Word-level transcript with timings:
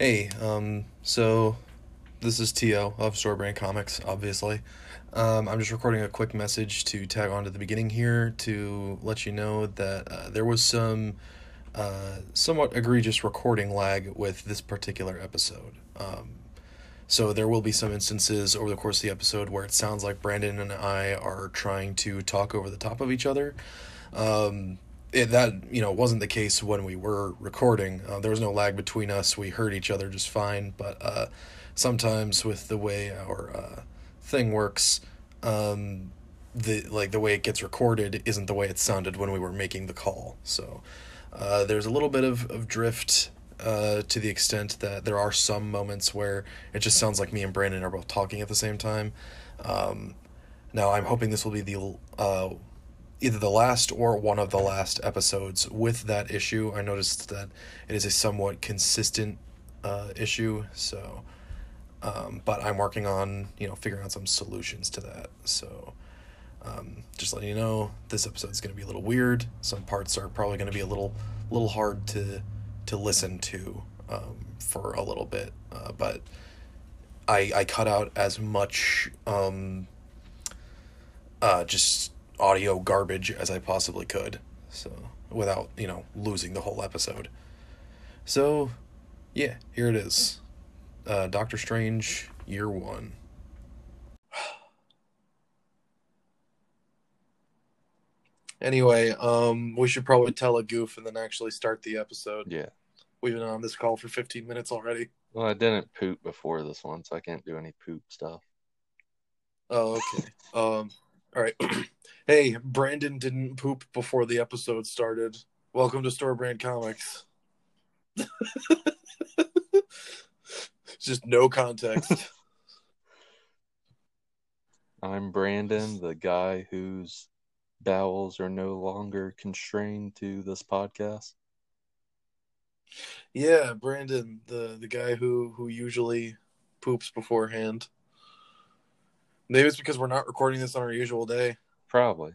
Hey, 0.00 0.28
um, 0.40 0.84
so 1.02 1.56
this 2.20 2.38
is 2.38 2.52
T.O. 2.52 2.94
of 2.98 3.16
Store 3.16 3.34
Brand 3.34 3.56
Comics, 3.56 4.00
obviously. 4.06 4.60
Um, 5.12 5.48
I'm 5.48 5.58
just 5.58 5.72
recording 5.72 6.02
a 6.02 6.08
quick 6.08 6.34
message 6.34 6.84
to 6.84 7.04
tag 7.04 7.32
on 7.32 7.42
to 7.42 7.50
the 7.50 7.58
beginning 7.58 7.90
here 7.90 8.32
to 8.38 9.00
let 9.02 9.26
you 9.26 9.32
know 9.32 9.66
that 9.66 10.06
uh, 10.06 10.30
there 10.30 10.44
was 10.44 10.62
some 10.62 11.16
uh, 11.74 12.18
somewhat 12.32 12.76
egregious 12.76 13.24
recording 13.24 13.74
lag 13.74 14.12
with 14.14 14.44
this 14.44 14.60
particular 14.60 15.18
episode. 15.20 15.74
Um, 15.96 16.30
so 17.08 17.32
there 17.32 17.48
will 17.48 17.62
be 17.62 17.72
some 17.72 17.90
instances 17.90 18.54
over 18.54 18.70
the 18.70 18.76
course 18.76 18.98
of 18.98 19.02
the 19.02 19.10
episode 19.10 19.48
where 19.48 19.64
it 19.64 19.72
sounds 19.72 20.04
like 20.04 20.22
Brandon 20.22 20.60
and 20.60 20.72
I 20.72 21.14
are 21.14 21.48
trying 21.48 21.96
to 21.96 22.22
talk 22.22 22.54
over 22.54 22.70
the 22.70 22.76
top 22.76 23.00
of 23.00 23.10
each 23.10 23.26
other. 23.26 23.56
Um, 24.12 24.78
it, 25.12 25.26
that 25.26 25.54
you 25.70 25.80
know 25.80 25.90
wasn't 25.90 26.20
the 26.20 26.26
case 26.26 26.62
when 26.62 26.84
we 26.84 26.96
were 26.96 27.32
recording. 27.40 28.02
Uh, 28.08 28.20
there 28.20 28.30
was 28.30 28.40
no 28.40 28.52
lag 28.52 28.76
between 28.76 29.10
us. 29.10 29.38
We 29.38 29.50
heard 29.50 29.74
each 29.74 29.90
other 29.90 30.08
just 30.08 30.28
fine. 30.28 30.74
But 30.76 30.98
uh, 31.00 31.26
sometimes 31.74 32.44
with 32.44 32.68
the 32.68 32.76
way 32.76 33.10
our 33.10 33.56
uh, 33.56 33.82
thing 34.20 34.52
works, 34.52 35.00
um, 35.42 36.12
the 36.54 36.82
like 36.82 37.10
the 37.10 37.20
way 37.20 37.34
it 37.34 37.42
gets 37.42 37.62
recorded 37.62 38.22
isn't 38.24 38.46
the 38.46 38.54
way 38.54 38.68
it 38.68 38.78
sounded 38.78 39.16
when 39.16 39.30
we 39.30 39.38
were 39.38 39.52
making 39.52 39.86
the 39.86 39.94
call. 39.94 40.36
So 40.44 40.82
uh, 41.32 41.64
there's 41.64 41.86
a 41.86 41.90
little 41.90 42.10
bit 42.10 42.24
of 42.24 42.50
of 42.50 42.68
drift. 42.68 43.30
Uh, 43.60 44.02
to 44.02 44.20
the 44.20 44.28
extent 44.28 44.78
that 44.78 45.04
there 45.04 45.18
are 45.18 45.32
some 45.32 45.68
moments 45.68 46.14
where 46.14 46.44
it 46.72 46.78
just 46.78 46.96
sounds 46.96 47.18
like 47.18 47.32
me 47.32 47.42
and 47.42 47.52
Brandon 47.52 47.82
are 47.82 47.90
both 47.90 48.06
talking 48.06 48.40
at 48.40 48.46
the 48.46 48.54
same 48.54 48.78
time. 48.78 49.12
Um, 49.64 50.14
now 50.72 50.92
I'm 50.92 51.04
hoping 51.04 51.30
this 51.30 51.44
will 51.44 51.50
be 51.50 51.62
the 51.62 51.96
uh, 52.16 52.50
either 53.20 53.38
the 53.38 53.50
last 53.50 53.90
or 53.92 54.16
one 54.16 54.38
of 54.38 54.50
the 54.50 54.58
last 54.58 55.00
episodes 55.02 55.68
with 55.70 56.04
that 56.04 56.30
issue. 56.30 56.72
I 56.74 56.82
noticed 56.82 57.28
that 57.30 57.48
it 57.88 57.94
is 57.94 58.04
a 58.04 58.10
somewhat 58.10 58.60
consistent 58.60 59.38
uh, 59.84 60.08
issue, 60.16 60.64
so. 60.72 61.22
Um, 62.00 62.42
but 62.44 62.62
I'm 62.62 62.76
working 62.76 63.08
on 63.08 63.48
you 63.58 63.66
know 63.66 63.74
figuring 63.74 64.04
out 64.04 64.12
some 64.12 64.26
solutions 64.26 64.88
to 64.90 65.00
that. 65.00 65.30
So 65.44 65.94
um, 66.62 67.04
just 67.16 67.32
letting 67.32 67.48
you 67.48 67.54
know, 67.54 67.92
this 68.08 68.26
episode 68.26 68.50
is 68.50 68.60
going 68.60 68.72
to 68.72 68.76
be 68.76 68.82
a 68.82 68.86
little 68.86 69.02
weird. 69.02 69.46
Some 69.60 69.82
parts 69.82 70.18
are 70.18 70.28
probably 70.28 70.58
going 70.58 70.70
to 70.70 70.72
be 70.72 70.80
a 70.80 70.86
little 70.86 71.14
little 71.50 71.68
hard 71.68 72.06
to 72.08 72.42
to 72.86 72.96
listen 72.96 73.38
to 73.38 73.82
um, 74.08 74.36
for 74.60 74.92
a 74.94 75.02
little 75.02 75.24
bit, 75.24 75.52
uh, 75.72 75.92
but 75.92 76.20
I 77.26 77.52
I 77.54 77.64
cut 77.64 77.86
out 77.86 78.12
as 78.16 78.38
much 78.38 79.10
um, 79.26 79.86
uh, 81.40 81.64
just 81.64 82.12
audio 82.40 82.78
garbage 82.78 83.30
as 83.30 83.50
I 83.50 83.58
possibly 83.58 84.06
could. 84.06 84.40
So 84.70 84.90
without, 85.30 85.70
you 85.76 85.86
know, 85.86 86.04
losing 86.14 86.54
the 86.54 86.60
whole 86.62 86.82
episode. 86.82 87.28
So 88.24 88.70
yeah, 89.34 89.56
here 89.72 89.88
it 89.88 89.96
is. 89.96 90.40
Uh, 91.06 91.26
Doctor 91.26 91.56
Strange, 91.56 92.28
year 92.46 92.68
one. 92.68 93.12
Anyway, 98.60 99.10
um, 99.10 99.76
we 99.76 99.86
should 99.86 100.04
probably 100.04 100.32
tell 100.32 100.56
a 100.56 100.64
goof 100.64 100.96
and 100.96 101.06
then 101.06 101.16
actually 101.16 101.52
start 101.52 101.80
the 101.82 101.96
episode. 101.96 102.50
Yeah. 102.50 102.66
We've 103.20 103.34
been 103.34 103.42
on 103.44 103.62
this 103.62 103.76
call 103.76 103.96
for 103.96 104.08
15 104.08 104.48
minutes 104.48 104.72
already. 104.72 105.10
Well, 105.32 105.46
I 105.46 105.54
didn't 105.54 105.94
poop 105.94 106.20
before 106.24 106.64
this 106.64 106.82
one, 106.82 107.04
so 107.04 107.14
I 107.14 107.20
can't 107.20 107.44
do 107.44 107.56
any 107.56 107.72
poop 107.86 108.02
stuff. 108.08 108.42
Oh, 109.70 110.00
okay. 110.14 110.28
um, 110.54 110.90
all 111.36 111.42
right. 111.42 111.54
hey, 112.26 112.56
Brandon 112.62 113.18
didn't 113.18 113.56
poop 113.56 113.84
before 113.92 114.26
the 114.26 114.38
episode 114.38 114.86
started. 114.86 115.36
Welcome 115.72 116.02
to 116.04 116.10
Store 116.10 116.34
Brand 116.34 116.60
Comics. 116.60 117.24
Just 121.00 121.26
no 121.26 121.48
context. 121.48 122.12
I'm 125.02 125.30
Brandon, 125.30 126.00
the 126.00 126.14
guy 126.14 126.66
whose 126.70 127.28
bowels 127.80 128.40
are 128.40 128.48
no 128.48 128.78
longer 128.78 129.34
constrained 129.38 130.16
to 130.16 130.42
this 130.42 130.62
podcast. 130.62 131.34
Yeah, 133.32 133.74
Brandon, 133.74 134.40
the 134.46 134.76
the 134.80 134.88
guy 134.88 135.14
who 135.14 135.52
who 135.56 135.68
usually 135.68 136.36
poops 136.80 137.10
beforehand. 137.10 137.88
Maybe 139.48 139.66
it's 139.66 139.76
because 139.76 139.98
we're 139.98 140.06
not 140.08 140.26
recording 140.26 140.60
this 140.60 140.74
on 140.76 140.82
our 140.82 140.92
usual 140.92 141.26
day. 141.26 141.56
Probably. 141.88 142.32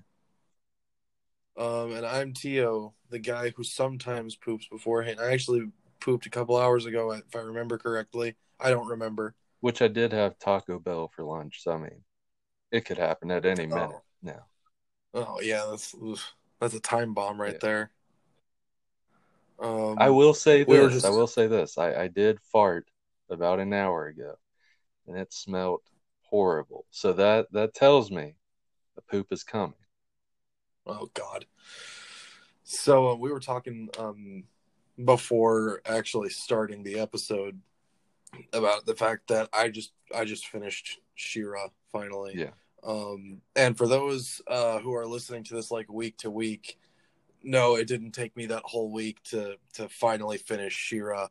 Um, 1.55 1.91
and 1.93 2.05
I'm 2.05 2.33
Tio, 2.33 2.95
the 3.09 3.19
guy 3.19 3.51
who 3.55 3.63
sometimes 3.63 4.35
poops 4.35 4.67
beforehand. 4.67 5.19
I 5.19 5.31
actually 5.31 5.67
pooped 5.99 6.25
a 6.25 6.31
couple 6.31 6.57
hours 6.57 6.85
ago, 6.85 7.11
if 7.11 7.35
I 7.35 7.39
remember 7.39 7.77
correctly. 7.77 8.35
I 8.59 8.71
don't 8.71 8.87
remember. 8.87 9.35
Which 9.59 9.81
I 9.81 9.87
did 9.87 10.11
have 10.11 10.39
Taco 10.39 10.79
Bell 10.79 11.11
for 11.15 11.23
lunch, 11.23 11.61
so 11.61 11.73
I 11.73 11.77
mean, 11.77 12.03
it 12.71 12.85
could 12.85 12.97
happen 12.97 13.29
at 13.29 13.45
any 13.45 13.67
minute 13.67 13.91
Oh. 13.93 14.01
now. 14.23 14.45
Oh 15.13 15.39
yeah, 15.41 15.67
that's 15.69 15.95
that's 16.59 16.73
a 16.73 16.79
time 16.79 17.13
bomb 17.13 17.39
right 17.39 17.53
Yeah. 17.53 17.59
there. 17.61 17.91
Um, 19.59 19.97
I 19.99 20.09
will 20.09 20.33
say 20.33 20.63
we 20.63 20.77
this. 20.77 20.93
just- 20.93 21.05
I 21.05 21.11
will 21.11 21.27
say 21.27 21.45
this. 21.45 21.77
I, 21.77 21.93
I 21.93 22.07
did 22.07 22.41
fart 22.41 22.89
about 23.29 23.59
an 23.59 23.73
hour 23.73 24.07
ago, 24.07 24.35
and 25.07 25.17
it 25.17 25.31
smelled 25.31 25.81
horrible. 26.33 26.87
So 26.89 27.13
that 27.13 27.51
that 27.51 27.75
tells 27.75 28.09
me 28.09 28.33
the 28.95 29.03
poop 29.03 29.27
is 29.29 29.43
coming. 29.43 29.75
Oh 30.87 31.11
God. 31.13 31.45
So 32.63 33.09
uh, 33.09 33.15
we 33.15 33.31
were 33.31 33.39
talking 33.39 33.87
um, 33.99 34.45
before 35.05 35.83
actually 35.85 36.29
starting 36.29 36.81
the 36.81 36.97
episode 36.99 37.61
about 38.51 38.87
the 38.87 38.95
fact 38.95 39.27
that 39.27 39.47
I 39.53 39.69
just 39.69 39.91
I 40.15 40.25
just 40.25 40.47
finished 40.47 40.99
She-Ra 41.13 41.67
finally. 41.91 42.33
Yeah. 42.35 42.53
Um, 42.83 43.41
and 43.55 43.77
for 43.77 43.87
those 43.87 44.41
uh, 44.47 44.79
who 44.79 44.95
are 44.95 45.05
listening 45.05 45.43
to 45.43 45.53
this 45.53 45.69
like 45.69 45.91
week 45.91 46.17
to 46.17 46.31
week, 46.31 46.79
no, 47.43 47.75
it 47.75 47.87
didn't 47.87 48.11
take 48.11 48.35
me 48.35 48.47
that 48.47 48.63
whole 48.65 48.91
week 48.91 49.21
to 49.25 49.57
to 49.73 49.87
finally 49.87 50.39
finish 50.39 50.73
She-Ra. 50.73 51.27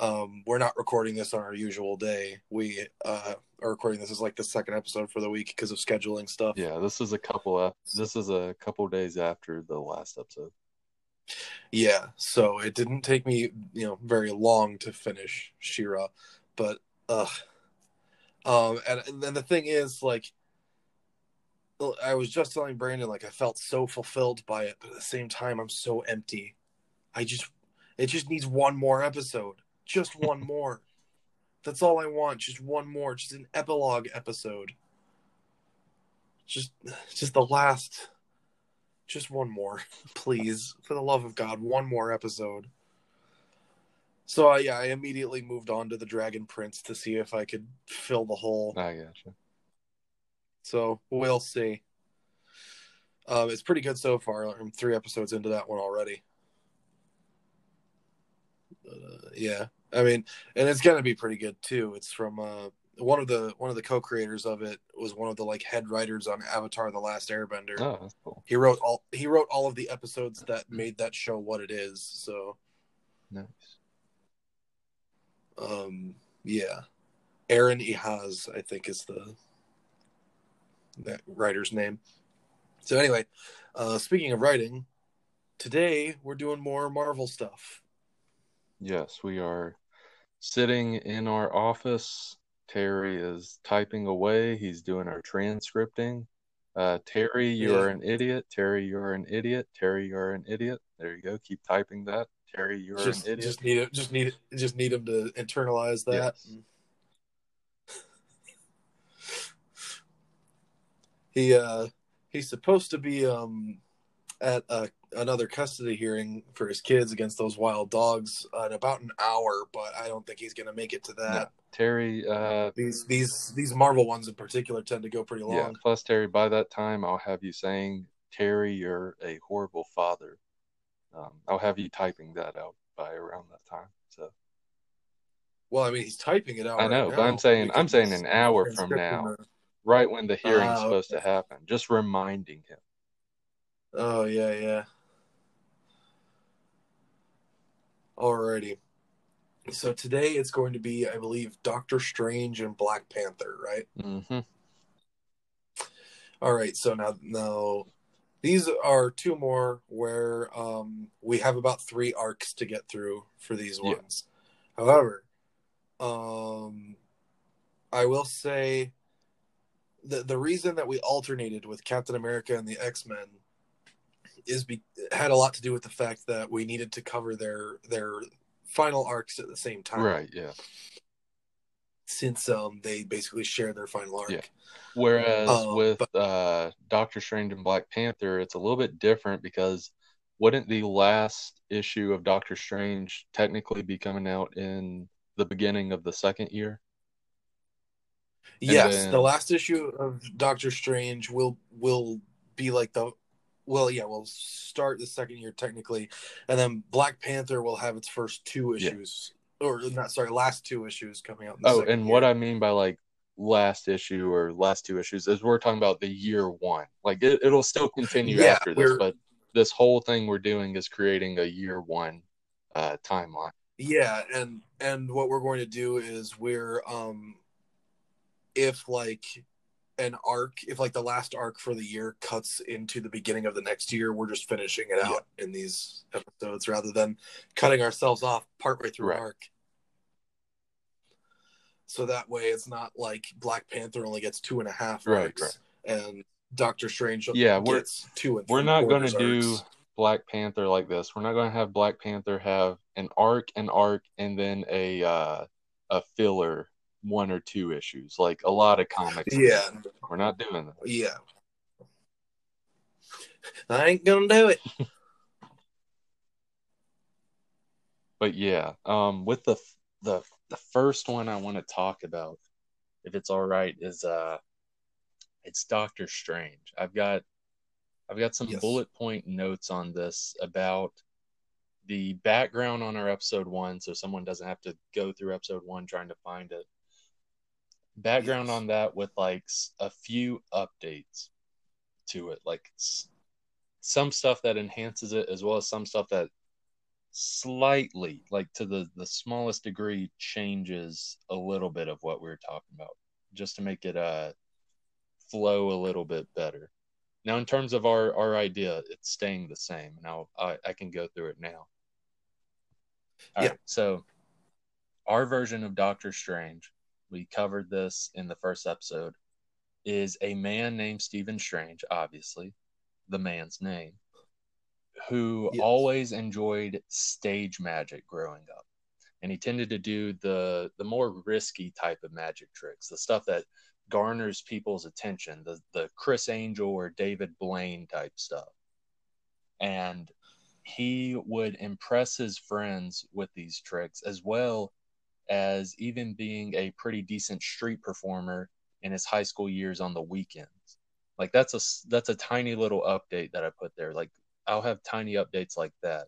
Um, 0.00 0.42
we're 0.46 0.58
not 0.58 0.72
recording 0.76 1.14
this 1.14 1.34
on 1.34 1.40
our 1.40 1.54
usual 1.54 1.96
day. 1.96 2.38
We 2.50 2.86
uh, 3.04 3.34
are 3.62 3.70
recording 3.70 4.00
this 4.00 4.10
as 4.10 4.20
like 4.20 4.36
the 4.36 4.44
second 4.44 4.74
episode 4.74 5.10
for 5.10 5.20
the 5.20 5.30
week 5.30 5.48
because 5.48 5.70
of 5.70 5.78
scheduling 5.78 6.28
stuff. 6.28 6.54
Yeah, 6.56 6.78
this 6.78 7.00
is 7.00 7.12
a 7.12 7.18
couple 7.18 7.58
of 7.58 7.74
this 7.94 8.16
is 8.16 8.28
a 8.28 8.54
couple 8.58 8.88
days 8.88 9.16
after 9.16 9.62
the 9.62 9.78
last 9.78 10.18
episode. 10.18 10.50
Yeah, 11.70 12.06
so 12.16 12.58
it 12.58 12.74
didn't 12.74 13.02
take 13.02 13.24
me, 13.26 13.52
you 13.72 13.86
know, 13.86 13.98
very 14.02 14.32
long 14.32 14.76
to 14.78 14.92
finish 14.92 15.52
She-Ra, 15.60 16.08
but 16.56 16.78
ugh. 17.08 17.30
Um, 18.44 18.80
and, 18.88 19.02
and 19.06 19.22
then 19.22 19.34
the 19.34 19.42
thing 19.42 19.66
is, 19.66 20.02
like, 20.02 20.32
I 22.04 22.14
was 22.14 22.28
just 22.28 22.52
telling 22.52 22.76
Brandon, 22.76 23.08
like, 23.08 23.24
I 23.24 23.28
felt 23.28 23.56
so 23.56 23.86
fulfilled 23.86 24.44
by 24.46 24.64
it, 24.64 24.76
but 24.80 24.90
at 24.90 24.96
the 24.96 25.00
same 25.00 25.28
time, 25.28 25.60
I'm 25.60 25.68
so 25.68 26.00
empty. 26.00 26.56
I 27.14 27.22
just, 27.24 27.48
it 27.96 28.08
just 28.08 28.28
needs 28.28 28.46
one 28.46 28.76
more 28.76 29.02
episode, 29.02 29.61
just 29.84 30.18
one 30.18 30.40
more. 30.40 30.80
That's 31.64 31.82
all 31.82 32.00
I 32.00 32.06
want, 32.06 32.40
just 32.40 32.60
one 32.60 32.88
more, 32.88 33.14
just 33.14 33.32
an 33.32 33.46
epilogue 33.54 34.08
episode. 34.12 34.72
Just, 36.46 36.72
just 37.14 37.34
the 37.34 37.46
last, 37.46 38.08
just 39.06 39.30
one 39.30 39.50
more 39.50 39.80
please. 40.14 40.74
For 40.82 40.94
the 40.94 41.02
love 41.02 41.24
of 41.24 41.34
god 41.34 41.60
one 41.60 41.86
more 41.86 42.12
episode. 42.12 42.66
So 44.26 44.52
uh, 44.52 44.56
yeah 44.56 44.78
i 44.78 44.86
immediately 44.86 45.42
moved 45.42 45.70
on 45.70 45.88
to 45.90 45.96
the 45.96 46.06
dragon 46.06 46.46
prince 46.46 46.82
to 46.82 46.94
see 46.94 47.16
if 47.16 47.34
i 47.34 47.44
could 47.44 47.66
fill 47.86 48.24
the 48.24 48.34
hole. 48.34 48.74
I 48.76 48.94
gotcha. 48.94 49.34
so 50.62 51.00
we'll 51.10 51.40
see. 51.40 51.82
Um, 53.28 53.50
it's 53.50 53.62
pretty 53.62 53.82
good 53.82 53.98
so 53.98 54.18
far. 54.18 54.46
I'm 54.46 54.72
three 54.72 54.96
episodes 54.96 55.32
into 55.32 55.50
that 55.50 55.68
one 55.68 55.78
already 55.78 56.22
uh, 58.92 59.28
yeah. 59.36 59.66
I 59.92 60.02
mean 60.02 60.24
and 60.56 60.68
it's 60.68 60.80
gonna 60.80 61.02
be 61.02 61.14
pretty 61.14 61.36
good 61.36 61.56
too. 61.62 61.94
It's 61.94 62.12
from 62.12 62.38
uh, 62.40 62.68
one 62.98 63.20
of 63.20 63.26
the 63.26 63.52
one 63.58 63.70
of 63.70 63.76
the 63.76 63.82
co-creators 63.82 64.44
of 64.46 64.62
it 64.62 64.78
was 64.94 65.14
one 65.14 65.28
of 65.28 65.36
the 65.36 65.44
like 65.44 65.62
head 65.62 65.88
writers 65.90 66.26
on 66.26 66.40
avatar 66.42 66.90
the 66.90 66.98
last 66.98 67.30
airbender. 67.30 67.80
Oh, 67.80 67.98
that's 68.00 68.16
cool. 68.24 68.42
he 68.46 68.56
wrote 68.56 68.78
all 68.82 69.02
he 69.12 69.26
wrote 69.26 69.48
all 69.50 69.66
of 69.66 69.74
the 69.74 69.88
episodes 69.90 70.44
that 70.48 70.70
made 70.70 70.98
that 70.98 71.14
show 71.14 71.38
what 71.38 71.60
it 71.60 71.70
is 71.70 72.02
so. 72.02 72.56
Nice. 73.30 73.46
um 75.58 76.14
yeah. 76.44 76.80
Aaron 77.48 77.80
Ehasz 77.80 78.48
i 78.56 78.60
think 78.60 78.88
is 78.88 79.04
the 79.04 79.34
that 80.98 81.22
writer's 81.26 81.72
name. 81.72 81.98
So 82.80 82.98
anyway 82.98 83.24
uh 83.74 83.96
speaking 83.98 84.32
of 84.32 84.40
writing 84.40 84.84
today 85.58 86.16
we're 86.22 86.34
doing 86.34 86.60
more 86.60 86.90
marvel 86.90 87.26
stuff 87.26 87.82
Yes, 88.84 89.20
we 89.22 89.38
are 89.38 89.76
sitting 90.40 90.94
in 90.94 91.28
our 91.28 91.54
office. 91.54 92.36
Terry 92.66 93.16
is 93.16 93.60
typing 93.62 94.06
away. 94.08 94.56
He's 94.56 94.82
doing 94.82 95.06
our 95.06 95.22
transcripting. 95.22 96.26
Uh, 96.74 96.98
Terry, 97.06 97.50
you 97.50 97.72
Yeah. 97.72 97.78
are 97.78 97.88
an 97.88 98.02
idiot. 98.02 98.46
Terry, 98.50 98.84
you're 98.84 99.14
an 99.14 99.26
idiot. 99.28 99.68
Terry, 99.78 100.08
you're 100.08 100.32
an 100.34 100.44
idiot. 100.48 100.80
There 100.98 101.14
you 101.14 101.22
go. 101.22 101.38
Keep 101.38 101.62
typing 101.62 102.06
that 102.06 102.28
Terry, 102.54 102.80
you're 102.80 102.98
just, 102.98 103.26
an 103.26 103.34
idiot. 103.34 103.46
Just 103.46 103.62
need 103.62 103.78
it. 103.78 103.92
Just 103.92 104.10
need 104.12 104.26
it. 104.28 104.34
Just 104.56 104.76
need 104.76 104.92
him 104.92 105.06
to 105.06 105.32
internalize 105.36 106.04
that. 106.06 106.34
Yes. 106.34 106.56
he 111.30 111.54
uh 111.54 111.86
he's 112.28 112.48
supposed 112.50 112.90
to 112.90 112.98
be 112.98 113.24
um 113.24 113.78
at 114.40 114.64
a, 114.68 114.90
another 115.16 115.46
custody 115.46 115.96
hearing 115.96 116.42
for 116.54 116.68
his 116.68 116.80
kids 116.80 117.12
against 117.12 117.38
those 117.38 117.56
wild 117.58 117.90
dogs 117.90 118.46
in 118.66 118.72
about 118.72 119.00
an 119.00 119.10
hour, 119.18 119.64
but 119.72 119.94
I 119.96 120.08
don't 120.08 120.26
think 120.26 120.38
he's 120.38 120.54
going 120.54 120.66
to 120.66 120.72
make 120.72 120.92
it 120.92 121.04
to 121.04 121.12
that. 121.14 121.32
No. 121.34 121.46
Terry, 121.72 122.26
uh, 122.28 122.70
These 122.76 123.06
these 123.06 123.52
these 123.56 123.74
Marvel 123.74 124.06
ones 124.06 124.28
in 124.28 124.34
particular 124.34 124.82
tend 124.82 125.02
to 125.04 125.08
go 125.08 125.24
pretty 125.24 125.44
long. 125.44 125.56
yeah. 125.56 125.70
Plus, 125.80 126.02
Terry, 126.02 126.26
by 126.26 126.48
that 126.50 126.70
time, 126.70 127.02
I'll 127.04 127.18
have 127.18 127.42
you 127.42 127.52
saying, 127.52 128.06
Terry, 128.30 128.74
you're 128.74 129.16
a 129.24 129.38
horrible 129.46 129.84
father. 129.94 130.38
Um, 131.16 131.32
I'll 131.48 131.58
have 131.58 131.78
you 131.78 131.88
typing 131.88 132.34
that 132.34 132.56
out 132.58 132.74
by 132.96 133.12
around 133.12 133.44
that 133.50 133.64
time. 133.68 133.88
So 134.10 134.30
Well, 135.70 135.84
I 135.84 135.90
mean, 135.90 136.02
he's 136.04 136.16
typing 136.18 136.56
it 136.58 136.66
out. 136.66 136.78
I 136.78 136.82
right 136.82 136.90
know, 136.90 137.08
but 137.10 137.16
now 137.22 137.28
I'm 137.28 137.38
saying- 137.38 137.70
I'm 137.74 137.88
saying 137.88 138.12
an 138.12 138.26
hour 138.26 138.70
from 138.72 138.90
now. 138.90 139.34
the- 139.38 139.46
right 139.84 140.10
when 140.10 140.26
the 140.26 140.36
hearing's 140.36 140.78
Ah, 140.78 140.82
supposed 140.84 141.10
okay. 141.12 141.20
to 141.22 141.26
happen, 141.26 141.56
just 141.64 141.88
reminding 141.90 142.62
him. 142.68 142.78
Oh 143.94 144.24
yeah, 144.24 144.52
yeah. 144.52 144.84
Alrighty. 148.18 148.78
So 149.70 149.92
today 149.92 150.32
it's 150.32 150.50
going 150.50 150.72
to 150.72 150.78
be, 150.78 151.08
I 151.08 151.18
believe, 151.18 151.56
Doctor 151.62 152.00
Strange 152.00 152.60
and 152.60 152.76
Black 152.76 153.08
Panther, 153.08 153.56
right? 153.64 153.86
hmm 154.00 154.40
All 156.40 156.52
right. 156.52 156.76
So 156.76 156.94
now, 156.94 157.14
now 157.22 157.86
these 158.42 158.68
are 158.84 159.10
two 159.10 159.36
more 159.36 159.80
where 159.86 160.56
um, 160.58 161.08
we 161.20 161.38
have 161.38 161.56
about 161.56 161.80
three 161.80 162.12
arcs 162.12 162.52
to 162.54 162.64
get 162.66 162.88
through 162.88 163.24
for 163.38 163.54
these 163.54 163.78
Yeah. 163.82 163.94
ones. 163.94 164.24
However, 164.76 165.24
um, 166.00 166.96
I 167.92 168.06
will 168.06 168.24
say 168.24 168.92
the 170.02 170.24
the 170.24 170.38
reason 170.38 170.74
that 170.74 170.88
we 170.88 170.98
alternated 171.00 171.64
with 171.64 171.84
Captain 171.84 172.16
America 172.16 172.56
and 172.56 172.66
the 172.66 172.78
X 172.78 173.06
Men 173.06 173.26
is 174.46 174.64
be, 174.64 174.82
had 175.12 175.30
a 175.30 175.36
lot 175.36 175.54
to 175.54 175.62
do 175.62 175.72
with 175.72 175.82
the 175.82 175.88
fact 175.88 176.26
that 176.26 176.50
we 176.50 176.64
needed 176.64 176.92
to 176.92 177.02
cover 177.02 177.36
their 177.36 177.78
their 177.88 178.12
final 178.66 179.04
arcs 179.04 179.38
at 179.38 179.48
the 179.48 179.56
same 179.56 179.82
time, 179.82 180.02
Right. 180.02 180.30
Yeah. 180.32 180.52
Since 182.06 182.48
um, 182.48 182.80
they 182.82 183.04
basically 183.04 183.44
share 183.44 183.72
their 183.72 183.86
final 183.86 184.18
arc. 184.20 184.30
Yeah. 184.30 184.40
Whereas 184.94 185.48
Um, 185.48 185.76
with 185.76 186.02
uh, 186.14 186.70
Doctor 186.88 187.20
Strange 187.20 187.52
and 187.52 187.64
Black 187.64 187.88
Panther, 187.90 188.38
it's 188.38 188.54
a 188.54 188.58
little 188.58 188.76
bit 188.76 188.98
different 188.98 189.42
because 189.42 189.90
wouldn't 190.38 190.68
the 190.68 190.82
last 190.82 191.60
issue 191.70 192.12
of 192.12 192.24
Doctor 192.24 192.56
Strange 192.56 193.26
technically 193.32 193.82
be 193.82 193.96
coming 193.96 194.26
out 194.26 194.56
in 194.56 195.08
the 195.36 195.46
beginning 195.46 195.92
of 195.92 196.04
the 196.04 196.12
second 196.12 196.50
year? 196.50 196.80
Yes, 198.60 198.94
then- 198.94 199.10
the 199.12 199.20
last 199.20 199.50
issue 199.50 199.86
of 199.98 200.20
Doctor 200.36 200.70
Strange 200.70 201.30
will 201.30 201.56
will 201.70 202.20
be 202.56 202.70
like 202.70 202.92
the 202.92 203.12
well, 203.66 203.90
yeah, 203.90 204.04
we'll 204.04 204.26
start 204.26 204.98
the 204.98 205.06
second 205.06 205.38
year 205.38 205.52
technically, 205.52 206.08
and 206.48 206.58
then 206.58 206.82
Black 206.90 207.20
Panther 207.20 207.62
will 207.62 207.76
have 207.76 207.96
its 207.96 208.08
first 208.08 208.44
two 208.44 208.74
Yeah. 208.78 208.88
issues, 208.88 209.32
or 209.60 209.80
not 209.90 210.10
sorry, 210.10 210.30
last 210.30 210.66
two 210.66 210.86
issues 210.86 211.20
coming 211.20 211.48
out. 211.48 211.56
In 211.56 211.62
the 211.62 211.68
Oh, 211.68 211.82
and 211.82 212.06
what. 212.06 212.24
I 212.24 212.34
mean 212.34 212.58
by 212.58 212.70
like 212.70 212.98
last 213.36 213.88
issue 213.88 214.32
or 214.32 214.52
last 214.52 214.84
two 214.84 214.98
issues 214.98 215.26
is 215.26 215.42
we're 215.42 215.58
talking 215.58 215.78
about 215.78 216.00
the 216.00 216.08
year 216.08 216.48
one. 216.50 216.86
Like 217.04 217.22
it, 217.22 217.40
it'll 217.42 217.62
still 217.62 217.88
continue 217.88 218.38
Yeah, 218.38 218.52
after 218.52 218.74
this, 218.74 218.92
but 218.98 219.14
this 219.54 219.70
whole 219.70 220.00
thing 220.00 220.26
we're 220.26 220.38
doing 220.38 220.76
is 220.76 220.88
creating 220.88 221.38
a 221.38 221.44
year 221.44 221.80
one 221.80 222.22
uh, 222.74 222.96
timeline. 223.04 223.50
Yeah, 223.78 224.22
and 224.34 224.60
and 224.80 225.10
what 225.10 225.28
we're 225.28 225.40
going 225.40 225.58
to 225.60 225.66
do 225.66 225.96
is 225.98 226.38
we're 226.38 226.82
um 226.86 227.36
if 228.54 228.88
like 228.88 229.24
an 229.98 230.16
arc, 230.24 230.58
if 230.66 230.78
like 230.78 230.92
the 230.92 231.02
last 231.02 231.34
arc 231.34 231.58
for 231.58 231.74
the 231.74 231.84
year 231.84 232.16
cuts 232.20 232.60
into 232.60 233.00
the 233.00 233.08
beginning 233.08 233.46
of 233.46 233.54
the 233.54 233.60
next 233.62 233.92
year, 233.92 234.12
we're 234.12 234.28
just 234.28 234.48
finishing 234.48 234.86
it 234.90 235.04
out 235.04 235.26
in 235.38 235.52
these 235.52 236.04
episodes 236.14 236.66
rather 236.68 236.92
than 236.92 237.16
cutting 237.56 237.82
ourselves 237.82 238.22
off 238.22 238.46
partway 238.58 238.90
through 238.90 239.08
Right. 239.10 239.18
arc. 239.18 239.36
So 241.86 242.06
that 242.06 242.28
way 242.28 242.44
it's 242.44 242.66
not 242.68 242.92
like 242.96 243.26
Black 243.36 243.68
Panther 243.68 244.06
only 244.06 244.20
gets 244.20 244.40
two 244.40 244.60
and 244.60 244.68
a 244.68 244.72
half 244.72 245.06
Right, 245.06 245.24
arcs 245.26 245.42
right. 245.42 245.58
and 245.98 246.24
Doctor 246.54 246.88
Strange 246.88 247.28
Yeah, 247.34 247.58
we're- 247.58 247.80
gets 247.80 248.08
two 248.14 248.38
and 248.38 248.48
We're 248.48 248.62
not 248.62 248.88
going 248.88 249.06
to 249.06 249.18
do. 249.18 249.56
Black 249.94 250.26
Panther 250.26 250.66
like 250.66 250.88
this. 250.88 251.14
We're 251.14 251.20
not 251.22 251.34
going 251.34 251.50
to 251.50 251.56
have 251.56 251.70
Black 251.74 252.00
Panther 252.00 252.38
have 252.38 252.78
an 252.96 253.10
arc, 253.14 253.48
an 253.56 253.68
arc, 253.68 254.02
and 254.16 254.38
then 254.38 254.64
a 254.70 255.04
uh, 255.04 255.44
a 255.90 256.00
filler 256.16 256.70
one 257.02 257.30
or 257.30 257.40
two 257.40 257.72
issues 257.72 258.16
like 258.18 258.40
a 258.44 258.50
lot 258.50 258.80
of 258.80 258.88
comics. 258.88 259.34
Yeah, 259.36 259.60
We're 260.08 260.16
not 260.16 260.38
doing 260.38 260.66
that. 260.66 260.74
yeah. 260.88 261.16
I 263.68 263.86
ain't 263.86 264.04
gonna 264.04 264.28
do 264.28 264.48
it. 264.48 264.60
But 268.20 268.34
yeah, 268.34 268.74
um, 268.86 269.24
with 269.24 269.42
the 269.42 269.56
the 270.02 270.22
the 270.48 270.56
first 270.72 271.08
one 271.08 271.28
I 271.28 271.38
want 271.38 271.56
to 271.56 271.74
talk 271.74 272.04
about, 272.04 272.38
if 273.04 273.16
it's 273.16 273.30
all 273.30 273.44
right, 273.44 273.74
is 273.80 274.04
uh, 274.04 274.38
it's 275.42 275.64
Doctor 275.64 276.06
Strange. 276.06 276.72
I've 276.78 276.94
got 276.94 277.22
I've 278.08 278.18
got 278.18 278.36
some 278.36 278.46
Yes. 278.48 278.60
bullet 278.60 278.92
point 278.94 279.26
notes 279.26 279.70
on 279.70 279.92
this 279.92 280.36
about 280.40 280.92
the 281.86 282.12
background 282.12 282.84
on 282.84 282.96
our 282.96 283.08
episode 283.08 283.48
one, 283.48 283.80
so 283.80 283.92
someone 283.92 284.22
doesn't 284.24 284.46
have 284.46 284.60
to 284.60 284.76
go 284.94 285.12
through 285.12 285.34
episode 285.34 285.62
one 285.64 285.84
trying 285.86 286.08
to 286.08 286.14
find 286.22 286.52
it. 286.52 286.64
Background 287.96 288.48
Yes. 288.48 288.50
on 288.50 288.66
that 288.68 288.94
with 288.96 289.10
like 289.16 289.44
a 289.78 289.90
few 289.90 290.42
updates 290.52 291.28
to 292.08 292.30
it, 292.30 292.40
like 292.44 292.72
some 293.80 294.12
stuff 294.12 294.42
that 294.42 294.56
enhances 294.56 295.12
it, 295.12 295.28
as 295.28 295.44
well 295.44 295.56
as 295.56 295.68
some 295.68 295.86
stuff 295.86 296.08
that 296.08 296.28
slightly, 297.10 298.22
like 298.30 298.52
to 298.54 298.64
the 298.66 298.86
the 298.96 299.06
smallest 299.06 299.64
degree, 299.64 300.10
changes 300.18 301.18
a 301.30 301.34
little 301.34 301.70
bit 301.70 301.88
of 301.88 301.98
what 302.02 302.22
we 302.22 302.28
were 302.28 302.38
talking 302.38 302.74
about, 302.74 302.96
just 303.34 303.56
to 303.56 303.62
make 303.62 303.84
it 303.84 303.96
uh 303.96 304.32
flow 305.30 305.70
a 305.70 305.82
little 305.82 306.04
bit 306.04 306.26
better. 306.34 306.70
Now, 307.24 307.38
in 307.38 307.44
terms 307.46 307.72
of 307.72 307.86
our 307.86 308.14
our 308.16 308.36
idea, 308.36 308.82
it's 308.90 309.10
staying 309.10 309.48
the 309.48 309.56
same. 309.56 309.96
Now, 310.02 310.28
I, 310.38 310.58
I 310.66 310.72
can 310.72 310.90
go 310.90 311.08
through 311.08 311.28
it 311.30 311.40
now. 311.40 311.66
All 313.36 313.44
Yeah. 313.44 313.48
right, 313.48 313.58
so 313.64 314.04
our 315.06 315.26
version 315.26 315.64
of 315.64 315.74
Doctor 315.74 316.12
Strange, 316.12 316.72
we 317.12 317.26
covered 317.26 317.70
this 317.70 318.10
in 318.14 318.26
the 318.26 318.36
first 318.36 318.66
episode, 318.66 319.14
is 319.84 320.16
a 320.22 320.34
man 320.34 320.76
named 320.76 321.02
Stephen 321.02 321.38
Strange, 321.38 321.84
obviously, 321.90 322.54
the 323.08 323.18
man's 323.18 323.60
name, 323.60 323.92
who 325.08 325.50
Yes. 325.52 325.62
always 325.62 326.12
enjoyed 326.12 326.82
stage 326.88 327.60
magic 327.60 328.06
growing 328.06 328.44
up. 328.56 328.64
And 329.22 329.30
he 329.30 329.38
tended 329.38 329.70
to 329.70 329.78
do 329.78 330.14
the 330.14 330.72
the 330.78 330.84
more 330.84 331.22
risky 331.26 331.70
type 331.80 332.02
of 332.02 332.12
magic 332.12 332.52
tricks, 332.54 332.88
the 332.88 332.98
stuff 332.98 333.24
that 333.26 333.44
garners 333.88 334.42
people's 334.42 334.86
attention, 334.86 335.44
the 335.44 335.60
the 335.72 335.90
Criss 335.96 336.28
Angel 336.28 336.68
or 336.70 336.90
David 336.90 337.38
Blaine 337.38 337.86
type 337.86 338.12
stuff. 338.16 338.48
And 339.60 340.10
he 340.64 341.16
would 341.26 341.56
impress 341.60 342.16
his 342.16 342.38
friends 342.38 343.06
with 343.12 343.30
these 343.34 343.60
tricks 343.60 344.02
as 344.02 344.22
well 344.24 344.72
as 345.30 345.74
even 345.78 346.14
being 346.14 346.54
a 346.54 346.72
pretty 346.78 347.02
decent 347.02 347.42
street 347.42 347.82
performer 347.82 348.48
in 348.82 348.92
his 348.92 349.04
high 349.04 349.22
school 349.22 349.48
years 349.48 349.80
on 349.80 349.94
the 349.94 350.02
weekends. 350.02 350.78
Like 351.18 351.32
that's 351.32 351.54
a 351.54 351.60
that's 351.88 352.08
a 352.08 352.14
tiny 352.16 352.54
little 352.54 352.82
update 352.82 353.32
that 353.32 353.44
I 353.44 353.50
put 353.58 353.72
there. 353.76 353.92
Like 353.94 354.10
I'll 354.46 354.62
have 354.62 354.82
tiny 354.82 355.14
updates 355.14 355.56
like 355.56 355.72
that, 355.82 356.06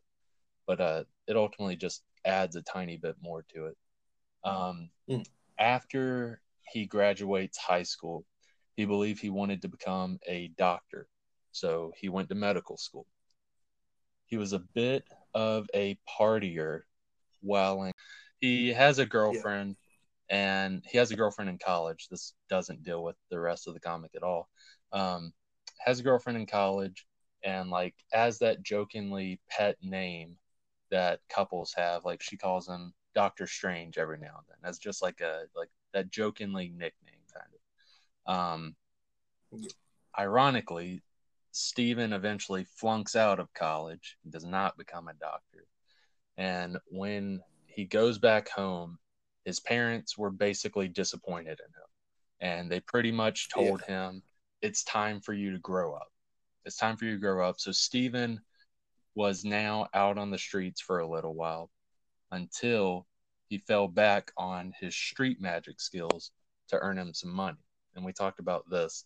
but 0.66 0.80
uh, 0.80 1.04
it 1.26 1.36
ultimately 1.36 1.76
just 1.76 2.02
adds 2.24 2.56
a 2.56 2.62
tiny 2.62 2.96
bit 2.96 3.16
more 3.22 3.44
to 3.54 3.66
it. 3.66 3.76
Um, 4.44 4.90
Mm. 5.10 5.24
After 5.58 6.40
he 6.72 6.86
graduates 6.86 7.58
high 7.58 7.82
school, 7.84 8.24
he 8.76 8.84
believed 8.86 9.20
he 9.20 9.30
wanted 9.30 9.62
to 9.62 9.68
become 9.68 10.18
a 10.26 10.48
doctor, 10.58 11.08
so 11.52 11.92
he 11.96 12.08
went 12.08 12.28
to 12.30 12.34
medical 12.34 12.76
school. 12.76 13.06
He 14.26 14.36
was 14.36 14.52
a 14.52 14.58
bit 14.58 15.04
of 15.34 15.68
a 15.74 15.98
partier 16.08 16.82
while 17.40 17.82
in. 17.84 17.92
He 18.44 18.74
has 18.74 18.98
a 18.98 19.06
girlfriend, 19.06 19.76
and 20.28 20.84
he 20.86 20.98
has 20.98 21.10
a 21.10 21.16
girlfriend 21.16 21.48
in 21.48 21.56
college. 21.56 22.08
This 22.10 22.34
doesn't 22.50 22.82
deal 22.82 23.02
with 23.02 23.16
the 23.30 23.40
rest 23.40 23.66
of 23.66 23.72
the 23.72 23.80
comic 23.80 24.10
at 24.14 24.22
all. 24.22 24.50
Um, 24.92 25.32
has 25.78 25.98
a 25.98 26.02
girlfriend 26.02 26.36
in 26.38 26.44
college, 26.44 27.06
and 27.42 27.70
like 27.70 27.94
as 28.12 28.38
that 28.40 28.62
jokingly 28.62 29.40
pet 29.48 29.76
name 29.82 30.36
that 30.90 31.20
couples 31.30 31.72
have, 31.74 32.04
like 32.04 32.22
she 32.22 32.36
calls 32.36 32.68
him 32.68 32.92
Doctor 33.14 33.46
Strange 33.46 33.96
every 33.96 34.18
now 34.18 34.36
and 34.36 34.46
then. 34.48 34.58
that's 34.62 34.76
just 34.76 35.00
like 35.00 35.22
a 35.22 35.44
like 35.56 35.70
that 35.94 36.10
jokingly 36.10 36.68
nickname 36.68 37.24
kind 37.32 37.50
of. 38.26 38.34
Um, 38.34 38.76
ironically, 40.18 41.02
Stephen 41.52 42.12
eventually 42.12 42.66
flunks 42.76 43.16
out 43.16 43.40
of 43.40 43.54
college 43.54 44.18
and 44.22 44.30
does 44.30 44.44
not 44.44 44.76
become 44.76 45.08
a 45.08 45.14
doctor. 45.14 45.66
And 46.36 46.76
when 46.90 47.40
he 47.74 47.84
goes 47.84 48.18
back 48.18 48.48
home, 48.48 48.98
his 49.44 49.60
parents 49.60 50.16
were 50.16 50.30
basically 50.30 50.88
disappointed 50.88 51.60
in 51.60 51.66
him. 51.66 51.88
And 52.40 52.70
they 52.70 52.80
pretty 52.80 53.12
much 53.12 53.48
told 53.48 53.82
yeah. 53.88 54.08
him, 54.08 54.22
it's 54.62 54.84
time 54.84 55.20
for 55.20 55.32
you 55.32 55.52
to 55.52 55.58
grow 55.58 55.94
up. 55.94 56.08
It's 56.64 56.76
time 56.76 56.96
for 56.96 57.04
you 57.04 57.12
to 57.12 57.20
grow 57.20 57.46
up. 57.46 57.60
So 57.60 57.72
Stephen 57.72 58.40
was 59.14 59.44
now 59.44 59.88
out 59.94 60.18
on 60.18 60.30
the 60.30 60.38
streets 60.38 60.80
for 60.80 60.98
a 60.98 61.08
little 61.08 61.34
while 61.34 61.70
until 62.30 63.06
he 63.48 63.58
fell 63.58 63.88
back 63.88 64.32
on 64.36 64.72
his 64.80 64.94
street 64.94 65.40
magic 65.40 65.80
skills 65.80 66.32
to 66.68 66.78
earn 66.78 66.98
him 66.98 67.12
some 67.12 67.30
money. 67.30 67.58
And 67.94 68.04
we 68.04 68.12
talked 68.12 68.40
about 68.40 68.68
this. 68.68 69.04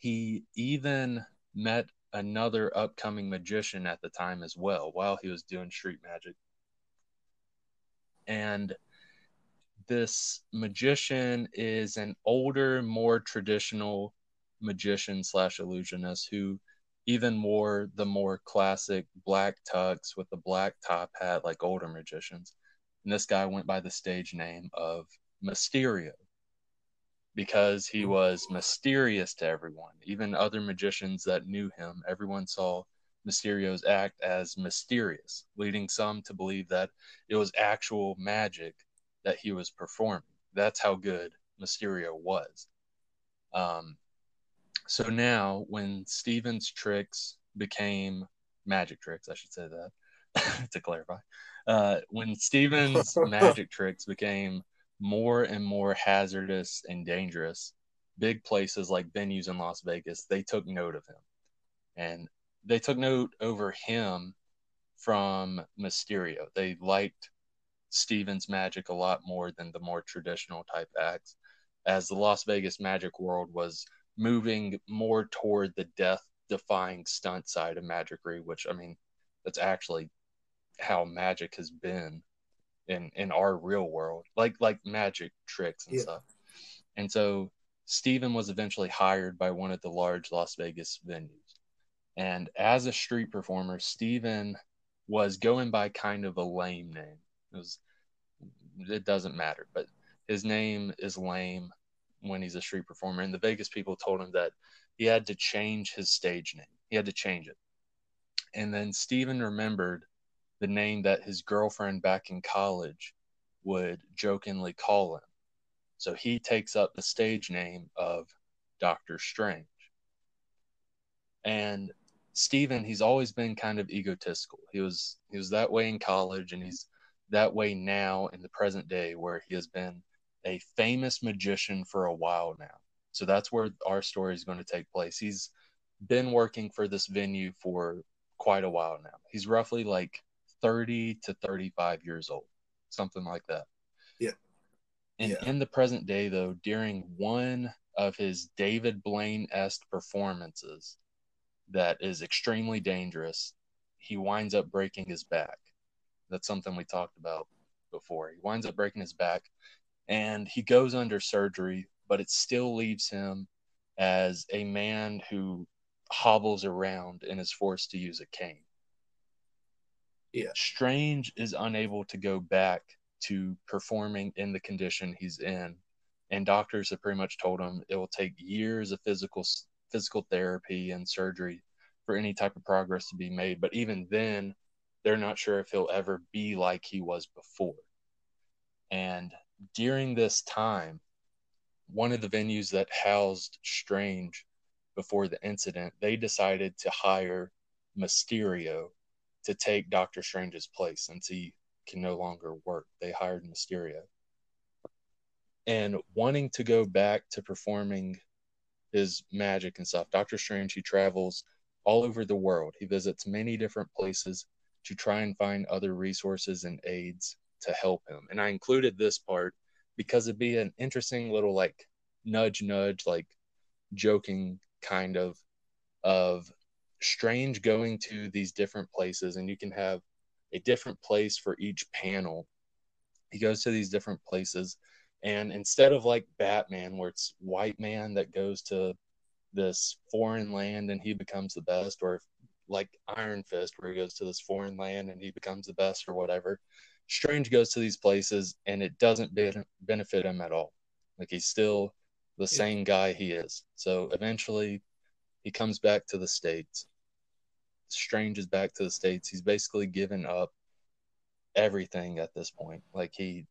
He 0.00 0.44
even 0.54 1.24
met 1.54 1.90
another 2.12 2.74
upcoming 2.76 3.28
magician 3.28 3.86
at 3.86 4.00
the 4.00 4.08
time 4.08 4.42
as 4.42 4.56
well 4.56 4.90
while 4.92 5.18
he 5.20 5.28
was 5.28 5.42
doing 5.42 5.70
street 5.70 5.98
magic. 6.02 6.34
And 8.28 8.76
this 9.88 10.42
magician 10.52 11.48
is 11.54 11.96
an 11.96 12.14
older, 12.24 12.82
more 12.82 13.20
traditional 13.20 14.14
magician 14.60 15.24
slash 15.24 15.58
illusionist 15.58 16.28
who 16.30 16.60
even 17.06 17.42
wore 17.42 17.88
the 17.94 18.04
more 18.04 18.38
classic 18.44 19.06
black 19.24 19.56
tux 19.64 20.14
with 20.16 20.28
the 20.28 20.36
black 20.36 20.74
top 20.86 21.10
hat 21.18 21.44
like 21.44 21.64
older 21.64 21.88
magicians. 21.88 22.52
And 23.04 23.12
this 23.12 23.24
guy 23.24 23.46
went 23.46 23.66
by 23.66 23.80
the 23.80 23.90
stage 23.90 24.34
name 24.34 24.68
of 24.74 25.06
Mysterio 25.42 26.12
because 27.34 27.86
he 27.86 28.02
hmm. 28.02 28.10
was 28.10 28.46
mysterious 28.50 29.32
to 29.34 29.46
everyone. 29.46 29.94
Even 30.04 30.34
other 30.34 30.60
magicians 30.60 31.24
that 31.24 31.46
knew 31.46 31.70
him, 31.78 32.02
everyone 32.06 32.46
saw 32.46 32.82
Mysterio's 33.26 33.84
act 33.84 34.20
as 34.22 34.56
mysterious, 34.56 35.44
leading 35.56 35.88
some 35.88 36.22
to 36.22 36.34
believe 36.34 36.68
that 36.68 36.90
it 37.28 37.36
was 37.36 37.52
actual 37.58 38.16
magic 38.18 38.74
that 39.24 39.38
he 39.38 39.52
was 39.52 39.70
performing. 39.70 40.22
That's 40.54 40.80
how 40.80 40.94
good 40.94 41.32
Mysterio 41.60 42.14
was. 42.14 42.66
Um, 43.52 43.96
so 44.86 45.04
now, 45.08 45.64
when 45.68 46.04
Steven's 46.06 46.70
tricks 46.70 47.36
became 47.56 48.26
magic 48.64 49.00
tricks, 49.00 49.28
I 49.28 49.34
should 49.34 49.52
say 49.52 49.68
that 49.68 50.70
to 50.72 50.80
clarify, 50.80 51.18
uh, 51.66 52.00
when 52.08 52.34
Steven's 52.34 53.16
magic 53.26 53.70
tricks 53.70 54.04
became 54.04 54.62
more 55.00 55.42
and 55.42 55.64
more 55.64 55.94
hazardous 55.94 56.82
and 56.88 57.04
dangerous, 57.04 57.74
big 58.18 58.42
places 58.44 58.90
like 58.90 59.12
venues 59.12 59.48
in 59.48 59.58
Las 59.58 59.82
Vegas, 59.82 60.24
they 60.24 60.42
took 60.42 60.66
note 60.66 60.94
of 60.94 61.06
him. 61.06 61.16
And 61.96 62.28
they 62.64 62.78
took 62.78 62.98
note 62.98 63.34
over 63.40 63.72
him 63.86 64.34
from 64.96 65.64
Mysterio. 65.78 66.46
They 66.54 66.76
liked 66.80 67.30
Steven's 67.90 68.48
magic 68.48 68.88
a 68.88 68.94
lot 68.94 69.20
more 69.24 69.50
than 69.50 69.72
the 69.72 69.80
more 69.80 70.02
traditional 70.02 70.64
type 70.64 70.90
acts, 71.00 71.36
as 71.86 72.08
the 72.08 72.14
Las 72.14 72.44
Vegas 72.44 72.80
magic 72.80 73.18
world 73.18 73.52
was 73.52 73.86
moving 74.16 74.78
more 74.88 75.28
toward 75.30 75.72
the 75.76 75.88
death 75.96 76.22
defying 76.48 77.06
stunt 77.06 77.48
side 77.48 77.78
of 77.78 77.84
magicry, 77.84 78.44
which 78.44 78.66
I 78.68 78.72
mean, 78.72 78.96
that's 79.44 79.58
actually 79.58 80.10
how 80.80 81.04
magic 81.04 81.54
has 81.56 81.70
been 81.70 82.22
in 82.88 83.10
in 83.14 83.32
our 83.32 83.56
real 83.56 83.88
world, 83.88 84.26
like 84.36 84.54
like 84.60 84.78
magic 84.84 85.32
tricks 85.46 85.86
and 85.86 85.96
yeah. 85.96 86.02
stuff. 86.02 86.22
And 86.96 87.10
so 87.10 87.50
Steven 87.86 88.34
was 88.34 88.50
eventually 88.50 88.88
hired 88.88 89.38
by 89.38 89.50
one 89.50 89.70
of 89.70 89.80
the 89.80 89.90
large 89.90 90.32
Las 90.32 90.56
Vegas 90.56 91.00
venues. 91.06 91.47
And 92.18 92.50
as 92.56 92.86
a 92.86 92.92
street 92.92 93.30
performer, 93.30 93.78
Steven 93.78 94.56
was 95.06 95.36
going 95.36 95.70
by 95.70 95.88
kind 95.88 96.24
of 96.24 96.36
a 96.36 96.42
lame 96.42 96.92
name. 96.92 97.18
It 97.52 97.56
was 97.56 97.78
it 98.88 99.04
doesn't 99.04 99.36
matter, 99.36 99.68
but 99.72 99.86
his 100.26 100.44
name 100.44 100.92
is 100.98 101.16
lame 101.16 101.70
when 102.20 102.42
he's 102.42 102.56
a 102.56 102.60
street 102.60 102.86
performer. 102.86 103.22
And 103.22 103.32
the 103.32 103.38
Vegas 103.38 103.68
people 103.68 103.94
told 103.94 104.20
him 104.20 104.32
that 104.32 104.52
he 104.96 105.04
had 105.04 105.28
to 105.28 105.34
change 105.36 105.94
his 105.94 106.10
stage 106.10 106.54
name. 106.56 106.66
He 106.90 106.96
had 106.96 107.06
to 107.06 107.12
change 107.12 107.46
it. 107.46 107.56
And 108.52 108.74
then 108.74 108.92
Steven 108.92 109.40
remembered 109.40 110.04
the 110.58 110.66
name 110.66 111.02
that 111.02 111.22
his 111.22 111.42
girlfriend 111.42 112.02
back 112.02 112.30
in 112.30 112.42
college 112.42 113.14
would 113.62 114.00
jokingly 114.16 114.72
call 114.72 115.14
him. 115.14 115.22
So 115.98 116.14
he 116.14 116.40
takes 116.40 116.74
up 116.74 116.94
the 116.94 117.02
stage 117.02 117.48
name 117.48 117.90
of 117.96 118.26
Doctor 118.80 119.20
Strange. 119.20 119.66
And 121.44 121.92
Steven, 122.38 122.84
he's 122.84 123.02
always 123.02 123.32
been 123.32 123.56
kind 123.56 123.80
of 123.80 123.90
egotistical. 123.90 124.60
He 124.70 124.80
was 124.80 125.16
he 125.28 125.36
was 125.36 125.50
that 125.50 125.72
way 125.72 125.88
in 125.88 125.98
college 125.98 126.52
and 126.52 126.62
he's 126.62 126.86
that 127.30 127.52
way 127.52 127.74
now 127.74 128.28
in 128.28 128.42
the 128.42 128.48
present 128.50 128.86
day 128.86 129.16
where 129.16 129.42
he 129.48 129.56
has 129.56 129.66
been 129.66 130.00
a 130.46 130.60
famous 130.76 131.20
magician 131.20 131.84
for 131.84 132.04
a 132.04 132.14
while 132.14 132.54
now. 132.60 132.76
So 133.10 133.24
that's 133.24 133.50
where 133.50 133.70
our 133.84 134.02
story 134.02 134.36
is 134.36 134.44
going 134.44 134.58
to 134.58 134.64
take 134.64 134.88
place. 134.92 135.18
He's 135.18 135.50
been 136.06 136.30
working 136.30 136.70
for 136.70 136.86
this 136.86 137.08
venue 137.08 137.50
for 137.60 138.02
quite 138.38 138.62
a 138.62 138.70
while 138.70 139.00
now. 139.02 139.18
He's 139.32 139.48
roughly 139.48 139.82
like 139.82 140.22
30 140.62 141.18
to 141.24 141.34
35 141.34 142.04
years 142.04 142.30
old, 142.30 142.46
something 142.88 143.24
like 143.24 143.42
that. 143.48 143.64
Yeah. 144.20 144.30
And 145.18 145.32
yeah. 145.32 145.44
in 145.44 145.58
the 145.58 145.66
present 145.66 146.06
day, 146.06 146.28
though, 146.28 146.54
during 146.62 147.02
one 147.16 147.74
of 147.96 148.14
his 148.14 148.48
David 148.56 149.02
Blaine 149.02 149.48
esque 149.50 149.82
performances 149.90 150.98
that 151.70 151.98
is 152.00 152.22
extremely 152.22 152.80
dangerous, 152.80 153.54
he 153.98 154.16
winds 154.16 154.54
up 154.54 154.70
breaking 154.70 155.06
his 155.06 155.24
back. 155.24 155.58
That's 156.30 156.46
something 156.46 156.76
we 156.76 156.84
talked 156.84 157.16
about 157.18 157.48
before. 157.90 158.30
He 158.30 158.36
winds 158.42 158.66
up 158.66 158.76
breaking 158.76 159.00
his 159.00 159.12
back 159.12 159.42
and 160.08 160.48
he 160.48 160.62
goes 160.62 160.94
under 160.94 161.20
surgery, 161.20 161.88
but 162.08 162.20
it 162.20 162.30
still 162.30 162.74
leaves 162.74 163.08
him 163.08 163.46
as 163.98 164.46
a 164.52 164.64
man 164.64 165.20
who 165.30 165.66
hobbles 166.10 166.64
around 166.64 167.24
and 167.28 167.40
is 167.40 167.52
forced 167.52 167.90
to 167.90 167.98
use 167.98 168.20
a 168.20 168.26
cane. 168.26 168.64
Yeah. 170.32 170.50
Strange 170.54 171.32
is 171.36 171.54
unable 171.58 172.04
to 172.06 172.16
go 172.16 172.40
back 172.40 172.82
to 173.20 173.56
performing 173.66 174.32
in 174.36 174.52
the 174.52 174.60
condition 174.60 175.16
he's 175.18 175.40
in. 175.40 175.76
And 176.30 176.44
doctors 176.44 176.90
have 176.90 177.00
pretty 177.00 177.18
much 177.18 177.38
told 177.38 177.60
him 177.60 177.82
it 177.88 177.96
will 177.96 178.08
take 178.08 178.34
years 178.36 178.92
of 178.92 179.00
physical 179.00 179.44
physical 179.90 180.26
therapy 180.30 180.90
and 180.90 181.08
surgery 181.08 181.62
for 182.06 182.16
any 182.16 182.34
type 182.34 182.56
of 182.56 182.64
progress 182.64 183.08
to 183.08 183.16
be 183.16 183.30
made. 183.30 183.60
But 183.60 183.74
even 183.74 184.08
then, 184.10 184.54
they're 185.04 185.16
not 185.16 185.38
sure 185.38 185.60
if 185.60 185.70
he'll 185.70 185.90
ever 185.92 186.22
be 186.32 186.56
like 186.56 186.84
he 186.84 187.00
was 187.00 187.26
before. 187.26 187.74
And 188.90 189.32
during 189.74 190.14
this 190.14 190.42
time, 190.42 191.00
one 191.90 192.12
of 192.12 192.20
the 192.20 192.28
venues 192.28 192.70
that 192.70 192.88
housed 192.90 193.58
Strange 193.62 194.46
before 194.96 195.28
the 195.28 195.38
incident, 195.42 195.92
they 196.00 196.16
decided 196.16 196.76
to 196.78 196.90
hire 196.90 197.52
Mysterio 197.98 198.88
to 199.44 199.54
take 199.54 199.90
Doctor 199.90 200.22
Strange's 200.22 200.66
place 200.66 201.02
since 201.06 201.26
he 201.26 201.54
can 201.86 202.02
no 202.02 202.16
longer 202.16 202.54
work. 202.64 202.86
They 203.00 203.12
hired 203.12 203.44
Mysterio. 203.44 204.02
And 205.66 205.96
wanting 206.14 206.50
to 206.50 206.64
go 206.64 206.84
back 206.84 207.22
to 207.32 207.42
performing 207.42 208.18
his 208.92 209.22
magic 209.32 209.78
and 209.78 209.86
stuff, 209.86 210.10
Doctor 210.10 210.38
Strange, 210.38 210.72
he 210.72 210.82
travels 210.82 211.44
all 211.84 212.04
over 212.04 212.24
the 212.24 212.36
world. 212.36 212.74
He 212.78 212.86
visits 212.86 213.26
many 213.26 213.56
different 213.56 213.88
places 213.96 214.46
to 214.84 214.94
try 214.94 215.20
and 215.20 215.36
find 215.36 215.66
other 215.66 215.94
resources 215.94 216.64
and 216.64 216.80
aids 216.86 217.36
to 217.62 217.72
help 217.72 218.02
him. 218.08 218.26
And 218.30 218.40
I 218.40 218.48
included 218.48 218.96
this 218.96 219.18
part 219.18 219.54
because 219.96 220.26
it'd 220.26 220.38
be 220.38 220.56
an 220.58 220.72
interesting 220.78 221.30
little 221.30 221.54
like 221.54 221.86
nudge 222.24 222.62
nudge 222.62 223.04
like 223.06 223.26
joking 223.94 224.58
kind 224.82 225.16
of 225.16 225.36
of 226.04 226.50
strange 227.00 227.62
going 227.62 227.98
to 227.98 228.30
these 228.30 228.52
different 228.52 228.90
places 228.92 229.36
and 229.36 229.48
you 229.48 229.56
can 229.56 229.70
have 229.70 230.00
a 230.52 230.58
different 230.60 231.00
place 231.02 231.36
for 231.36 231.56
each 231.58 231.90
panel. 231.92 232.46
He 233.30 233.38
goes 233.38 233.62
to 233.62 233.70
these 233.70 233.90
different 233.90 234.20
places 234.24 234.76
and 235.22 235.52
instead 235.52 235.92
of 235.92 236.04
like 236.04 236.26
Batman 236.38 236.96
where 236.96 237.08
it's 237.08 237.34
white 237.40 237.78
man 237.80 238.14
that 238.14 238.32
goes 238.32 238.62
to 238.62 238.94
this 239.52 239.96
foreign 240.10 240.52
land 240.52 240.90
and 240.90 241.00
he 241.00 241.12
becomes 241.12 241.54
the 241.54 241.62
best 241.62 241.98
or 242.02 242.20
like 242.68 242.88
Iron 243.08 243.42
Fist 243.42 243.74
where 243.78 243.90
he 243.90 243.96
goes 243.96 244.14
to 244.14 244.24
this 244.24 244.40
foreign 244.40 244.76
land 244.76 245.08
and 245.08 245.20
he 245.20 245.30
becomes 245.30 245.66
the 245.66 245.74
best 245.74 246.04
or 246.08 246.14
whatever 246.14 246.60
Strange 247.08 247.50
goes 247.50 247.70
to 247.70 247.80
these 247.80 247.96
places 247.96 248.54
and 248.66 248.82
it 248.82 248.98
doesn't 248.98 249.34
be- 249.34 249.52
benefit 249.80 250.26
him 250.26 250.40
at 250.40 250.52
all. 250.52 250.72
Like 251.18 251.28
he's 251.30 251.46
still 251.46 251.94
the 252.36 252.46
same 252.46 252.84
guy 252.84 253.12
he 253.12 253.32
is. 253.32 253.64
So 253.74 254.10
eventually 254.12 254.82
he 255.42 255.50
comes 255.50 255.78
back 255.78 256.06
to 256.08 256.18
the 256.18 256.28
States. 256.28 256.86
Strange 257.88 258.38
is 258.38 258.46
back 258.46 258.74
to 258.74 258.84
the 258.84 258.90
States. 258.90 259.28
He's 259.28 259.40
basically 259.40 259.86
given 259.86 260.26
up 260.26 260.52
everything 261.56 262.18
at 262.18 262.34
this 262.34 262.50
point. 262.50 262.82
Like 262.92 263.12
he 263.14 263.46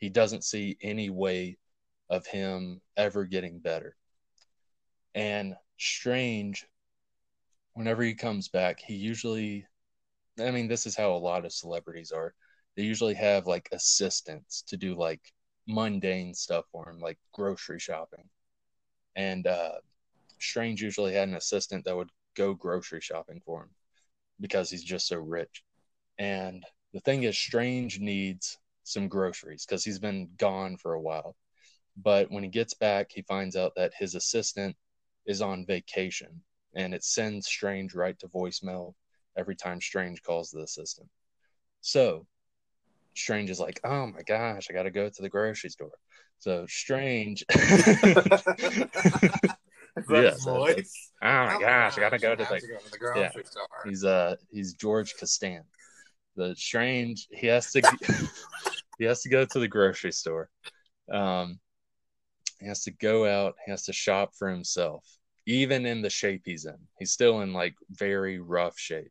he 0.00 0.08
doesn't 0.08 0.44
see 0.44 0.76
any 0.82 1.10
way 1.10 1.58
of 2.08 2.26
him 2.26 2.80
ever 2.96 3.24
getting 3.24 3.58
better. 3.58 3.96
And 5.14 5.54
Strange, 5.78 6.66
whenever 7.74 8.02
he 8.02 8.14
comes 8.14 8.48
back, 8.48 8.80
he 8.80 8.94
usually 8.94 9.66
I 10.38 10.50
mean, 10.50 10.68
this 10.68 10.86
is 10.86 10.96
how 10.96 11.12
a 11.12 11.18
lot 11.18 11.44
of 11.44 11.52
celebrities 11.52 12.12
are. 12.12 12.34
They 12.76 12.82
usually 12.82 13.14
have 13.14 13.46
like 13.46 13.68
assistants 13.72 14.62
to 14.68 14.76
do 14.76 14.94
like 14.94 15.20
mundane 15.66 16.34
stuff 16.34 16.64
for 16.72 16.86
them, 16.86 17.00
like 17.00 17.18
grocery 17.32 17.78
shopping. 17.78 18.28
And 19.16 19.46
uh, 19.46 19.78
Strange 20.38 20.82
usually 20.82 21.12
had 21.12 21.28
an 21.28 21.34
assistant 21.34 21.84
that 21.84 21.96
would 21.96 22.10
go 22.36 22.54
grocery 22.54 23.00
shopping 23.00 23.42
for 23.44 23.64
him 23.64 23.70
because 24.40 24.70
he's 24.70 24.84
just 24.84 25.08
so 25.08 25.18
rich. 25.18 25.62
And 26.18 26.64
the 26.92 27.00
thing 27.00 27.24
is, 27.24 27.36
Strange 27.36 28.00
needs 28.00 28.58
some 28.90 29.08
groceries 29.08 29.64
because 29.66 29.84
he's 29.84 29.98
been 29.98 30.28
gone 30.36 30.76
for 30.76 30.94
a 30.94 31.00
while. 31.00 31.36
But 31.96 32.30
when 32.30 32.42
he 32.42 32.48
gets 32.48 32.74
back, 32.74 33.10
he 33.10 33.22
finds 33.22 33.56
out 33.56 33.72
that 33.76 33.92
his 33.98 34.14
assistant 34.14 34.76
is 35.26 35.42
on 35.42 35.66
vacation 35.66 36.42
and 36.74 36.94
it 36.94 37.04
sends 37.04 37.46
Strange 37.46 37.94
right 37.94 38.18
to 38.20 38.28
voicemail 38.28 38.94
every 39.36 39.56
time 39.56 39.80
Strange 39.80 40.22
calls 40.22 40.50
the 40.50 40.60
assistant. 40.60 41.08
So 41.80 42.26
Strange 43.14 43.50
is 43.50 43.60
like, 43.60 43.80
oh 43.84 44.06
my 44.06 44.22
gosh, 44.22 44.66
I 44.70 44.72
got 44.72 44.84
to 44.84 44.90
go 44.90 45.08
to 45.08 45.22
the 45.22 45.28
grocery 45.28 45.70
store. 45.70 45.90
So 46.38 46.66
Strange. 46.68 47.44
yes, 50.08 50.44
voice. 50.44 51.12
Oh 51.22 51.26
my 51.26 51.54
oh 51.54 51.60
gosh, 51.60 51.98
I 51.98 52.00
got 52.00 52.10
to 52.10 52.18
go 52.18 52.34
to 52.34 52.44
the, 52.44 52.48
go 52.48 52.58
to 52.58 52.90
the 52.90 52.98
grocery 52.98 53.20
yeah. 53.22 53.50
store. 53.50 53.66
He's 53.84 54.04
uh 54.04 54.36
he's 54.50 54.74
George 54.74 55.14
Costanza. 55.18 55.66
The 56.36 56.54
Strange 56.56 57.28
he 57.30 57.46
has 57.48 57.72
to 57.72 57.82
he 59.00 59.06
has 59.06 59.22
to 59.22 59.28
go 59.28 59.44
to 59.44 59.58
the 59.58 59.66
grocery 59.66 60.12
store. 60.12 60.48
Um, 61.10 61.58
he 62.60 62.68
has 62.68 62.84
to 62.84 62.92
go 62.92 63.26
out. 63.26 63.56
He 63.64 63.72
has 63.72 63.82
to 63.86 63.92
shop 63.92 64.34
for 64.38 64.48
himself, 64.48 65.04
even 65.46 65.86
in 65.86 66.02
the 66.02 66.10
shape 66.10 66.42
he's 66.44 66.66
in. 66.66 66.78
He's 66.98 67.10
still 67.10 67.40
in 67.40 67.52
like 67.52 67.74
very 67.90 68.38
rough 68.38 68.78
shape 68.78 69.10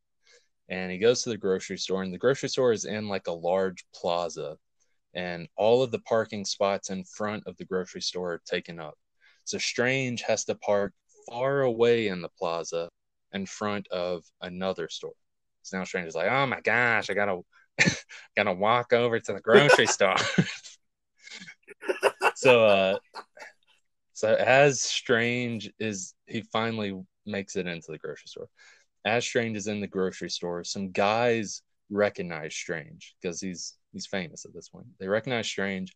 and 0.69 0.91
he 0.91 0.97
goes 0.97 1.23
to 1.23 1.29
the 1.29 1.37
grocery 1.37 1.77
store 1.77 2.03
and 2.03 2.13
the 2.13 2.17
grocery 2.17 2.49
store 2.49 2.71
is 2.71 2.85
in 2.85 3.07
like 3.07 3.27
a 3.27 3.31
large 3.31 3.85
plaza 3.93 4.55
and 5.15 5.47
all 5.57 5.81
of 5.81 5.91
the 5.91 5.99
parking 5.99 6.45
spots 6.45 6.91
in 6.91 7.03
front 7.03 7.43
of 7.47 7.57
the 7.57 7.65
grocery 7.65 8.01
store 8.01 8.33
are 8.33 8.41
taken 8.45 8.79
up 8.79 8.95
so 9.43 9.57
strange 9.57 10.21
has 10.21 10.45
to 10.45 10.55
park 10.55 10.93
far 11.27 11.61
away 11.61 12.07
in 12.07 12.21
the 12.21 12.29
plaza 12.37 12.87
in 13.33 13.45
front 13.45 13.87
of 13.87 14.23
another 14.41 14.87
store 14.89 15.13
so 15.63 15.77
now 15.77 15.83
strange 15.83 16.07
is 16.07 16.15
like 16.15 16.31
oh 16.31 16.45
my 16.45 16.61
gosh 16.61 17.09
i 17.09 17.13
gotta 17.13 17.39
gotta 18.35 18.53
walk 18.53 18.93
over 18.93 19.19
to 19.19 19.33
the 19.33 19.41
grocery 19.41 19.85
store 19.87 20.15
so 22.35 22.65
uh 22.65 22.97
so 24.13 24.33
as 24.33 24.81
strange 24.81 25.71
is 25.79 26.13
he 26.27 26.41
finally 26.41 26.99
makes 27.25 27.55
it 27.55 27.67
into 27.67 27.91
the 27.91 27.97
grocery 27.97 28.27
store 28.27 28.49
as 29.05 29.25
Strange 29.25 29.57
is 29.57 29.67
in 29.67 29.79
the 29.79 29.87
grocery 29.87 30.29
store, 30.29 30.63
some 30.63 30.91
guys 30.91 31.61
recognize 31.89 32.53
Strange 32.53 33.15
because 33.21 33.39
he's 33.41 33.77
he's 33.93 34.05
famous 34.05 34.45
at 34.45 34.53
this 34.53 34.69
point. 34.69 34.87
They 34.99 35.07
recognize 35.07 35.47
Strange 35.47 35.95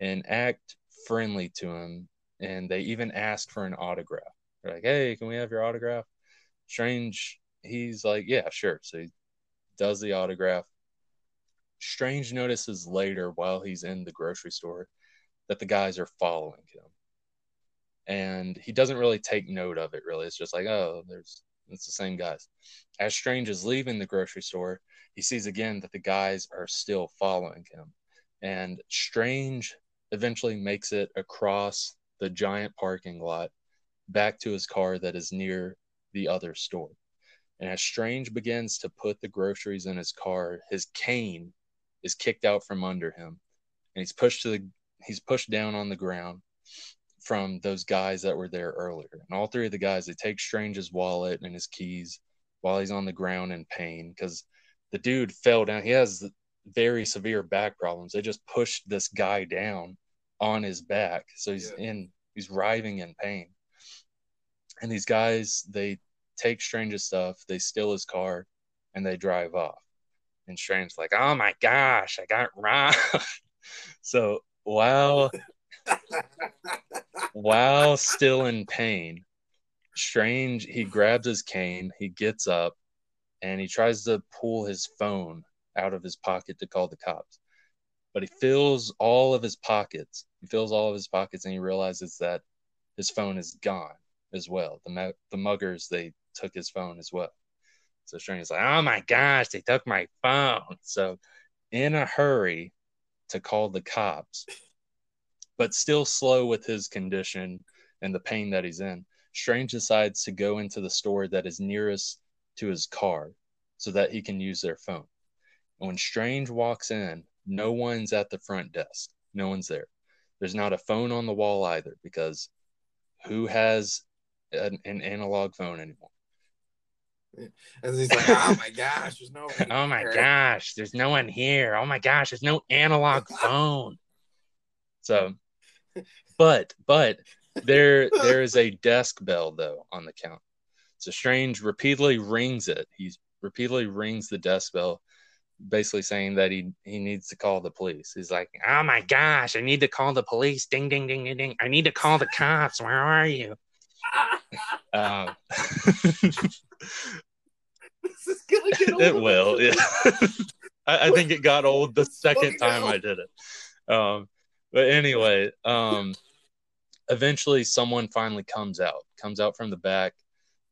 and 0.00 0.24
act 0.28 0.76
friendly 1.06 1.50
to 1.56 1.68
him, 1.70 2.08
and 2.40 2.68
they 2.68 2.80
even 2.80 3.10
ask 3.12 3.50
for 3.50 3.66
an 3.66 3.74
autograph. 3.74 4.22
They're 4.62 4.74
like, 4.74 4.84
"Hey, 4.84 5.16
can 5.16 5.28
we 5.28 5.36
have 5.36 5.50
your 5.50 5.64
autograph?" 5.64 6.04
Strange, 6.68 7.40
he's 7.62 8.04
like, 8.04 8.24
"Yeah, 8.26 8.48
sure." 8.50 8.80
So 8.82 9.00
he 9.00 9.08
does 9.78 10.00
the 10.00 10.12
autograph. 10.12 10.66
Strange 11.84 12.32
notices 12.32 12.86
later 12.86 13.30
while 13.32 13.60
he's 13.60 13.84
in 13.84 14.04
the 14.04 14.12
grocery 14.12 14.50
store 14.50 14.88
that 15.48 15.58
the 15.58 15.66
guys 15.66 15.98
are 15.98 16.08
following 16.18 16.64
him. 16.72 16.84
And 18.06 18.56
he 18.56 18.72
doesn't 18.72 18.96
really 18.98 19.18
take 19.18 19.48
note 19.48 19.78
of 19.78 19.94
it, 19.94 20.02
really. 20.06 20.26
It's 20.26 20.36
just 20.36 20.54
like, 20.54 20.66
oh, 20.66 21.04
there's 21.08 21.42
it's 21.68 21.86
the 21.86 21.92
same 21.92 22.16
guys. 22.16 22.48
As 23.00 23.14
Strange 23.14 23.48
is 23.48 23.64
leaving 23.64 23.98
the 23.98 24.06
grocery 24.06 24.42
store, 24.42 24.80
he 25.14 25.22
sees 25.22 25.46
again 25.46 25.80
that 25.80 25.92
the 25.92 25.98
guys 25.98 26.48
are 26.52 26.66
still 26.66 27.10
following 27.18 27.64
him. 27.70 27.92
And 28.42 28.82
Strange 28.90 29.74
eventually 30.12 30.56
makes 30.56 30.92
it 30.92 31.10
across 31.16 31.96
the 32.20 32.28
giant 32.28 32.76
parking 32.76 33.20
lot 33.20 33.50
back 34.08 34.38
to 34.40 34.50
his 34.50 34.66
car 34.66 34.98
that 34.98 35.16
is 35.16 35.32
near 35.32 35.76
the 36.12 36.28
other 36.28 36.54
store. 36.54 36.90
And 37.60 37.70
as 37.70 37.80
Strange 37.80 38.34
begins 38.34 38.78
to 38.78 38.90
put 38.90 39.20
the 39.20 39.28
groceries 39.28 39.86
in 39.86 39.96
his 39.96 40.12
car, 40.12 40.60
his 40.70 40.86
cane 40.86 41.52
is 42.04 42.14
kicked 42.14 42.44
out 42.44 42.64
from 42.64 42.84
under 42.84 43.10
him 43.10 43.40
and 43.94 44.00
he's 44.00 44.12
pushed 44.12 44.42
to 44.42 44.50
the 44.50 44.66
he's 45.04 45.20
pushed 45.20 45.50
down 45.50 45.74
on 45.74 45.88
the 45.88 45.96
ground 45.96 46.40
from 47.20 47.58
those 47.60 47.84
guys 47.84 48.22
that 48.22 48.36
were 48.36 48.48
there 48.48 48.70
earlier. 48.70 49.08
And 49.12 49.38
all 49.38 49.46
three 49.46 49.66
of 49.66 49.72
the 49.72 49.78
guys, 49.78 50.06
they 50.06 50.14
take 50.14 50.38
Strange's 50.38 50.92
wallet 50.92 51.40
and 51.42 51.54
his 51.54 51.66
keys 51.66 52.20
while 52.60 52.78
he's 52.78 52.90
on 52.90 53.04
the 53.04 53.12
ground 53.12 53.52
in 53.52 53.64
pain 53.66 54.12
because 54.14 54.44
the 54.92 54.98
dude 54.98 55.32
fell 55.32 55.64
down. 55.64 55.82
He 55.82 55.90
has 55.90 56.28
very 56.66 57.04
severe 57.04 57.42
back 57.42 57.78
problems. 57.78 58.12
They 58.12 58.22
just 58.22 58.46
pushed 58.46 58.88
this 58.88 59.08
guy 59.08 59.44
down 59.44 59.96
on 60.40 60.62
his 60.62 60.82
back. 60.82 61.24
So 61.36 61.52
he's 61.52 61.72
yeah. 61.78 61.90
in, 61.90 62.10
he's 62.34 62.50
writhing 62.50 62.98
in 62.98 63.14
pain. 63.20 63.48
And 64.82 64.90
these 64.90 65.06
guys, 65.06 65.64
they 65.70 65.98
take 66.36 66.60
Strange's 66.60 67.04
stuff, 67.04 67.36
they 67.48 67.58
steal 67.58 67.92
his 67.92 68.04
car, 68.04 68.46
and 68.94 69.06
they 69.06 69.16
drive 69.16 69.54
off. 69.54 69.83
And 70.46 70.58
Strange's 70.58 70.98
like, 70.98 71.12
oh 71.16 71.34
my 71.34 71.54
gosh, 71.60 72.18
I 72.20 72.26
got 72.26 72.50
robbed. 72.56 72.96
so 74.02 74.40
while 74.64 75.30
while 77.32 77.96
still 77.96 78.46
in 78.46 78.66
pain, 78.66 79.24
Strange, 79.96 80.64
he 80.64 80.84
grabs 80.84 81.26
his 81.26 81.42
cane, 81.42 81.90
he 81.98 82.08
gets 82.08 82.46
up, 82.46 82.74
and 83.42 83.60
he 83.60 83.68
tries 83.68 84.04
to 84.04 84.22
pull 84.40 84.64
his 84.64 84.88
phone 84.98 85.44
out 85.76 85.94
of 85.94 86.02
his 86.02 86.16
pocket 86.16 86.58
to 86.58 86.66
call 86.66 86.88
the 86.88 86.96
cops. 86.96 87.38
But 88.12 88.22
he 88.22 88.28
fills 88.40 88.94
all 88.98 89.34
of 89.34 89.42
his 89.42 89.56
pockets. 89.56 90.26
He 90.40 90.46
fills 90.46 90.72
all 90.72 90.88
of 90.88 90.94
his 90.94 91.08
pockets, 91.08 91.44
and 91.44 91.52
he 91.52 91.58
realizes 91.58 92.16
that 92.18 92.42
his 92.96 93.10
phone 93.10 93.38
is 93.38 93.56
gone 93.62 93.94
as 94.32 94.48
well. 94.48 94.80
The 94.84 95.14
the 95.30 95.36
muggers 95.36 95.88
they 95.88 96.12
took 96.34 96.52
his 96.54 96.70
phone 96.70 96.98
as 96.98 97.10
well. 97.12 97.32
So 98.06 98.18
Strange 98.18 98.42
is 98.42 98.50
like, 98.50 98.60
"Oh 98.62 98.82
my 98.82 99.00
gosh, 99.00 99.48
they 99.48 99.60
took 99.60 99.86
my 99.86 100.08
phone!" 100.22 100.76
So, 100.82 101.18
in 101.70 101.94
a 101.94 102.06
hurry 102.06 102.72
to 103.30 103.40
call 103.40 103.70
the 103.70 103.82
cops, 103.82 104.46
but 105.56 105.74
still 105.74 106.04
slow 106.04 106.46
with 106.46 106.66
his 106.66 106.88
condition 106.88 107.64
and 108.02 108.14
the 108.14 108.20
pain 108.20 108.50
that 108.50 108.64
he's 108.64 108.80
in. 108.80 109.04
Strange 109.32 109.72
decides 109.72 110.22
to 110.24 110.32
go 110.32 110.58
into 110.58 110.80
the 110.80 110.90
store 110.90 111.26
that 111.28 111.46
is 111.46 111.58
nearest 111.60 112.20
to 112.56 112.68
his 112.68 112.86
car 112.86 113.32
so 113.78 113.90
that 113.90 114.12
he 114.12 114.22
can 114.22 114.40
use 114.40 114.60
their 114.60 114.76
phone. 114.76 115.06
And 115.80 115.88
when 115.88 115.98
Strange 115.98 116.50
walks 116.50 116.90
in, 116.90 117.24
no 117.46 117.72
one's 117.72 118.12
at 118.12 118.30
the 118.30 118.38
front 118.38 118.72
desk. 118.72 119.10
No 119.32 119.48
one's 119.48 119.68
there. 119.68 119.86
There's 120.38 120.54
not 120.54 120.72
a 120.72 120.78
phone 120.78 121.10
on 121.12 121.26
the 121.26 121.32
wall 121.34 121.64
either 121.64 121.96
because 122.02 122.48
who 123.26 123.46
has 123.46 124.02
an, 124.52 124.78
an 124.84 125.02
analog 125.02 125.54
phone 125.54 125.80
anymore? 125.80 126.10
And 127.82 127.94
he's 127.96 128.10
like, 128.10 128.28
"Oh 128.28 128.56
my 128.58 128.70
gosh, 128.70 129.18
there's 129.18 129.32
no." 129.32 129.48
oh 129.70 129.86
my 129.86 130.04
gosh, 130.04 130.74
there's 130.74 130.94
no 130.94 131.10
one 131.10 131.28
here. 131.28 131.74
Oh 131.74 131.86
my 131.86 131.98
gosh, 131.98 132.30
there's 132.30 132.42
no 132.42 132.62
analog 132.70 133.26
phone. 133.40 133.98
So 135.02 135.34
but 136.38 136.74
but 136.86 137.18
there 137.54 138.10
there 138.22 138.42
is 138.42 138.56
a 138.56 138.70
desk 138.70 139.24
bell 139.24 139.52
though 139.52 139.86
on 139.92 140.04
the 140.04 140.12
count. 140.12 140.40
So 140.98 141.10
Strange 141.10 141.60
repeatedly 141.62 142.18
rings 142.18 142.68
it. 142.68 142.88
He 142.96 143.12
repeatedly 143.42 143.86
rings 143.86 144.28
the 144.28 144.38
desk 144.38 144.72
bell, 144.72 145.02
basically 145.68 146.02
saying 146.02 146.36
that 146.36 146.50
he 146.50 146.72
he 146.84 146.98
needs 146.98 147.28
to 147.28 147.36
call 147.36 147.60
the 147.60 147.70
police. 147.70 148.12
He's 148.14 148.30
like, 148.30 148.48
"Oh 148.66 148.82
my 148.82 149.02
gosh, 149.02 149.56
I 149.56 149.60
need 149.60 149.80
to 149.80 149.88
call 149.88 150.12
the 150.12 150.22
police! 150.22 150.66
Ding 150.66 150.88
ding 150.88 151.06
ding 151.06 151.24
ding 151.24 151.36
ding! 151.36 151.56
I 151.60 151.68
need 151.68 151.84
to 151.84 151.92
call 151.92 152.18
the 152.18 152.26
cops. 152.26 152.80
Where 152.80 152.92
are 152.92 153.26
you?" 153.26 153.56
um, 154.92 155.30
this 158.02 158.26
is 158.26 158.42
gonna 158.42 158.70
get 158.78 158.92
old. 158.92 159.02
It 159.02 159.14
will. 159.14 159.60
Yeah. 159.60 159.74
I, 160.86 161.08
I, 161.08 161.10
think 161.10 161.30
it 161.30 161.42
got 161.42 161.64
old 161.64 161.94
the 161.94 162.04
second 162.04 162.58
time 162.58 162.84
I 162.84 162.98
did 162.98 163.18
it. 163.18 163.92
Um, 163.92 164.28
but 164.72 164.88
anyway, 164.88 165.50
um, 165.64 166.14
eventually 167.08 167.64
someone 167.64 168.08
finally 168.08 168.44
comes 168.44 168.80
out, 168.80 169.04
comes 169.20 169.40
out 169.40 169.56
from 169.56 169.70
the 169.70 169.76
back 169.76 170.12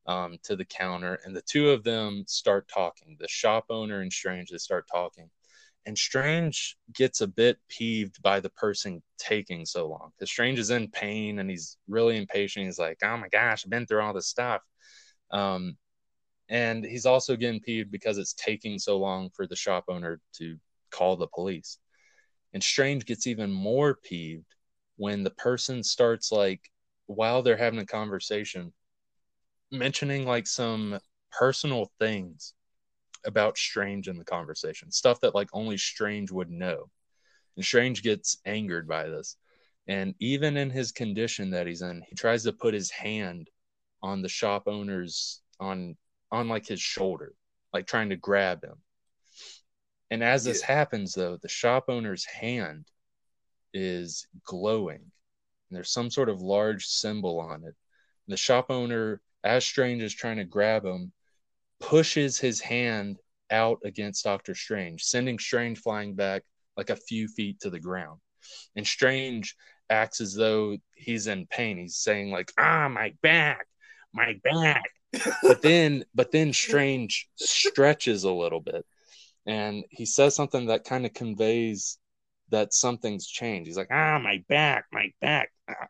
um, 0.07 0.37
to 0.44 0.57
the 0.57 0.64
counter, 0.64 1.18
and 1.25 1.35
the 1.35 1.42
two 1.42 1.70
of 1.70 1.85
them 1.85 2.25
start 2.27 2.68
talking. 2.68 3.16
The 3.18 3.29
shop 3.29 3.66
owner 3.70 4.01
and 4.01 4.12
Strange 4.12 4.51
they 4.51 4.59
start 4.59 4.87
talking, 4.92 5.31
and 5.87 5.96
Strange 5.96 6.77
gets 6.92 7.20
a 7.20 7.27
bit 7.27 7.59
peeved 7.68 8.20
by 8.22 8.40
the 8.40 8.51
person 8.51 9.03
taking 9.18 9.64
so 9.64 9.88
long 9.88 10.11
because 10.16 10.31
Strange 10.31 10.59
is 10.59 10.70
in 10.70 10.88
pain 10.88 11.38
and 11.38 11.48
he's 11.48 11.77
really 11.88 12.16
impatient. 12.16 12.66
He's 12.66 12.79
like, 12.79 12.98
"Oh 13.03 13.16
my 13.16 13.29
gosh, 13.29 13.64
I've 13.64 13.70
been 13.70 13.87
through 13.87 14.03
all 14.03 14.12
this 14.12 14.29
stuff." 14.29 14.62
Um, 15.31 15.77
and 16.53 16.85
he's 16.85 17.07
also 17.07 17.35
getting 17.35 17.61
peeved 17.61 17.91
because 17.91 18.19
it's 18.19 18.35
taking 18.35 18.79
so 18.79 18.99
long 18.99 19.31
for 19.35 19.47
the 19.47 19.57
shop 19.57 19.85
owner 19.88 20.21
to 20.35 20.59
call 20.91 21.17
the 21.17 21.27
police. 21.29 21.79
And 22.53 22.62
Strange 22.62 23.07
gets 23.07 23.27
even 23.27 23.51
more 23.51 23.95
peeved 23.95 24.55
when 24.97 25.25
the 25.25 25.31
person 25.31 25.83
starts 25.83 26.31
like 26.31 26.61
while 27.07 27.43
they're 27.43 27.57
having 27.57 27.81
a 27.81 27.87
conversation 27.87 28.71
mentioning 29.71 30.27
like 30.27 30.47
some 30.47 30.99
personal 31.31 31.91
things 31.99 32.53
about 33.25 33.57
Strange 33.57 34.09
in 34.09 34.19
the 34.19 34.25
conversation, 34.25 34.93
stuff 34.93 35.21
that 35.21 35.35
like 35.35 35.49
only 35.55 35.79
Strange 35.79 36.31
would 36.31 36.51
know. 36.51 36.91
And 37.57 37.65
Strange 37.65 38.03
gets 38.03 38.37
angered 38.45 38.87
by 38.87 39.09
this. 39.09 39.38
And 39.88 40.15
even 40.19 40.59
in 40.59 40.69
his 40.69 40.93
condition 40.93 41.49
that 41.53 41.67
he's 41.67 41.81
in, 41.81 42.03
he 42.07 42.15
tries 42.15 42.45
to 42.45 42.53
put 42.53 42.75
his 42.75 42.91
hand 42.91 43.49
on 44.03 44.21
the 44.21 44.29
shop 44.29 44.65
owner's 44.67 45.41
on 45.59 45.97
on 46.33 46.49
like 46.49 46.66
his 46.66 46.81
shoulder, 46.81 47.35
like 47.73 47.87
trying 47.87 48.09
to 48.09 48.16
grab 48.16 48.64
him. 48.64 48.77
And 50.11 50.25
as 50.25 50.45
this 50.45 50.62
happens 50.62 51.14
though, 51.14 51.37
the 51.37 51.49
shop 51.49 51.85
owner's 51.88 52.25
hand 52.25 52.87
is 53.73 54.27
glowing. 54.45 55.01
And 55.01 55.77
there's 55.77 55.92
some 55.92 56.11
sort 56.11 56.29
of 56.29 56.40
large 56.40 56.87
symbol 56.87 57.38
on 57.38 57.62
it. 57.62 57.77
And 58.27 58.33
The 58.33 58.37
shop 58.37 58.66
owner, 58.71 59.21
as 59.45 59.64
Strange 59.64 60.03
is 60.03 60.14
trying 60.14 60.38
to 60.38 60.45
grab 60.45 60.85
him, 60.85 61.12
pushes 61.81 62.38
his 62.38 62.61
hand 62.61 63.18
out 63.51 63.79
against 63.85 64.25
Doctor 64.25 64.55
Strange, 64.55 65.03
sending 65.03 65.38
Strange 65.38 65.79
flying 65.79 66.14
back 66.14 66.42
like 66.77 66.90
a 66.90 66.97
few 66.97 67.29
feet 67.29 67.61
to 67.61 67.71
the 67.71 67.81
ground. 67.81 68.21
And 68.77 68.87
Strange 68.87 69.55
acts 69.90 70.21
as 70.21 70.35
though 70.35 70.79
he's 70.95 71.27
in 71.27 71.47
pain. 71.47 71.79
He's 71.79 71.97
saying 71.97 72.31
like, 72.31 72.53
"Ah, 72.59 72.88
my 72.88 73.14
back, 73.23 73.66
my 74.12 74.35
back." 74.42 74.90
But 75.42 75.62
then, 75.62 76.05
but 76.14 76.33
then 76.33 76.53
Strange 76.53 77.29
stretches 77.37 78.25
a 78.25 78.33
little 78.33 78.61
bit, 78.61 78.85
and 79.46 79.85
he 79.90 80.07
says 80.07 80.35
something 80.35 80.66
that 80.66 80.85
kind 80.85 81.07
of 81.07 81.12
conveys 81.14 81.98
that 82.51 82.72
something's 82.72 83.27
changed. 83.27 83.66
He's 83.66 83.77
like, 83.77 83.90
"Ah, 83.90 84.18
my 84.18 84.42
back, 84.48 84.87
my 84.92 85.12
back, 85.20 85.51
ah, 85.68 85.88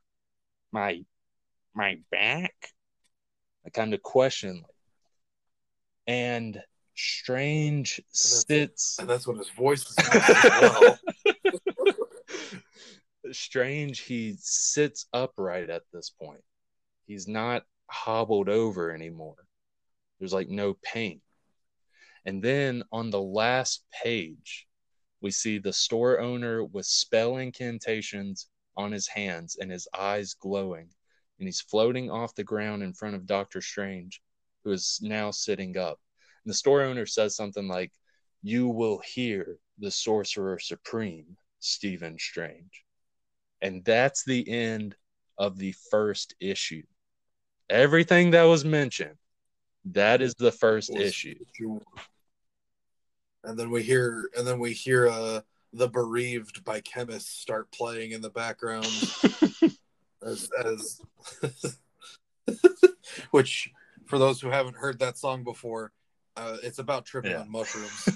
my 0.73 1.05
my 1.75 1.99
back." 2.11 2.55
I 3.65 3.71
kind 3.71 3.95
of 3.95 4.03
question, 4.03 4.65
and 6.07 6.61
Strange 6.95 8.01
sits. 8.11 8.99
And 8.99 9.09
that's 9.09 9.27
when 9.27 9.39
his 9.39 9.51
voice 9.51 9.89
is 9.89 9.97
well. 10.55 10.99
Strange, 13.33 14.01
he 14.01 14.35
sits 14.39 15.07
upright 15.13 15.71
at 15.71 15.83
this 15.93 16.11
point. 16.11 16.43
He's 17.07 17.27
not 17.29 17.65
hobbled 17.93 18.49
over 18.49 18.91
anymore. 18.91 19.37
There's 20.19 20.33
like 20.33 20.49
no 20.49 20.75
pain. 20.83 21.21
And 22.25 22.43
then 22.43 22.83
on 22.93 23.11
the 23.11 23.21
last 23.21 23.85
page, 24.03 24.67
we 25.21 25.31
see 25.31 25.59
the 25.59 25.73
store 25.73 26.21
owner 26.21 26.65
with 26.65 26.87
spell 26.87 27.37
incantations 27.37 28.49
on 28.77 28.93
his 28.93 29.09
hands 29.09 29.57
and 29.61 29.71
his 29.71 29.89
eyes 29.97 30.35
glowing. 30.35 30.89
And 31.39 31.49
he's 31.49 31.61
floating 31.61 32.11
off 32.11 32.35
the 32.35 32.45
ground 32.45 32.83
in 32.83 32.95
front 32.95 33.17
of 33.17 33.27
Doctor 33.27 33.61
Strange, 33.61 34.23
who 34.65 34.73
is 34.73 35.01
now 35.03 35.31
sitting 35.31 35.77
up. 35.77 35.99
And 36.45 36.51
the 36.51 36.57
store 36.57 36.83
owner 36.83 37.07
says 37.07 37.37
something 37.37 37.69
like, 37.69 37.93
You 38.43 38.69
will 38.69 38.99
hear 38.99 39.59
the 39.79 39.91
Sorcerer 39.91 40.59
Supreme, 40.59 41.37
Stephen 41.59 42.19
Strange. 42.19 42.85
And 43.61 43.85
that's 43.85 44.25
the 44.25 44.49
end 44.49 44.97
of 45.39 45.59
the 45.59 45.75
first 45.91 46.35
issue. 46.41 46.83
Everything 47.71 48.33
that 48.33 48.45
was 48.45 48.65
mentioned, 48.65 49.17
that 49.87 50.21
is 50.23 50.35
the 50.35 50.53
first 50.53 50.91
issue. 50.95 51.35
And 53.45 53.59
then 53.59 53.71
we 53.71 53.83
hear, 53.83 54.29
and 54.37 54.47
then 54.47 54.59
we 54.59 54.73
hear, 54.73 55.09
uh, 55.09 55.41
the 55.73 55.89
bereaved 55.89 56.65
by 56.65 56.81
chemists 56.81 57.31
start 57.31 57.71
playing 57.73 58.13
in 58.13 58.21
the 58.21 58.31
background 58.31 58.85
as, 60.23 60.51
as 60.65 61.01
which 63.31 63.71
for 64.07 64.19
those 64.19 64.41
who 64.41 64.49
haven't 64.49 64.77
heard 64.77 64.99
that 64.99 65.17
song 65.17 65.45
before, 65.45 65.93
uh, 66.37 66.59
it's 66.63 66.79
about 66.79 67.07
tripping 67.07 67.31
Yeah. 67.31 67.41
on 67.41 67.51
mushrooms. 67.51 68.09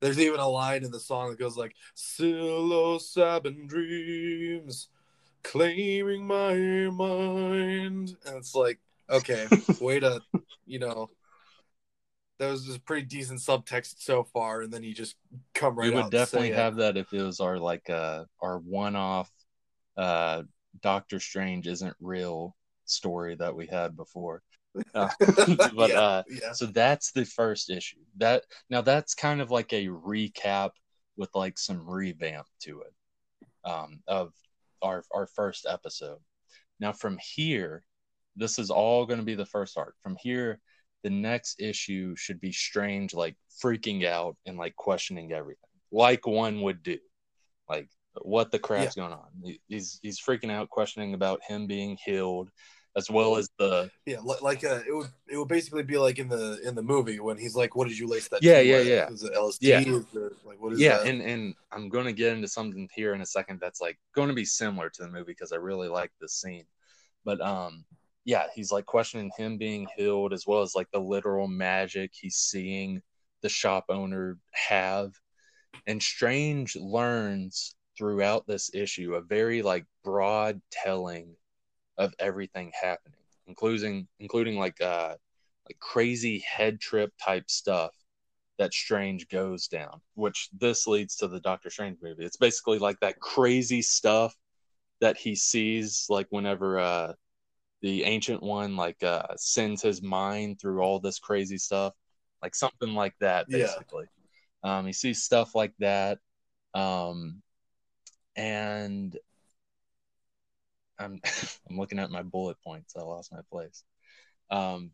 There's 0.00 0.20
even 0.20 0.38
a 0.40 0.48
line 0.48 0.84
in 0.84 0.90
the 0.90 1.00
song 1.00 1.30
that 1.30 1.38
goes 1.38 1.56
like 1.56 1.74
psilocybin 1.96 3.66
dreams 3.66 4.88
claiming 5.46 6.26
my 6.26 6.54
mind. 6.54 8.16
And 8.26 8.36
it's 8.36 8.54
like, 8.54 8.78
okay, 9.08 9.46
way 9.80 10.00
to, 10.00 10.20
you 10.66 10.78
know, 10.78 11.10
that 12.38 12.50
was 12.50 12.66
just 12.66 12.84
pretty 12.84 13.06
decent 13.06 13.40
subtext 13.40 14.02
so 14.02 14.24
far, 14.24 14.62
and 14.62 14.72
then 14.72 14.82
you 14.82 14.92
just 14.92 15.16
come 15.54 15.74
right 15.74 15.88
we 15.88 15.94
would 15.94 16.10
definitely 16.10 16.52
have 16.52 16.76
that 16.76 16.96
if 16.96 17.12
it 17.12 17.22
was 17.22 17.40
our 17.40 17.58
like 17.58 17.88
uh 17.88 18.24
our 18.42 18.58
one-off 18.58 19.30
uh 19.96 20.42
Doctor 20.82 21.18
Strange 21.18 21.66
isn't 21.66 21.96
real 21.98 22.54
story 22.84 23.36
that 23.36 23.56
we 23.56 23.66
had 23.66 23.96
before. 23.96 24.42
Uh, 24.94 25.08
but 25.74 25.90
yeah, 25.90 26.00
uh 26.00 26.22
yeah. 26.28 26.52
so 26.52 26.66
that's 26.66 27.12
the 27.12 27.24
first 27.24 27.70
issue. 27.70 28.00
That 28.18 28.42
now 28.68 28.82
that's 28.82 29.14
kind 29.14 29.40
of 29.40 29.50
like 29.50 29.72
a 29.72 29.86
recap 29.86 30.72
with 31.16 31.30
like 31.34 31.58
some 31.58 31.88
revamp 31.88 32.46
to 32.60 32.82
it 32.82 32.92
um 33.64 34.00
of 34.06 34.34
our 34.82 35.02
our 35.12 35.26
first 35.26 35.66
episode. 35.68 36.18
Now 36.80 36.92
from 36.92 37.18
here, 37.34 37.84
this 38.36 38.58
is 38.58 38.70
all 38.70 39.06
going 39.06 39.18
to 39.18 39.24
be 39.24 39.34
the 39.34 39.46
first 39.46 39.78
arc. 39.78 39.94
From 40.02 40.16
here, 40.20 40.60
the 41.06 41.10
next 41.10 41.60
issue 41.60 42.16
should 42.16 42.40
be 42.40 42.50
strange 42.50 43.14
like 43.14 43.36
freaking 43.62 44.04
out 44.04 44.36
and 44.44 44.58
like 44.58 44.74
questioning 44.74 45.32
everything 45.32 45.70
like 45.92 46.26
one 46.26 46.62
would 46.62 46.82
do 46.82 46.98
like 47.68 47.88
what 48.22 48.50
the 48.50 48.58
crap's 48.58 48.96
going 48.96 49.12
on 49.12 49.28
he's 49.68 50.00
he's 50.02 50.20
freaking 50.20 50.50
out 50.50 50.68
questioning 50.68 51.14
about 51.14 51.40
him 51.46 51.68
being 51.68 51.96
healed 52.04 52.50
as 52.96 53.10
well 53.10 53.36
as 53.36 53.50
the 53.58 53.90
Yeah, 54.06 54.20
like 54.20 54.64
uh, 54.64 54.80
it 54.86 54.94
would 54.94 55.08
it 55.28 55.36
would 55.36 55.48
basically 55.48 55.82
be 55.82 55.98
like 55.98 56.18
in 56.18 56.28
the 56.28 56.60
in 56.64 56.74
the 56.74 56.82
movie 56.82 57.20
when 57.20 57.36
he's 57.36 57.54
like, 57.54 57.76
"What 57.76 57.88
did 57.88 57.98
you 57.98 58.08
lace 58.08 58.28
that?" 58.28 58.42
Yeah, 58.42 58.60
yeah, 58.60 58.78
with? 58.78 58.86
yeah. 58.88 59.08
Is 59.10 59.22
it 59.22 59.34
LSD? 59.34 59.58
Yeah. 59.60 59.80
Is 59.80 60.04
it, 60.14 60.32
like 60.56 60.60
what 60.60 60.72
is 60.72 60.80
yeah 60.80 60.98
that? 60.98 61.06
and 61.06 61.22
and 61.22 61.54
i'm 61.72 61.88
going 61.88 62.06
to 62.06 62.12
get 62.12 62.32
into 62.32 62.48
something 62.48 62.88
here 62.94 63.14
in 63.14 63.20
a 63.20 63.26
second 63.26 63.60
that's 63.60 63.80
like 63.80 63.98
going 64.14 64.28
to 64.28 64.34
be 64.34 64.44
similar 64.44 64.88
to 64.88 65.02
the 65.02 65.08
movie 65.08 65.24
because 65.26 65.52
i 65.52 65.56
really 65.56 65.88
like 65.88 66.10
this 66.20 66.34
scene 66.34 66.64
but 67.24 67.40
um 67.40 67.84
yeah 68.24 68.46
he's 68.54 68.72
like 68.72 68.86
questioning 68.86 69.30
him 69.36 69.58
being 69.58 69.86
healed 69.96 70.32
as 70.32 70.46
well 70.46 70.62
as 70.62 70.74
like 70.74 70.90
the 70.92 70.98
literal 70.98 71.46
magic 71.46 72.10
he's 72.14 72.36
seeing 72.36 73.02
the 73.42 73.48
shop 73.48 73.84
owner 73.88 74.38
have 74.52 75.12
and 75.86 76.02
strange 76.02 76.74
learns 76.76 77.74
throughout 77.96 78.46
this 78.46 78.70
issue 78.74 79.14
a 79.14 79.20
very 79.20 79.62
like 79.62 79.84
broad 80.04 80.60
telling 80.70 81.34
of 81.98 82.14
everything 82.18 82.72
happening 82.80 83.18
including 83.46 84.06
including 84.18 84.58
like 84.58 84.80
uh 84.80 85.14
like 85.68 85.78
crazy 85.80 86.38
head 86.40 86.80
trip 86.80 87.12
type 87.22 87.50
stuff 87.50 87.92
that 88.58 88.72
Strange 88.72 89.28
goes 89.28 89.68
down, 89.68 90.00
which 90.14 90.48
this 90.58 90.86
leads 90.86 91.16
to 91.16 91.28
the 91.28 91.40
Doctor 91.40 91.68
Strange 91.70 91.98
movie. 92.02 92.24
It's 92.24 92.38
basically 92.38 92.78
like 92.78 92.98
that 93.00 93.20
crazy 93.20 93.82
stuff 93.82 94.34
that 95.00 95.16
he 95.18 95.34
sees 95.34 96.06
like 96.08 96.26
whenever 96.30 96.78
uh 96.78 97.12
the 97.82 98.04
ancient 98.04 98.42
one 98.42 98.76
like 98.76 99.02
uh 99.02 99.26
sends 99.36 99.82
his 99.82 100.02
mind 100.02 100.60
through 100.60 100.80
all 100.80 101.00
this 101.00 101.18
crazy 101.18 101.58
stuff. 101.58 101.94
Like 102.42 102.54
something 102.54 102.94
like 102.94 103.14
that 103.20 103.48
Yeah. 103.48 103.58
basically. 103.58 104.06
Um 104.62 104.86
he 104.86 104.92
sees 104.92 105.22
stuff 105.22 105.54
like 105.54 105.74
that. 105.78 106.18
Um 106.74 107.42
and 108.36 109.16
I'm 110.98 111.20
I'm 111.70 111.78
looking 111.78 111.98
at 111.98 112.10
my 112.10 112.22
bullet 112.22 112.56
points. 112.64 112.94
I 112.96 113.02
lost 113.02 113.32
my 113.32 113.40
place. 113.50 113.84
Um 114.50 114.90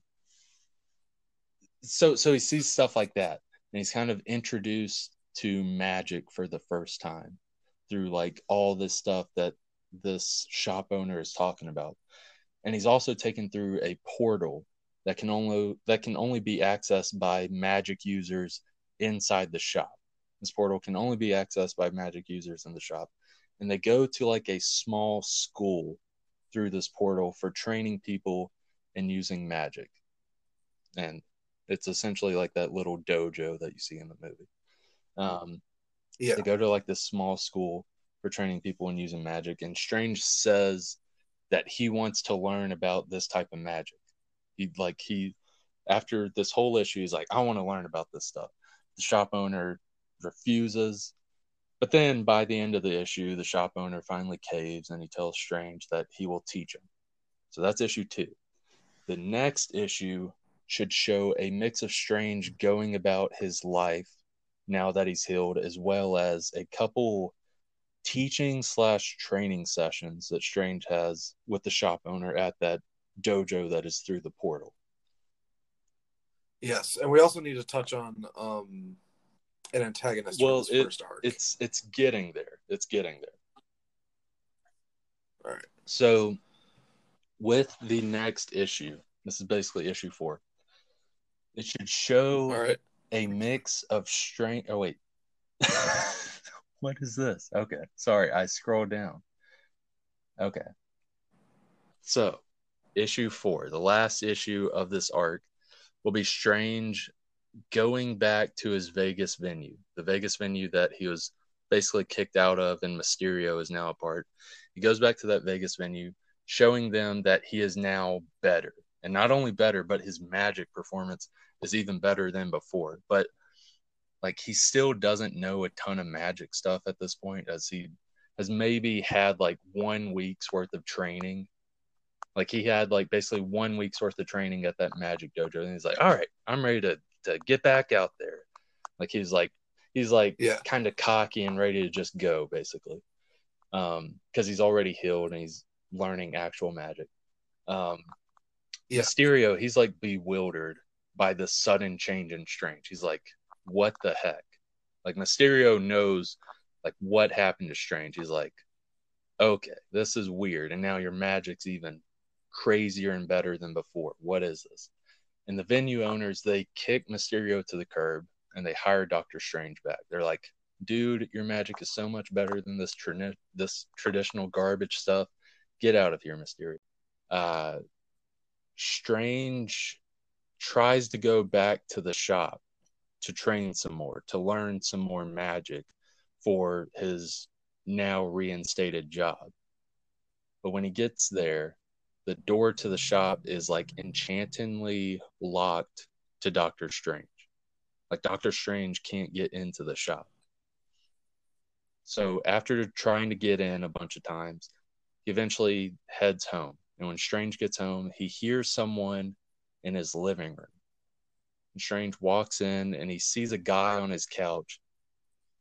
so 1.82 2.14
so 2.14 2.32
he 2.32 2.38
sees 2.38 2.68
stuff 2.68 2.96
like 2.96 3.14
that 3.14 3.40
and 3.72 3.78
he's 3.78 3.90
kind 3.90 4.10
of 4.10 4.20
introduced 4.26 5.16
to 5.34 5.64
magic 5.64 6.30
for 6.32 6.46
the 6.46 6.60
first 6.68 7.00
time 7.00 7.38
through 7.90 8.08
like 8.08 8.40
all 8.48 8.74
this 8.74 8.94
stuff 8.94 9.26
that 9.36 9.54
this 10.02 10.46
shop 10.48 10.86
owner 10.90 11.20
is 11.20 11.32
talking 11.32 11.68
about 11.68 11.96
and 12.64 12.74
he's 12.74 12.86
also 12.86 13.14
taken 13.14 13.50
through 13.50 13.80
a 13.82 13.98
portal 14.16 14.64
that 15.04 15.16
can 15.16 15.28
only 15.28 15.74
that 15.86 16.02
can 16.02 16.16
only 16.16 16.40
be 16.40 16.60
accessed 16.60 17.18
by 17.18 17.48
magic 17.50 18.04
users 18.04 18.60
inside 19.00 19.50
the 19.50 19.58
shop 19.58 19.92
this 20.40 20.52
portal 20.52 20.78
can 20.78 20.96
only 20.96 21.16
be 21.16 21.30
accessed 21.30 21.76
by 21.76 21.90
magic 21.90 22.28
users 22.28 22.64
in 22.64 22.74
the 22.74 22.80
shop 22.80 23.10
and 23.62 23.70
they 23.70 23.78
go 23.78 24.04
to 24.04 24.26
like 24.26 24.50
a 24.50 24.58
small 24.58 25.22
school 25.22 25.96
through 26.52 26.68
this 26.68 26.88
portal 26.88 27.34
for 27.40 27.50
training 27.50 28.00
people 28.00 28.52
and 28.94 29.10
using 29.10 29.48
magic 29.48 29.88
and 30.96 31.22
it's 31.68 31.88
essentially 31.88 32.34
like 32.34 32.52
that 32.54 32.72
little 32.72 32.98
dojo 32.98 33.58
that 33.58 33.72
you 33.72 33.78
see 33.78 33.98
in 33.98 34.08
the 34.08 34.16
movie. 34.20 34.48
Um, 35.16 35.62
yeah, 36.18 36.34
They 36.34 36.42
go 36.42 36.56
to 36.56 36.68
like 36.68 36.86
this 36.86 37.02
small 37.02 37.36
school 37.36 37.86
for 38.20 38.28
training 38.28 38.60
people 38.60 38.88
and 38.88 38.98
using 38.98 39.24
magic, 39.24 39.62
and 39.62 39.76
Strange 39.76 40.22
says 40.22 40.98
that 41.50 41.66
he 41.66 41.88
wants 41.88 42.22
to 42.22 42.34
learn 42.34 42.72
about 42.72 43.10
this 43.10 43.26
type 43.26 43.48
of 43.52 43.58
magic. 43.58 43.98
He 44.56 44.70
like 44.78 45.00
he 45.00 45.34
after 45.88 46.30
this 46.36 46.52
whole 46.52 46.76
issue, 46.76 47.00
he's 47.00 47.12
like, 47.12 47.26
I 47.30 47.40
want 47.40 47.58
to 47.58 47.64
learn 47.64 47.86
about 47.86 48.08
this 48.12 48.26
stuff. 48.26 48.50
The 48.96 49.02
shop 49.02 49.30
owner 49.32 49.80
refuses, 50.22 51.14
but 51.82 51.90
then 51.90 52.22
by 52.22 52.44
the 52.44 52.60
end 52.60 52.76
of 52.76 52.84
the 52.84 52.96
issue, 52.96 53.34
the 53.34 53.42
shop 53.42 53.72
owner 53.74 54.00
finally 54.02 54.38
caves 54.48 54.90
and 54.90 55.02
he 55.02 55.08
tells 55.08 55.36
Strange 55.36 55.88
that 55.88 56.06
he 56.16 56.28
will 56.28 56.44
teach 56.46 56.76
him. 56.76 56.82
So 57.50 57.60
that's 57.60 57.80
issue 57.80 58.04
two. 58.04 58.28
The 59.08 59.16
next 59.16 59.74
issue 59.74 60.30
should 60.68 60.92
show 60.92 61.34
a 61.40 61.50
mix 61.50 61.82
of 61.82 61.90
Strange 61.90 62.56
going 62.58 62.94
about 62.94 63.32
his 63.36 63.64
life 63.64 64.08
now 64.68 64.92
that 64.92 65.08
he's 65.08 65.24
healed, 65.24 65.58
as 65.58 65.76
well 65.76 66.16
as 66.16 66.52
a 66.56 66.64
couple 66.66 67.34
teaching 68.04 68.62
slash 68.62 69.16
training 69.18 69.66
sessions 69.66 70.28
that 70.28 70.44
Strange 70.44 70.86
has 70.88 71.34
with 71.48 71.64
the 71.64 71.70
shop 71.70 72.00
owner 72.06 72.36
at 72.36 72.54
that 72.60 72.78
dojo 73.22 73.68
that 73.70 73.86
is 73.86 73.98
through 74.06 74.20
the 74.20 74.30
portal. 74.40 74.72
Yes, 76.60 76.96
and 76.96 77.10
we 77.10 77.18
also 77.18 77.40
need 77.40 77.54
to 77.54 77.64
touch 77.64 77.92
on 77.92 78.24
um, 78.38 78.98
an 79.72 79.82
antagonist 79.82 80.40
Well, 80.42 80.64
it- 80.70 80.84
first 80.84 81.02
arc. 81.02 81.20
It's 81.22 81.56
it's 81.60 81.80
getting 81.82 82.32
there. 82.32 82.58
It's 82.68 82.86
getting 82.86 83.20
there. 83.20 83.30
All 85.44 85.52
right. 85.52 85.64
So, 85.84 86.36
with 87.40 87.76
the 87.82 88.00
next 88.02 88.54
issue, 88.54 88.98
this 89.24 89.40
is 89.40 89.46
basically 89.46 89.88
issue 89.88 90.10
four. 90.10 90.40
It 91.54 91.64
should 91.64 91.88
show 91.88 92.50
All 92.52 92.60
right. 92.60 92.78
a 93.10 93.26
mix 93.26 93.82
of 93.84 94.08
strength. 94.08 94.68
Oh 94.70 94.78
wait, 94.78 94.96
what 96.80 96.96
is 97.00 97.16
this? 97.16 97.50
Okay, 97.54 97.84
sorry, 97.96 98.30
I 98.30 98.46
scroll 98.46 98.86
down. 98.86 99.22
Okay, 100.40 100.60
so 102.00 102.40
issue 102.94 103.28
four, 103.28 103.68
the 103.68 103.78
last 103.78 104.22
issue 104.22 104.70
of 104.72 104.88
this 104.88 105.10
arc, 105.10 105.42
will 106.04 106.12
be 106.12 106.24
Strange 106.24 107.10
going 107.70 108.18
back 108.18 108.54
to 108.56 108.70
his 108.70 108.88
Vegas 108.88 109.36
venue, 109.36 109.76
the 109.96 110.02
Vegas 110.02 110.36
venue 110.36 110.70
that 110.70 110.92
he 110.96 111.06
was 111.06 111.32
basically 111.70 112.04
kicked 112.04 112.36
out 112.36 112.58
of, 112.58 112.78
and 112.82 112.98
Mysterio 112.98 113.60
is 113.60 113.70
now 113.70 113.90
a 113.90 113.94
part. 113.94 114.26
He 114.74 114.80
goes 114.80 115.00
back 115.00 115.18
to 115.18 115.26
that 115.28 115.44
Vegas 115.44 115.76
venue, 115.76 116.12
showing 116.46 116.90
them 116.90 117.22
that 117.22 117.42
he 117.44 117.60
is 117.60 117.76
now 117.76 118.20
better. 118.42 118.74
And 119.02 119.12
not 119.12 119.30
only 119.30 119.50
better, 119.50 119.82
but 119.82 120.00
his 120.00 120.20
magic 120.20 120.72
performance 120.72 121.28
is 121.62 121.74
even 121.74 121.98
better 121.98 122.30
than 122.30 122.50
before. 122.50 123.00
But 123.08 123.26
like 124.22 124.38
he 124.38 124.52
still 124.52 124.92
doesn't 124.92 125.34
know 125.34 125.64
a 125.64 125.70
ton 125.70 125.98
of 125.98 126.06
magic 126.06 126.54
stuff 126.54 126.82
at 126.86 126.98
this 127.00 127.14
point, 127.14 127.48
as 127.48 127.66
he 127.66 127.88
has 128.38 128.48
maybe 128.48 129.00
had 129.00 129.40
like 129.40 129.58
one 129.72 130.12
week's 130.12 130.52
worth 130.52 130.72
of 130.74 130.84
training. 130.84 131.48
Like 132.36 132.50
he 132.50 132.64
had 132.64 132.90
like 132.90 133.10
basically 133.10 133.42
one 133.42 133.76
week's 133.76 134.00
worth 134.00 134.18
of 134.18 134.26
training 134.26 134.64
at 134.64 134.76
that 134.78 134.96
magic 134.96 135.32
dojo, 135.36 135.62
and 135.62 135.72
he's 135.72 135.84
like, 135.84 136.00
"All 136.00 136.14
right, 136.14 136.28
I'm 136.46 136.64
ready 136.64 136.80
to 136.82 136.98
to 137.24 137.38
get 137.46 137.62
back 137.62 137.92
out 137.92 138.12
there." 138.18 138.40
Like 138.98 139.10
he's 139.10 139.32
like 139.32 139.52
he's 139.94 140.12
like 140.12 140.36
Yeah. 140.38 140.58
kind 140.64 140.86
of 140.86 140.96
cocky 140.96 141.44
and 141.44 141.58
ready 141.58 141.82
to 141.82 141.90
just 141.90 142.16
go, 142.16 142.48
basically, 142.50 143.02
um, 143.72 144.20
because 144.32 144.46
he's 144.46 144.60
already 144.60 144.92
healed 144.92 145.32
and 145.32 145.40
he's 145.40 145.64
learning 145.92 146.34
actual 146.36 146.72
magic. 146.72 147.08
Um, 147.68 147.98
Yeah. 148.88 149.02
Mysterio, 149.02 149.58
he's 149.58 149.76
like 149.76 149.98
bewildered 150.00 150.78
by 151.16 151.34
the 151.34 151.46
sudden 151.48 151.98
change 151.98 152.32
in 152.32 152.46
Strange. 152.46 152.88
He's 152.88 153.02
like, 153.02 153.22
"What 153.64 153.94
the 154.02 154.14
heck?" 154.14 154.44
Like 155.04 155.16
Mysterio 155.16 155.82
knows 155.82 156.36
like 156.84 156.94
what 157.00 157.32
happened 157.32 157.68
to 157.70 157.74
Strange. 157.74 158.16
He's 158.16 158.30
like, 158.30 158.54
"Okay, 159.40 159.74
this 159.92 160.16
is 160.16 160.30
weird, 160.30 160.72
and 160.72 160.82
now 160.82 160.96
your 160.98 161.12
magic's 161.12 161.66
even 161.66 162.02
crazier 162.50 163.12
and 163.12 163.28
better 163.28 163.58
than 163.58 163.74
before. 163.74 164.14
What 164.20 164.42
is 164.42 164.66
this?" 164.70 164.90
And 165.48 165.58
the 165.58 165.64
venue 165.64 166.04
owners 166.04 166.42
they 166.42 166.68
kick 166.74 167.08
Mysterio 167.08 167.64
to 167.66 167.76
the 167.76 167.84
curb 167.86 168.26
and 168.54 168.66
they 168.66 168.74
hire 168.74 169.06
Doctor 169.06 169.40
Strange 169.40 169.82
back. 169.82 170.00
They're 170.10 170.22
like, 170.22 170.46
"Dude, 170.84 171.28
your 171.32 171.44
magic 171.44 171.82
is 171.82 171.92
so 171.92 172.08
much 172.08 172.32
better 172.32 172.60
than 172.60 172.78
this 172.78 172.94
tra- 172.94 173.34
this 173.54 173.86
traditional 173.96 174.48
garbage 174.48 174.96
stuff. 174.96 175.28
Get 175.80 175.96
out 175.96 176.12
of 176.12 176.22
here, 176.22 176.36
Mysterio." 176.36 176.78
Uh, 177.30 177.80
Strange 178.76 180.00
tries 180.58 181.08
to 181.08 181.18
go 181.18 181.42
back 181.42 181.86
to 181.88 182.00
the 182.00 182.14
shop 182.14 182.62
to 183.22 183.32
train 183.32 183.74
some 183.74 183.92
more, 183.92 184.22
to 184.28 184.38
learn 184.38 184.80
some 184.80 185.00
more 185.00 185.24
magic 185.24 185.84
for 186.42 186.88
his 186.94 187.48
now 187.86 188.26
reinstated 188.26 189.10
job. 189.10 189.50
But 190.62 190.70
when 190.70 190.84
he 190.84 190.90
gets 190.90 191.28
there, 191.28 191.76
the 192.26 192.34
door 192.34 192.72
to 192.72 192.88
the 192.88 192.98
shop 192.98 193.40
is 193.44 193.68
like 193.68 193.92
enchantingly 193.98 195.20
locked 195.40 196.06
to 196.42 196.50
Doctor 196.50 196.90
Strange. 196.90 197.26
Like 198.10 198.22
Doctor 198.22 198.52
Strange 198.52 199.02
can't 199.02 199.32
get 199.32 199.52
into 199.52 199.84
the 199.84 199.96
shop. 199.96 200.28
So 202.04 202.42
after 202.44 202.84
trying 202.84 203.30
to 203.30 203.36
get 203.36 203.60
in 203.60 203.84
a 203.84 203.88
bunch 203.88 204.16
of 204.16 204.22
times, 204.22 204.70
he 205.24 205.30
eventually 205.30 205.94
heads 206.06 206.44
home. 206.44 206.76
And 206.98 207.08
when 207.08 207.18
Strange 207.18 207.58
gets 207.58 207.78
home, 207.78 208.10
he 208.16 208.26
hears 208.26 208.70
someone 208.70 209.34
in 209.82 209.94
his 209.94 210.14
living 210.14 210.50
room. 210.50 210.66
And 211.74 211.80
Strange 211.80 212.14
walks 212.20 212.60
in 212.60 212.94
and 212.94 213.10
he 213.10 213.18
sees 213.18 213.52
a 213.52 213.58
guy 213.58 213.98
on 213.98 214.10
his 214.10 214.26
couch 214.26 214.80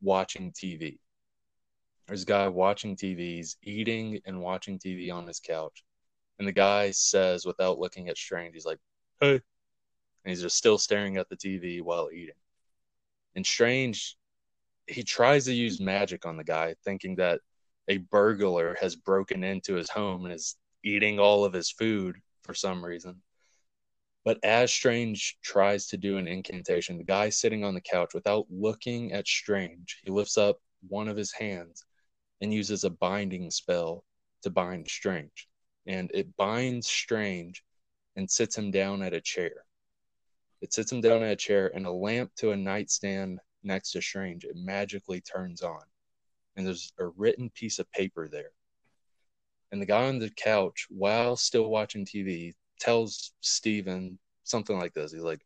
watching 0.02 0.52
TV. 0.52 1.00
There's 2.08 2.24
a 2.24 2.26
guy 2.26 2.47
watching 2.50 2.95
TV, 2.97 3.38
he's 3.38 3.58
eating 3.63 4.19
and 4.26 4.41
watching 4.41 4.78
TV 4.78 5.12
on 5.13 5.28
his 5.28 5.39
couch. 5.39 5.84
And 6.41 6.47
the 6.47 6.54
guy 6.54 6.89
says, 6.89 7.45
without 7.45 7.77
looking 7.77 8.10
at 8.10 8.17
Strange, 8.17 8.56
he's 8.56 8.65
like, 8.65 8.80
hey. 9.19 9.34
And 9.34 9.41
he's 10.25 10.41
just 10.41 10.58
still 10.58 10.80
staring 10.80 11.17
at 11.17 11.30
the 11.30 11.38
TV 11.38 11.84
while 11.84 12.10
eating. 12.12 12.34
And 13.36 13.45
Strange, 13.45 14.17
he 14.88 15.04
tries 15.04 15.45
to 15.45 15.54
use 15.54 15.80
magic 15.80 16.25
on 16.25 16.38
the 16.38 16.43
guy, 16.43 16.73
thinking 16.84 17.17
that 17.17 17.41
a 17.88 17.97
burglar 17.97 18.75
has 18.82 18.95
broken 18.95 19.43
into 19.43 19.75
his 19.75 19.91
home 19.91 20.25
and 20.25 20.34
is 20.34 20.56
eating 20.84 21.19
all 21.19 21.45
of 21.45 21.54
his 21.54 21.69
food 21.69 22.15
for 22.41 22.56
some 22.56 22.84
reason. 22.84 23.21
But 24.25 24.39
as 24.43 24.73
Strange 24.73 25.38
tries 25.43 25.86
to 25.89 25.97
do 25.97 26.17
an 26.17 26.27
incantation, 26.27 26.97
the 26.97 27.04
guy 27.04 27.30
sitting 27.30 27.63
on 27.63 27.75
the 27.75 27.82
couch, 27.82 28.15
without 28.15 28.47
looking 28.49 29.13
at 29.13 29.27
Strange, 29.27 30.01
he 30.04 30.10
lifts 30.10 30.39
up 30.39 30.58
one 30.88 31.08
of 31.08 31.17
his 31.17 31.34
hands 31.34 31.86
and 32.41 32.51
uses 32.51 32.84
a 32.84 32.89
binding 32.89 33.51
spell 33.51 34.06
to 34.41 34.49
bind 34.49 34.88
Strange. 34.88 35.47
And 35.86 36.12
it 36.13 36.36
binds 36.38 36.88
Strange 36.88 37.63
and 38.15 38.30
sits 38.30 38.58
him 38.58 38.72
down 38.72 39.02
at 39.02 39.13
a 39.13 39.22
chair. 39.22 39.65
It 40.62 40.74
sits 40.74 40.91
him 40.91 41.02
down 41.02 41.24
at 41.24 41.32
a 41.32 41.36
chair, 41.36 41.72
and 41.74 41.86
a 41.86 41.91
lamp 41.91 42.36
to 42.36 42.52
a 42.52 42.58
nightstand 42.58 43.39
next 43.63 43.91
to 43.91 44.02
Strange, 44.02 44.44
it 44.46 44.56
magically 44.56 45.22
turns 45.22 45.62
on. 45.62 45.82
And 46.56 46.67
there's 46.67 46.94
a 47.00 47.08
written 47.08 47.50
piece 47.50 47.80
of 47.80 47.91
paper 47.91 48.28
there. 48.28 48.52
And 49.72 49.82
the 49.82 49.86
guy 49.86 50.08
on 50.08 50.20
the 50.20 50.30
couch, 50.30 50.88
while 50.89 51.36
still 51.36 51.70
watching 51.70 52.06
TV, 52.06 52.54
tells 52.80 53.32
Steven 53.41 54.20
something 54.44 54.78
like 54.78 54.94
this. 54.94 55.12
He's 55.12 55.22
like, 55.22 55.41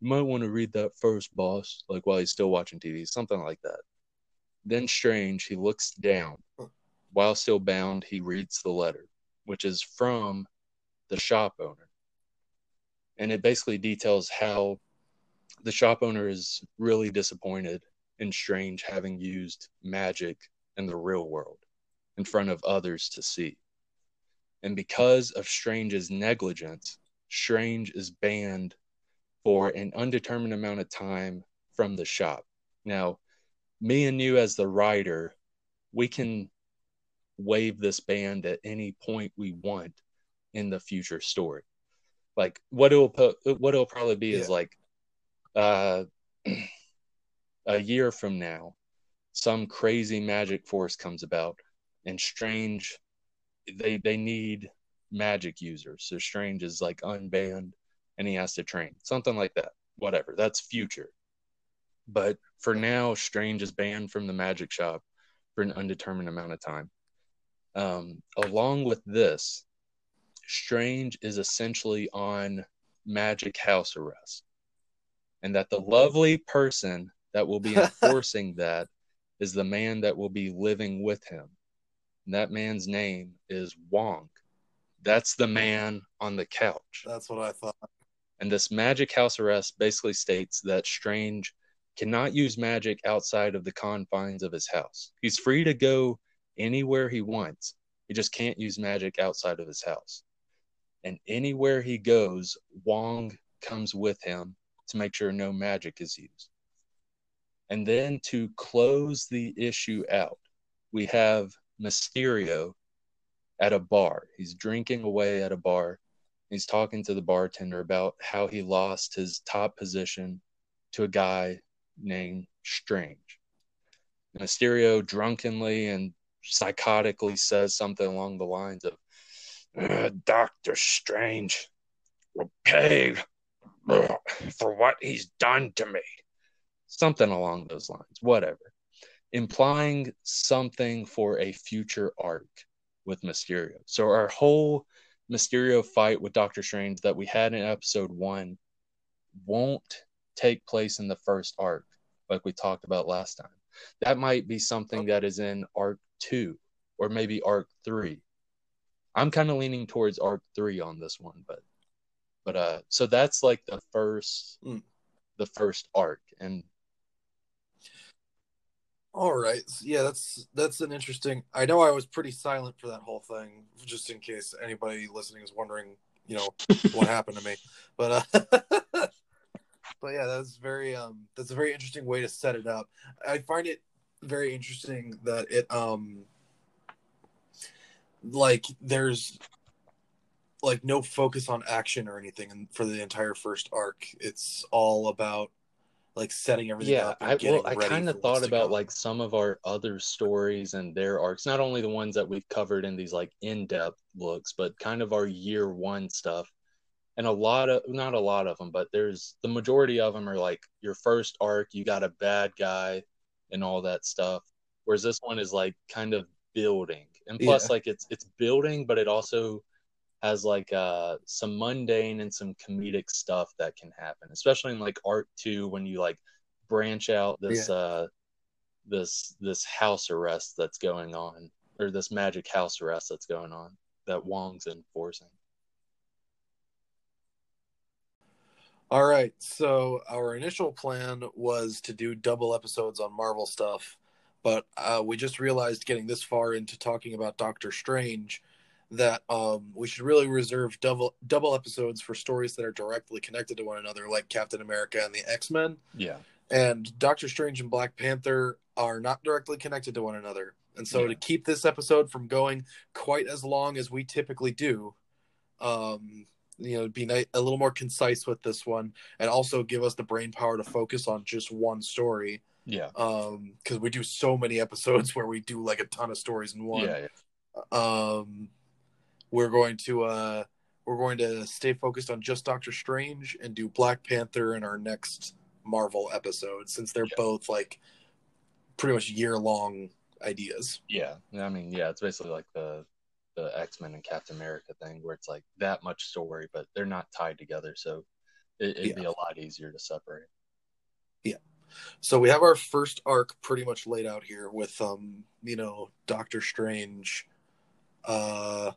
You 0.00 0.08
might 0.08 0.22
want 0.22 0.42
to 0.44 0.50
read 0.50 0.72
that 0.72 0.96
first, 0.96 1.34
boss, 1.34 1.82
like 1.88 2.06
while 2.06 2.18
he's 2.18 2.30
still 2.30 2.50
watching 2.50 2.78
TV, 2.78 3.06
something 3.06 3.42
like 3.42 3.60
that. 3.62 3.80
Then 4.64 4.86
Strange, 4.86 5.44
he 5.44 5.56
looks 5.56 5.92
down. 5.92 6.36
While 7.12 7.34
still 7.34 7.58
bound, 7.58 8.04
he 8.04 8.20
reads 8.20 8.62
the 8.62 8.70
letter, 8.70 9.06
which 9.46 9.64
is 9.64 9.82
from 9.82 10.46
the 11.08 11.18
shop 11.18 11.54
owner. 11.58 11.88
And 13.18 13.32
it 13.32 13.42
basically 13.42 13.78
details 13.78 14.28
how 14.28 14.78
the 15.62 15.72
shop 15.72 16.02
owner 16.02 16.28
is 16.28 16.62
really 16.78 17.10
disappointed 17.10 17.82
in 18.18 18.30
Strange 18.30 18.82
having 18.82 19.18
used 19.20 19.68
magic 19.82 20.38
in 20.76 20.86
the 20.86 20.96
real 20.96 21.28
world 21.28 21.58
in 22.18 22.24
front 22.24 22.50
of 22.50 22.62
others 22.64 23.08
to 23.10 23.22
see. 23.22 23.56
And 24.62 24.76
because 24.76 25.30
of 25.32 25.46
Strange's 25.46 26.10
negligence, 26.10 26.98
Strange 27.30 27.92
is 27.92 28.10
banned 28.10 28.74
for 29.44 29.68
an 29.70 29.92
undetermined 29.96 30.54
amount 30.54 30.80
of 30.80 30.88
time 30.88 31.44
from 31.74 31.96
the 31.96 32.04
shop. 32.04 32.44
Now, 32.84 33.18
me 33.80 34.06
and 34.06 34.20
you, 34.20 34.38
as 34.38 34.56
the 34.56 34.66
writer, 34.66 35.34
we 35.92 36.08
can 36.08 36.50
waive 37.38 37.78
this 37.80 38.00
band 38.00 38.46
at 38.46 38.60
any 38.64 38.94
point 39.04 39.32
we 39.36 39.52
want 39.52 39.92
in 40.54 40.70
the 40.70 40.80
future 40.80 41.20
story. 41.20 41.62
Like 42.36 42.60
what 42.70 42.92
it'll 42.92 43.08
put, 43.08 43.36
what 43.44 43.74
it'll 43.74 43.86
probably 43.86 44.16
be 44.16 44.32
is 44.32 44.48
like 44.48 44.76
uh, 45.54 46.04
a 47.66 47.78
year 47.78 48.12
from 48.12 48.38
now, 48.38 48.74
some 49.32 49.66
crazy 49.66 50.20
magic 50.20 50.66
force 50.66 50.96
comes 50.96 51.22
about, 51.22 51.58
and 52.04 52.20
Strange, 52.20 52.98
they 53.74 53.98
they 53.98 54.16
need 54.16 54.70
magic 55.10 55.60
users. 55.60 56.04
So 56.08 56.18
Strange 56.18 56.62
is 56.62 56.80
like 56.80 57.00
unbanned, 57.00 57.72
and 58.18 58.28
he 58.28 58.34
has 58.34 58.54
to 58.54 58.62
train 58.62 58.94
something 59.02 59.36
like 59.36 59.54
that. 59.54 59.72
Whatever, 59.96 60.34
that's 60.36 60.60
future. 60.60 61.10
But 62.08 62.38
for 62.58 62.74
now, 62.74 63.14
Strange 63.14 63.62
is 63.62 63.72
banned 63.72 64.10
from 64.12 64.26
the 64.26 64.32
magic 64.32 64.70
shop 64.70 65.02
for 65.54 65.62
an 65.62 65.72
undetermined 65.72 66.28
amount 66.28 66.52
of 66.52 66.60
time. 66.60 66.90
Um, 67.76 68.22
along 68.38 68.84
with 68.84 69.02
this, 69.04 69.64
Strange 70.46 71.18
is 71.20 71.38
essentially 71.38 72.08
on 72.12 72.64
magic 73.04 73.58
house 73.58 73.96
arrest. 73.96 74.44
And 75.42 75.54
that 75.54 75.68
the 75.70 75.80
lovely 75.80 76.38
person 76.38 77.12
that 77.34 77.46
will 77.46 77.60
be 77.60 77.76
enforcing 77.76 78.54
that 78.54 78.88
is 79.40 79.52
the 79.52 79.64
man 79.64 80.00
that 80.00 80.16
will 80.16 80.30
be 80.30 80.50
living 80.50 81.02
with 81.02 81.22
him. 81.26 81.48
And 82.24 82.34
that 82.34 82.50
man's 82.50 82.88
name 82.88 83.34
is 83.50 83.76
Wong. 83.90 84.30
That's 85.02 85.36
the 85.36 85.46
man 85.46 86.00
on 86.18 86.34
the 86.34 86.46
couch. 86.46 87.04
That's 87.04 87.28
what 87.28 87.40
I 87.40 87.52
thought. 87.52 87.76
And 88.40 88.50
this 88.50 88.70
magic 88.70 89.12
house 89.12 89.38
arrest 89.38 89.78
basically 89.78 90.14
states 90.14 90.60
that 90.62 90.86
Strange 90.86 91.54
cannot 91.96 92.34
use 92.34 92.58
magic 92.58 93.00
outside 93.06 93.54
of 93.54 93.64
the 93.64 93.72
confines 93.72 94.42
of 94.42 94.52
his 94.52 94.68
house. 94.68 95.12
He's 95.20 95.38
free 95.38 95.62
to 95.64 95.74
go 95.74 96.18
anywhere 96.58 97.08
he 97.08 97.20
wants. 97.20 97.74
He 98.08 98.14
just 98.14 98.32
can't 98.32 98.58
use 98.58 98.78
magic 98.78 99.18
outside 99.18 99.60
of 99.60 99.66
his 99.66 99.82
house. 99.84 100.22
And 101.04 101.18
anywhere 101.28 101.82
he 101.82 101.98
goes, 101.98 102.56
Wong 102.84 103.36
comes 103.60 103.94
with 103.94 104.22
him 104.22 104.56
to 104.88 104.96
make 104.96 105.14
sure 105.14 105.32
no 105.32 105.52
magic 105.52 106.00
is 106.00 106.16
used. 106.16 106.48
And 107.70 107.86
then 107.86 108.20
to 108.26 108.48
close 108.56 109.26
the 109.26 109.52
issue 109.56 110.04
out, 110.10 110.38
we 110.92 111.06
have 111.06 111.52
Mysterio 111.82 112.74
at 113.60 113.72
a 113.72 113.78
bar. 113.78 114.28
He's 114.36 114.54
drinking 114.54 115.02
away 115.02 115.42
at 115.42 115.52
a 115.52 115.56
bar. 115.56 115.98
He's 116.50 116.66
talking 116.66 117.02
to 117.04 117.14
the 117.14 117.22
bartender 117.22 117.80
about 117.80 118.14
how 118.20 118.46
he 118.46 118.62
lost 118.62 119.14
his 119.14 119.40
top 119.40 119.76
position 119.76 120.40
to 120.92 121.02
a 121.02 121.08
guy 121.08 121.60
named 122.00 122.46
Strange. 122.64 123.40
Mysterio 124.38 125.04
drunkenly 125.04 125.88
and 125.88 126.12
psychotically 126.50 127.38
says 127.38 127.76
something 127.76 128.06
along 128.06 128.38
the 128.38 128.44
lines 128.44 128.84
of, 128.84 128.96
"Uh, 129.76 130.10
Doctor 130.24 130.74
Strange 130.74 131.68
will 132.34 132.50
pay 132.64 133.16
for 134.58 134.74
what 134.74 134.96
he's 135.00 135.26
done 135.38 135.72
to 135.76 135.86
me. 135.86 136.02
Something 136.86 137.30
along 137.30 137.66
those 137.66 137.88
lines, 137.88 138.18
whatever. 138.20 138.72
Implying 139.32 140.12
something 140.22 141.06
for 141.06 141.38
a 141.38 141.52
future 141.52 142.12
arc 142.18 142.48
with 143.04 143.22
Mysterio. 143.22 143.78
So 143.86 144.04
our 144.08 144.28
whole 144.28 144.86
Mysterio 145.30 145.84
fight 145.84 146.20
with 146.20 146.32
Doctor 146.32 146.62
Strange 146.62 147.00
that 147.00 147.16
we 147.16 147.26
had 147.26 147.54
in 147.54 147.62
episode 147.62 148.12
one 148.12 148.58
won't 149.44 150.04
take 150.36 150.64
place 150.66 150.98
in 150.98 151.08
the 151.08 151.16
first 151.16 151.54
arc, 151.58 151.84
like 152.28 152.44
we 152.44 152.52
talked 152.52 152.84
about 152.84 153.08
last 153.08 153.36
time. 153.36 153.55
That 154.00 154.18
might 154.18 154.46
be 154.48 154.58
something 154.58 155.06
that 155.06 155.24
is 155.24 155.38
in 155.38 155.64
arc 155.74 155.98
two 156.18 156.58
or 156.98 157.08
maybe 157.08 157.42
arc 157.42 157.68
three. 157.84 158.20
I'm 159.14 159.30
kind 159.30 159.50
of 159.50 159.56
leaning 159.56 159.86
towards 159.86 160.18
arc 160.18 160.42
three 160.54 160.80
on 160.80 160.98
this 161.00 161.18
one, 161.18 161.44
but 161.46 161.60
but 162.44 162.56
uh 162.56 162.78
so 162.88 163.06
that's 163.06 163.42
like 163.42 163.64
the 163.66 163.80
first 163.92 164.58
Mm. 164.64 164.82
the 165.38 165.46
first 165.46 165.88
arc 165.94 166.20
and 166.40 166.64
All 169.16 169.32
right. 169.34 169.62
Yeah, 169.80 170.02
that's 170.02 170.46
that's 170.54 170.82
an 170.82 170.92
interesting. 170.92 171.42
I 171.54 171.64
know 171.64 171.80
I 171.80 171.90
was 171.90 172.04
pretty 172.04 172.30
silent 172.30 172.76
for 172.78 172.88
that 172.88 173.00
whole 173.00 173.20
thing, 173.20 173.64
just 173.86 174.10
in 174.10 174.18
case 174.18 174.54
anybody 174.62 175.08
listening 175.10 175.42
is 175.42 175.54
wondering, 175.56 175.96
you 176.26 176.36
know, 176.36 176.50
what 176.92 177.08
happened 177.08 177.38
to 177.38 177.42
me. 177.42 177.56
But 177.96 178.26
uh, 178.34 179.06
but 180.00 180.08
yeah, 180.08 180.26
that's 180.26 180.56
very 180.56 180.94
um 180.94 181.20
that's 181.36 181.50
a 181.50 181.54
very 181.54 181.72
interesting 181.72 182.04
way 182.04 182.20
to 182.20 182.28
set 182.28 182.56
it 182.56 182.66
up. 182.66 182.88
I 183.26 183.38
find 183.38 183.66
it 183.66 183.82
very 184.22 184.54
interesting 184.54 185.18
that 185.24 185.46
it 185.50 185.70
um 185.72 186.24
like 188.22 188.64
there's 188.80 189.38
like 190.62 190.82
no 190.84 191.02
focus 191.02 191.48
on 191.48 191.62
action 191.68 192.08
or 192.08 192.18
anything 192.18 192.50
and 192.50 192.68
for 192.72 192.84
the 192.84 193.02
entire 193.02 193.34
first 193.34 193.68
arc. 193.72 194.06
It's 194.20 194.64
all 194.70 195.08
about 195.08 195.50
like 196.16 196.32
setting 196.32 196.70
everything 196.70 196.94
yeah 196.94 197.08
up. 197.08 197.18
i 197.20 197.36
well 197.44 197.62
i 197.66 197.74
kind 197.74 198.08
of 198.08 198.20
thought 198.20 198.42
about 198.42 198.64
come. 198.64 198.72
like 198.72 198.90
some 198.90 199.20
of 199.20 199.34
our 199.34 199.60
other 199.64 200.00
stories 200.00 200.72
and 200.74 200.94
their 200.94 201.20
arcs 201.20 201.44
not 201.44 201.60
only 201.60 201.82
the 201.82 201.88
ones 201.88 202.14
that 202.14 202.26
we've 202.26 202.48
covered 202.48 202.84
in 202.84 202.96
these 202.96 203.12
like 203.12 203.30
in-depth 203.42 204.02
looks 204.16 204.54
but 204.56 204.76
kind 204.80 205.02
of 205.02 205.12
our 205.12 205.26
year 205.26 205.68
one 205.68 206.08
stuff 206.08 206.50
and 207.16 207.26
a 207.26 207.32
lot 207.32 207.68
of 207.68 207.82
not 207.88 208.14
a 208.14 208.20
lot 208.20 208.46
of 208.46 208.56
them 208.58 208.70
but 208.70 208.88
there's 208.92 209.36
the 209.42 209.48
majority 209.48 210.00
of 210.00 210.14
them 210.14 210.28
are 210.28 210.36
like 210.36 210.60
your 210.82 210.94
first 210.94 211.36
arc 211.40 211.68
you 211.72 211.84
got 211.84 212.02
a 212.04 212.10
bad 212.20 212.52
guy 212.58 213.02
and 213.52 213.62
all 213.64 213.82
that 213.82 214.04
stuff 214.04 214.42
whereas 214.84 215.02
this 215.02 215.18
one 215.22 215.38
is 215.38 215.52
like 215.52 215.74
kind 215.88 216.14
of 216.14 216.26
building. 216.54 217.06
And 217.28 217.38
plus 217.38 217.64
Yeah. 217.64 217.74
like 217.74 217.86
it's 217.86 218.06
it's 218.10 218.24
building 218.38 218.86
but 218.86 218.98
it 218.98 219.08
also 219.08 219.62
has 220.22 220.44
like 220.44 220.72
uh 220.72 221.18
some 221.26 221.58
mundane 221.58 222.20
and 222.20 222.32
some 222.32 222.54
comedic 222.54 223.10
stuff 223.10 223.52
that 223.58 223.76
can 223.76 223.92
happen 223.98 224.28
especially 224.32 224.72
in 224.72 224.78
like 224.78 224.98
art 225.04 225.28
2 225.36 225.68
when 225.68 225.84
you 225.86 226.00
like 226.00 226.18
branch 226.68 227.10
out 227.10 227.40
this 227.40 227.68
uh 227.68 228.06
this 228.86 229.36
this 229.40 229.64
house 229.64 230.10
arrest 230.10 230.54
that's 230.56 230.78
going 230.78 231.14
on 231.14 231.50
or 231.78 231.90
this 231.90 232.10
magic 232.10 232.48
house 232.48 232.80
arrest 232.80 233.08
that's 233.10 233.26
going 233.26 233.52
on 233.52 233.76
that 234.06 234.24
Wong's 234.24 234.66
enforcing 234.66 235.28
All 238.90 239.04
right. 239.04 239.34
So 239.38 240.00
our 240.08 240.36
initial 240.36 240.72
plan 240.72 241.22
was 241.34 241.80
to 241.82 241.92
do 241.92 242.14
double 242.14 242.54
episodes 242.54 243.00
on 243.00 243.16
Marvel 243.16 243.46
stuff, 243.46 243.96
but 244.42 244.66
uh, 244.76 245.02
we 245.04 245.16
just 245.16 245.40
realized 245.40 245.86
getting 245.86 246.06
this 246.06 246.22
far 246.22 246.54
into 246.54 246.78
talking 246.78 247.14
about 247.14 247.36
Doctor 247.36 247.72
Strange 247.72 248.42
that 248.92 249.22
um, 249.28 249.72
we 249.74 249.88
should 249.88 250.04
really 250.04 250.28
reserve 250.28 250.78
double 250.80 251.16
double 251.26 251.54
episodes 251.54 252.00
for 252.00 252.14
stories 252.14 252.54
that 252.54 252.64
are 252.64 252.72
directly 252.72 253.20
connected 253.20 253.56
to 253.56 253.64
one 253.64 253.78
another, 253.78 254.08
like 254.08 254.28
Captain 254.28 254.60
America 254.60 255.00
and 255.04 255.12
the 255.12 255.28
X 255.28 255.50
Men. 255.50 255.76
yeah 255.96 256.18
And 256.50 256.96
Doctor 256.98 257.28
Strange 257.28 257.60
and 257.60 257.70
Black 257.70 257.96
Panther 257.96 258.58
are 258.76 259.00
not 259.00 259.24
directly 259.24 259.56
connected 259.56 259.94
to 259.94 260.02
one 260.02 260.14
another. 260.14 260.54
And 260.76 260.86
so 260.86 261.00
Yeah. 261.02 261.08
to 261.08 261.14
keep 261.16 261.44
this 261.44 261.64
episode 261.64 262.10
from 262.12 262.28
going 262.28 262.66
quite 262.94 263.26
as 263.26 263.42
long 263.42 263.76
as 263.76 263.90
we 263.90 264.04
typically 264.04 264.52
do, 264.52 264.94
um, 265.60 266.28
you 266.58 266.78
know, 266.78 266.88
be 266.88 267.04
a 267.34 267.40
little 267.40 267.58
more 267.58 267.70
concise 267.70 268.26
with 268.26 268.42
this 268.42 268.64
one, 268.66 268.92
and 269.18 269.28
also 269.28 269.62
give 269.62 269.82
us 269.82 269.94
the 269.94 270.02
brain 270.02 270.32
power 270.32 270.56
to 270.56 270.64
focus 270.64 271.06
on 271.08 271.24
just 271.24 271.50
one 271.52 271.82
story. 271.82 272.42
yeah 272.64 272.88
Um, 272.96 273.54
because 273.62 273.78
we 273.78 273.90
do 273.90 274.02
so 274.02 274.36
many 274.36 274.60
episodes 274.66 275.14
where 275.14 275.26
we 275.26 275.40
do 275.40 275.62
like 275.62 275.80
a 275.80 275.86
ton 275.86 276.10
of 276.10 276.18
stories 276.18 276.54
in 276.54 276.64
one. 276.64 276.84
yeah 276.84 276.98
yeah 277.00 277.62
Um, 277.72 278.48
we're 279.30 279.48
going 279.50 279.76
to 279.78 280.04
uh, 280.04 280.44
we're 280.86 280.96
going 280.96 281.18
to 281.18 281.46
stay 281.46 281.72
focused 281.74 282.10
on 282.10 282.20
just 282.20 282.44
Doctor 282.44 282.70
Strange 282.72 283.36
and 283.42 283.54
do 283.54 283.68
Black 283.68 284.04
Panther 284.04 284.54
in 284.54 284.62
our 284.64 284.78
next 284.78 285.34
Marvel 285.64 286.10
episode, 286.14 286.68
since 286.68 286.92
they're 286.92 287.04
Yeah. 287.06 287.16
both 287.16 287.48
like 287.48 287.80
pretty 288.76 288.94
much 288.94 289.10
year 289.10 289.36
long 289.36 289.90
ideas. 290.22 290.80
yeah 290.88 291.16
i 291.34 291.48
mean 291.48 291.70
yeah 291.72 291.90
it's 291.90 292.00
basically 292.00 292.30
like 292.32 292.46
the 292.54 292.84
the 293.36 293.52
x-men 293.58 293.94
and 293.94 294.02
captain 294.02 294.36
america 294.36 294.72
thing 294.82 295.00
where 295.02 295.14
it's 295.14 295.28
like 295.28 295.44
that 295.58 295.82
much 295.82 296.04
story 296.04 296.48
but 296.52 296.66
they're 296.74 296.86
not 296.86 297.06
tied 297.16 297.38
together 297.38 297.74
so 297.76 298.04
it, 298.58 298.76
it'd 298.78 298.96
be 298.96 299.04
a 299.04 299.08
lot 299.10 299.36
easier 299.38 299.70
to 299.70 299.78
separate 299.78 300.28
Yeah. 301.24 301.36
So 302.00 302.18
we 302.18 302.30
have 302.30 302.42
our 302.42 302.54
first 302.54 303.02
arc 303.04 303.40
pretty 303.42 303.64
much 303.64 303.86
laid 303.86 304.06
out 304.06 304.24
here 304.24 304.48
with 304.48 304.80
um, 304.80 305.24
you 305.42 305.56
know, 305.56 305.90
Doctor 306.06 306.40
Strange 306.40 307.28
uh 308.04 308.70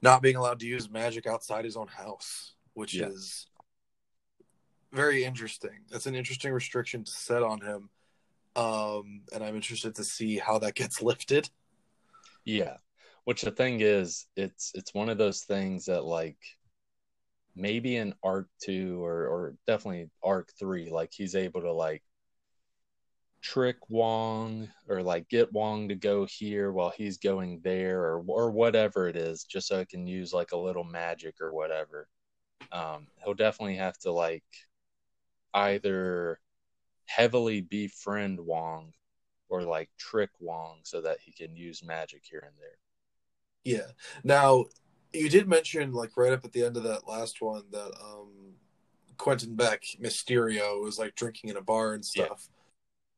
not 0.00 0.22
being 0.22 0.36
allowed 0.36 0.60
to 0.60 0.66
use 0.66 0.88
magic 0.90 1.26
outside 1.26 1.64
his 1.64 1.76
own 1.76 1.88
house, 1.88 2.54
which 2.74 2.94
Yeah. 2.94 3.08
is 3.08 3.46
very 4.92 5.24
interesting. 5.24 5.80
That's 5.90 6.06
an 6.06 6.14
interesting 6.14 6.52
restriction 6.52 7.04
to 7.04 7.10
set 7.12 7.42
on 7.42 7.60
him. 7.60 7.90
Um 8.56 9.22
and 9.32 9.42
I'm 9.44 9.56
interested 9.56 9.94
to 9.96 10.04
see 10.04 10.38
how 10.38 10.58
that 10.60 10.74
gets 10.74 11.02
lifted. 11.10 11.50
Yeah. 12.44 12.76
Which 13.24 13.42
the 13.42 13.50
thing 13.52 13.80
is, 13.80 14.26
it's 14.36 14.72
it's 14.74 14.94
one 14.94 15.08
of 15.08 15.18
those 15.18 15.42
things 15.44 15.86
that 15.86 16.04
like 16.04 16.38
maybe 17.54 17.96
in 17.96 18.14
arc 18.22 18.48
two 18.62 19.02
or 19.04 19.26
or 19.28 19.54
definitely 19.66 20.10
arc 20.22 20.50
three, 20.58 20.90
like 20.90 21.12
he's 21.12 21.34
able 21.34 21.60
to 21.62 21.72
like 21.72 22.02
trick 23.42 23.76
Wong 23.88 24.68
or 24.88 25.02
like 25.02 25.28
get 25.28 25.52
Wong 25.52 25.88
to 25.88 25.94
go 25.94 26.26
here 26.26 26.72
while 26.72 26.90
he's 26.90 27.18
going 27.18 27.60
there 27.62 28.02
or 28.02 28.24
or 28.26 28.50
whatever 28.50 29.08
it 29.08 29.16
is, 29.16 29.44
just 29.44 29.68
so 29.68 29.80
I 29.80 29.84
can 29.84 30.06
use 30.06 30.32
like 30.32 30.52
a 30.52 30.56
little 30.56 30.84
magic 30.84 31.40
or 31.40 31.52
whatever. 31.52 32.08
Um, 32.72 33.08
he'll 33.24 33.34
definitely 33.34 33.76
have 33.76 33.98
to 34.00 34.12
like 34.12 34.44
either 35.54 36.40
heavily 37.06 37.60
befriend 37.60 38.40
Wong 38.40 38.92
or 39.48 39.62
like 39.62 39.90
trick 39.98 40.30
Wong 40.40 40.80
so 40.84 41.00
that 41.02 41.18
he 41.20 41.32
can 41.32 41.54
use 41.56 41.84
magic 41.84 42.22
here 42.24 42.42
and 42.46 42.56
there. 42.58 42.78
Yeah. 43.64 43.92
Now, 44.24 44.66
you 45.12 45.28
did 45.28 45.48
mention 45.48 45.92
like 45.92 46.16
right 46.16 46.32
up 46.32 46.44
at 46.44 46.52
the 46.52 46.64
end 46.64 46.76
of 46.76 46.82
that 46.84 47.06
last 47.06 47.40
one 47.40 47.64
that 47.70 47.92
um 48.02 48.54
Quentin 49.18 49.54
Beck 49.54 49.82
Mysterio 50.00 50.82
was 50.82 50.98
like 50.98 51.14
drinking 51.14 51.50
in 51.50 51.56
a 51.56 51.62
bar 51.62 51.94
and 51.94 52.04
Yeah. 52.14 52.24
stuff. 52.24 52.48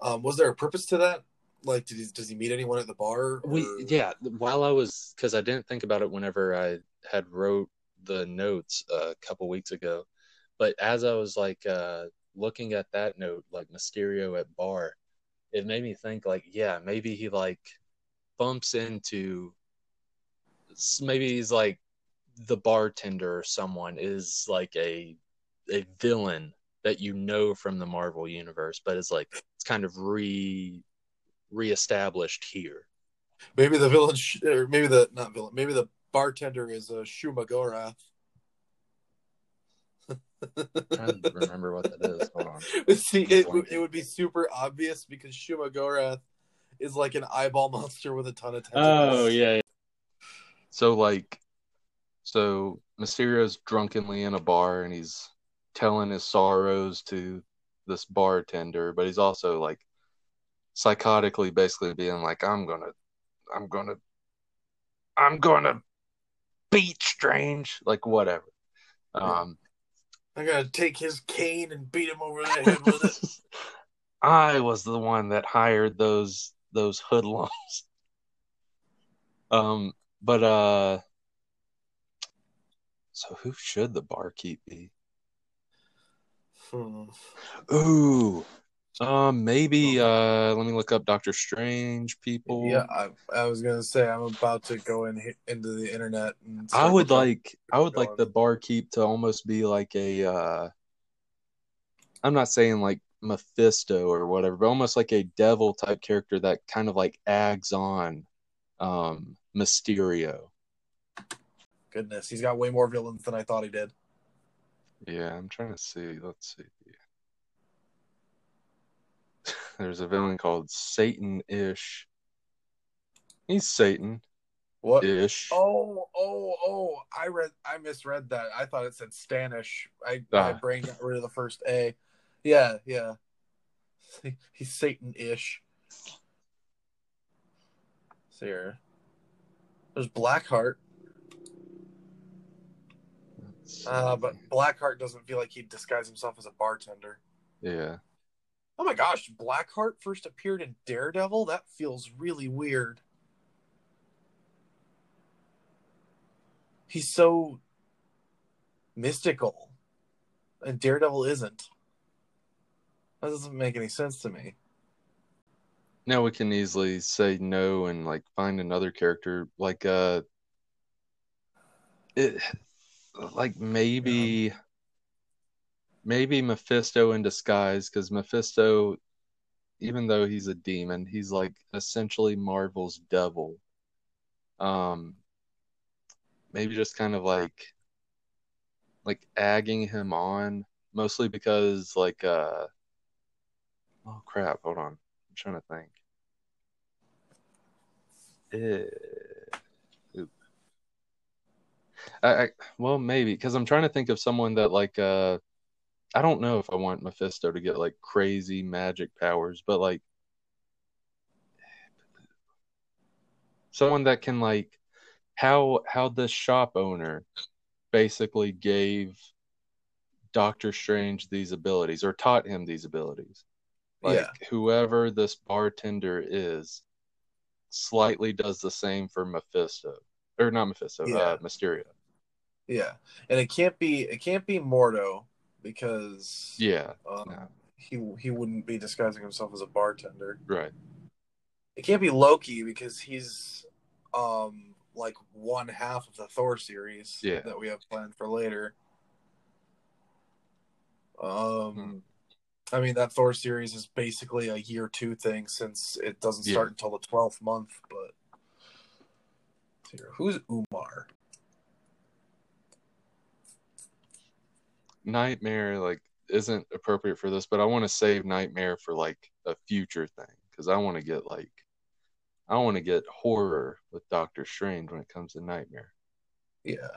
Um 0.00 0.22
was 0.22 0.36
there 0.36 0.48
a 0.48 0.54
purpose 0.54 0.86
to 0.86 0.98
that? 0.98 1.22
Like 1.62 1.86
did 1.86 1.98
he, 1.98 2.06
does 2.12 2.28
he 2.28 2.34
meet 2.34 2.52
anyone 2.52 2.78
at 2.78 2.86
the 2.86 2.94
bar? 2.94 3.40
We 3.44 3.66
yeah, 3.88 4.12
while 4.20 4.64
I 4.64 4.70
was 4.70 5.14
because 5.16 5.34
I 5.34 5.40
didn't 5.40 5.66
think 5.66 5.82
about 5.82 6.02
it 6.02 6.10
whenever 6.10 6.54
I 6.54 6.78
had 7.10 7.28
wrote 7.30 7.68
the 8.04 8.26
notes 8.26 8.84
a 8.92 9.14
couple 9.26 9.48
weeks 9.48 9.70
ago, 9.70 10.04
but 10.58 10.74
as 10.80 11.04
I 11.04 11.14
was 11.14 11.36
like 11.36 11.64
uh 11.66 12.06
looking 12.36 12.72
at 12.72 12.90
that 12.92 13.18
note, 13.18 13.44
like 13.52 13.68
Mysterio 13.68 14.38
at 14.38 14.54
bar, 14.56 14.94
it 15.52 15.66
made 15.66 15.82
me 15.82 15.94
think 15.94 16.26
like, 16.26 16.44
yeah, 16.50 16.80
maybe 16.84 17.14
he 17.14 17.28
like 17.28 17.60
bumps 18.38 18.74
into 18.74 19.52
maybe 21.00 21.28
he's 21.28 21.52
like 21.52 21.78
the 22.46 22.56
bartender 22.56 23.38
or 23.38 23.42
someone 23.42 23.96
is 23.98 24.46
like 24.48 24.74
a 24.76 25.16
a 25.72 25.86
villain 26.00 26.52
that 26.82 27.00
you 27.00 27.14
know 27.14 27.54
from 27.54 27.78
the 27.78 27.86
Marvel 27.86 28.28
universe, 28.28 28.80
but 28.84 28.96
it's 28.96 29.10
like 29.10 29.28
it's 29.56 29.64
kind 29.64 29.84
of 29.84 29.96
re 29.96 30.82
reestablished 31.50 32.44
here. 32.44 32.86
Maybe 33.56 33.78
the 33.78 33.88
villain, 33.88 34.16
sh- 34.16 34.42
or 34.42 34.66
maybe 34.68 34.86
the 34.86 35.08
not 35.12 35.34
villain, 35.34 35.54
maybe 35.54 35.72
the 35.72 35.88
bartender 36.12 36.70
is 36.70 36.90
a 36.90 37.00
uh, 37.00 37.04
Shuma 37.04 37.46
Gorath. 37.46 37.94
trying 40.92 41.22
to 41.22 41.30
remember 41.32 41.74
what 41.74 41.90
that 41.90 42.02
is. 42.02 42.30
Hold 42.34 42.48
on. 42.48 42.96
See, 42.96 43.22
it, 43.22 43.46
it 43.70 43.78
would 43.78 43.90
be 43.90 44.02
super 44.02 44.48
obvious 44.54 45.04
because 45.04 45.34
Shuma 45.34 45.70
Gorath 45.70 46.20
is 46.78 46.94
like 46.94 47.14
an 47.14 47.24
eyeball 47.32 47.68
monster 47.72 48.14
with 48.14 48.26
a 48.26 48.32
ton 48.32 48.54
of 48.54 48.64
tentacles. 48.64 49.18
Oh 49.20 49.26
yeah. 49.26 49.60
So 50.74 50.94
like, 50.94 51.38
so 52.24 52.80
Mysterio's 52.98 53.58
drunkenly 53.58 54.24
in 54.24 54.34
a 54.34 54.40
bar 54.40 54.82
and 54.82 54.92
he's 54.92 55.30
telling 55.72 56.10
his 56.10 56.24
sorrows 56.24 57.02
to 57.02 57.44
this 57.86 58.04
bartender, 58.04 58.92
but 58.92 59.06
he's 59.06 59.18
also 59.18 59.60
like 59.60 59.78
psychotically 60.74 61.54
basically 61.54 61.94
being 61.94 62.22
like, 62.22 62.42
I'm 62.42 62.66
gonna, 62.66 62.90
I'm 63.54 63.68
gonna, 63.68 63.94
I'm 65.16 65.38
gonna 65.38 65.80
beat 66.72 67.00
Strange, 67.00 67.78
like 67.86 68.04
whatever. 68.04 68.46
Um, 69.14 69.56
I'm 70.34 70.44
gonna 70.44 70.64
take 70.64 70.98
his 70.98 71.20
cane 71.20 71.70
and 71.70 71.92
beat 71.92 72.08
him 72.08 72.20
over 72.20 72.42
the 72.42 72.48
head 72.48 72.82
with 72.82 73.04
it. 73.04 73.28
I 74.22 74.58
was 74.58 74.82
the 74.82 74.98
one 74.98 75.28
that 75.28 75.46
hired 75.46 75.98
those 75.98 76.52
those 76.72 76.98
hoodlums. 76.98 77.84
um, 79.52 79.92
but 80.24 80.42
uh, 80.42 80.98
so 83.12 83.36
who 83.42 83.52
should 83.56 83.92
the 83.92 84.02
barkeep 84.02 84.60
be? 84.66 84.90
Hmm. 86.70 87.04
Ooh, 87.72 88.44
um, 89.00 89.44
maybe 89.44 90.00
uh, 90.00 90.54
let 90.54 90.66
me 90.66 90.72
look 90.72 90.92
up 90.92 91.04
Doctor 91.04 91.32
Strange 91.34 92.20
people. 92.20 92.66
Yeah, 92.66 92.86
I, 92.90 93.10
I 93.34 93.44
was 93.44 93.60
gonna 93.60 93.82
say 93.82 94.08
I'm 94.08 94.22
about 94.22 94.64
to 94.64 94.78
go 94.78 95.04
in 95.04 95.34
into 95.46 95.72
the 95.72 95.92
internet. 95.92 96.32
And 96.46 96.68
I 96.72 96.90
would 96.90 97.10
like 97.10 97.58
I 97.70 97.80
would 97.80 97.96
like 97.96 98.16
the 98.16 98.26
barkeep 98.26 98.90
to 98.92 99.02
almost 99.02 99.46
be 99.46 99.66
like 99.66 99.94
a. 99.94 100.24
Uh, 100.24 100.68
I'm 102.22 102.34
not 102.34 102.48
saying 102.48 102.80
like 102.80 103.00
Mephisto 103.20 104.08
or 104.08 104.26
whatever, 104.26 104.56
but 104.56 104.66
almost 104.66 104.96
like 104.96 105.12
a 105.12 105.24
devil 105.36 105.74
type 105.74 106.00
character 106.00 106.38
that 106.40 106.60
kind 106.66 106.88
of 106.88 106.96
like 106.96 107.20
ags 107.28 107.74
on 107.74 108.24
um, 108.80 109.36
Mysterio. 109.56 110.48
Goodness, 111.90 112.28
he's 112.28 112.40
got 112.40 112.58
way 112.58 112.70
more 112.70 112.88
villains 112.88 113.22
than 113.22 113.34
I 113.34 113.42
thought 113.42 113.64
he 113.64 113.70
did. 113.70 113.92
Yeah, 115.06 115.34
I'm 115.34 115.48
trying 115.48 115.72
to 115.72 115.78
see. 115.78 116.18
Let's 116.20 116.56
see. 116.56 116.64
There's 119.78 120.00
a 120.00 120.08
villain 120.08 120.38
called 120.38 120.70
Satan 120.70 121.42
Ish. 121.48 122.08
He's 123.46 123.66
Satan. 123.66 124.22
What? 124.80 125.04
Ish. 125.04 125.50
Oh, 125.52 126.08
oh, 126.16 126.54
oh! 126.66 126.96
I 127.18 127.28
read. 127.28 127.50
I 127.64 127.78
misread 127.78 128.28
that. 128.30 128.46
I 128.58 128.66
thought 128.66 128.86
it 128.86 128.94
said 128.94 129.10
Stanish. 129.10 129.86
I 130.06 130.22
ah. 130.32 130.52
my 130.52 130.52
brain 130.52 130.82
got 130.82 131.02
rid 131.02 131.16
of 131.16 131.22
the 131.22 131.28
first 131.28 131.62
A. 131.66 131.94
Yeah, 132.42 132.78
yeah. 132.84 133.14
He's 134.52 134.72
Satan-ish. 134.72 135.62
See 138.30 138.46
here. 138.46 138.78
There's 139.94 140.08
Blackheart. 140.08 140.74
Uh, 143.86 144.16
but 144.16 144.34
Blackheart 144.50 144.98
doesn't 144.98 145.26
feel 145.26 145.38
like 145.38 145.52
he'd 145.52 145.68
disguise 145.68 146.06
himself 146.06 146.36
as 146.38 146.46
a 146.46 146.50
bartender. 146.58 147.18
Yeah. 147.60 147.98
Oh 148.78 148.84
my 148.84 148.94
gosh, 148.94 149.30
Blackheart 149.30 149.94
first 150.00 150.26
appeared 150.26 150.60
in 150.60 150.74
Daredevil? 150.84 151.46
That 151.46 151.62
feels 151.68 152.10
really 152.18 152.48
weird. 152.48 153.00
He's 156.88 157.08
so 157.08 157.60
mystical. 158.96 159.70
And 160.62 160.80
Daredevil 160.80 161.24
isn't. 161.24 161.68
That 163.20 163.28
doesn't 163.30 163.54
make 163.54 163.76
any 163.76 163.88
sense 163.88 164.20
to 164.22 164.30
me. 164.30 164.56
Now 166.06 166.22
we 166.22 166.30
can 166.30 166.52
easily 166.52 167.00
say 167.00 167.38
no 167.38 167.86
and 167.86 168.04
like 168.06 168.24
find 168.36 168.60
another 168.60 168.90
character 168.90 169.48
like 169.58 169.86
uh 169.86 170.22
it 172.16 172.40
like 173.34 173.56
maybe 173.58 174.52
yeah. 174.52 174.58
maybe 176.04 176.42
Mephisto 176.42 177.12
in 177.12 177.22
disguise 177.22 177.88
because 177.88 178.10
Mephisto 178.10 178.96
even 179.80 180.06
though 180.06 180.26
he's 180.26 180.46
a 180.48 180.54
demon, 180.54 181.06
he's 181.06 181.30
like 181.32 181.54
essentially 181.74 182.36
Marvel's 182.36 182.98
devil. 183.10 183.58
Um 184.60 185.16
maybe 186.52 186.74
just 186.74 186.96
kind 186.96 187.14
of 187.14 187.24
like 187.24 187.74
like 189.04 189.26
agging 189.36 189.88
him 189.88 190.12
on 190.12 190.64
mostly 190.92 191.28
because 191.28 191.94
like 191.96 192.22
uh 192.24 192.66
Oh 194.06 194.22
crap! 194.24 194.60
Hold 194.62 194.78
on. 194.78 194.98
I'm 195.34 195.52
trying 195.52 195.60
to 195.60 195.66
think. 198.52 198.88
Uh, 200.16 200.22
I, 202.22 202.42
I, 202.44 202.48
well 202.78 202.98
maybe 202.98 203.34
because 203.34 203.54
I'm 203.54 203.64
trying 203.64 203.82
to 203.82 203.88
think 203.88 204.08
of 204.10 204.20
someone 204.20 204.54
that 204.54 204.70
like 204.70 204.98
uh 204.98 205.38
I 206.14 206.22
don't 206.22 206.40
know 206.40 206.58
if 206.60 206.70
I 206.70 206.76
want 206.76 207.02
Mephisto 207.02 207.50
to 207.50 207.60
get 207.60 207.78
like 207.78 207.96
crazy 208.00 208.62
magic 208.62 209.10
powers, 209.18 209.62
but 209.66 209.80
like 209.80 210.02
someone 213.72 214.04
that 214.04 214.22
can 214.22 214.40
like 214.40 214.78
how 215.34 215.80
how 215.88 216.08
the 216.10 216.28
shop 216.28 216.72
owner 216.76 217.24
basically 217.90 218.52
gave 218.52 219.18
Doctor 220.32 220.72
Strange 220.72 221.28
these 221.28 221.52
abilities 221.52 222.04
or 222.04 222.12
taught 222.12 222.46
him 222.46 222.64
these 222.64 222.84
abilities. 222.84 223.44
Like 224.04 224.18
yeah. 224.18 224.46
whoever 224.50 225.10
this 225.10 225.34
bartender 225.34 226.22
is, 226.24 226.82
slightly 227.70 228.34
does 228.34 228.60
the 228.60 228.70
same 228.70 229.08
for 229.08 229.24
Mephisto, 229.24 229.94
or 230.38 230.50
not 230.50 230.66
Mephisto, 230.66 231.06
yeah. 231.06 231.16
uh, 231.16 231.36
Mysterio. 231.38 231.84
Yeah, 232.68 232.92
and 233.30 233.40
it 233.40 233.46
can't 233.46 233.78
be 233.78 234.02
it 234.02 234.18
can't 234.18 234.44
be 234.44 234.58
Mordo 234.60 235.24
because 235.62 236.54
yeah, 236.58 236.92
um, 237.10 237.24
no. 237.28 237.48
he 237.76 237.98
he 238.18 238.30
wouldn't 238.30 238.66
be 238.66 238.76
disguising 238.76 239.22
himself 239.22 239.52
as 239.54 239.62
a 239.62 239.66
bartender. 239.66 240.38
Right. 240.46 240.72
It 241.74 241.82
can't 241.82 242.02
be 242.02 242.10
Loki 242.10 242.62
because 242.62 243.00
he's 243.00 243.64
um 244.12 244.74
like 244.94 245.14
one 245.32 245.68
half 245.68 246.06
of 246.06 246.14
the 246.16 246.26
Thor 246.26 246.58
series 246.58 247.20
yeah. 247.22 247.40
that 247.40 247.58
we 247.58 247.68
have 247.68 247.80
planned 247.90 248.14
for 248.14 248.28
later. 248.28 248.74
Um. 251.22 252.02
I 252.72 252.80
mean, 252.80 252.94
that 252.94 253.12
Thor 253.12 253.32
series 253.34 253.74
is 253.74 253.86
basically 253.86 254.48
a 254.48 254.56
year 254.56 254.88
two 254.88 255.14
thing 255.14 255.46
since 255.46 255.98
it 256.02 256.20
doesn't 256.20 256.44
start 256.44 256.68
yeah. 256.68 256.70
until 256.70 256.90
the 256.90 257.06
twelfth 257.06 257.42
month. 257.42 257.80
But 257.90 258.12
here, 259.90 260.08
who's 260.16 260.40
Umar? 260.50 261.06
Nightmare 265.04 265.78
like 265.78 266.00
isn't 266.30 266.66
appropriate 266.72 267.18
for 267.18 267.30
this, 267.30 267.46
but 267.46 267.60
I 267.60 267.64
want 267.64 267.84
to 267.84 267.88
save 267.88 268.24
Nightmare 268.24 268.76
for 268.76 268.94
like 268.94 269.30
a 269.46 269.54
future 269.68 270.06
thing 270.06 270.34
because 270.50 270.68
I 270.68 270.76
want 270.76 270.96
to 270.96 271.02
get 271.02 271.26
like 271.26 271.50
I 272.48 272.56
want 272.56 272.76
to 272.76 272.82
get 272.82 273.04
horror 273.06 273.78
with 273.92 274.08
Doctor 274.08 274.44
Strange 274.44 274.90
when 274.90 275.00
it 275.00 275.08
comes 275.08 275.32
to 275.32 275.44
Nightmare. 275.44 275.92
Yeah. 276.64 276.88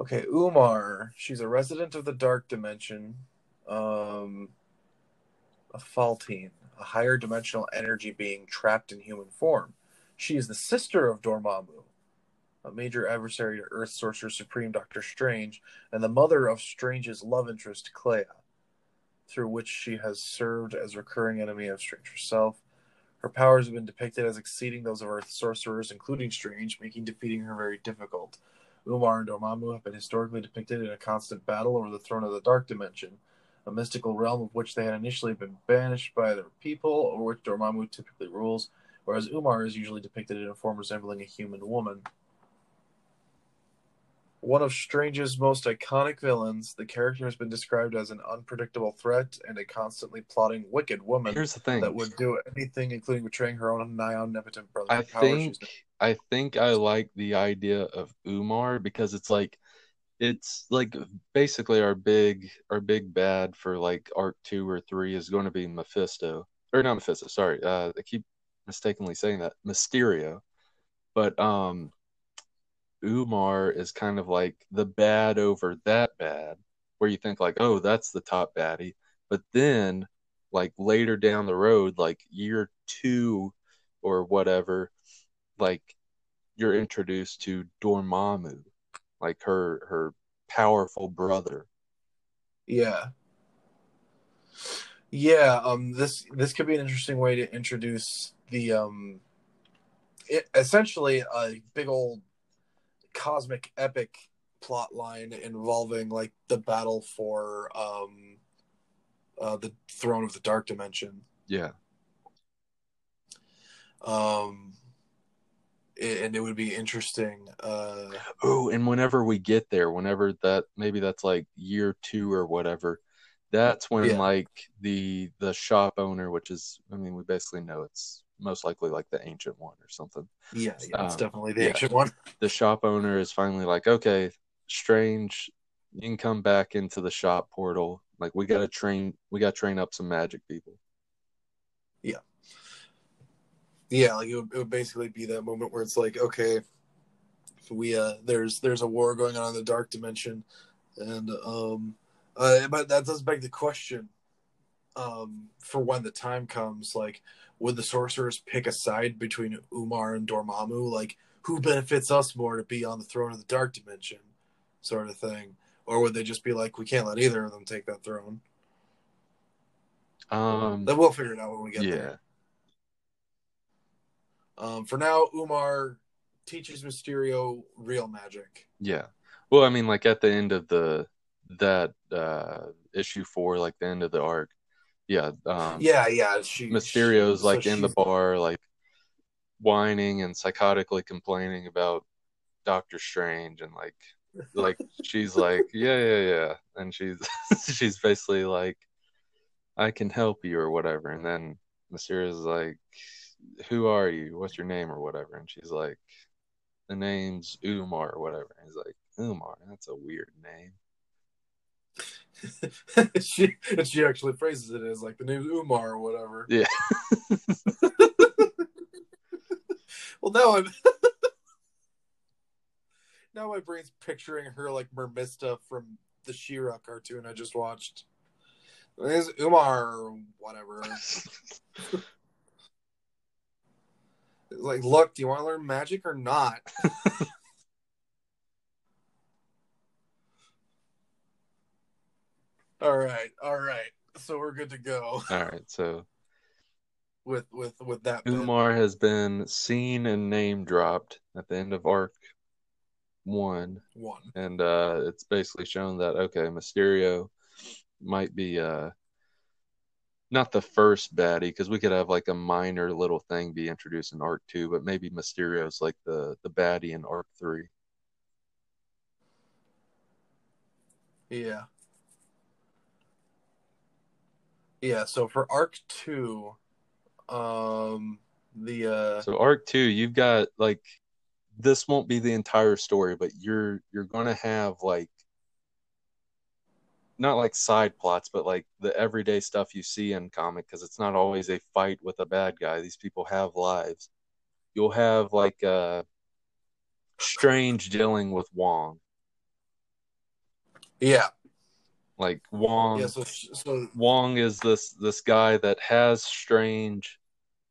Okay, 0.00 0.24
Umar. 0.32 1.12
She's 1.14 1.40
a 1.40 1.48
resident 1.48 1.94
of 1.94 2.06
the 2.06 2.14
Dark 2.14 2.48
Dimension. 2.48 3.16
Um, 3.68 4.48
a 5.74 5.78
Faltine, 5.78 6.52
a 6.80 6.84
higher 6.84 7.18
dimensional 7.18 7.68
energy 7.74 8.10
being 8.10 8.46
trapped 8.46 8.92
in 8.92 9.00
human 9.00 9.28
form. 9.28 9.74
She 10.16 10.38
is 10.38 10.48
the 10.48 10.54
sister 10.54 11.08
of 11.08 11.20
Dormammu, 11.20 11.84
a 12.64 12.72
major 12.72 13.06
adversary 13.06 13.58
to 13.58 13.64
Earth 13.70 13.90
Sorcerer 13.90 14.30
Supreme 14.30 14.72
Doctor 14.72 15.02
Strange, 15.02 15.60
and 15.92 16.02
the 16.02 16.08
mother 16.08 16.46
of 16.46 16.62
Strange's 16.62 17.22
love 17.22 17.50
interest, 17.50 17.92
Clea, 17.92 18.24
through 19.28 19.48
which 19.48 19.68
she 19.68 19.98
has 19.98 20.18
served 20.18 20.74
as 20.74 20.96
recurring 20.96 21.42
enemy 21.42 21.66
of 21.66 21.78
Strange 21.78 22.10
herself. 22.10 22.56
Her 23.18 23.28
powers 23.28 23.66
have 23.66 23.74
been 23.74 23.84
depicted 23.84 24.24
as 24.24 24.38
exceeding 24.38 24.82
those 24.82 25.02
of 25.02 25.10
Earth 25.10 25.30
sorcerers, 25.30 25.90
including 25.90 26.30
Strange, 26.30 26.80
making 26.80 27.04
defeating 27.04 27.42
her 27.42 27.54
very 27.54 27.78
difficult. 27.84 28.38
Umar 28.86 29.20
and 29.20 29.28
Dormammu 29.28 29.72
have 29.72 29.84
been 29.84 29.94
historically 29.94 30.40
depicted 30.40 30.80
in 30.82 30.90
a 30.90 30.96
constant 30.96 31.44
battle 31.46 31.76
over 31.76 31.90
the 31.90 31.98
throne 31.98 32.24
of 32.24 32.32
the 32.32 32.40
Dark 32.40 32.66
Dimension, 32.66 33.18
a 33.66 33.70
mystical 33.70 34.14
realm 34.14 34.42
of 34.42 34.54
which 34.54 34.74
they 34.74 34.84
had 34.84 34.94
initially 34.94 35.34
been 35.34 35.58
banished 35.66 36.14
by 36.14 36.34
their 36.34 36.46
people, 36.60 37.10
over 37.12 37.22
which 37.22 37.42
Dormammu 37.42 37.90
typically 37.90 38.28
rules, 38.28 38.70
whereas 39.04 39.28
Umar 39.28 39.64
is 39.64 39.76
usually 39.76 40.00
depicted 40.00 40.38
in 40.38 40.48
a 40.48 40.54
form 40.54 40.76
resembling 40.78 41.20
a 41.20 41.24
human 41.24 41.66
woman. 41.68 42.02
One 44.40 44.62
of 44.62 44.72
Strange's 44.72 45.38
most 45.38 45.64
iconic 45.64 46.18
villains, 46.18 46.72
the 46.72 46.86
character 46.86 47.26
has 47.26 47.36
been 47.36 47.50
described 47.50 47.94
as 47.94 48.10
an 48.10 48.20
unpredictable 48.28 48.92
threat 48.92 49.38
and 49.46 49.58
a 49.58 49.66
constantly 49.66 50.22
plotting 50.22 50.64
wicked 50.70 51.02
woman 51.02 51.34
Here's 51.34 51.52
the 51.52 51.60
thing. 51.60 51.82
that 51.82 51.94
would 51.94 52.16
do 52.16 52.40
anything, 52.56 52.92
including 52.92 53.24
betraying 53.24 53.56
her 53.56 53.70
own 53.70 53.96
nigh 53.96 54.14
omnipotent 54.14 54.72
brother. 54.72 54.90
I 54.90 55.02
think 55.02 55.56
she's- 55.56 55.82
I 56.00 56.16
think 56.30 56.56
I 56.56 56.72
like 56.74 57.10
the 57.14 57.34
idea 57.34 57.82
of 57.84 58.14
Umar 58.26 58.78
because 58.78 59.14
it's 59.14 59.30
like 59.30 59.58
it's 60.20 60.66
like 60.70 60.96
basically 61.34 61.80
our 61.82 61.94
big 61.94 62.50
our 62.70 62.80
big 62.80 63.12
bad 63.14 63.56
for 63.56 63.78
like 63.78 64.10
arc 64.16 64.36
two 64.44 64.68
or 64.68 64.80
three 64.80 65.14
is 65.14 65.30
going 65.30 65.44
to 65.46 65.50
be 65.50 65.66
Mephisto 65.66 66.46
or 66.72 66.82
not 66.82 66.94
Mephisto. 66.94 67.28
Sorry, 67.28 67.62
uh, 67.62 67.92
I 67.98 68.02
keep 68.02 68.24
mistakenly 68.66 69.14
saying 69.14 69.40
that 69.40 69.54
Mysterio, 69.66 70.40
but 71.14 71.38
um, 71.38 71.90
Umar 73.04 73.70
is 73.70 73.92
kind 73.92 74.18
of 74.18 74.28
like 74.28 74.56
the 74.70 74.86
bad 74.86 75.38
over 75.38 75.76
that 75.84 76.12
bad, 76.18 76.56
where 76.98 77.10
you 77.10 77.16
think 77.16 77.40
like, 77.40 77.56
oh, 77.60 77.78
that's 77.78 78.10
the 78.10 78.20
top 78.20 78.54
baddie, 78.54 78.94
but 79.30 79.42
then 79.52 80.06
like 80.52 80.72
later 80.78 81.16
down 81.16 81.46
the 81.46 81.54
road, 81.54 81.98
like 81.98 82.20
year 82.30 82.70
two 82.86 83.52
or 84.02 84.24
whatever, 84.24 84.90
like 85.60 85.82
you're 86.56 86.78
introduced 86.78 87.42
to 87.42 87.64
Dormammu, 87.80 88.62
like 89.20 89.42
her 89.42 89.86
her 89.88 90.14
powerful 90.48 91.08
brother. 91.08 91.66
Yeah. 92.66 93.06
Yeah, 95.10 95.60
um 95.64 95.92
this 95.92 96.24
this 96.32 96.52
could 96.52 96.66
be 96.66 96.74
an 96.74 96.80
interesting 96.80 97.18
way 97.18 97.34
to 97.36 97.52
introduce 97.54 98.34
the 98.50 98.72
um 98.72 99.20
it, 100.28 100.48
essentially 100.54 101.24
a 101.34 101.62
big 101.74 101.88
old 101.88 102.20
cosmic 103.12 103.72
epic 103.76 104.16
plot 104.60 104.94
line 104.94 105.32
involving 105.32 106.08
like 106.10 106.32
the 106.48 106.58
battle 106.58 107.00
for 107.00 107.76
um 107.76 108.36
uh 109.40 109.56
the 109.56 109.72
throne 109.90 110.22
of 110.22 110.32
the 110.32 110.40
dark 110.40 110.66
dimension. 110.66 111.22
Yeah, 111.48 111.70
Um 114.02 114.74
and 116.00 116.34
it 116.36 116.40
would 116.40 116.56
be 116.56 116.74
interesting 116.74 117.48
uh 117.62 118.06
Oh, 118.42 118.70
and 118.70 118.86
whenever 118.86 119.24
we 119.24 119.38
get 119.38 119.70
there, 119.70 119.90
whenever 119.90 120.32
that 120.42 120.64
maybe 120.76 121.00
that's 121.00 121.24
like 121.24 121.46
year 121.56 121.96
two 122.02 122.32
or 122.32 122.46
whatever, 122.46 123.00
that's 123.52 123.90
when 123.90 124.08
Yeah. 124.08 124.18
like 124.18 124.48
the 124.80 125.30
the 125.38 125.52
shop 125.54 125.94
owner, 125.98 126.30
which 126.30 126.50
is 126.50 126.80
I 126.92 126.96
mean, 126.96 127.14
we 127.14 127.22
basically 127.24 127.60
know 127.62 127.82
it's 127.82 128.22
most 128.40 128.64
likely 128.64 128.90
like 128.90 129.06
the 129.10 129.26
ancient 129.26 129.58
one 129.58 129.74
or 129.80 129.88
something. 129.88 130.28
yeah, 130.52 130.74
yeah 130.86 131.02
it's 131.02 131.16
Um, 131.16 131.16
definitely 131.16 131.52
the 131.52 131.66
yeah. 131.66 131.68
ancient 131.68 131.92
one. 131.92 132.10
The 132.40 132.48
shop 132.48 132.80
owner 132.84 133.18
is 133.18 133.32
finally 133.32 133.64
like, 133.66 133.86
okay, 133.86 134.30
strange, 134.68 135.50
you 135.92 136.00
can 136.02 136.16
come 136.16 136.42
back 136.42 136.74
into 136.74 137.00
the 137.00 137.10
shop 137.10 137.50
portal. 137.50 138.02
Like 138.18 138.34
we 138.34 138.46
gotta 138.46 138.68
train 138.68 139.14
we 139.30 139.40
gotta 139.40 139.52
train 139.52 139.78
up 139.78 139.94
some 139.94 140.08
magic 140.08 140.42
people. 140.48 140.74
Yeah 143.90 144.14
like 144.14 144.28
it 144.28 144.36
would, 144.36 144.52
it 144.54 144.58
would 144.58 144.70
basically 144.70 145.08
be 145.08 145.26
that 145.26 145.42
moment 145.42 145.72
where 145.72 145.82
it's 145.82 145.96
like 145.96 146.16
okay 146.18 146.60
we 147.70 147.96
uh 147.96 148.14
there's 148.24 148.60
there's 148.60 148.82
a 148.82 148.86
war 148.86 149.14
going 149.14 149.36
on 149.36 149.50
in 149.50 149.54
the 149.54 149.62
dark 149.62 149.90
dimension. 149.90 150.44
And 150.96 151.30
um 151.44 151.94
uh 152.36 152.68
but 152.68 152.88
that 152.88 153.06
does 153.06 153.22
beg 153.22 153.40
the 153.40 153.48
question 153.48 154.08
um 154.96 155.48
for 155.60 155.80
when 155.80 156.02
the 156.02 156.10
time 156.10 156.46
comes 156.46 156.94
like 156.94 157.22
would 157.58 157.76
the 157.76 157.82
sorcerers 157.82 158.38
pick 158.38 158.66
a 158.66 158.72
side 158.72 159.18
between 159.18 159.58
umar 159.72 160.14
and 160.14 160.26
dormammu? 160.26 160.90
Like 160.90 161.16
who 161.42 161.60
benefits 161.60 162.10
us 162.10 162.36
more 162.36 162.56
to 162.56 162.64
be 162.64 162.84
on 162.84 162.98
the 162.98 163.04
throne 163.04 163.32
of 163.32 163.38
the 163.38 163.44
dark 163.44 163.72
dimension 163.72 164.18
sort 164.82 165.08
of 165.08 165.16
thing? 165.16 165.56
Or 165.86 166.00
would 166.00 166.14
they 166.14 166.22
just 166.22 166.44
be 166.44 166.52
like 166.52 166.78
we 166.78 166.84
can't 166.84 167.06
let 167.06 167.18
either 167.18 167.44
of 167.44 167.52
them 167.52 167.64
take 167.64 167.86
that 167.86 168.02
throne? 168.02 168.40
Um 170.30 170.84
then 170.84 170.96
we'll 170.96 171.12
figure 171.12 171.34
it 171.34 171.40
out 171.40 171.52
when 171.52 171.62
we 171.62 171.70
get 171.70 171.82
yeah. 171.82 171.94
there 171.94 172.20
um 174.60 174.84
for 174.84 174.98
now 174.98 175.26
umar 175.34 175.98
teaches 176.46 176.82
mysterio 176.82 177.62
real 177.76 178.08
magic 178.08 178.66
Yeah. 178.80 179.06
Well, 179.50 179.64
I 179.64 179.68
mean, 179.68 179.86
like 179.86 180.06
at 180.06 180.20
the 180.20 180.30
end 180.30 180.52
of 180.52 180.68
the 180.68 181.06
that 181.58 181.92
uh 182.12 182.66
issue 182.94 183.24
four, 183.24 183.58
like 183.58 183.74
the 183.80 183.86
end 183.86 184.02
of 184.02 184.10
the 184.10 184.22
arc, 184.22 184.50
yeah. 185.08 185.32
Um, 185.44 185.78
yeah 185.80 186.06
yeah 186.08 186.40
she 186.42 186.70
Mysterio's 186.70 187.40
she- 187.40 187.46
like 187.46 187.62
so 187.64 187.70
in 187.70 187.80
the 187.82 187.88
bar, 187.88 188.38
like 188.38 188.60
whining 189.60 190.22
and 190.22 190.34
psychotically 190.34 191.04
complaining 191.04 191.66
about 191.66 192.04
Doctor 192.64 192.98
Strange, 192.98 193.60
and 193.60 193.74
like, 193.74 193.96
like 194.54 194.78
she's 195.02 195.36
like, 195.36 195.64
yeah, 195.74 195.98
yeah, 195.98 196.22
yeah, 196.34 196.54
and 196.76 196.94
she's 196.94 197.18
she's 197.74 197.98
basically 197.98 198.44
like, 198.44 198.78
I 199.76 199.90
can 199.90 200.10
help 200.10 200.44
you 200.44 200.58
or 200.58 200.70
whatever, 200.70 201.10
and 201.10 201.24
then 201.24 201.58
Mysterio's 201.90 202.38
like, 202.38 202.78
who 203.68 203.86
are 203.86 204.08
you? 204.08 204.38
What's 204.38 204.58
your 204.58 204.66
name 204.66 204.90
or 204.90 205.00
whatever, 205.00 205.36
and 205.36 205.50
she's 205.50 205.70
like, 205.70 205.98
the 206.88 206.96
name's 206.96 207.56
Umar 207.64 208.10
or 208.10 208.20
whatever, 208.20 208.54
and 208.58 208.66
he's 208.66 208.76
like, 208.76 208.96
Umar, 209.18 209.56
that's 209.68 209.88
a 209.88 209.94
weird 209.94 210.32
name. 210.42 210.72
she 213.20 213.56
and 213.76 213.86
she 213.86 214.04
actually 214.04 214.32
phrases 214.32 214.70
it 214.70 214.82
as 214.82 215.02
like 215.02 215.18
the 215.18 215.24
name's 215.24 215.46
Umar 215.46 215.90
or 215.90 215.98
whatever. 215.98 216.46
Yeah. 216.48 216.66
well, 220.20 220.32
now 220.32 220.56
I'm 220.56 220.68
now 223.34 223.48
my 223.48 223.60
brain's 223.60 223.92
picturing 224.04 224.50
her 224.52 224.70
like 224.70 224.88
Mermista 224.94 225.58
from 225.68 225.98
the 226.24 226.32
She-Ra 226.32 226.78
cartoon 226.78 227.26
I 227.26 227.32
just 227.32 227.54
watched. 227.54 228.04
The 228.98 229.08
name's 229.08 229.30
Umar 229.40 229.94
or 229.94 230.18
whatever. 230.38 230.82
Like, 234.50 234.82
look, 234.84 235.14
do 235.14 235.22
you 235.22 235.28
want 235.28 235.40
to 235.40 235.46
learn 235.46 235.64
magic 235.66 236.02
or 236.04 236.14
not? 236.14 236.60
all 242.80 242.96
right, 242.96 243.30
all 243.42 243.58
right. 243.58 243.90
So 244.16 244.38
we're 244.38 244.52
good 244.52 244.70
to 244.70 244.78
go 244.78 245.22
All 245.30 245.44
right, 245.44 245.62
so 245.68 246.04
with 247.24 247.46
with 247.52 247.74
with 247.80 248.02
that. 248.04 248.24
bit. 248.24 248.34
Umar 248.34 248.72
has 248.72 248.96
been 248.96 249.46
seen 249.46 250.06
and 250.06 250.28
name 250.30 250.64
dropped 250.64 251.20
at 251.36 251.48
the 251.48 251.56
end 251.56 251.72
of 251.72 251.86
arc 251.86 252.12
one, 253.24 253.80
one. 253.94 254.22
and 254.34 254.60
uh, 254.60 255.02
it's 255.04 255.24
basically 255.24 255.66
shown 255.66 255.98
that 255.98 256.16
okay, 256.16 256.42
Mysterio 256.42 257.28
might 258.02 258.34
be 258.34 258.58
uh 258.58 258.90
not 260.30 260.52
the 260.52 260.62
first 260.62 261.14
baddie 261.14 261.40
because 261.48 261.68
we 261.68 261.78
could 261.78 261.92
have 261.92 262.08
like 262.08 262.28
a 262.28 262.34
minor 262.34 262.92
little 262.92 263.18
thing 263.18 263.52
be 263.52 263.68
introduced 263.68 264.12
in 264.12 264.22
arc 264.22 264.42
two, 264.48 264.70
but 264.70 264.84
maybe 264.84 265.10
Mysterio's 265.10 265.80
like 265.80 265.96
the 266.06 266.36
the 266.42 266.50
baddie 266.50 266.92
in 266.92 267.04
arc 267.04 267.26
three. 267.38 267.68
Yeah. 271.28 271.62
Yeah, 274.80 275.04
so 275.04 275.28
for 275.28 275.46
arc 275.50 275.78
two, 275.88 276.56
um 277.28 278.18
the 278.54 278.86
uh 278.86 279.20
So 279.22 279.38
arc 279.38 279.66
two, 279.66 279.78
you've 279.78 280.14
got 280.14 280.48
like 280.58 280.80
this 281.58 281.86
won't 281.86 282.08
be 282.08 282.18
the 282.18 282.32
entire 282.32 282.76
story, 282.76 283.16
but 283.16 283.30
you're 283.38 283.82
you're 283.92 284.04
gonna 284.04 284.34
have 284.34 284.76
like 284.82 285.10
not 287.20 287.36
like 287.36 287.54
side 287.54 287.96
plots, 287.98 288.30
but 288.32 288.46
like 288.46 288.66
the 288.80 288.96
everyday 288.96 289.40
stuff 289.40 289.74
you 289.74 289.82
see 289.82 290.14
in 290.14 290.30
comic 290.30 290.66
because 290.66 290.82
it's 290.82 290.98
not 290.98 291.14
always 291.14 291.50
a 291.50 291.60
fight 291.74 291.98
with 292.02 292.18
a 292.18 292.26
bad 292.26 292.58
guy. 292.58 292.80
These 292.80 292.96
people 292.96 293.26
have 293.26 293.54
lives. 293.54 294.08
You'll 294.74 294.90
have 294.92 295.32
like 295.32 295.62
uh 295.62 296.02
Strange 297.18 297.90
dealing 297.90 298.32
with 298.32 298.48
Wong. 298.54 298.98
yeah. 301.00 301.28
Like 302.18 302.40
Wong 302.50 303.00
Yeah, 303.00 303.06
so 303.06 303.24
so 303.24 303.88
Wong 303.94 304.38
is 304.38 304.58
this 304.58 304.90
this 304.92 305.20
guy 305.20 305.58
that 305.58 305.78
has 305.80 306.22
Strange 306.22 307.18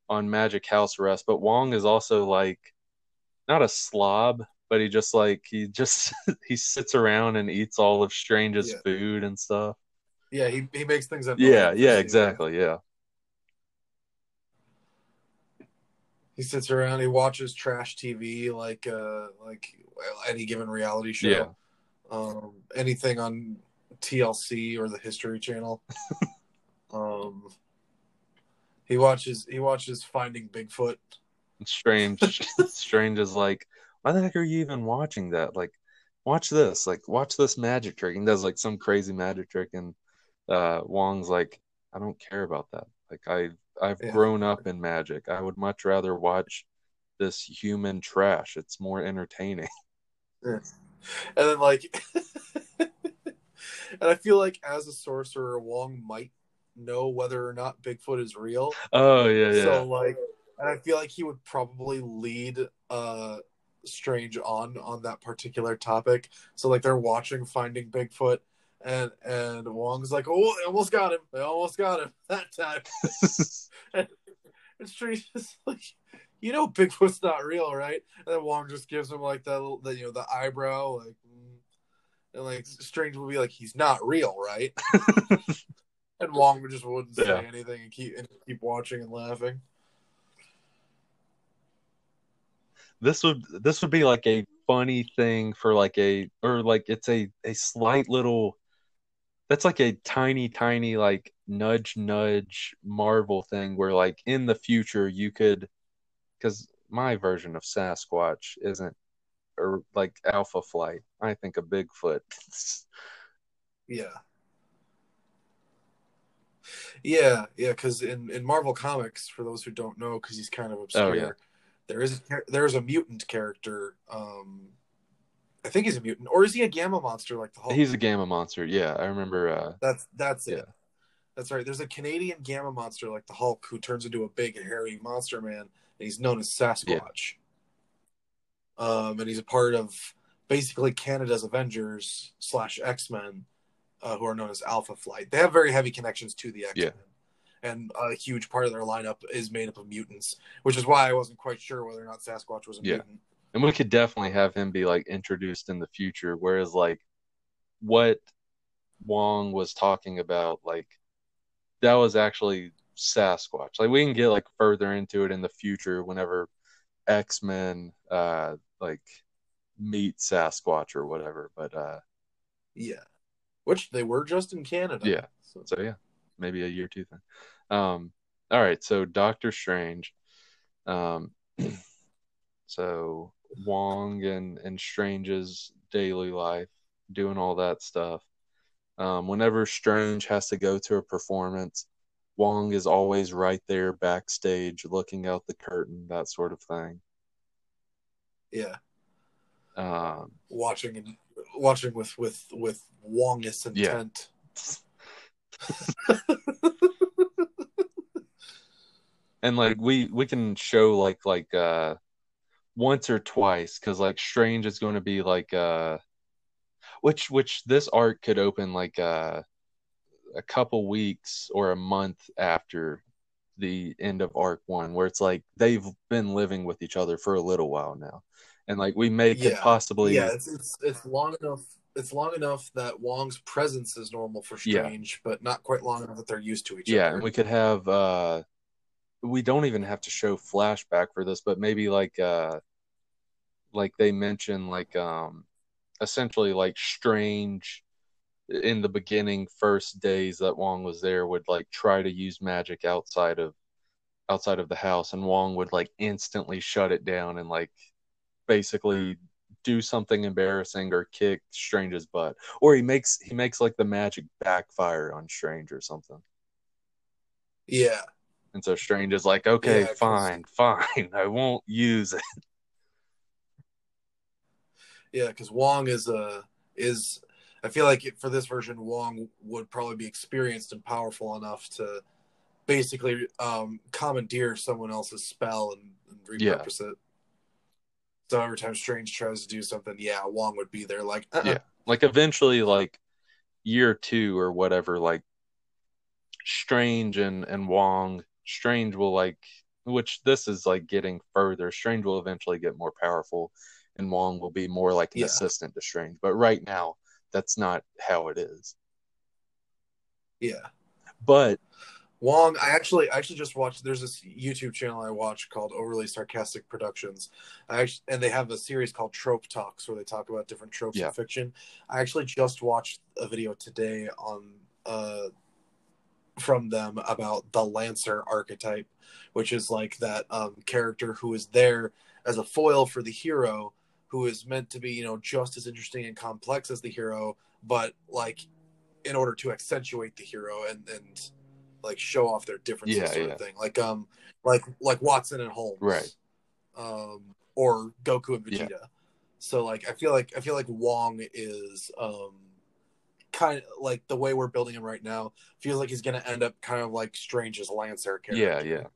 on 0.07 0.29
Magic 0.29 0.65
House 0.67 0.99
arrest, 0.99 1.25
but 1.25 1.41
Wong 1.41 1.73
is 1.73 1.85
also 1.85 2.25
like 2.25 2.59
not 3.47 3.63
a 3.63 3.67
slob, 3.67 4.43
but 4.69 4.79
he 4.81 4.87
just 4.89 5.13
like 5.13 5.43
he 5.49 5.67
just 5.67 6.13
he 6.47 6.55
sits 6.55 6.95
around 6.95 7.35
and 7.35 7.49
eats 7.49 7.79
all 7.79 8.03
of 8.03 8.11
Strange's 8.13 8.69
Yeah. 8.71 8.77
food 8.83 9.23
and 9.23 9.37
stuff. 9.37 9.75
yeah, 10.31 10.47
he 10.47 10.67
he 10.73 10.85
makes 10.85 11.07
things 11.07 11.27
up. 11.27 11.39
Yeah, 11.39 11.73
yeah, 11.73 11.97
exactly, 11.97 12.57
yeah. 12.57 12.77
He 16.35 16.43
sits 16.43 16.71
around, 16.71 17.01
he 17.01 17.07
watches 17.07 17.53
trash 17.53 17.97
TV 17.97 18.51
like 18.55 18.87
uh 18.87 19.27
like 19.43 19.65
any 20.27 20.45
given 20.45 20.69
reality 20.69 21.11
show. 21.13 21.27
Yeah. 21.27 21.47
Um 22.11 22.53
anything 22.75 23.19
on 23.19 23.57
TLC 24.01 24.79
or 24.79 24.87
the 24.87 24.97
History 24.99 25.39
Channel. 25.39 25.81
um 26.93 27.49
he 28.85 28.97
watches 28.97 29.45
he 29.49 29.59
watches 29.59 30.03
Finding 30.03 30.47
Bigfoot. 30.47 30.97
Strange 31.65 32.21
Strange 32.69 33.19
is 33.19 33.33
like, 33.35 33.67
why 34.01 34.11
the 34.11 34.21
heck 34.21 34.35
are 34.35 34.43
you 34.43 34.59
even 34.61 34.85
watching 34.85 35.31
that? 35.31 35.55
Like, 35.55 35.71
watch 36.25 36.49
this, 36.49 36.87
like 36.87 37.07
watch 37.07 37.37
this 37.37 37.57
magic 37.57 37.97
trick, 37.97 38.15
and 38.17 38.25
does 38.25 38.43
like 38.43 38.57
some 38.57 38.77
crazy 38.77 39.13
magic 39.13 39.49
trick, 39.49 39.69
and 39.73 39.95
uh, 40.49 40.81
Wong's 40.85 41.29
like, 41.29 41.59
I 41.93 41.99
don't 41.99 42.19
care 42.19 42.43
about 42.43 42.67
that. 42.73 42.87
Like 43.11 43.21
I 43.27 43.49
I've 43.81 44.01
Yeah. 44.01 44.11
grown 44.11 44.43
up 44.43 44.67
in 44.67 44.81
magic. 44.81 45.29
I 45.29 45.41
would 45.41 45.57
much 45.57 45.85
rather 45.85 46.15
watch 46.15 46.65
this 47.19 47.41
human 47.43 48.01
trash. 48.01 48.57
It's 48.57 48.79
more 48.81 49.03
entertaining. 49.03 49.67
and 50.43 50.61
then 51.35 51.59
like 51.59 51.83
and 52.79 52.89
i 54.01 54.15
feel 54.15 54.37
like 54.37 54.59
as 54.67 54.87
a 54.87 54.91
sorcerer 54.91 55.59
wong 55.59 56.01
might 56.05 56.31
know 56.75 57.07
whether 57.09 57.47
or 57.47 57.53
not 57.53 57.81
bigfoot 57.81 58.21
is 58.21 58.35
real 58.35 58.73
Oh 58.93 59.27
yeah, 59.27 59.51
yeah. 59.53 59.63
so 59.63 59.85
like 59.85 60.17
and 60.59 60.69
i 60.69 60.77
feel 60.77 60.95
like 60.95 61.09
he 61.09 61.23
would 61.23 61.43
probably 61.43 61.99
lead 62.01 62.59
uh 62.89 63.37
strange 63.85 64.37
on 64.37 64.77
on 64.77 65.03
that 65.03 65.21
particular 65.21 65.75
topic. 65.75 66.29
So 66.55 66.69
like 66.69 66.81
they're 66.81 66.97
watching 66.97 67.45
finding 67.45 67.89
bigfoot 67.89 68.39
and 68.83 69.11
and 69.23 69.67
wong's 69.67 70.11
like 70.11 70.27
oh 70.27 70.55
they 70.57 70.65
almost 70.65 70.91
got 70.91 71.11
him. 71.13 71.19
They 71.33 71.41
almost 71.41 71.77
got 71.77 72.01
him 72.01 72.13
that 72.29 72.51
time. 72.55 72.81
And 74.79 74.87
strange 74.89 75.29
is 75.35 75.57
like 75.65 75.81
you 76.39 76.53
know 76.53 76.67
bigfoot's 76.67 77.21
not 77.21 77.45
real 77.45 77.73
right? 77.73 78.01
And 78.17 78.27
then 78.27 78.43
wong 78.43 78.69
just 78.69 78.89
gives 78.89 79.11
him 79.11 79.21
like 79.21 79.43
that 79.43 79.79
the, 79.83 79.95
you 79.95 80.05
know 80.05 80.11
the 80.11 80.25
eyebrow 80.33 80.99
like 80.99 81.15
mm. 81.27 81.57
and 82.33 82.43
like 82.43 82.65
strange 82.65 83.17
will 83.17 83.27
be 83.27 83.37
like 83.37 83.49
he's 83.51 83.75
not 83.75 84.05
real 84.05 84.35
right? 84.45 84.71
And 86.21 86.33
wong 86.33 86.65
just 86.69 86.85
wouldn't 86.85 87.15
say 87.15 87.27
Yeah. 87.27 87.41
anything 87.47 87.81
and 87.81 87.91
keep 87.91 88.17
and 88.17 88.27
keep 88.45 88.61
watching 88.61 89.01
and 89.01 89.11
laughing 89.11 89.61
this 93.01 93.23
would 93.23 93.43
this 93.61 93.81
would 93.81 93.91
be 93.91 94.03
like 94.03 94.25
a 94.27 94.45
funny 94.67 95.03
thing 95.15 95.53
for 95.53 95.73
like 95.73 95.97
a 95.97 96.29
or 96.43 96.61
like 96.61 96.85
it's 96.87 97.09
a 97.09 97.29
a 97.43 97.53
slight 97.53 98.09
little 98.09 98.57
that's 99.49 99.65
like 99.65 99.79
a 99.79 99.93
tiny 100.03 100.49
tiny 100.49 100.97
like 100.97 101.33
nudge 101.47 101.95
nudge 101.97 102.75
marvel 102.83 103.43
thing 103.43 103.75
where 103.75 103.93
like 103.93 104.19
in 104.25 104.45
the 104.45 104.55
future 104.55 105.07
you 105.07 105.31
could 105.31 105.67
because 106.37 106.67
my 106.89 107.15
version 107.15 107.55
of 107.55 107.63
sasquatch 107.63 108.57
isn't 108.61 108.95
or 109.57 109.81
like 109.95 110.15
alpha 110.31 110.61
flight 110.61 111.01
i 111.21 111.33
think 111.33 111.57
a 111.57 111.61
bigfoot 111.61 112.19
yeah 113.87 114.03
yeah 117.03 117.45
yeah 117.57 117.69
because 117.69 118.01
in 118.01 118.29
in 118.29 118.45
marvel 118.45 118.73
comics 118.73 119.27
for 119.27 119.43
those 119.43 119.63
who 119.63 119.71
don't 119.71 119.97
know 119.97 120.19
because 120.19 120.37
he's 120.37 120.49
kind 120.49 120.71
of 120.71 120.79
obscure 120.79 121.09
Oh, 121.09 121.13
yeah. 121.13 121.31
There 121.89 122.01
is 122.01 122.21
there 122.47 122.65
is 122.65 122.75
a 122.75 122.81
mutant 122.81 123.27
character 123.27 123.95
um 124.09 124.69
i 125.65 125.69
think 125.69 125.85
he's 125.85 125.97
a 125.97 126.01
mutant 126.01 126.29
or 126.31 126.45
is 126.45 126.53
he 126.53 126.61
a 126.61 126.67
gamma 126.69 127.01
monster 127.01 127.35
like 127.35 127.53
the 127.53 127.59
Hulk? 127.59 127.75
he's 127.75 127.91
a 127.91 127.97
gamma 127.97 128.25
monster 128.25 128.63
yeah 128.65 128.93
i 128.93 129.05
remember 129.05 129.49
uh 129.49 129.73
That's 129.81 130.07
that's 130.15 130.47
it. 130.47 130.65
That's 131.35 131.51
right. 131.51 131.63
There's 131.63 131.79
a 131.79 131.87
Canadian 131.87 132.39
gamma 132.43 132.69
monster 132.69 133.07
like 133.09 133.25
the 133.25 133.33
Hulk 133.33 133.65
who 133.69 133.79
turns 133.79 134.05
into 134.05 134.25
a 134.25 134.29
big 134.29 134.61
hairy 134.61 134.99
monster 135.01 135.39
man, 135.41 135.59
and 135.61 135.69
he's 135.97 136.19
known 136.19 136.37
as 136.37 136.49
Sasquatch. 136.49 137.35
Um, 138.77 139.19
and 139.19 139.29
he's 139.29 139.37
a 139.37 139.43
part 139.43 139.73
of 139.73 140.13
basically 140.49 140.91
Canada's 140.91 141.45
Avengers 141.45 142.33
slash 142.39 142.77
X 142.83 143.09
Men, 143.09 143.45
uh, 144.03 144.17
who 144.17 144.25
are 144.25 144.35
known 144.35 144.49
as 144.49 144.61
Alpha 144.63 144.97
Flight. 144.97 145.31
They 145.31 145.37
have 145.37 145.53
very 145.53 145.71
heavy 145.71 145.91
connections 145.91 146.33
to 146.35 146.51
the 146.51 146.65
X 146.65 146.75
Men, 146.75 146.85
Yeah. 146.85 146.91
And 147.63 147.91
a 147.99 148.15
huge 148.15 148.49
part 148.49 148.65
of 148.65 148.71
their 148.71 148.81
lineup 148.81 149.17
is 149.33 149.51
made 149.51 149.69
up 149.69 149.77
of 149.77 149.87
mutants, 149.87 150.35
which 150.63 150.77
is 150.77 150.85
why 150.85 151.09
I 151.09 151.13
wasn't 151.13 151.37
quite 151.37 151.59
sure 151.61 151.83
whether 151.85 152.01
or 152.01 152.05
not 152.05 152.19
Sasquatch 152.21 152.67
was 152.67 152.79
a 152.79 152.83
Yeah. 152.83 152.95
mutant. 152.97 153.19
and 153.53 153.63
we 153.63 153.71
could 153.71 153.89
definitely 153.89 154.31
have 154.31 154.53
him 154.53 154.71
be 154.71 154.85
like 154.85 155.07
introduced 155.07 155.69
in 155.69 155.79
the 155.79 155.87
future 155.87 156.35
whereas 156.37 156.73
like 156.73 157.01
what 157.81 158.19
wong 159.05 159.51
was 159.51 159.73
talking 159.73 160.19
about 160.19 160.59
like 160.63 160.87
that 161.81 161.95
was 161.95 162.15
actually 162.15 162.71
sasquatch 162.95 163.79
like 163.79 163.89
we 163.89 164.03
can 164.05 164.13
get 164.13 164.29
like 164.29 164.45
further 164.57 164.93
into 164.93 165.23
it 165.25 165.31
in 165.31 165.41
the 165.41 165.49
future 165.49 166.03
whenever 166.03 166.47
x-men 167.07 167.91
uh 168.11 168.55
like 168.79 169.01
meet 169.79 170.17
sasquatch 170.17 170.95
or 170.95 171.05
whatever 171.07 171.49
but 171.55 171.73
uh 171.75 171.99
Yeah, 172.75 173.03
which 173.63 173.89
they 173.91 174.03
were 174.03 174.25
just 174.25 174.53
in 174.53 174.63
Canada. 174.63 175.07
Yeah. 175.07 175.25
So, 175.41 175.61
so 175.65 175.81
yeah 175.81 175.93
maybe 176.39 176.63
a 176.63 176.67
year 176.67 176.87
two 176.87 177.05
thing 177.05 177.19
um 177.69 178.11
all 178.51 178.61
right 178.61 178.83
so 178.83 179.05
doctor 179.05 179.51
strange 179.51 180.13
um 180.85 181.31
so 182.67 183.31
wong 183.65 184.23
and 184.23 184.57
and 184.59 184.79
strange's 184.79 185.71
daily 185.91 186.31
life 186.31 186.69
doing 187.11 187.37
all 187.37 187.55
that 187.55 187.81
stuff 187.81 188.23
um 188.97 189.27
whenever 189.27 189.65
strange 189.65 190.25
has 190.25 190.47
to 190.47 190.57
go 190.57 190.77
to 190.77 190.95
a 190.95 191.01
performance 191.01 191.87
wong 192.37 192.73
is 192.73 192.85
always 192.87 193.33
right 193.33 193.61
there 193.67 193.93
backstage 193.93 194.85
looking 194.85 195.25
out 195.25 195.45
the 195.47 195.53
curtain 195.55 196.05
that 196.09 196.29
sort 196.29 196.53
of 196.53 196.61
thing 196.61 196.99
yeah. 198.51 198.75
um 199.75 200.31
watching 200.49 200.97
and 200.97 201.15
watching 201.55 201.93
with 201.93 202.17
with 202.17 202.45
with 202.51 202.83
Wongist 203.07 203.69
Yeah. 203.75 204.03
and 209.41 209.57
like 209.57 209.77
we 209.79 210.07
we 210.11 210.25
can 210.25 210.55
show 210.55 210.97
like 210.99 211.19
like 211.25 211.53
uh 211.53 211.95
once 212.75 213.09
or 213.09 213.19
twice 213.19 213.79
because 213.79 213.99
like 213.99 214.19
strange 214.19 214.65
is 214.65 214.79
going 214.79 214.95
to 214.95 215.01
be 215.01 215.21
like 215.21 215.53
uh 215.53 215.97
which 217.01 217.29
which 217.29 217.63
this 217.65 217.87
arc 217.89 218.21
could 218.21 218.39
open 218.39 218.73
like 218.73 218.97
uh 218.99 219.41
a 220.35 220.41
couple 220.41 220.87
weeks 220.87 221.49
or 221.53 221.71
a 221.71 221.75
month 221.75 222.29
after 222.37 223.03
the 223.57 223.93
end 223.99 224.21
of 224.21 224.31
arc 224.35 224.61
one 224.67 224.93
where 224.93 225.07
it's 225.07 225.19
like 225.19 225.43
they've 225.57 225.85
been 226.09 226.33
living 226.33 226.63
with 226.63 226.81
each 226.81 226.95
other 226.95 227.17
for 227.17 227.33
a 227.35 227.41
little 227.41 227.69
while 227.69 227.95
now 227.95 228.21
and 228.67 228.77
like 228.77 228.95
we 228.95 229.09
may 229.09 229.35
could 229.35 229.51
Yeah. 229.51 229.61
possibly 229.61 230.15
yeah, 230.15 230.27
it's, 230.27 230.47
it's 230.47 230.77
it's 230.81 231.05
long 231.05 231.35
enough. 231.41 231.61
It's 231.99 232.13
long 232.13 232.33
enough 232.35 232.71
that 232.75 232.99
Wong's 232.99 233.37
presence 233.39 233.97
is 233.97 234.11
normal 234.11 234.41
for 234.41 234.55
Yeah. 234.65 234.81
Strange, 234.83 235.21
but 235.23 235.43
not 235.43 235.63
quite 235.63 235.83
long 235.83 236.03
enough 236.03 236.17
that 236.17 236.27
they're 236.27 236.39
used 236.39 236.65
to 236.67 236.79
each 236.79 236.89
yeah 236.89 237.07
other. 237.07 237.15
and 237.15 237.23
we 237.23 237.31
could 237.31 237.45
have 237.45 237.87
uh 237.87 238.41
we 239.21 239.41
don't 239.41 239.65
even 239.65 239.83
have 239.83 239.99
to 240.01 240.09
show 240.09 240.37
flashback 240.37 241.07
for 241.13 241.25
this 241.25 241.41
but 241.41 241.59
maybe 241.59 241.89
like 241.89 242.17
uh 242.19 242.59
like 243.73 243.91
they 243.99 244.11
mention 244.11 244.67
like 244.69 244.95
um 244.95 245.45
essentially 246.01 246.53
like 246.53 246.77
strange 246.77 247.83
in 248.49 248.81
the 248.81 248.89
beginning 248.89 249.45
first 249.59 249.99
days 249.99 250.37
that 250.39 250.57
Wong 250.57 250.83
was 250.83 251.01
there 251.01 251.27
would 251.27 251.43
like 251.47 251.69
try 251.69 252.01
to 252.01 252.09
use 252.09 252.41
magic 252.41 252.85
outside 252.85 253.37
of 253.39 253.53
outside 254.29 254.59
of 254.59 254.69
the 254.69 254.75
house 254.75 255.13
and 255.13 255.23
Wong 255.23 255.55
would 255.55 255.73
like 255.73 255.89
instantly 255.97 256.59
shut 256.59 256.91
it 256.91 257.03
down 257.05 257.37
and 257.37 257.49
like 257.49 257.71
basically 258.47 259.17
do 259.63 259.81
something 259.81 260.23
embarrassing 260.23 260.93
or 260.93 261.05
kick 261.05 261.41
Strange's 261.51 262.05
butt 262.05 262.35
or 262.61 262.75
he 262.75 262.81
makes 262.81 263.19
he 263.21 263.33
makes 263.33 263.59
like 263.61 263.75
the 263.77 263.83
magic 263.85 264.25
backfire 264.39 265.13
on 265.13 265.27
Strange 265.29 265.71
or 265.71 265.81
something 265.81 266.21
yeah, 267.67 268.01
and 268.53 268.63
so 268.63 268.75
Strange 268.75 269.13
is 269.13 269.25
like, 269.25 269.45
okay, 269.45 269.81
Yeah, 269.81 269.93
fine, 269.93 270.43
fine, 270.47 271.09
I 271.13 271.27
won't 271.27 271.63
use 271.67 272.13
it. 272.13 272.21
yeah, 275.11 275.27
because 275.27 275.51
Wong 275.51 275.87
is 275.87 276.07
a 276.07 276.43
is. 276.75 277.21
I 277.63 277.67
feel 277.67 277.85
like 277.85 278.15
for 278.17 278.29
this 278.29 278.45
version, 278.45 278.79
Wong 278.79 279.27
would 279.43 279.69
probably 279.69 279.97
be 279.97 280.07
experienced 280.07 280.71
and 280.71 280.83
powerful 280.83 281.35
enough 281.35 281.67
to 281.75 282.01
basically 282.67 283.27
um, 283.39 283.81
commandeer 283.91 284.55
someone 284.55 284.91
else's 284.91 285.25
spell 285.25 285.73
and, 285.73 285.91
and 286.09 286.41
Yeah. 286.41 286.55
repurpose 286.55 286.79
it. 286.81 286.95
So 288.29 288.39
every 288.41 288.57
time 288.57 288.75
Strange 288.75 289.15
tries 289.15 289.41
to 289.41 289.47
do 289.47 289.61
something, 289.63 289.95
yeah, 289.97 290.21
Wong 290.25 290.55
would 290.57 290.69
be 290.69 290.85
there, 290.85 291.03
like, 291.03 291.27
uh-uh. 291.33 291.43
Yeah. 291.45 291.57
Like 291.87 292.03
eventually, 292.03 292.61
like 292.61 292.99
year 293.63 293.95
two 293.95 294.37
or 294.37 294.51
whatever, 294.51 294.99
like 294.99 295.23
Strange 296.45 297.17
and 297.17 297.43
and 297.45 297.67
Wong, 297.67 298.23
Strange 298.45 298.95
will 298.95 299.13
like, 299.13 299.37
which 299.85 300.21
this 300.23 300.47
is 300.47 300.65
like 300.67 300.85
getting 300.85 301.21
further. 301.33 301.71
Strange 301.71 302.05
will 302.05 302.19
eventually 302.19 302.59
get 302.59 302.77
more 302.77 302.93
powerful, 303.01 303.51
and 303.97 304.11
Wong 304.11 304.39
will 304.39 304.51
be 304.51 304.67
more 304.67 304.93
like 304.93 305.15
an 305.15 305.21
Yeah. 305.21 305.25
assistant 305.25 305.73
to 305.73 305.81
Strange. 305.81 306.17
But 306.21 306.35
right 306.35 306.61
now, 306.63 306.95
that's 307.31 307.57
not 307.57 307.83
how 307.99 308.27
it 308.27 308.37
is. 308.37 308.75
yeah. 310.39 310.67
But 311.25 311.59
Wong, 312.21 312.57
I 312.61 312.71
actually 312.71 313.09
I 313.09 313.17
actually 313.17 313.37
just 313.37 313.55
watched. 313.55 313.83
There's 313.83 314.01
this 314.01 314.21
YouTube 314.21 314.73
channel 314.73 315.01
I 315.01 315.09
watch 315.09 315.49
called 315.49 315.71
Overly 315.73 316.05
Sarcastic 316.05 316.67
Productions. 316.67 317.29
I 317.69 317.81
actually, 317.81 318.03
and 318.09 318.21
they 318.21 318.29
have 318.29 318.51
a 318.51 318.57
series 318.57 318.91
called 318.91 319.13
Trope 319.13 319.47
Talks 319.47 319.87
where 319.87 319.97
they 319.97 320.03
talk 320.03 320.29
about 320.29 320.47
different 320.47 320.73
tropes 320.73 320.97
Yeah. 320.97 321.07
in 321.07 321.13
fiction. 321.13 321.53
I 321.89 322.01
actually 322.01 322.25
just 322.25 322.61
watched 322.61 322.99
a 323.17 323.27
video 323.27 323.53
today 323.53 324.09
on 324.17 324.49
uh 324.85 325.29
from 326.39 326.69
them 326.69 326.97
about 327.07 327.49
the 327.51 327.63
Lancer 327.63 328.23
archetype, 328.27 328.87
which 329.33 329.51
is 329.53 329.69
like 329.69 329.97
that 329.97 330.25
um, 330.29 330.55
character 330.65 331.13
who 331.13 331.33
is 331.33 331.47
there 331.47 331.91
as 332.25 332.37
a 332.37 332.43
foil 332.43 332.85
for 332.85 333.01
the 333.01 333.11
hero, 333.11 333.73
who 334.07 334.25
is 334.25 334.45
meant 334.45 334.69
to 334.69 334.79
be, 334.79 334.91
you 334.91 335.03
know, 335.03 335.17
just 335.17 335.57
as 335.57 335.67
interesting 335.67 336.05
and 336.05 336.15
complex 336.15 336.71
as 336.71 336.79
the 336.81 336.89
hero, 336.89 337.35
but 337.63 337.93
like 338.09 338.39
in 339.05 339.15
order 339.15 339.33
to 339.35 339.51
accentuate 339.51 340.15
the 340.15 340.23
hero 340.23 340.63
and 340.69 340.87
and 340.89 341.31
like 341.83 341.99
show 341.99 342.27
off 342.27 342.45
their 342.45 342.57
differences 342.59 342.97
Yeah, 342.99 343.05
sort 343.07 343.27
yeah. 343.27 343.33
of 343.33 343.39
thing. 343.39 343.55
Like 343.57 343.77
um 343.79 344.07
like 344.43 344.61
like 344.81 345.01
Watson 345.01 345.41
and 345.41 345.51
Holmes. 345.51 345.77
Right. 345.81 346.15
Um 346.77 347.35
or 347.55 347.91
Goku 348.03 348.35
and 348.35 348.47
Yeah. 348.47 348.65
Vegeta. 348.65 348.85
So 349.39 349.63
like 349.65 349.87
I 349.89 349.93
feel 349.93 350.11
like 350.11 350.33
I 350.35 350.39
feel 350.41 350.53
like 350.55 350.67
Wong 350.69 351.19
is 351.33 351.91
um 351.99 352.31
kind 353.31 353.59
of 353.59 353.63
like 353.79 354.01
the 354.07 354.17
way 354.17 354.33
we're 354.33 354.47
building 354.47 354.73
him 354.75 354.83
right 354.83 355.03
now 355.03 355.33
feels 355.59 355.79
like 355.79 355.89
he's 355.89 356.01
going 356.01 356.19
to 356.19 356.27
end 356.27 356.41
up 356.41 356.59
kind 356.61 356.81
of 356.81 356.91
like 356.91 357.15
Strange's 357.15 357.69
Lancer 357.69 358.17
character 358.17 358.43
Yeah, 358.43 358.61
yeah. 358.63 358.87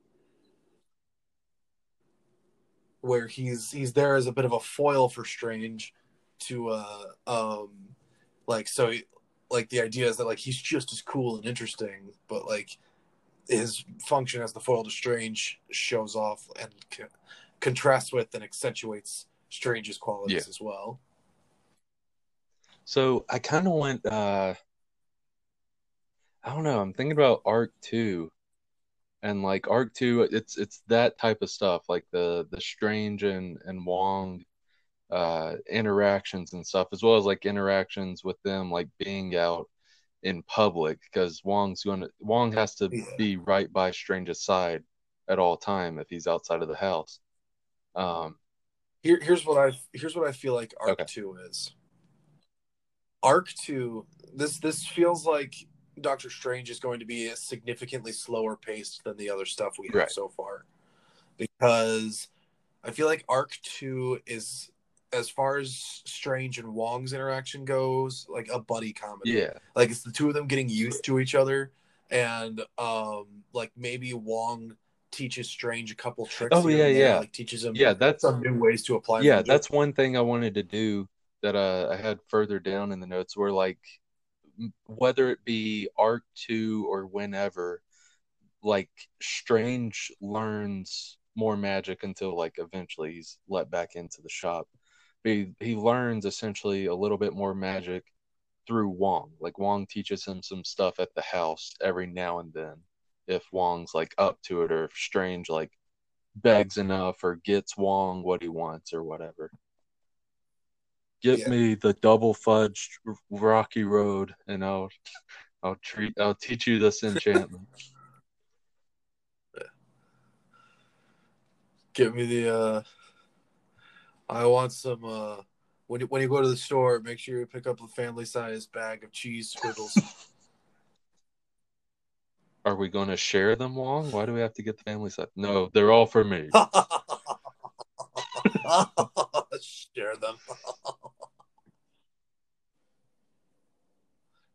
where 3.02 3.28
he's 3.28 3.72
he's 3.72 3.94
there 3.94 4.16
as 4.16 4.28
a 4.28 4.32
bit 4.32 4.46
of 4.46 4.54
a 4.54 4.60
foil 4.60 5.10
for 5.10 5.26
Strange 5.26 5.94
to 6.40 6.70
uh 6.70 7.06
um 7.28 7.70
like 8.48 8.68
so 8.68 8.90
he- 8.92 9.06
like 9.54 9.70
the 9.70 9.80
idea 9.80 10.08
is 10.10 10.18
that 10.18 10.26
like 10.26 10.40
he's 10.40 10.58
just 10.62 10.92
as 10.92 11.02
cool 11.02 11.38
and 11.38 11.46
interesting 11.46 12.12
but 12.28 12.46
like 12.46 12.78
his 13.48 13.86
function 14.06 14.42
as 14.42 14.52
the 14.54 14.60
foil 14.60 14.84
to 14.84 14.90
Strange 14.90 15.60
shows 15.72 16.16
off 16.16 16.48
and 16.60 16.72
co- 16.92 17.06
contrasts 17.60 18.12
with 18.12 18.34
and 18.34 18.44
accentuates 18.44 19.28
Strange's 19.50 19.98
qualities 19.98 20.34
Yeah. 20.46 20.50
as 20.50 20.60
well. 20.60 21.00
So 22.86 23.26
I 23.30 23.40
kind 23.40 23.68
of 23.68 23.74
went. 23.74 24.06
uh 24.06 24.56
I 26.44 26.54
don't 26.54 26.64
know. 26.64 26.80
I'm 26.82 26.94
thinking 26.94 27.14
about 27.14 27.42
Arc 27.46 27.72
Two, 27.82 28.30
and 29.22 29.44
like 29.44 29.70
Arc 29.70 29.94
Two, 29.94 30.24
it's 30.32 30.58
it's 30.58 30.82
that 30.88 31.18
type 31.18 31.42
of 31.42 31.50
stuff, 31.50 31.84
like 31.88 32.06
the 32.12 32.48
the 32.52 32.60
Strange 32.60 33.24
and 33.24 33.58
and 33.66 33.86
Wong 33.86 34.44
uh 35.14 35.56
interactions 35.70 36.54
and 36.54 36.66
stuff, 36.66 36.88
as 36.92 37.04
well 37.04 37.16
as 37.18 37.26
like 37.26 37.46
interactions 37.46 38.24
with 38.24 38.42
them, 38.44 38.72
like 38.72 38.90
being 38.98 39.36
out 39.36 39.70
in 40.24 40.42
public, 40.44 41.00
because 41.04 41.42
Wong's 41.44 41.84
gonna 41.84 42.10
Wong 42.20 42.52
has 42.54 42.76
to 42.76 42.90
Yeah. 42.92 43.06
be 43.18 43.38
right 43.38 43.72
by 43.72 43.92
Strange's 43.92 44.44
side 44.44 44.84
at 45.28 45.40
all 45.40 45.56
time 45.58 46.00
if 46.00 46.08
he's 46.10 46.28
outside 46.28 46.62
of 46.64 46.68
the 46.68 46.76
house. 46.90 47.20
Um, 47.96 48.40
Here, 49.04 49.20
here's 49.22 49.46
what 49.46 49.58
I 49.58 49.78
here's 49.94 50.16
what 50.16 50.28
I 50.28 50.32
feel 50.32 50.56
like 50.56 50.74
Arc 50.80 50.92
Okay. 50.92 51.06
Two 51.08 51.36
is. 51.48 51.76
Arc 53.22 53.50
Two, 53.50 54.06
this 54.34 54.60
this 54.60 54.86
feels 54.88 55.26
like 55.26 55.54
Doctor 56.02 56.30
Strange 56.30 56.70
is 56.70 56.80
going 56.80 57.00
to 57.00 57.06
be 57.06 57.28
a 57.28 57.36
significantly 57.36 58.12
slower 58.12 58.58
paced 58.58 59.04
than 59.04 59.16
the 59.18 59.30
other 59.30 59.46
stuff 59.46 59.76
we 59.78 59.88
have 59.90 59.96
Right. 59.96 60.12
so 60.12 60.28
far, 60.30 60.66
because 61.38 62.30
I 62.84 62.92
feel 62.92 63.08
like 63.08 63.24
Arc 63.30 63.58
Two 63.62 64.20
is 64.26 64.72
as 65.14 65.30
far 65.30 65.58
as 65.58 66.02
Strange 66.06 66.60
and 66.60 66.74
Wong's 66.74 67.14
interaction 67.14 67.66
goes, 67.66 68.26
like 68.30 68.50
a 68.52 68.60
buddy 68.60 68.94
comedy. 68.94 69.32
yeah, 69.32 69.54
like 69.76 69.90
it's 69.90 70.04
the 70.04 70.12
two 70.12 70.28
of 70.28 70.34
them 70.34 70.48
getting 70.48 70.70
used 70.70 71.04
to 71.06 71.20
each 71.20 71.36
other, 71.36 71.72
and 72.10 72.62
um, 72.78 73.26
like 73.54 73.72
maybe 73.78 74.14
Wong 74.14 74.76
teaches 75.12 75.50
Strange 75.50 75.92
a 75.92 75.96
couple 75.96 76.26
tricks. 76.26 76.56
Oh, 76.56 76.68
yeah, 76.68 76.78
there, 76.78 76.92
yeah. 76.92 77.18
like 77.20 77.32
teaches 77.32 77.64
him 77.64 77.76
yeah. 77.76 77.94
That's 77.94 78.22
some 78.24 78.42
new 78.42 78.60
ways 78.60 78.84
to 78.84 78.96
apply. 78.96 79.22
yeah 79.22 79.42
that's 79.44 79.70
one 79.70 79.94
thing 79.94 80.18
i 80.18 80.22
wanted 80.22 80.56
to 80.56 80.64
do 80.64 81.08
that 81.44 81.56
uh, 81.56 81.90
i 81.92 81.96
had 81.96 82.20
further 82.28 82.60
down 82.60 82.92
in 82.92 83.00
the 83.00 83.08
notes 83.08 83.38
where 83.38 83.52
like 83.52 83.80
whether 84.86 85.30
it 85.30 85.40
be 85.46 85.88
arc 85.98 86.24
2 86.48 86.88
or 86.90 87.06
whenever 87.06 87.82
like 88.64 88.90
strange 89.22 90.12
learns 90.22 91.18
more 91.36 91.58
magic 91.58 92.04
until 92.04 92.36
like 92.36 92.56
eventually 92.58 93.14
he's 93.14 93.38
let 93.48 93.70
back 93.70 93.96
into 93.96 94.22
the 94.22 94.30
shop 94.30 94.68
he, 95.24 95.54
he 95.60 95.76
learns 95.76 96.26
essentially 96.26 96.88
a 96.88 96.96
little 96.96 97.18
bit 97.18 97.34
more 97.34 97.56
magic 97.56 98.04
through 98.66 98.90
wong 98.90 99.30
like 99.42 99.60
wong 99.60 99.86
teaches 99.88 100.26
him 100.26 100.42
some 100.42 100.64
stuff 100.64 101.00
at 101.00 101.14
the 101.16 101.22
house 101.22 101.74
every 101.82 102.08
now 102.08 102.40
and 102.40 102.54
then 102.54 102.76
if 103.28 103.44
wong's 103.52 103.94
like 103.94 104.14
up 104.18 104.42
to 104.42 104.64
it 104.64 104.72
or 104.72 104.86
if 104.86 104.94
strange 104.94 105.50
like 105.50 105.72
begs 106.36 106.78
enough 106.78 107.24
or 107.24 107.36
gets 107.44 107.78
Wong 107.78 108.24
what 108.24 108.42
he 108.42 108.48
wants 108.48 108.94
or 108.94 109.04
whatever. 109.04 109.52
Get 111.22 111.40
Yeah. 111.40 111.50
me 111.50 111.76
the 111.76 111.94
double 111.94 112.34
fudged 112.34 112.90
rocky 113.30 113.84
road 113.84 114.36
and 114.48 114.64
I'll 114.64 114.90
I'll 115.62 115.78
treat 115.82 116.14
I'll 116.20 116.36
teach 116.36 116.68
you 116.68 116.80
this 116.80 117.04
enchantment. 117.04 117.68
Give 121.94 122.16
me 122.16 122.26
the. 122.26 122.56
uh 122.56 122.84
I 124.34 124.46
want 124.46 124.72
some. 124.72 125.06
uh 125.06 125.38
When 125.88 126.02
you, 126.02 126.08
when 126.08 126.24
you 126.24 126.28
go 126.28 126.42
to 126.42 126.48
the 126.48 126.58
store, 126.58 127.00
make 127.00 127.20
sure 127.20 127.38
you 127.38 127.46
pick 127.46 127.68
up 127.68 127.82
a 127.82 127.88
family 127.88 128.26
size 128.26 128.66
bag 128.66 129.04
of 129.04 129.12
cheese 129.12 129.52
squiggles. 129.52 129.96
Are 132.66 132.76
we 132.76 132.90
gonna 132.90 133.18
share 133.18 133.56
them, 133.56 133.76
Wong? 133.76 134.10
Why 134.12 134.26
do 134.26 134.34
we 134.34 134.40
have 134.40 134.54
to 134.54 134.64
get 134.64 134.78
the 134.78 134.84
family 134.86 135.12
set? 135.12 135.30
No, 135.36 135.70
they're 135.74 135.92
all 135.92 136.06
for 136.08 136.24
me. 136.24 136.50
Share 139.96 140.16
them. 140.16 140.36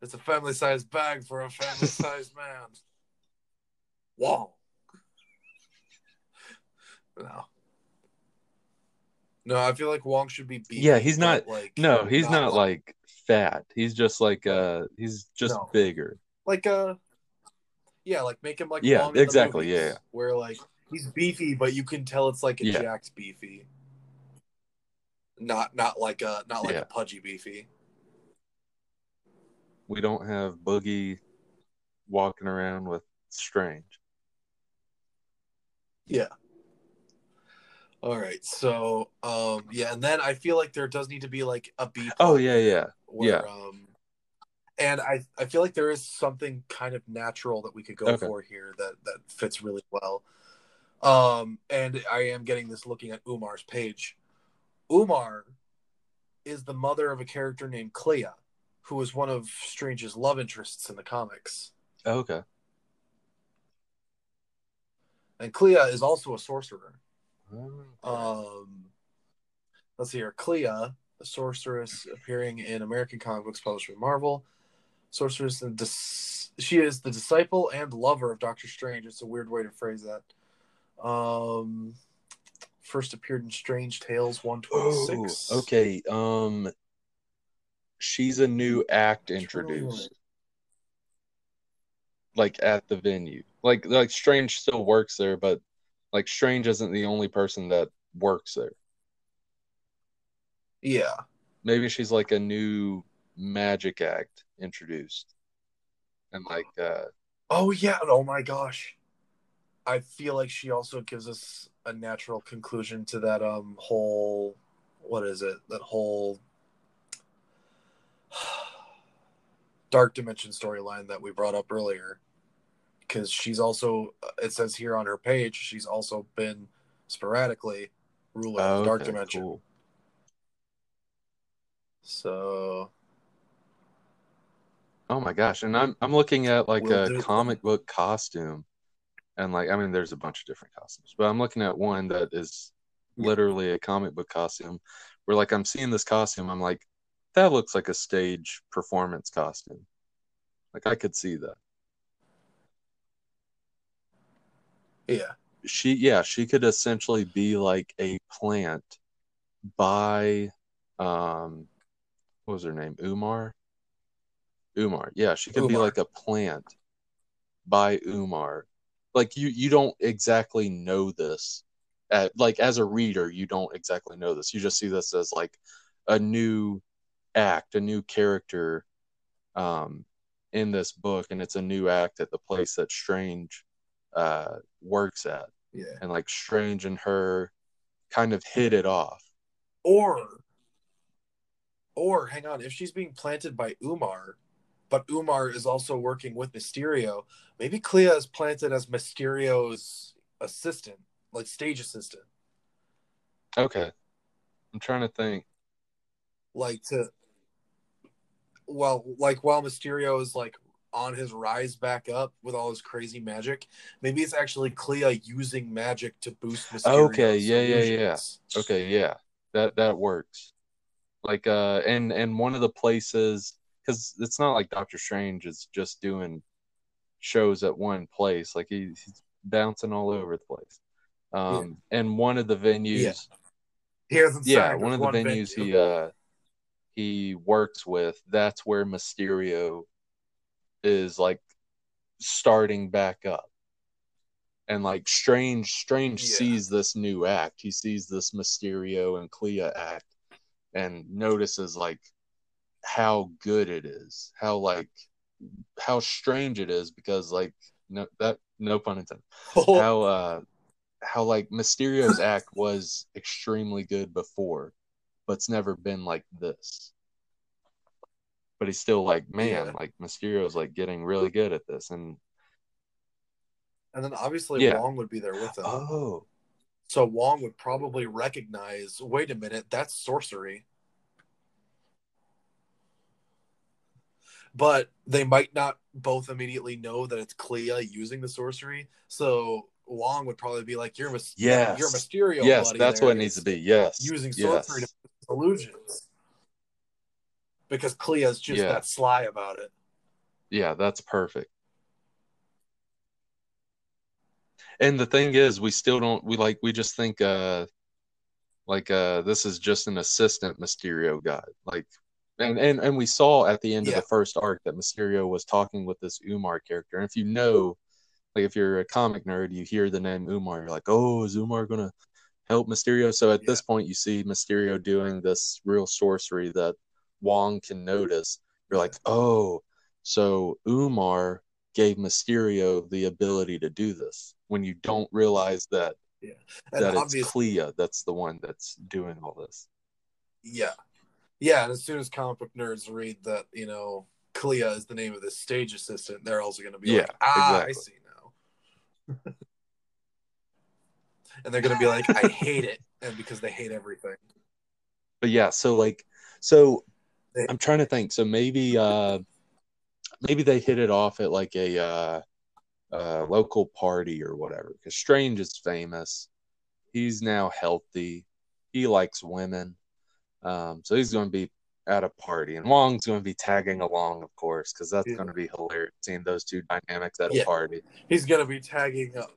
it's 0.02 0.14
a 0.14 0.18
family 0.18 0.54
size 0.54 0.82
bag 0.84 1.24
for 1.24 1.42
a 1.42 1.50
family 1.50 1.86
sized 1.86 2.34
man. 2.34 2.66
Wong. 4.16 4.48
Wow. 7.16 7.24
No. 7.24 7.57
No, 9.48 9.56
I 9.56 9.72
feel 9.72 9.88
like 9.88 10.04
Wong 10.04 10.28
should 10.28 10.46
be 10.46 10.58
beefy. 10.58 10.82
Yeah, 10.82 10.98
he's 10.98 11.18
not- 11.18 11.48
like 11.48 11.72
No, 11.78 12.04
he's 12.04 12.28
not 12.28 12.52
like 12.52 12.94
fat. 13.26 13.64
He's 13.74 13.94
just 13.94 14.20
like 14.20 14.46
uh 14.46 14.84
he's 14.98 15.24
just 15.34 15.54
No. 15.54 15.70
bigger. 15.72 16.18
like 16.46 16.66
uh 16.66 16.94
yeah, 18.04 18.20
like 18.22 18.42
make 18.42 18.60
him 18.60 18.68
like 18.68 18.82
Yeah, 18.84 19.10
exactly, 19.14 19.66
movies, 19.66 19.80
yeah, 19.80 19.86
yeah. 19.88 19.98
where 20.10 20.36
like 20.36 20.58
he's 20.90 21.06
beefy, 21.06 21.54
but 21.54 21.72
you 21.72 21.82
can 21.82 22.04
tell 22.04 22.28
it's 22.28 22.42
like 22.42 22.60
a 22.60 22.66
Yeah. 22.66 22.82
jacked 22.82 23.14
beefy, 23.14 23.64
not 25.38 25.74
not 25.74 25.98
like 25.98 26.20
a 26.20 26.44
not 26.48 26.64
like 26.64 26.74
Yeah. 26.74 26.80
a 26.80 26.84
pudgy 26.84 27.20
beefy. 27.20 27.68
We 29.88 30.02
don't 30.02 30.26
have 30.26 30.56
Boogie 30.56 31.20
walking 32.06 32.48
around 32.48 32.86
with 32.86 33.02
Strange. 33.30 33.84
Yeah. 36.06 36.28
All 38.00 38.16
right, 38.16 38.44
so 38.44 39.10
um 39.22 39.64
yeah, 39.72 39.92
and 39.92 40.00
then 40.02 40.20
I 40.20 40.34
feel 40.34 40.56
like 40.56 40.72
there 40.72 40.86
does 40.88 41.08
need 41.08 41.22
to 41.22 41.28
be 41.28 41.42
like 41.42 41.72
a 41.78 41.84
a 41.84 41.90
B. 41.90 42.10
Oh 42.20 42.36
yeah, 42.36 42.56
yeah. 42.56 42.86
where, 43.06 43.30
yeah. 43.30 43.38
Um, 43.38 43.88
and 44.78 45.00
I 45.00 45.24
I 45.36 45.46
feel 45.46 45.60
like 45.60 45.74
there 45.74 45.90
is 45.90 46.04
something 46.06 46.62
kind 46.68 46.94
of 46.94 47.02
natural 47.08 47.62
that 47.62 47.74
we 47.74 47.82
could 47.82 47.96
go 47.96 48.06
Okay. 48.06 48.26
for 48.26 48.40
here 48.40 48.74
that 48.78 48.92
that 49.04 49.18
fits 49.28 49.62
really 49.62 49.82
well. 49.90 50.22
Um, 51.02 51.58
and 51.70 52.02
I 52.10 52.30
am 52.30 52.44
getting 52.44 52.68
this 52.68 52.86
looking 52.86 53.10
at 53.10 53.20
Umar's 53.26 53.62
page. 53.64 54.16
Umar 54.92 55.44
is 56.44 56.64
the 56.64 56.74
mother 56.74 57.10
of 57.10 57.20
a 57.20 57.24
character 57.24 57.68
named 57.68 57.92
Clea, 57.92 58.26
who 58.82 59.00
is 59.00 59.14
one 59.14 59.28
of 59.28 59.46
Strange's 59.48 60.16
love 60.16 60.38
interests 60.38 60.88
in 60.88 60.96
the 60.96 61.02
comics. 61.02 61.72
Okay. 62.06 62.42
And 65.40 65.52
Clea 65.52 65.74
is 65.92 66.02
also 66.02 66.34
a 66.34 66.38
sorcerer. 66.38 66.94
Oh. 67.54 68.60
Um, 68.62 68.84
let's 69.98 70.10
see 70.10 70.18
here. 70.18 70.32
Clea, 70.36 70.64
a 70.64 70.94
sorceress 71.22 72.06
appearing 72.12 72.58
in 72.58 72.82
American 72.82 73.18
comic 73.18 73.44
books 73.44 73.60
published 73.60 73.88
by 73.88 73.94
Marvel. 73.98 74.44
Sorceress 75.10 75.62
and 75.62 75.76
dis- 75.76 76.50
she 76.58 76.78
is 76.78 77.00
the 77.00 77.10
disciple 77.10 77.70
and 77.72 77.92
lover 77.94 78.30
of 78.32 78.38
Doctor 78.38 78.68
Strange. 78.68 79.06
It's 79.06 79.22
a 79.22 79.26
weird 79.26 79.48
way 79.48 79.62
to 79.62 79.70
phrase 79.70 80.04
that. 80.04 80.22
Um, 81.06 81.94
first 82.82 83.14
appeared 83.14 83.44
in 83.44 83.50
Strange 83.50 84.00
Tales 84.00 84.42
one 84.44 84.60
twenty 84.62 84.84
Oh, 84.86 85.06
six. 85.06 85.52
okay. 85.52 86.02
Um, 86.08 86.70
she's 87.98 88.38
a 88.40 88.48
new 88.48 88.84
act 88.90 89.30
introduced, 89.30 90.10
like 92.36 92.58
at 92.62 92.88
the 92.88 92.96
venue. 92.96 93.42
Like, 93.62 93.86
like 93.86 94.10
Strange 94.10 94.58
still 94.60 94.84
works 94.84 95.16
there, 95.16 95.36
but 95.36 95.60
like 96.12 96.28
Strange 96.28 96.66
isn't 96.66 96.92
the 96.92 97.04
only 97.04 97.28
person 97.28 97.68
that 97.68 97.88
works 98.18 98.54
there. 98.54 98.72
Yeah. 100.82 101.14
Maybe 101.64 101.88
she's 101.88 102.10
like 102.12 102.32
a 102.32 102.38
new 102.38 103.04
magic 103.36 104.00
act 104.00 104.44
introduced, 104.60 105.34
and 106.32 106.44
like, 106.48 106.66
uh, 106.80 107.04
Oh 107.50 107.70
yeah. 107.70 107.98
Oh 108.02 108.22
my 108.22 108.42
gosh. 108.42 108.96
I 109.86 110.00
feel 110.00 110.34
like 110.34 110.50
she 110.50 110.70
also 110.70 111.00
gives 111.00 111.26
us 111.28 111.70
a 111.86 111.92
natural 111.92 112.40
conclusion 112.40 113.04
to 113.06 113.20
that 113.20 113.42
um 113.42 113.76
whole 113.78 114.56
what 115.00 115.24
is 115.24 115.42
it? 115.42 115.56
That 115.68 115.80
whole 115.80 116.40
dark 119.90 120.14
dimension 120.14 120.50
storyline 120.50 121.08
that 121.08 121.22
we 121.22 121.32
brought 121.32 121.54
up 121.54 121.72
earlier. 121.72 122.20
Because 123.08 123.30
she's 123.30 123.58
also 123.58 124.14
uh, 124.22 124.28
it 124.42 124.52
says 124.52 124.76
here 124.76 124.96
on 124.96 125.06
her 125.06 125.16
page, 125.16 125.56
she's 125.56 125.86
also 125.86 126.26
been 126.36 126.68
sporadically 127.06 127.90
ruler 128.34 128.60
of 128.60 128.80
oh, 128.80 128.84
dark 128.84 129.02
okay, 129.02 129.10
dimension. 129.12 129.42
cool. 129.42 129.62
So 132.02 132.90
Oh 135.10 135.20
my 135.20 135.32
gosh. 135.32 135.62
And 135.62 135.76
I'm 135.76 135.96
I'm 136.00 136.12
looking 136.12 136.46
at 136.48 136.68
like 136.68 136.82
We'll 136.84 137.18
a 137.18 137.22
comic 137.22 137.62
book 137.62 137.86
costume. 137.86 138.64
And 139.36 139.52
like 139.52 139.70
I 139.70 139.76
mean 139.76 139.92
there's 139.92 140.12
a 140.12 140.16
bunch 140.16 140.40
of 140.40 140.46
different 140.46 140.74
costumes, 140.74 141.14
but 141.16 141.24
I'm 141.24 141.38
looking 141.38 141.62
at 141.62 141.76
one 141.76 142.08
that 142.08 142.28
is 142.32 142.72
literally 143.16 143.72
a 143.72 143.78
comic 143.78 144.14
book 144.14 144.28
costume 144.28 144.78
where 145.24 145.36
like 145.36 145.52
I'm 145.52 145.64
seeing 145.64 145.90
this 145.90 146.04
costume, 146.04 146.50
I'm 146.50 146.60
like, 146.60 146.82
that 147.34 147.52
looks 147.52 147.74
like 147.74 147.88
a 147.88 147.94
stage 147.94 148.62
performance 148.70 149.30
costume. 149.30 149.86
Like 150.74 150.86
I 150.86 150.94
could 150.94 151.14
see 151.14 151.36
that. 151.36 151.54
Yeah, 155.08 155.32
She 155.64 155.94
yeah, 155.94 156.22
she 156.22 156.46
could 156.46 156.64
essentially 156.64 157.24
be 157.24 157.56
like 157.56 157.94
a 158.00 158.18
plant 158.30 158.84
by 159.76 160.50
um 160.98 161.66
what 162.44 162.54
was 162.54 162.64
her 162.64 162.72
name? 162.72 162.96
Umar? 163.02 163.54
Umar. 164.78 165.12
Yeah, 165.14 165.34
she 165.34 165.50
could 165.50 165.68
be 165.68 165.76
like 165.76 165.98
a 165.98 166.04
plant 166.04 166.64
by 167.66 168.00
Umar. 168.06 168.66
Like 169.14 169.36
you 169.36 169.48
you 169.48 169.70
don't 169.70 169.94
exactly 170.00 170.68
know 170.68 171.10
this. 171.10 171.64
At, 172.10 172.32
like 172.38 172.58
as 172.58 172.78
a 172.78 172.84
reader, 172.84 173.30
you 173.30 173.46
don't 173.46 173.74
exactly 173.74 174.16
know 174.16 174.34
this. 174.34 174.54
You 174.54 174.60
just 174.60 174.78
see 174.78 174.88
this 174.88 175.12
as 175.14 175.32
like 175.34 175.58
a 176.06 176.18
new 176.18 176.80
act, 177.34 177.74
a 177.74 177.80
new 177.80 178.02
character 178.02 178.84
um 179.54 180.04
in 180.52 180.70
this 180.70 180.92
book 180.92 181.26
and 181.30 181.42
it's 181.42 181.56
a 181.56 181.62
new 181.62 181.88
act 181.88 182.20
at 182.20 182.30
the 182.30 182.38
place 182.38 182.74
that 182.74 182.90
Strange 182.90 183.64
uh 184.14 184.56
works 184.82 185.26
at. 185.26 185.46
yeah. 185.72 185.84
And 186.00 186.10
like 186.10 186.28
Strange 186.28 186.84
and 186.84 186.98
her 186.98 187.52
kind 188.10 188.32
of 188.32 188.42
hit 188.44 188.72
it 188.72 188.86
off. 188.86 189.22
Or, 189.84 190.40
or 191.94 192.26
hang 192.26 192.46
on, 192.46 192.60
if 192.60 192.72
she's 192.72 192.92
being 192.92 193.12
planted 193.12 193.56
by 193.56 193.76
Umar, 193.82 194.36
but 194.88 195.04
Umar 195.10 195.48
is 195.50 195.66
also 195.66 195.96
working 195.96 196.34
with 196.34 196.52
Mysterio, 196.52 197.24
maybe 197.58 197.78
Clea 197.80 198.06
is 198.06 198.26
planted 198.26 198.72
as 198.72 198.86
Mysterio's 198.86 200.14
assistant, 200.40 200.98
like 201.32 201.46
stage 201.46 201.80
assistant, 201.80 202.24
Okay. 203.56 203.90
I'm 204.72 204.80
trying 204.80 205.00
to 205.00 205.08
think. 205.08 205.44
like 206.54 206.82
to. 206.84 207.10
Well, 208.66 209.04
like 209.18 209.42
while 209.42 209.62
Mysterio 209.62 210.20
is 210.20 210.34
like 210.34 210.56
on 210.98 211.14
his 211.14 211.32
rise 211.32 211.76
back 211.76 212.08
up 212.08 212.34
with 212.42 212.54
all 212.54 212.70
his 212.70 212.82
crazy 212.82 213.20
magic, 213.20 213.66
maybe 214.02 214.22
it's 214.22 214.34
actually 214.34 214.70
Clea 214.70 215.20
using 215.24 215.72
magic 215.72 216.18
to 216.20 216.32
boost 216.32 216.68
Mysterio's 216.72 217.10
Okay, 217.10 217.38
yeah, 217.38 217.60
yeah, 217.60 217.82
yeah. 217.82 218.16
Okay, 218.56 218.88
yeah. 218.88 219.14
That 219.54 219.76
that 219.76 219.96
works. 219.96 220.52
Like 221.22 221.46
uh 221.46 221.82
and 221.86 222.12
and 222.12 222.38
one 222.38 222.54
of 222.54 222.60
the 222.60 222.68
places 222.68 223.54
cuz 223.86 224.14
it's 224.18 224.38
not 224.38 224.54
like 224.54 224.70
Doctor 224.70 224.98
Strange 224.98 225.46
is 225.46 225.68
just 225.72 226.00
doing 226.00 226.42
shows 227.20 227.62
at 227.62 227.78
one 227.78 228.06
place. 228.06 228.54
Like 228.56 228.66
he, 228.68 228.88
he's 228.88 229.22
bouncing 229.44 229.92
all 229.92 230.10
over 230.10 230.36
the 230.36 230.44
place. 230.56 230.80
Um 231.32 231.78
and 231.90 232.18
one 232.18 232.38
of 232.38 232.48
the 232.48 232.56
venues 232.56 233.02
Yeah. 233.02 233.12
He 234.08 234.16
hasn't 234.16 234.46
yeah, 234.46 234.74
one 234.74 234.92
of 234.94 235.00
the 235.00 235.06
venues 235.06 235.54
venue. 235.54 235.72
he 235.72 235.76
uh 235.76 236.08
he 236.94 237.36
works 237.36 237.86
with, 237.86 238.20
that's 238.28 238.66
where 238.66 238.84
Mysterio 238.84 239.84
is 240.84 241.18
like 241.18 241.40
starting 242.20 242.90
back 242.90 243.26
up. 243.26 243.46
And 244.68 244.82
like 244.82 245.08
Strange 245.08 245.72
Strange 245.72 246.22
Yeah. 246.22 246.36
sees 246.36 246.68
this 246.68 246.94
new 246.94 247.24
act. 247.26 247.54
He 247.58 247.70
sees 247.70 248.06
this 248.06 248.32
Mysterio 248.32 249.18
and 249.20 249.30
Clea 249.30 249.62
act 249.62 250.04
and 250.74 251.08
notices 251.10 251.76
like 251.76 252.00
how 252.84 253.30
good 253.42 253.68
it 253.70 253.86
is. 253.86 254.32
How 254.40 254.58
like 254.58 254.88
how 255.80 256.00
strange 256.00 256.60
it 256.60 256.70
is 256.70 256.90
because 256.90 257.32
like 257.32 257.54
no 257.90 258.06
that 258.18 258.38
no 258.58 258.78
pun 258.78 258.98
intended 258.98 259.24
how 259.78 260.02
uh 260.02 260.40
how 261.02 261.22
like 261.24 261.48
Mysterio's 261.50 262.20
act 262.20 262.48
was 262.54 263.06
extremely 263.16 263.84
good 263.84 264.12
before, 264.14 264.72
but 265.26 265.34
it's 265.34 265.48
never 265.48 265.76
been 265.76 266.04
like 266.04 266.24
this. 266.40 266.92
But 268.58 268.68
he's 268.68 268.80
still 268.80 269.04
like, 269.04 269.32
man, 269.32 269.66
Yeah. 269.66 269.72
like 269.78 269.92
Mysterio's 270.00 270.56
like 270.56 270.74
getting 270.74 271.04
really 271.04 271.30
good 271.30 271.52
at 271.52 271.66
this. 271.66 271.90
And 271.90 272.16
And 273.94 274.04
then 274.04 274.14
obviously 274.14 274.62
Yeah. 274.64 274.80
Wong 274.80 274.96
would 274.96 275.08
be 275.08 275.18
there 275.20 275.32
with 275.32 275.56
him. 275.58 275.64
oh, 275.66 276.26
So 276.88 277.04
Wong 277.04 277.42
would 277.42 277.56
probably 277.56 278.06
recognize, 278.06 279.00
wait 279.00 279.30
a 279.30 279.34
minute, 279.34 279.66
that's 279.70 279.94
sorcery. 279.94 280.66
But 284.54 284.90
they 285.06 285.24
might 285.24 285.54
not 285.54 285.78
both 285.94 286.28
immediately 286.30 286.76
know 286.76 287.06
that 287.06 287.18
it's 287.18 287.34
Clea 287.34 287.80
using 287.82 288.20
the 288.20 288.28
sorcery. 288.28 288.88
So 289.06 289.68
Wong 289.86 290.26
would 290.26 290.38
probably 290.38 290.64
be 290.64 290.76
like, 290.76 290.98
"You're 290.98 291.10
Mys- 291.10 291.34
Yes. 291.36 291.78
you're 291.78 291.88
Mysterio." 291.90 292.44
yes, 292.44 292.68
buddy 292.68 292.78
that's 292.78 293.00
there 293.00 293.08
what 293.08 293.16
it 293.16 293.20
needs 293.20 293.36
to 293.36 293.42
be. 293.42 293.56
Yes, 293.58 294.04
Using 294.04 294.32
yes. 294.36 294.66
sorcery 294.66 294.82
to 294.82 294.88
illusions. 295.30 296.07
Because 297.68 297.94
Clea's 297.94 298.40
just 298.40 298.62
Yeah. 298.62 298.68
that 298.72 298.84
sly 298.86 299.22
about 299.22 299.58
it. 299.58 299.70
Yeah, 300.50 300.74
that's 300.74 301.00
perfect. 301.00 301.50
And 304.80 304.98
the 304.98 305.06
thing 305.06 305.34
is, 305.34 305.60
we 305.60 305.70
still 305.70 306.00
don't 306.00 306.24
we 306.24 306.36
like 306.36 306.58
we 306.62 306.72
just 306.72 306.96
think 306.96 307.20
uh 307.20 307.66
like 308.66 308.90
uh 308.90 309.22
this 309.22 309.44
is 309.44 309.58
just 309.58 309.88
an 309.88 309.98
assistant 309.98 310.60
Mysterio 310.60 311.22
guy. 311.22 311.42
Like 311.64 311.86
and 312.38 312.58
and, 312.58 312.80
and 312.80 312.96
we 312.96 313.06
saw 313.06 313.46
at 313.46 313.60
the 313.60 313.74
end 313.74 313.86
Yeah. 313.86 313.96
of 313.96 314.02
the 314.02 314.08
first 314.08 314.36
arc 314.40 314.62
that 314.64 314.76
Mysterio 314.76 315.28
was 315.28 315.44
talking 315.44 315.84
with 315.84 315.98
this 316.00 316.20
Umar 316.28 316.60
character. 316.60 316.96
And 316.98 317.04
if 317.04 317.16
you 317.16 317.24
know 317.24 317.76
like 318.34 318.44
if 318.44 318.54
you're 318.54 318.80
a 318.80 318.84
comic 318.84 319.24
nerd, 319.24 319.52
you 319.52 319.64
hear 319.64 319.90
the 319.90 320.00
name 320.00 320.28
Umar, 320.28 320.60
you're 320.60 320.68
like, 320.68 320.88
"Oh, 320.88 321.24
is 321.24 321.34
Umar 321.34 321.66
going 321.66 321.80
to 321.80 321.90
help 322.48 322.68
Mysterio?" 322.68 323.12
So 323.12 323.32
at 323.32 323.44
this 323.46 323.62
point 323.62 323.88
you 323.88 323.94
see 323.94 324.22
Mysterio 324.22 324.80
doing 324.80 325.20
this 325.20 325.60
real 325.64 325.86
sorcery 325.86 326.50
that 326.54 326.76
Wong 327.20 327.60
can 327.60 327.84
notice. 327.84 328.40
You're 328.70 328.78
like, 328.78 328.94
"Oh, 329.04 329.62
so 330.02 330.58
Umar 330.66 331.42
gave 331.74 331.96
Mysterio 331.96 332.88
the 332.90 333.04
ability 333.04 333.58
to 333.60 333.70
do 333.70 333.92
this 333.92 334.34
when 334.48 334.64
you 334.64 334.74
don't 334.74 335.08
realize 335.12 335.66
that 335.70 335.94
And 336.72 336.82
that 336.82 336.94
it's 336.96 337.14
Clea 337.14 337.72
that's 337.76 338.02
the 338.02 338.12
one 338.12 338.40
that's 338.42 338.74
doing 338.76 339.16
all 339.22 339.34
this. 339.34 339.68
Yeah. 340.42 340.72
Yeah, 341.40 341.62
and 341.62 341.72
as 341.72 341.84
soon 341.84 341.98
as 341.98 342.08
comic 342.08 342.38
book 342.38 342.50
nerds 342.56 342.90
read 342.90 343.18
that, 343.24 343.46
you 343.52 343.66
know, 343.66 344.06
Clea 344.34 344.62
is 344.62 344.86
the 344.86 344.94
name 344.94 345.14
of 345.14 345.20
this 345.20 345.38
stage 345.38 345.72
assistant, 345.72 346.24
they're 346.24 346.42
also 346.42 346.62
going 346.62 346.72
to 346.72 346.80
be 346.80 346.88
Yeah, 346.88 347.02
like, 347.02 347.14
ah, 347.20 347.62
I 347.62 347.66
exactly. 347.66 347.74
see 347.74 347.92
now. 349.08 349.24
and 351.44 351.54
they're 351.54 351.60
going 351.60 351.74
to 351.74 351.78
be 351.78 351.86
like, 351.86 352.04
I 352.16 352.26
hate 352.26 352.64
it. 352.64 352.80
And 353.02 353.16
because 353.16 353.40
they 353.40 353.50
hate 353.50 353.70
everything. 353.70 354.16
But 355.20 355.30
yeah, 355.30 355.50
so 355.50 355.76
like 355.76 356.04
so 356.40 356.84
I'm 357.48 357.58
trying 357.58 357.78
to 357.78 357.86
think. 357.86 358.12
So 358.12 358.24
maybe 358.24 358.76
uh 358.76 359.18
maybe 360.26 360.42
they 360.42 360.58
hit 360.58 360.78
it 360.78 360.90
off 360.90 361.20
at 361.20 361.30
like 361.30 361.54
a 361.56 361.78
uh 361.78 362.20
uh 362.92 363.24
local 363.24 363.66
party 363.66 364.22
or 364.24 364.34
whatever 364.34 364.74
cuz 364.82 364.94
Strange 364.94 365.40
is 365.40 365.56
famous. 365.62 366.28
He's 366.92 367.20
now 367.22 367.50
healthy. 367.50 368.24
He 368.72 368.86
likes 368.86 369.22
women. 369.22 369.76
Um 370.42 370.82
so 370.84 370.96
he's 370.96 371.12
going 371.12 371.26
to 371.26 371.30
be 371.30 371.50
at 371.86 372.04
a 372.04 372.08
party 372.10 372.56
and 372.56 372.66
Wong's 372.66 373.06
going 373.06 373.18
to 373.18 373.24
be 373.24 373.34
tagging 373.34 373.80
along 373.80 374.22
of 374.22 374.34
course 374.36 374.72
cuz 374.72 374.90
that's 374.90 375.06
Yeah. 375.06 375.16
going 375.16 375.28
to 375.28 375.34
be 375.34 375.48
hilarious 375.54 375.92
seeing 376.02 376.22
those 376.24 376.44
two 376.44 376.62
dynamics 376.62 377.20
at 377.20 377.32
Yeah. 377.32 377.42
a 377.42 377.44
party. 377.44 377.82
He's 378.08 378.24
going 378.24 378.40
to 378.40 378.46
be 378.46 378.60
tagging 378.60 379.16
up. 379.16 379.30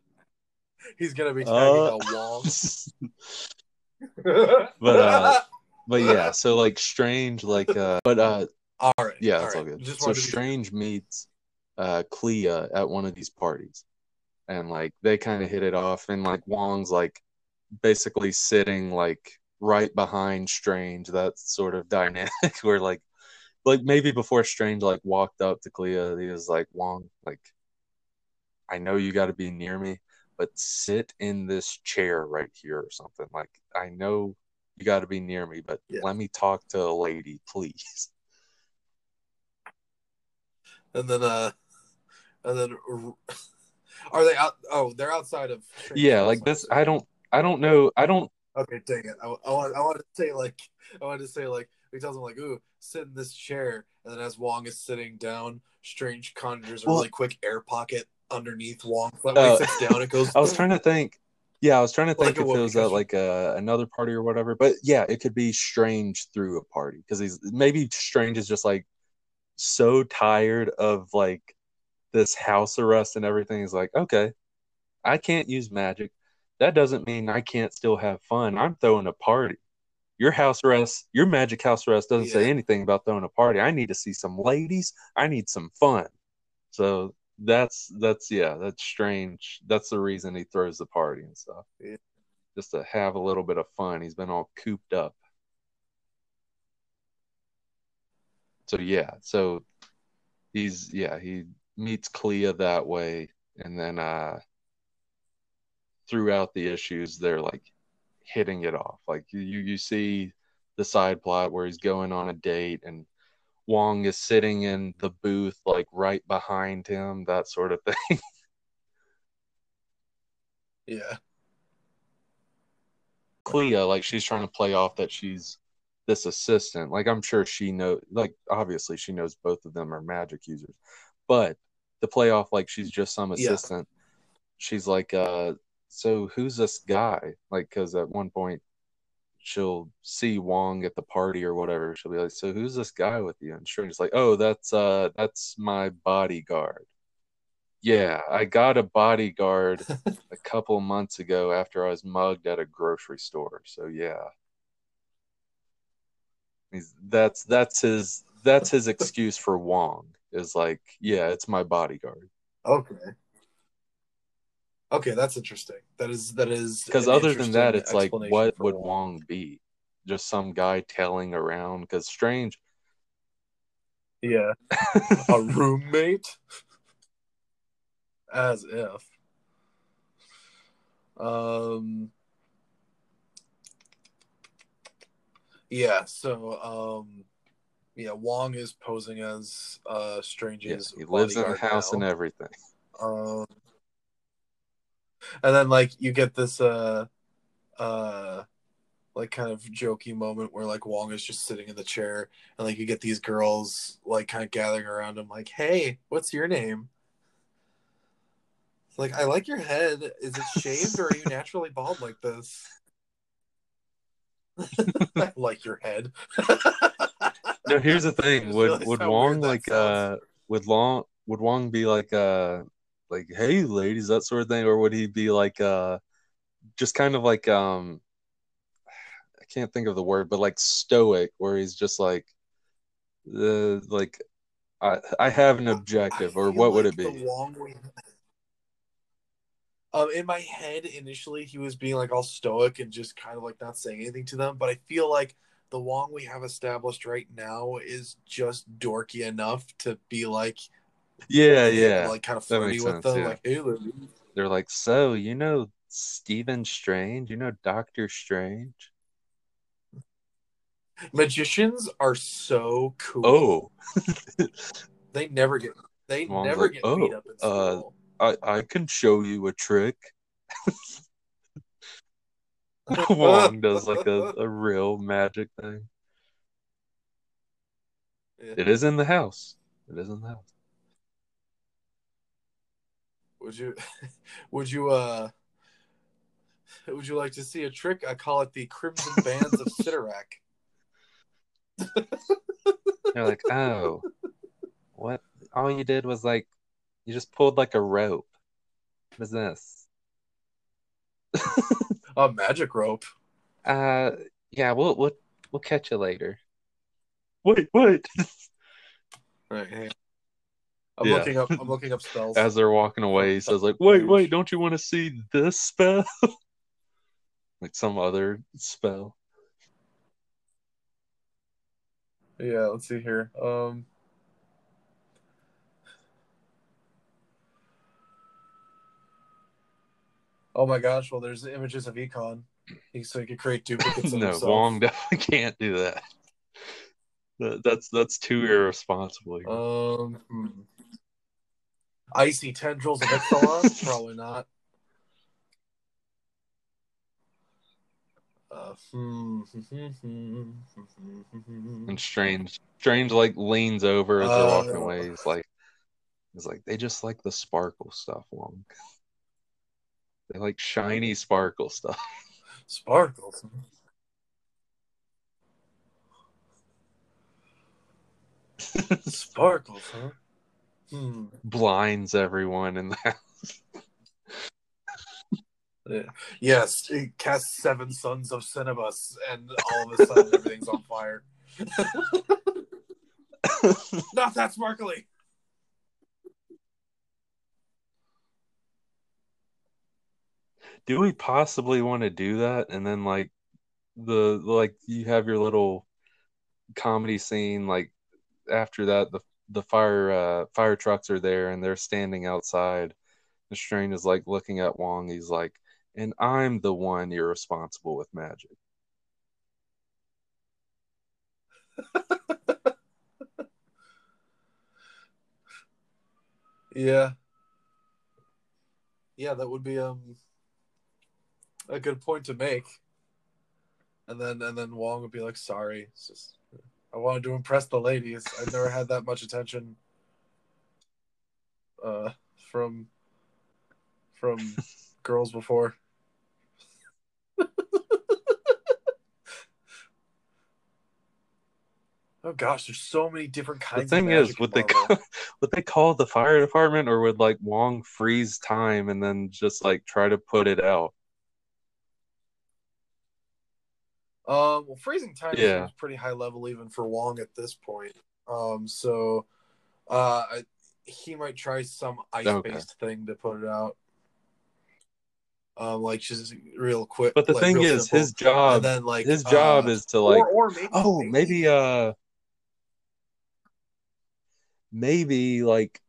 He's 0.98 1.14
going 1.14 1.30
to 1.30 1.36
be 1.36 1.46
tagging 1.46 1.88
Uh, 1.88 1.92
a 1.92 2.14
wall. 2.14 2.44
But, 4.80 5.00
uh, 5.00 5.42
But 5.92 6.04
yeah, 6.04 6.32
so 6.32 6.56
like 6.56 6.80
Strange 6.80 7.44
like 7.44 7.76
uh 7.76 8.00
but 8.06 8.18
uh 8.18 8.48
all 8.80 8.94
right. 9.00 9.14
Yeah, 9.20 9.38
all 9.38 9.42
that's 9.42 9.56
all 9.56 9.64
right. 9.64 9.74
good. 9.74 9.84
Just 9.86 10.00
So 10.00 10.08
wanted 10.08 10.22
to 10.22 10.22
be- 10.22 10.32
Strange 10.32 10.72
meets 10.72 11.28
uh 11.78 12.04
Clea 12.10 12.48
at 12.48 12.90
one 12.90 13.06
of 13.06 13.14
these 13.14 13.30
parties. 13.30 13.84
And 14.48 14.70
like 14.70 14.94
they 15.02 15.18
kind 15.18 15.44
of 15.44 15.50
hit 15.50 15.64
it 15.64 15.74
off 15.74 16.10
and 16.10 16.24
like 16.24 16.48
Wong's 16.48 16.92
like 16.92 17.22
basically 17.84 18.32
sitting 18.32 18.92
like 18.92 19.34
right 19.60 19.94
behind 19.94 20.50
Strange, 20.50 21.10
that 21.10 21.38
sort 21.38 21.76
of 21.76 21.90
dynamic 22.00 22.32
where 22.64 22.80
like 22.80 23.02
like 23.66 23.82
maybe 23.84 24.12
before 24.12 24.46
Strange 24.46 24.84
like 24.84 25.02
walked 25.04 25.42
up 25.42 25.62
to 25.62 25.70
Clea, 25.70 26.18
he 26.20 26.28
was 26.28 26.48
like, 26.50 26.68
Wong, 26.74 27.10
like 27.26 27.42
I 28.70 28.80
know 28.80 28.96
you 28.96 29.12
gotta 29.12 29.34
be 29.34 29.52
near 29.52 29.78
me, 29.78 30.00
but 30.38 30.50
sit 30.56 31.14
in 31.20 31.46
this 31.48 31.78
chair 31.84 32.26
right 32.26 32.50
here 32.54 32.80
or 32.80 32.90
something. 32.92 33.28
Like 33.34 33.52
I 33.76 33.90
know 33.90 34.36
you 34.82 34.86
gotta 34.86 35.08
be 35.08 35.20
near 35.20 35.46
me, 35.46 35.62
but 35.62 35.80
Yeah. 35.90 36.02
let 36.04 36.16
me 36.16 36.28
talk 36.28 36.68
to 36.70 36.82
a 36.82 36.92
lady, 36.92 37.40
please. 37.48 38.10
and 40.94 41.08
then, 41.08 41.24
uh, 41.24 41.52
and 42.44 42.58
then, 42.60 42.76
are 44.12 44.26
they 44.26 44.36
out? 44.36 44.56
Oh, 44.72 44.92
they're 44.94 45.12
outside 45.14 45.52
of. 45.52 45.62
yeah 45.96 46.22
like 46.22 46.44
this 46.44 46.66
i 46.72 46.84
don't 46.84 47.06
i 47.32 47.40
don't 47.42 47.62
know 47.62 47.92
i 47.96 48.06
don't 48.06 48.32
Okay, 48.58 48.82
dang 48.86 49.04
it. 49.06 49.16
I, 49.24 49.28
I, 49.28 49.52
want, 49.52 49.74
I 49.76 49.80
wanted 49.80 50.00
to 50.00 50.06
say 50.14 50.34
like 50.34 50.60
I 51.02 51.06
want 51.06 51.22
to 51.22 51.28
say 51.28 51.48
like 51.48 51.70
He 51.94 52.00
tells 52.00 52.18
him 52.18 52.22
like, 52.22 52.38
"Ooh, 52.38 52.60
sit 52.80 53.04
in 53.04 53.14
this 53.14 53.32
chair," 53.34 53.86
and 54.04 54.14
then 54.14 54.20
as 54.22 54.38
Wong 54.38 54.68
is 54.68 54.78
sitting 54.78 55.16
down, 55.16 55.62
Strange 55.84 56.34
conjures 56.34 56.84
a 56.84 56.88
Well- 56.88 56.98
really 56.98 57.08
quick 57.10 57.38
air 57.44 57.62
pocket 57.62 58.10
underneath 58.30 58.84
Wong. 58.84 59.12
So 59.22 59.30
that 59.32 59.36
when 59.36 59.46
Oh. 59.46 59.52
he 59.52 59.58
sits 59.66 59.80
down, 59.80 60.02
it 60.02 60.10
goes. 60.18 60.36
I 60.36 60.42
was 60.42 60.52
trying 60.54 60.72
to 60.72 60.80
think. 60.80 61.18
Yeah, 61.62 61.78
I 61.78 61.82
was 61.82 61.94
trying 61.94 62.08
to 62.08 62.16
think 62.16 62.38
a 62.38 62.42
if 62.42 62.48
it 62.48 62.60
was 62.60 62.76
at 62.76 62.92
like 62.92 63.14
a, 63.14 63.56
another 63.56 63.86
party 63.86 64.14
or 64.14 64.24
whatever. 64.24 64.56
But 64.56 64.74
yeah, 64.82 65.06
it 65.08 65.22
could 65.22 65.36
be 65.36 65.54
Strange 65.54 66.28
through 66.34 66.58
a 66.58 66.64
party 66.66 66.98
because 66.98 67.20
he's 67.20 67.40
maybe 67.44 67.88
Strange 67.92 68.38
is 68.40 68.48
just 68.48 68.66
like 68.66 68.88
so 69.58 70.04
tired 70.04 70.70
of 70.70 71.10
like 71.14 71.44
this 72.14 72.34
house 72.36 72.80
arrest 72.80 73.16
and 73.16 73.24
everything. 73.24 73.62
He's 73.62 73.74
like, 73.74 73.92
okay, 73.96 74.32
I 75.06 75.18
can't 75.18 75.48
use 75.48 75.72
magic. 75.72 76.12
That 76.60 76.74
doesn't 76.74 77.08
mean 77.08 77.30
I 77.30 77.42
can't 77.42 77.74
still 77.74 77.98
have 77.98 78.22
fun. 78.24 78.58
I'm 78.58 78.76
throwing 78.76 79.08
a 79.08 79.14
party. 79.14 79.58
Your 80.18 80.32
house 80.32 80.64
arrest, 80.64 81.08
your 81.14 81.26
magic 81.26 81.62
house 81.64 81.88
arrest 81.88 82.10
doesn't 82.10 82.30
say 82.30 82.50
anything 82.50 82.84
about 82.84 83.06
throwing 83.06 83.24
a 83.24 83.30
party. 83.30 83.60
I 83.60 83.72
need 83.72 83.88
to 83.88 83.96
see 83.96 84.14
some 84.14 84.38
ladies. 84.38 84.94
I 85.16 85.28
need 85.28 85.50
some 85.50 85.72
fun. 85.80 86.06
So 86.70 87.16
that's 87.44 87.92
that's 88.00 88.30
yeah, 88.32 88.56
that's 88.56 88.84
strange. 88.84 89.62
That's 89.68 89.90
the 89.90 90.00
reason 90.00 90.36
he 90.36 90.44
throws 90.44 90.78
the 90.78 90.86
party 90.86 91.24
and 91.24 91.38
stuff. 91.38 91.66
Yeah. 91.80 91.98
Just 92.56 92.72
to 92.72 92.84
have 92.92 93.16
a 93.16 93.20
little 93.20 93.44
bit 93.44 93.58
of 93.58 93.66
fun. 93.78 94.02
He's 94.02 94.16
been 94.16 94.30
all 94.30 94.52
cooped 94.58 94.94
up. 94.94 95.16
So 98.68 98.80
yeah, 98.80 99.12
so 99.22 99.64
he's 100.54 100.94
yeah, 100.94 101.20
he 101.20 101.46
meets 101.78 102.08
Clea 102.08 102.52
that 102.54 102.86
way 102.88 103.30
and 103.58 103.80
then 103.80 104.00
uh 104.00 104.40
throughout 106.10 106.54
the 106.54 106.68
issues 106.68 107.18
they're 107.18 107.42
like 107.42 107.64
hitting 108.24 108.64
it 108.64 108.76
off. 108.76 109.00
Like 109.08 109.26
you 109.32 109.40
you 109.42 109.78
see 109.78 110.34
the 110.78 110.86
side 110.86 111.22
plot 111.22 111.52
where 111.52 111.66
he's 111.66 111.78
going 111.78 112.12
on 112.12 112.30
a 112.30 112.34
date 112.34 112.82
and 112.86 113.06
Wong 113.68 114.06
is 114.06 114.18
sitting 114.18 114.64
in 114.64 114.94
the 115.00 115.10
booth 115.10 115.60
like 115.66 115.88
right 115.92 116.26
behind 116.28 116.88
him, 116.88 117.26
that 117.26 117.48
sort 117.48 117.72
of 117.72 117.82
thing. 117.84 118.20
Yeah, 120.88 121.18
Clea, 123.44 123.78
like 123.84 124.04
she's 124.04 124.24
trying 124.24 124.42
to 124.42 124.48
play 124.52 124.74
off 124.74 124.96
that 124.98 125.12
she's 125.12 125.58
this 126.08 126.26
assistant. 126.26 126.92
Like 126.92 127.08
I'm 127.08 127.22
sure 127.22 127.46
she 127.46 127.72
know 127.72 128.00
like 128.12 128.36
obviously 128.50 128.98
she 128.98 129.12
knows 129.14 129.36
both 129.36 129.66
of 129.66 129.74
them 129.74 129.94
are 129.94 130.02
magic 130.02 130.48
users. 130.48 130.76
But 131.28 131.58
to 132.02 132.08
play 132.08 132.30
off 132.32 132.52
like 132.52 132.70
she's 132.70 132.90
just 132.90 133.14
some 133.14 133.32
Yeah. 133.32 133.54
assistant, 133.54 133.88
she's 134.58 134.88
like, 134.88 135.14
uh, 135.14 135.54
so 135.90 136.28
who's 136.36 136.58
this 136.58 136.80
guy? 136.80 137.34
Like, 137.50 137.70
cause 137.70 137.96
at 137.96 138.10
one 138.10 138.30
point 138.30 138.62
she'll 139.44 139.90
see 140.04 140.40
Wong 140.40 140.86
at 140.86 140.96
the 140.96 141.02
party 141.02 141.44
or 141.46 141.54
whatever. 141.56 141.96
She'll 141.96 142.12
be 142.12 142.18
like, 142.18 142.32
so 142.32 142.54
who's 142.54 142.76
this 142.76 142.92
guy 142.92 143.22
with 143.22 143.38
you? 143.42 143.56
And 143.56 143.68
Strange's 143.68 144.00
like, 144.00 144.12
oh, 144.14 144.36
that's 144.36 144.74
uh 144.74 145.10
that's 145.16 145.56
my 145.58 145.90
bodyguard. 145.90 146.86
Yeah, 147.82 148.22
I 148.30 148.46
got 148.46 148.78
a 148.78 148.84
bodyguard 148.84 149.86
a 150.32 150.38
couple 150.44 150.80
months 150.82 151.20
ago 151.20 151.52
after 151.52 151.86
I 151.86 151.90
was 151.90 152.04
mugged 152.04 152.48
at 152.48 152.60
a 152.60 152.66
grocery 152.66 153.20
store. 153.20 153.62
So 153.66 153.88
yeah. 153.88 154.24
He's 156.72 156.94
that's 157.10 157.44
that's 157.44 157.82
his 157.82 158.24
that's 158.44 158.70
his 158.72 158.88
excuse 158.88 159.38
for 159.38 159.58
Wong 159.58 160.08
is 160.32 160.56
like, 160.56 160.82
yeah, 161.00 161.28
it's 161.30 161.48
my 161.48 161.64
bodyguard. 161.64 162.30
okay, 162.66 162.96
okay, 164.92 165.12
that's 165.12 165.38
interesting. 165.38 165.78
That 165.98 166.10
is 166.10 166.34
that 166.34 166.50
is 166.50 166.84
Because 166.86 167.08
other 167.08 167.34
than 167.34 167.52
that, 167.52 167.76
it's 167.76 167.94
like 167.94 168.12
what 168.12 168.60
would 168.60 168.76
Wong. 168.76 168.84
Wong 168.84 169.24
be? 169.28 169.60
Just 170.08 170.28
some 170.28 170.54
guy 170.54 170.84
tailing 170.88 171.34
around 171.34 171.82
because 171.82 172.08
Strange 172.08 172.60
Yeah, 174.22 174.54
a 175.30 175.42
roommate, 175.42 176.38
as 178.34 178.64
if. 178.64 179.06
Um. 181.18 182.12
Yeah. 185.70 186.04
So, 186.06 186.62
um, 186.62 187.24
yeah, 187.96 188.12
Wong 188.12 188.54
is 188.56 188.74
posing 188.74 189.22
as 189.22 189.80
uh 189.86 190.22
yeah, 190.60 190.78
he 190.98 191.06
lives 191.06 191.36
in 191.36 191.44
bodyguard 191.44 191.60
house 191.60 191.94
and 191.94 192.04
everything. 192.04 192.50
Um, 193.02 193.46
and 195.44 195.56
then 195.56 195.70
like 195.70 195.92
you 196.00 196.12
get 196.12 196.36
this 196.36 196.60
uh 196.62 197.06
uh 197.78 198.44
like 199.16 199.32
kind 199.32 199.52
of 199.52 199.62
jokey 199.62 200.16
moment 200.16 200.54
where 200.54 200.66
like 200.66 200.86
Wong 200.86 201.12
is 201.12 201.24
just 201.24 201.46
sitting 201.46 201.68
in 201.68 201.76
the 201.76 201.84
chair 201.84 202.30
and 202.58 202.66
like 202.66 202.78
you 202.78 202.86
get 202.86 203.02
these 203.02 203.20
girls 203.20 204.00
like 204.06 204.28
kind 204.28 204.44
of 204.44 204.52
gathering 204.52 204.86
around 204.86 205.18
him 205.18 205.28
like, 205.28 205.50
"Hey, 205.50 206.00
what's 206.10 206.34
your 206.34 206.48
name?" 206.48 206.90
Like, 208.98 209.14
I 209.14 209.24
like 209.24 209.48
your 209.48 209.58
head. 209.58 210.12
Is 210.22 210.38
it 210.38 210.62
shaved 210.62 211.00
or 211.00 211.08
are 211.08 211.16
you 211.16 211.26
naturally 211.26 211.70
bald 211.70 212.02
like 212.02 212.22
this? 212.22 212.68
I 215.16 215.32
like 215.36 215.66
your 215.66 215.80
head. 215.82 216.12
No, 217.68 217.80
here's 217.80 218.04
the 218.04 218.12
thing. 218.12 218.54
Would 218.54 218.86
would 218.86 219.00
Wong 219.00 219.40
like 219.40 219.66
sounds. 219.66 219.78
uh 219.78 220.18
would 220.50 220.68
Long 220.68 221.04
would 221.28 221.40
Wong 221.40 221.70
be 221.70 221.86
like 221.86 222.12
uh 222.12 222.64
like 223.12 223.28
hey 223.30 223.64
ladies 223.64 224.08
that 224.08 224.24
sort 224.24 224.42
of 224.42 224.48
thing 224.48 224.66
or 224.66 224.78
would 224.78 224.94
he 224.94 225.06
be 225.06 225.30
like 225.30 225.60
uh 225.60 226.00
just 226.78 226.96
kind 226.96 227.16
of 227.16 227.24
like 227.24 227.48
um 227.48 228.00
I 229.40 229.44
can't 229.54 229.72
think 229.72 229.88
of 229.88 229.96
the 229.96 230.04
word 230.04 230.30
but 230.30 230.40
like 230.40 230.60
stoic 230.60 231.32
where 231.38 231.58
he's 231.58 231.76
just 231.76 232.00
like 232.00 232.26
the 233.26 233.86
like 233.90 234.20
I 234.82 235.00
I 235.20 235.30
have 235.30 235.60
an 235.60 235.68
objective 235.68 236.36
or 236.36 236.52
what 236.52 236.74
would 236.74 236.86
like 236.86 236.94
it 236.94 236.98
the 236.98 237.12
be? 237.12 237.28
Um, 239.94 240.10
in 240.16 240.26
my 240.26 240.40
head, 240.40 240.86
initially, 240.86 241.44
he 241.44 241.58
was 241.58 241.76
being 241.76 241.96
like 241.96 242.14
all 242.14 242.24
stoic 242.24 242.80
and 242.80 242.92
just 242.92 243.16
kind 243.18 243.38
of 243.38 243.44
like 243.44 243.60
not 243.60 243.78
saying 243.78 244.00
anything 244.00 244.26
to 244.28 244.38
them. 244.38 244.56
But 244.58 244.70
I 244.70 244.76
feel 244.88 245.10
like 245.10 245.36
the 245.70 245.80
Wong 245.80 246.12
we 246.14 246.24
have 246.26 246.44
established 246.44 247.06
right 247.06 247.28
now 247.36 247.76
is 247.78 248.16
just 248.26 248.80
dorky 248.80 249.26
enough 249.28 249.66
to 249.80 249.98
be 250.08 250.26
like, 250.26 250.58
Yeah, 251.30 251.68
yeah. 251.68 252.08
like 252.08 252.24
kind 252.24 252.38
of 252.38 252.48
That 252.48 252.58
flirty 252.60 252.74
makes 252.74 252.84
with 252.84 252.94
sense, 252.94 253.06
them. 253.06 253.18
yeah. 253.20 253.28
Like, 253.28 253.40
hey. 253.44 253.62
They're 254.36 254.48
like, 254.48 254.70
so 254.70 255.14
you 255.14 255.36
know 255.36 255.70
Stephen 255.90 256.66
Strange, 256.66 257.30
you 257.30 257.38
know 257.38 257.52
Doctor 257.64 258.08
Strange? 258.10 258.92
magicians 261.14 261.90
are 262.00 262.16
so 262.16 262.94
cool. 262.98 263.26
Oh, 263.26 263.72
they 265.14 265.28
never 265.30 265.58
get 265.58 265.72
they 266.08 266.26
never 266.26 266.64
like, 266.64 266.74
get 266.74 266.82
"Oh, 266.84 266.98
beat 266.98 267.14
up 267.14 267.26
in 267.26 267.34
uh. 267.42 267.82
I 268.22 268.38
I 268.44 268.62
can 268.62 268.86
show 268.86 269.22
you 269.24 269.48
a 269.48 269.52
trick. 269.52 269.98
Wong 273.10 273.62
does 273.62 273.88
like 273.88 274.06
a, 274.06 274.34
a 274.38 274.48
real 274.68 275.00
magic 275.00 275.50
thing. 275.60 275.88
Yeah. 278.40 278.54
It 278.58 278.68
is 278.68 278.84
in 278.84 278.98
the 278.98 279.06
house. 279.06 279.56
It 279.92 279.98
is 279.98 280.10
in 280.10 280.22
the 280.22 280.28
house. 280.28 280.51
Would 283.42 283.58
you 283.58 283.76
would 284.52 284.72
you 284.72 284.90
uh 284.90 285.30
would 286.88 287.08
you 287.08 287.16
like 287.16 287.34
to 287.34 287.44
see 287.44 287.64
a 287.64 287.70
trick? 287.70 288.04
I 288.08 288.14
call 288.16 288.42
it 288.42 288.54
the 288.54 288.66
Crimson 288.68 289.24
Bands 289.24 289.60
of 289.60 289.68
Cyttorak. 289.68 290.40
They're 293.14 293.26
like, 293.26 293.42
oh, 293.52 294.02
what? 294.94 295.22
All 295.54 295.70
you 295.70 295.84
did 295.84 296.06
was 296.06 296.24
like, 296.24 296.48
you 297.06 297.14
just 297.14 297.32
pulled 297.34 297.58
like 297.58 297.76
a 297.76 297.82
rope. 297.82 298.28
What 299.18 299.26
is 299.26 299.32
this? 299.32 299.88
A 302.18 302.32
magic 302.32 302.76
rope. 302.76 303.06
Uh, 303.66 304.12
yeah, 304.52 304.74
we'll 304.74 304.96
we'll 304.96 305.12
we'll 305.52 305.60
catch 305.60 305.92
you 305.92 305.98
later. 305.98 306.40
Wait, 307.44 307.68
what? 307.72 308.06
Right. 309.50 309.68
Hey. 309.68 309.90
I'm 310.98 311.08
Yeah. 311.08 311.16
looking 311.16 311.38
up 311.38 311.50
I'm 311.52 311.68
looking 311.70 311.94
up 311.94 312.02
spells. 312.02 312.38
As 312.38 312.56
they're 312.56 312.70
walking 312.72 313.04
away, 313.04 313.36
he 313.36 313.40
says 313.40 313.62
like, 313.62 313.76
"Wait, 313.80 314.08
wait, 314.08 314.30
don't 314.30 314.52
you 314.52 314.60
want 314.60 314.74
to 314.74 314.78
see 314.78 315.22
this 315.32 315.60
spell?" 315.60 316.06
like 317.62 317.76
some 317.76 317.98
other 317.98 318.42
spell. 318.58 319.16
yeah, 322.40 322.68
let's 322.68 322.88
see 322.88 323.00
here. 323.00 323.32
Um 323.42 323.86
Oh 330.54 330.66
my 330.66 330.80
gosh, 330.80 331.12
well 331.12 331.22
there's 331.22 331.46
images 331.46 331.88
of 331.88 331.96
Ikonn. 331.96 332.44
So 333.04 333.20
he 333.20 333.26
could 333.26 333.40
create 333.40 333.66
duplicates 333.66 334.12
no, 334.14 334.28
himself. 334.28 334.44
Wong 334.44 334.80
definitely 334.80 335.18
can't 335.18 335.58
do 335.60 335.78
that. 335.78 336.04
That- 337.40 337.64
That's 337.64 337.90
that's 337.90 338.18
too 338.20 338.46
irresponsible. 338.46 339.42
Um 339.48 340.20
hmm. 340.30 340.48
Icy 342.14 342.54
tendrils 342.54 343.02
of 343.02 343.10
Ikthalon? 343.10 343.84
Probably 343.84 344.16
not. 344.16 344.48
Uh, 348.52 348.74
hmm, 348.92 349.42
And 351.88 352.00
Strange, 352.00 352.60
Strange 352.80 353.12
like 353.12 353.34
leans 353.38 353.84
over 353.84 354.22
as 354.22 354.30
they're 354.30 354.46
walking 354.46 354.76
Uh. 354.76 354.80
away. 354.80 355.10
He's 355.10 355.26
like, 355.26 355.46
he's 356.34 356.46
like, 356.46 356.64
they 356.66 356.78
just 356.78 357.04
like 357.04 357.24
the 357.24 357.32
sparkle 357.32 357.92
stuff, 357.92 358.26
Wong. 358.32 358.66
They 360.32 360.40
like 360.40 360.60
shiny 360.60 361.14
sparkle 361.16 361.70
stuff. 361.70 362.00
Sparkles. 362.68 363.44
Sparkles, 369.08 369.84
huh? 369.94 370.10
Hmm. 370.92 371.26
Blinds 371.44 372.14
everyone 372.16 372.78
in 372.78 372.90
the 372.90 372.98
house. 373.04 373.62
Yes, 376.40 376.90
it 376.90 377.18
casts 377.18 377.62
seven 377.62 377.92
suns 377.92 378.32
of 378.32 378.42
Cinnibus, 378.44 379.16
and 379.32 379.50
all 379.74 379.92
of 379.92 380.00
a 380.00 380.06
sudden 380.06 380.34
everything's 380.34 380.68
on 380.68 380.84
fire. 380.84 381.24
Not 384.14 384.34
that 384.36 384.54
sparkly. 384.54 385.08
Do 390.86 391.00
we 391.00 391.14
possibly 391.14 391.82
want 391.82 392.04
to 392.04 392.10
do 392.10 392.40
that? 392.40 392.68
And 392.70 392.86
then 392.86 393.04
like 393.04 393.32
the 393.96 394.42
like 394.44 394.76
you 394.88 395.06
have 395.06 395.28
your 395.28 395.38
little 395.38 395.86
comedy 396.76 397.18
scene 397.18 397.68
like 397.68 397.92
after 398.52 398.88
that 398.88 399.12
the 399.12 399.20
the 399.52 399.64
fire 399.64 400.12
uh 400.12 400.46
fire 400.56 400.76
trucks 400.76 401.10
are 401.10 401.20
there 401.20 401.50
and 401.52 401.64
they're 401.64 401.76
standing 401.76 402.26
outside. 402.26 402.94
The 403.50 403.56
strain 403.58 403.94
is 403.94 404.06
like 404.06 404.24
looking 404.28 404.60
at 404.62 404.80
Wong. 404.80 405.10
He's 405.10 405.30
like, 405.30 405.54
and 405.96 406.14
I'm 406.20 406.62
the 406.62 406.74
one 406.74 407.12
irresponsible 407.14 407.96
with 407.98 408.14
magic. 408.14 408.52
Yeah. 416.76 417.12
Yeah, 419.16 419.34
that 419.34 419.50
would 419.50 419.64
be 419.64 419.78
um 419.78 420.18
a 421.70 421.80
good 421.80 422.02
point 422.02 422.26
to 422.26 422.34
make. 422.34 422.66
And 424.08 424.20
then 424.20 424.42
and 424.42 424.58
then 424.58 424.76
Wong 424.76 425.02
would 425.02 425.12
be 425.12 425.22
like, 425.22 425.38
sorry. 425.38 425.84
It's 425.92 426.08
just 426.08 426.38
I 426.94 426.98
wanted 426.98 427.24
to 427.24 427.34
impress 427.34 427.66
the 427.68 427.80
ladies. 427.80 428.26
I've 428.40 428.52
never 428.52 428.70
had 428.70 428.90
that 428.90 429.06
much 429.06 429.22
attention 429.22 429.76
uh 431.84 432.12
from 432.52 432.88
from 434.14 434.38
girls 435.04 435.32
before. 435.32 435.76
oh 442.24 442.34
gosh, 442.38 442.68
there's 442.68 442.80
so 442.80 443.10
many 443.10 443.28
different 443.28 443.62
kinds. 443.62 443.90
The 443.90 443.96
thing 443.96 444.14
of 444.14 444.30
is, 444.30 444.38
would 444.40 444.52
they 444.52 444.64
call, 444.64 444.88
would 445.42 445.52
they 445.52 445.64
call 445.64 445.96
the 445.96 446.06
fire 446.06 446.40
department 446.40 446.88
or 446.88 447.02
would 447.02 447.20
like 447.20 447.38
Wong 447.42 447.82
freeze 447.82 448.38
time 448.38 448.90
and 448.90 449.02
then 449.02 449.30
just 449.32 449.64
like 449.64 449.86
try 449.86 450.08
to 450.08 450.20
put 450.20 450.48
it 450.48 450.64
out? 450.64 450.94
Um, 454.28 454.66
well, 454.68 454.78
freezing 454.80 455.16
time 455.16 455.36
Yeah. 455.38 455.66
seems 455.66 455.72
pretty 455.74 455.96
high 455.96 456.12
level 456.12 456.48
even 456.48 456.70
for 456.70 456.88
Wong 456.88 457.20
at 457.20 457.34
this 457.36 457.56
point. 457.56 457.94
Um, 458.28 458.68
so 458.68 459.26
uh, 459.90 460.24
I- 460.32 460.46
he 460.86 461.16
might 461.16 461.36
try 461.36 461.62
some 461.64 461.98
ice 462.14 462.28
based 462.44 462.80
thing 462.80 463.06
to 463.08 463.16
put 463.16 463.44
it 463.44 463.48
out. 463.48 463.78
Um, 465.58 465.82
like 465.82 466.00
just 466.00 466.34
real 466.58 466.86
quick. 466.86 467.14
But 467.14 467.28
the 467.28 467.34
like, 467.34 467.44
thing 467.44 467.62
is, 467.62 467.84
simple. 467.84 468.00
his 468.00 468.14
job, 468.14 468.56
and 468.58 468.66
then 468.66 468.84
like 468.84 469.06
his 469.06 469.24
job 469.24 469.66
uh, 469.66 469.70
is 469.70 469.86
to 469.88 470.00
like, 470.00 470.18
or, 470.20 470.30
or 470.30 470.50
maybe 470.50 470.70
oh, 470.72 471.04
maybe 471.04 471.48
uh, 471.48 471.94
maybe 474.72 475.44
like 475.44 475.80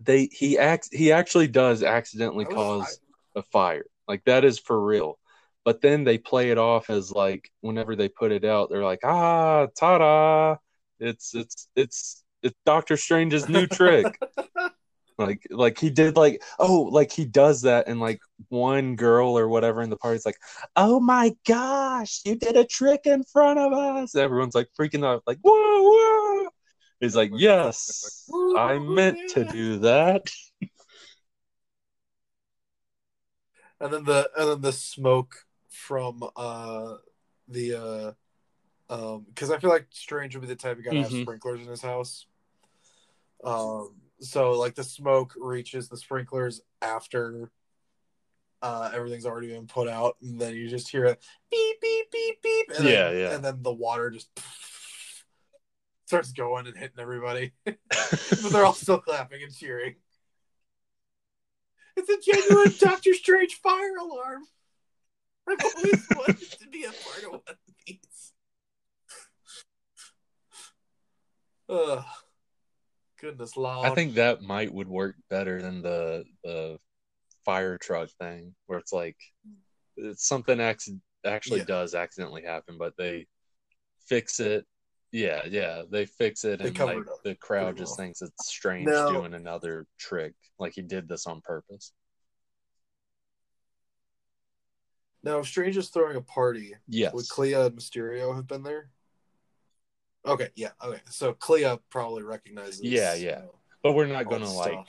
they 0.00 0.26
he 0.26 0.58
acts 0.58 0.88
he 0.92 1.12
actually 1.12 1.48
does 1.48 1.82
accidentally 1.82 2.46
was- 2.46 2.54
cause 2.54 3.00
a 3.34 3.42
fire. 3.42 3.84
Like 4.08 4.24
that 4.24 4.44
is 4.44 4.58
for 4.58 4.82
real. 4.82 5.18
But 5.66 5.80
then 5.80 6.04
they 6.04 6.16
play 6.16 6.52
it 6.52 6.58
off 6.58 6.90
as 6.90 7.10
like 7.10 7.50
whenever 7.60 7.96
they 7.96 8.08
put 8.08 8.30
it 8.30 8.44
out, 8.44 8.70
they're 8.70 8.84
like, 8.84 9.00
ah, 9.02 9.66
ta-da! 9.76 10.58
It's 11.00 11.34
it's 11.34 11.66
it's 11.74 12.22
it's 12.40 12.54
Doctor 12.64 12.96
Strange's 12.96 13.48
new 13.48 13.66
trick. 13.66 14.06
like 15.18 15.44
like 15.50 15.76
he 15.76 15.90
did 15.90 16.16
like 16.16 16.40
oh 16.60 16.82
like 16.92 17.10
he 17.10 17.24
does 17.24 17.62
that 17.62 17.88
and 17.88 17.98
like 17.98 18.20
one 18.48 18.94
girl 18.94 19.36
or 19.36 19.48
whatever 19.48 19.82
in 19.82 19.90
the 19.90 19.96
party's 19.96 20.24
like, 20.24 20.38
oh 20.76 21.00
my 21.00 21.34
gosh, 21.44 22.20
you 22.24 22.36
did 22.36 22.56
a 22.56 22.64
trick 22.64 23.00
in 23.04 23.24
front 23.24 23.58
of 23.58 23.72
us. 23.72 24.14
Everyone's 24.14 24.54
like 24.54 24.68
freaking 24.78 25.04
out, 25.04 25.24
like 25.26 25.38
whoa 25.42 25.82
whoa. 25.82 26.48
He's 27.00 27.16
like, 27.16 27.32
yes, 27.34 28.30
I 28.56 28.78
meant 28.78 29.18
to 29.30 29.44
do 29.46 29.80
that. 29.80 30.30
and 33.80 33.92
then 33.92 34.04
the 34.04 34.30
and 34.36 34.48
then 34.48 34.60
the 34.60 34.72
smoke 34.72 35.45
from 35.86 36.20
uh 36.34 36.96
the 37.46 37.74
uh 37.74 38.12
um 38.92 39.24
because 39.28 39.52
I 39.52 39.58
feel 39.58 39.70
like 39.70 39.86
Strange 39.90 40.34
would 40.34 40.40
be 40.40 40.48
the 40.48 40.56
type 40.56 40.78
of 40.78 40.84
guy 40.84 40.90
to 40.94 41.02
have 41.02 41.12
Mhm. 41.12 41.22
sprinklers 41.22 41.60
in 41.60 41.68
his 41.68 41.80
house. 41.82 42.26
Um 43.44 43.94
so 44.20 44.52
like 44.52 44.74
the 44.74 44.82
smoke 44.82 45.34
reaches 45.38 45.88
the 45.88 45.96
sprinklers 45.96 46.60
after 46.82 47.50
uh 48.62 48.90
everything's 48.92 49.26
already 49.26 49.48
been 49.48 49.66
put 49.68 49.86
out 49.88 50.16
and 50.22 50.40
then 50.40 50.54
you 50.54 50.68
just 50.68 50.88
hear 50.88 51.04
a 51.04 51.16
beep 51.50 51.80
beep 51.80 52.10
beep 52.10 52.42
beep 52.42 52.66
and 52.76 52.86
Yeah, 52.88 53.10
then, 53.10 53.20
yeah. 53.20 53.34
and 53.36 53.44
then 53.44 53.62
the 53.62 53.72
water 53.72 54.10
just 54.10 54.28
starts 56.06 56.32
going 56.32 56.66
and 56.66 56.76
hitting 56.76 56.98
everybody. 56.98 57.52
but 57.64 57.78
they're 58.50 58.64
all 58.64 58.74
still 58.74 58.98
clapping 58.98 59.42
and 59.42 59.54
cheering. 59.54 59.96
It's 61.96 62.08
a 62.10 62.18
genuine 62.20 62.74
Doctor 62.78 63.14
Strange 63.14 63.54
fire 63.60 63.96
alarm. 63.96 64.42
I've 65.48 65.58
always 65.76 66.06
wanted 66.16 66.50
to 66.60 66.68
be 66.68 66.84
a 66.84 66.88
part 66.92 67.24
of 67.24 67.30
one 67.32 67.40
of 67.48 67.56
these. 67.86 68.32
Ugh. 71.68 72.04
Goodness, 73.20 73.56
Lord. 73.56 73.86
I 73.86 73.94
think 73.94 74.14
that 74.14 74.42
might 74.42 74.72
would 74.72 74.88
work 74.88 75.16
better 75.30 75.60
than 75.62 75.82
the 75.82 76.24
the 76.44 76.78
fire 77.44 77.78
truck 77.78 78.10
thing, 78.20 78.54
where 78.66 78.78
it's 78.78 78.92
like 78.92 79.16
it's 79.96 80.26
something 80.28 80.60
acc- 80.60 80.82
actually 81.24 81.60
Yeah. 81.60 81.64
does 81.66 81.94
accidentally 81.94 82.42
happen, 82.42 82.76
but 82.78 82.94
they 82.98 83.26
fix 84.06 84.38
it. 84.40 84.66
Yeah, 85.12 85.42
yeah, 85.46 85.82
they 85.88 86.04
fix 86.04 86.44
it, 86.44 86.58
They 86.58 86.66
and 86.68 86.78
like 86.78 86.98
it 86.98 87.06
the 87.24 87.34
crowd 87.36 87.76
just 87.78 87.92
well. 87.92 88.04
thinks 88.06 88.20
it's 88.22 88.48
strange 88.48 88.86
Now- 88.88 89.10
doing 89.10 89.32
another 89.34 89.86
trick, 89.98 90.34
like 90.58 90.74
he 90.74 90.82
did 90.82 91.08
this 91.08 91.26
on 91.26 91.40
purpose. 91.40 91.92
Now, 95.26 95.40
if 95.40 95.46
Strange 95.48 95.76
is 95.76 95.88
throwing 95.88 96.16
a 96.16 96.20
party, 96.20 96.74
Yes, 96.86 97.12
would 97.12 97.28
Clea 97.28 97.54
and 97.54 97.76
Mysterio 97.76 98.34
have 98.36 98.46
been 98.46 98.62
there? 98.62 98.90
Okay, 100.24 100.50
yeah, 100.54 100.70
okay. 100.82 101.00
So 101.10 101.32
Clea 101.32 101.76
probably 101.90 102.22
recognizes. 102.22 102.80
Yeah, 102.80 103.14
yeah. 103.14 103.42
but 103.82 103.92
we're 103.92 104.06
not 104.06 104.30
gonna 104.30 104.52
like 104.54 104.86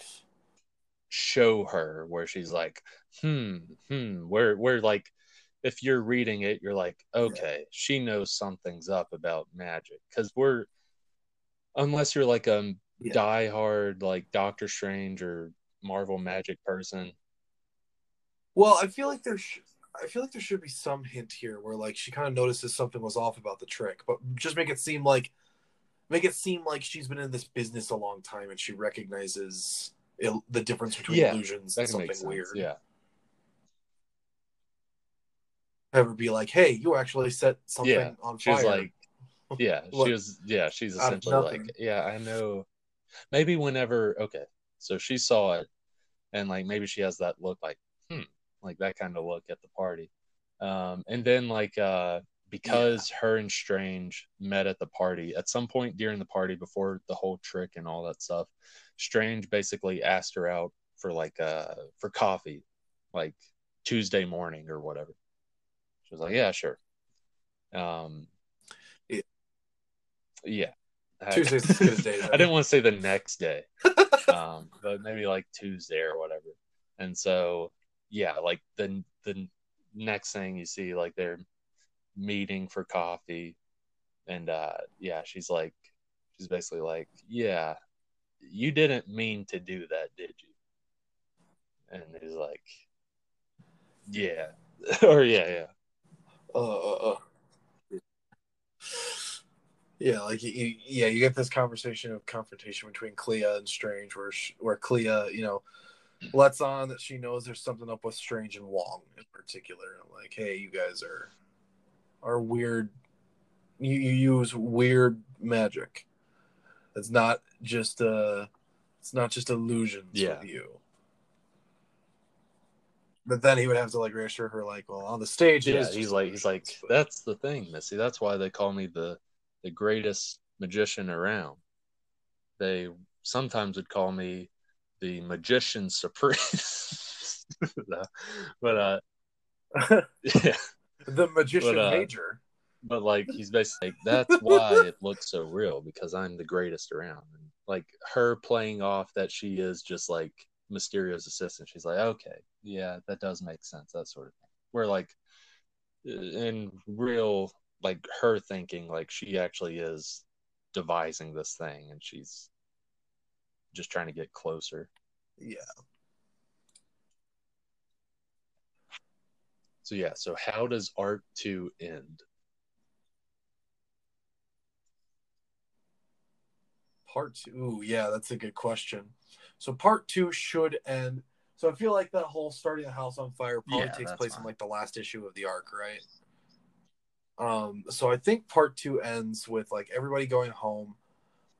show 1.10 1.66
her 1.66 2.06
where 2.08 2.28
she's 2.28 2.52
like, 2.52 2.84
hmm, 3.20 3.58
hmm, 3.90 4.30
where 4.30 4.56
where 4.56 4.80
like 4.80 5.12
if 5.64 5.82
you're 5.82 6.02
reading 6.02 6.44
it, 6.44 6.60
you're 6.62 6.76
like, 6.76 6.98
okay, 7.16 7.66
she 7.72 7.98
knows 7.98 8.32
something's 8.32 8.90
up 8.90 9.08
about 9.14 9.48
magic. 9.56 9.98
Cause 10.16 10.32
we're 10.36 10.66
unless 11.76 12.14
you're 12.14 12.26
like 12.26 12.46
a 12.46 12.76
Yeah. 13.00 13.14
diehard 13.14 14.04
like 14.04 14.32
Doctor 14.32 14.68
Strange 14.68 15.24
or 15.24 15.52
Marvel 15.84 16.20
magic 16.20 16.64
person. 16.64 17.12
Well, 18.54 18.78
I 18.80 18.86
feel 18.86 19.08
like 19.08 19.24
there. 19.24 19.40
I 20.02 20.08
feel 20.08 20.22
like 20.22 20.32
there 20.32 20.42
should 20.42 20.62
be 20.62 20.70
some 20.70 21.04
hint 21.04 21.34
here 21.34 21.60
where 21.60 21.76
like 21.76 21.96
she 21.98 22.12
kind 22.12 22.28
of 22.28 22.34
notices 22.34 22.74
something 22.76 23.02
was 23.02 23.18
off 23.18 23.38
about 23.38 23.60
the 23.60 23.66
trick, 23.66 24.02
but 24.08 24.18
just 24.36 24.56
make 24.56 24.70
it 24.70 24.80
seem 24.80 25.04
like 25.04 25.32
make 26.10 26.24
it 26.26 26.36
seem 26.36 26.66
like 26.66 26.84
she's 26.84 27.08
been 27.08 27.20
in 27.20 27.32
this 27.32 27.46
business 27.46 27.90
a 27.90 27.96
long 27.96 28.22
time 28.22 28.50
and 28.52 28.60
she 28.60 28.74
recognizes 28.74 29.94
il- 30.20 30.44
the 30.50 30.62
difference 30.64 30.96
between 30.96 31.20
Yeah, 31.20 31.32
illusions 31.32 31.78
and 31.78 31.90
something 31.90 32.18
weird. 32.26 32.48
Yeah. 32.56 32.76
Have 35.94 36.08
her 36.08 36.14
be 36.14 36.30
like, 36.30 36.50
"Hey, 36.50 36.72
you 36.72 36.96
actually 36.96 37.30
set 37.30 37.58
something 37.66 37.94
Yeah, 37.98 38.12
on 38.22 38.38
fire." 38.38 38.64
like 38.66 38.92
yeah, 39.58 39.82
she 39.94 40.12
was 40.12 40.40
yeah, 40.46 40.70
she's 40.70 40.96
essentially 40.96 41.36
like, 41.36 41.74
yeah, 41.80 42.04
I 42.04 42.18
know 42.20 42.66
maybe 43.32 43.56
whenever 43.56 44.16
okay, 44.22 44.46
so 44.80 44.98
she 44.98 45.18
saw 45.18 45.56
it 45.56 45.68
and 46.34 46.50
like 46.50 46.66
maybe 46.66 46.88
she 46.88 47.02
has 47.02 47.18
that 47.20 47.42
look 47.42 47.60
like, 47.64 47.78
like 48.68 48.78
that 48.80 48.98
kind 48.98 49.18
of 49.18 49.26
look 49.26 49.44
at 49.50 49.62
the 49.62 49.68
party. 49.70 50.10
Um 50.62 51.04
and 51.08 51.24
then 51.24 51.48
like 51.50 51.78
uh 51.78 52.22
because 52.50 53.10
her 53.10 53.36
and 53.38 53.52
Strange 53.52 54.28
met 54.40 54.68
at 54.68 54.80
the 54.80 54.88
party 54.88 55.36
at 55.36 55.50
some 55.50 55.68
point 55.68 55.98
during 55.98 56.20
the 56.20 56.26
party 56.26 56.56
before 56.56 57.02
the 57.10 57.16
whole 57.16 57.38
trick 57.44 57.72
and 57.76 57.88
all 57.88 58.04
that 58.04 58.22
stuff, 58.22 58.48
Strange 58.98 59.50
basically 59.50 60.02
asked 60.04 60.36
her 60.36 60.48
out 60.48 60.72
for 60.98 61.12
like 61.12 61.40
uh 61.40 61.76
for 62.00 62.10
coffee, 62.10 62.64
like 63.14 63.34
Tuesday 63.84 64.26
morning 64.26 64.70
or 64.70 64.80
whatever. 64.80 65.14
She 66.06 66.16
was 66.16 66.22
like, 66.22 66.34
"Yeah, 66.34 66.52
sure." 66.52 66.80
Um, 67.74 68.28
Yeah. 69.10 69.22
yeah. 70.46 70.72
I- 71.22 71.32
Tuesday's 71.32 71.70
as 71.70 71.78
good 71.78 71.90
as 71.90 72.04
day. 72.04 72.22
I 72.22 72.38
didn't 72.38 72.52
want 72.52 72.64
to 72.64 72.70
say 72.70 72.80
the 72.80 72.92
next 72.92 73.40
day, 73.40 73.64
um, 74.28 74.70
but 74.82 75.02
maybe 75.02 75.26
like 75.28 75.46
Tuesday 75.54 76.00
or 76.00 76.18
whatever. 76.18 76.56
And 77.00 77.18
so, 77.18 77.72
yeah, 78.10 78.34
like 78.34 78.62
the 78.78 79.04
the 79.24 79.48
next 79.94 80.32
thing 80.32 80.56
you 80.58 80.66
see, 80.66 80.96
like 80.96 81.16
they're 81.16 81.40
meeting 82.18 82.68
for 82.68 82.84
coffee, 82.86 83.56
and 84.28 84.50
uh, 84.50 84.74
yeah, 85.00 85.24
she's 85.26 85.50
like, 85.50 85.74
she's 86.38 86.48
basically 86.50 86.82
like, 86.82 87.10
yeah, 87.30 87.76
you 88.42 88.72
didn't 88.72 89.10
mean 89.10 89.46
to 89.48 89.60
do 89.60 89.88
that, 89.90 90.10
did 90.18 90.34
you? 90.40 90.50
And 91.92 92.04
he's 92.22 92.34
like, 92.34 92.64
yeah, 94.10 94.48
or 95.04 95.24
yeah, 95.24 95.48
yeah, 95.48 95.66
Uh, 96.56 96.60
uh, 96.60 97.14
uh. 97.14 97.18
Yeah, 100.00 100.22
like 100.22 100.44
you, 100.44 100.76
yeah, 100.86 101.08
you 101.08 101.20
get 101.20 101.36
this 101.36 101.50
conversation 101.50 102.12
of 102.12 102.26
confrontation 102.28 102.88
between 102.90 103.16
Clea 103.16 103.44
and 103.44 103.68
Strange, 103.68 104.16
where 104.16 104.32
where 104.60 104.78
Clea, 104.78 105.32
you 105.32 105.42
know, 105.42 105.64
lets 106.34 106.62
on 106.62 106.90
that 106.90 107.00
she 107.02 107.18
knows 107.18 107.46
there's 107.46 107.62
something 107.62 107.90
up 107.90 108.04
with 108.04 108.16
Strange 108.16 108.56
and 108.56 108.66
Wong 108.68 109.02
in 109.18 109.24
particular. 109.32 110.00
Like, 110.14 110.34
hey, 110.36 110.58
you 110.58 110.70
guys 110.72 111.04
are 111.04 111.30
are 112.24 112.42
weird. 112.42 112.90
You, 113.80 113.94
you 113.94 114.12
use 114.40 114.56
weird 114.56 115.22
magic. 115.40 116.06
It's 116.96 117.12
not 117.12 117.42
just 117.62 118.02
uh, 118.02 118.48
it's 119.00 119.14
not 119.14 119.30
just 119.32 119.50
illusions 119.50 120.10
Yeah. 120.14 120.40
with 120.40 120.50
you. 120.50 120.80
But 123.26 123.42
then 123.42 123.58
he 123.58 123.68
would 123.68 123.76
have 123.78 123.92
to 123.92 124.00
like 124.00 124.14
reassure 124.14 124.48
her, 124.48 124.64
like, 124.64 124.86
well, 124.88 125.02
on 125.02 125.20
the 125.20 125.28
stage, 125.28 125.68
yeah. 125.68 125.82
is 125.82 125.94
He's 125.94 126.12
like, 126.12 126.32
he's 126.32 126.46
like, 126.46 126.66
but- 126.82 126.90
that's 126.90 127.22
the 127.22 127.36
thing, 127.36 127.72
Missy. 127.72 127.98
That's 127.98 128.22
why 128.22 128.38
they 128.38 128.50
call 128.50 128.72
me 128.74 128.88
the 128.88 129.18
the 129.64 129.72
greatest 129.72 130.40
magician 130.60 131.10
around. 131.10 131.58
They 132.58 132.88
sometimes 133.24 133.76
would 133.76 133.90
call 133.90 134.12
me 134.12 134.50
the 135.02 135.22
magician 135.22 135.90
supreme. 135.90 136.38
No, 137.88 138.04
but 138.62 138.78
uh, 138.78 139.00
yeah. 140.44 140.56
the 141.08 141.28
magician 141.30 141.76
But, 141.76 141.78
uh, 141.80 141.92
major. 141.92 142.42
but 142.84 143.04
like 143.04 143.28
he's 143.32 143.50
basically 143.52 143.90
like 143.90 143.96
that's 144.06 144.36
why 144.42 144.76
it 144.88 144.96
looks 145.02 145.30
so 145.32 145.42
real 145.42 145.82
because 145.82 146.14
I'm 146.14 146.38
the 146.38 146.44
greatest 146.46 146.92
around. 146.92 147.24
And 147.34 147.44
like 147.68 147.86
her 148.14 148.36
playing 148.38 148.82
off 148.82 149.12
that 149.16 149.32
she 149.32 149.56
is 149.56 149.82
just 149.82 150.10
like 150.10 150.34
Mysterio's 150.72 151.28
assistant. 151.28 151.70
She's 151.70 151.86
like, 151.86 152.00
okay, 152.00 152.40
yeah, 152.64 153.00
that 153.08 153.20
does 153.20 153.42
make 153.42 153.64
sense. 153.64 153.92
That 153.94 154.08
sort 154.08 154.28
of 154.28 154.34
thing. 154.36 154.50
Where 154.72 154.88
like 154.88 155.10
in 156.06 156.72
real, 156.88 157.52
like 157.84 158.06
her 158.22 158.40
thinking, 158.40 158.88
like 158.88 159.12
she 159.12 159.38
actually 159.38 159.78
is 159.80 160.24
devising 160.74 161.34
this 161.34 161.56
thing 161.56 161.90
and 161.92 162.04
she's 162.04 162.50
just 163.78 163.92
trying 163.92 164.08
to 164.08 164.14
get 164.14 164.34
closer. 164.34 164.90
Yeah. 165.38 165.56
So 169.84 169.96
yeah, 169.96 170.14
so 170.16 170.36
how 170.38 170.68
does 170.68 170.92
Arc 170.98 171.24
Two 171.36 171.72
end? 171.80 172.24
Part 177.08 177.36
two. 177.36 177.52
Ooh, 177.52 177.82
yeah, 177.82 178.10
that's 178.10 178.32
a 178.32 178.36
good 178.36 178.54
question. 178.54 179.06
So 179.60 179.72
part 179.72 180.08
two 180.10 180.32
should 180.34 180.78
end. 180.86 181.24
So 181.56 181.70
I 181.70 181.74
feel 181.74 181.94
like 181.94 182.12
that 182.12 182.26
whole 182.26 182.52
starting 182.52 182.86
the 182.86 182.92
house 182.92 183.18
on 183.18 183.32
fire 183.32 183.62
probably 183.62 183.88
Yeah, 183.88 183.94
takes 183.94 184.12
place 184.12 184.38
in 184.38 184.44
like 184.44 184.58
the 184.58 184.66
last 184.66 184.98
issue 184.98 185.26
of 185.26 185.34
the 185.34 185.46
arc, 185.46 185.68
right? 185.72 186.02
Um, 187.40 187.84
so 187.90 188.12
I 188.12 188.18
think 188.18 188.48
part 188.48 188.76
two 188.76 189.00
ends 189.02 189.48
with 189.48 189.72
like 189.72 189.90
everybody 189.96 190.26
going 190.26 190.52
home, 190.52 190.96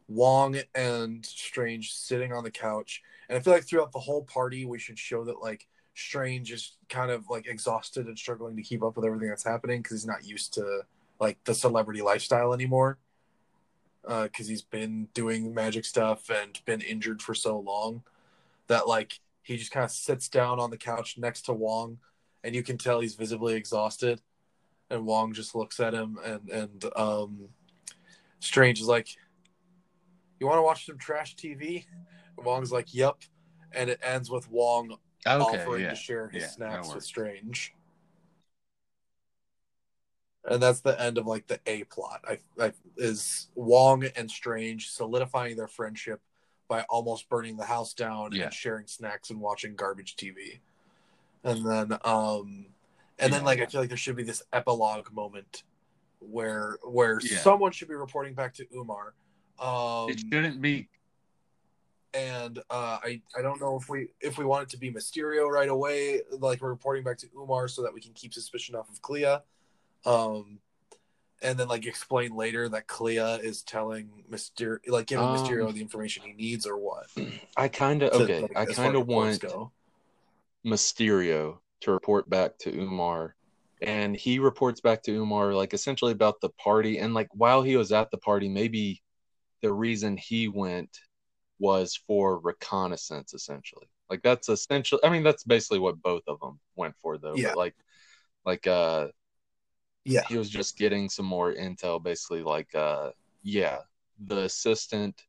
Wong 0.08 0.58
and 0.74 1.26
Strange 1.26 1.94
sitting 1.94 2.34
on 2.34 2.44
the 2.44 2.52
couch, 2.52 3.02
and 3.30 3.38
I 3.38 3.42
feel 3.42 3.54
like 3.54 3.66
throughout 3.66 3.92
the 3.92 4.00
whole 4.00 4.24
party 4.24 4.66
we 4.66 4.80
should 4.80 4.98
show 5.00 5.24
that 5.26 5.42
like 5.42 5.68
Strange 5.96 6.52
is 6.52 6.78
kind 6.90 7.12
of 7.12 7.30
like 7.30 7.48
exhausted 7.48 8.08
and 8.08 8.18
struggling 8.18 8.56
to 8.56 8.62
keep 8.62 8.84
up 8.84 8.96
with 8.96 9.06
everything 9.06 9.30
that's 9.30 9.44
happening 9.44 9.82
because 9.82 9.98
he's 9.98 10.08
not 10.08 10.26
used 10.26 10.54
to 10.54 10.82
like 11.20 11.44
the 11.46 11.54
celebrity 11.54 12.02
lifestyle 12.02 12.54
anymore 12.54 12.98
because 14.08 14.48
he's 14.48 14.62
been 14.62 15.10
doing 15.14 15.54
magic 15.54 15.84
stuff 15.84 16.30
and 16.30 16.62
been 16.66 16.82
injured 16.82 17.22
for 17.22 17.34
so 17.34 17.60
long 17.60 18.04
that 18.68 18.88
like 18.88 19.20
he 19.44 19.58
just 19.58 19.72
kind 19.72 19.84
of 19.84 19.92
sits 19.92 20.30
down 20.30 20.60
on 20.60 20.70
the 20.70 20.78
couch 20.78 21.18
next 21.18 21.44
to 21.44 21.54
Wong, 21.54 22.00
and 22.44 22.54
you 22.54 22.64
can 22.64 22.78
tell 22.78 23.00
he's 23.00 23.16
visibly 23.16 23.56
exhausted. 23.56 24.22
And 24.90 25.06
Wong 25.06 25.34
just 25.34 25.56
looks 25.56 25.80
at 25.80 25.94
him, 25.94 26.18
and 26.24 26.50
and 26.50 26.86
um, 26.96 27.50
Strange 28.40 28.82
is 28.82 28.88
like, 28.88 29.16
"You 30.40 30.48
want 30.48 30.58
to 30.58 30.64
watch 30.64 30.86
some 30.86 30.98
trash 30.98 31.36
TV?" 31.36 31.86
And 32.38 32.46
Wong's 32.46 32.72
like, 32.72 32.94
"Yep," 32.94 33.24
and 33.72 33.90
it 33.90 34.00
ends 34.02 34.30
with 34.30 34.50
Wong 34.50 34.98
offering 35.26 35.84
to 35.90 35.96
share 35.96 36.28
his 36.30 36.44
Yeah, 36.44 36.50
snacks 36.50 36.94
with. 36.94 37.04
Strange. 37.04 37.74
And 40.46 40.64
that's 40.64 40.80
the 40.80 41.00
end 41.00 41.18
of 41.18 41.28
like 41.28 41.48
the 41.48 41.60
A 41.66 41.84
plot. 41.86 42.24
I, 42.28 42.40
I 42.60 42.72
is 42.96 43.50
Wong 43.56 44.06
and 44.16 44.32
Strange 44.32 44.90
solidifying 44.90 45.58
their 45.58 45.68
friendship 45.68 46.22
by 46.70 46.84
almost 46.84 47.28
burning 47.30 47.58
the 47.58 47.66
house 47.66 47.94
down 47.94 48.32
Yeah. 48.32 48.46
and 48.46 48.54
sharing 48.54 48.88
snacks 48.88 49.30
and 49.30 49.42
watching 49.42 49.76
garbage 49.76 50.16
TV. 50.16 50.60
And 51.44 51.66
then 51.66 51.98
um 52.04 52.68
and 53.20 53.34
then 53.34 53.42
Yeah. 53.42 53.46
like 53.46 53.60
I 53.60 53.66
feel 53.66 53.82
like 53.82 53.90
there 53.90 53.98
should 53.98 54.16
be 54.16 54.24
this 54.24 54.44
epilogue 54.54 55.12
moment 55.12 55.64
where 56.20 56.78
where 56.84 57.20
Yeah. 57.22 57.40
someone 57.40 57.72
should 57.74 57.90
be 57.90 57.96
reporting 57.96 58.34
back 58.34 58.54
to 58.56 58.66
Umar. 58.74 59.16
Um 59.60 60.10
it 60.10 60.20
shouldn't 60.20 60.62
be 60.62 60.90
and 62.14 62.60
uh, 62.70 62.98
I 63.04 63.22
I 63.38 63.42
don't 63.42 63.62
know 63.62 63.76
if 63.76 63.90
we 63.90 64.08
if 64.22 64.38
we 64.38 64.46
want 64.46 64.64
it 64.64 64.70
to 64.70 64.78
be 64.78 64.92
Mysterio 64.92 65.48
right 65.50 65.70
away, 65.70 66.22
like 66.40 66.62
we're 66.62 66.70
reporting 66.70 67.04
back 67.04 67.18
to 67.20 67.28
Umar, 67.38 67.68
so 67.68 67.84
that 67.84 67.94
we 67.94 68.02
can 68.02 68.14
keep 68.14 68.34
suspicion 68.34 68.76
off 68.76 68.90
of 68.90 69.02
Clea, 69.02 69.38
um, 70.06 70.60
and 71.42 71.60
then 71.60 71.68
like 71.68 71.86
explain 71.86 72.36
later 72.36 72.70
that 72.70 72.88
Clea 72.88 73.40
is 73.44 73.62
telling 73.62 74.24
Mysterio, 74.32 74.80
like 74.88 75.08
giving 75.08 75.26
Um, 75.26 75.38
Mysterio 75.38 75.72
the 75.72 75.82
information 75.82 76.24
he 76.24 76.34
needs 76.34 76.66
or 76.66 76.78
what. 76.78 77.08
I 77.56 77.68
kind 77.68 78.02
of 78.04 78.14
okay. 78.22 78.42
like, 78.42 78.58
I 78.58 78.66
kind 78.66 78.96
of 78.96 79.08
want 79.08 79.40
go. 79.40 79.72
Mysterio 80.66 81.60
to 81.82 81.92
report 81.92 82.30
back 82.30 82.58
to 82.60 82.76
Umar, 82.76 83.36
and 83.82 84.16
he 84.16 84.40
reports 84.40 84.82
back 84.82 85.04
to 85.04 85.12
Umar 85.12 85.54
like 85.54 85.74
essentially 85.74 86.14
about 86.14 86.42
the 86.42 86.50
party, 86.50 86.98
and 86.98 87.14
like 87.14 87.28
while 87.34 87.62
he 87.62 87.76
was 87.78 87.92
at 87.92 88.10
the 88.10 88.18
party, 88.18 88.50
maybe 88.50 89.04
the 89.62 89.74
reason 89.74 90.18
he 90.18 90.48
went 90.48 91.00
was 91.60 91.96
for 92.08 92.40
reconnaissance, 92.40 93.34
essentially. 93.34 93.88
Like 94.10 94.22
that's 94.24 94.50
essentially. 94.50 95.02
I 95.04 95.10
mean, 95.10 95.24
that's 95.24 95.44
basically 95.44 95.80
what 95.80 96.02
both 96.02 96.24
of 96.28 96.40
them 96.40 96.60
went 96.76 96.96
for, 97.02 97.18
though. 97.18 97.36
Yeah. 97.36 97.50
But 97.50 97.58
like, 97.58 97.76
like 98.46 98.68
uh, 98.68 99.10
Yeah, 100.06 100.24
he 100.28 100.38
was 100.38 100.50
just 100.50 100.78
getting 100.78 101.10
some 101.10 101.26
more 101.26 101.54
intel 101.54 102.02
basically 102.02 102.42
like 102.44 102.74
uh 102.76 103.12
yeah 103.44 103.80
the 104.20 104.40
assistant 104.44 105.22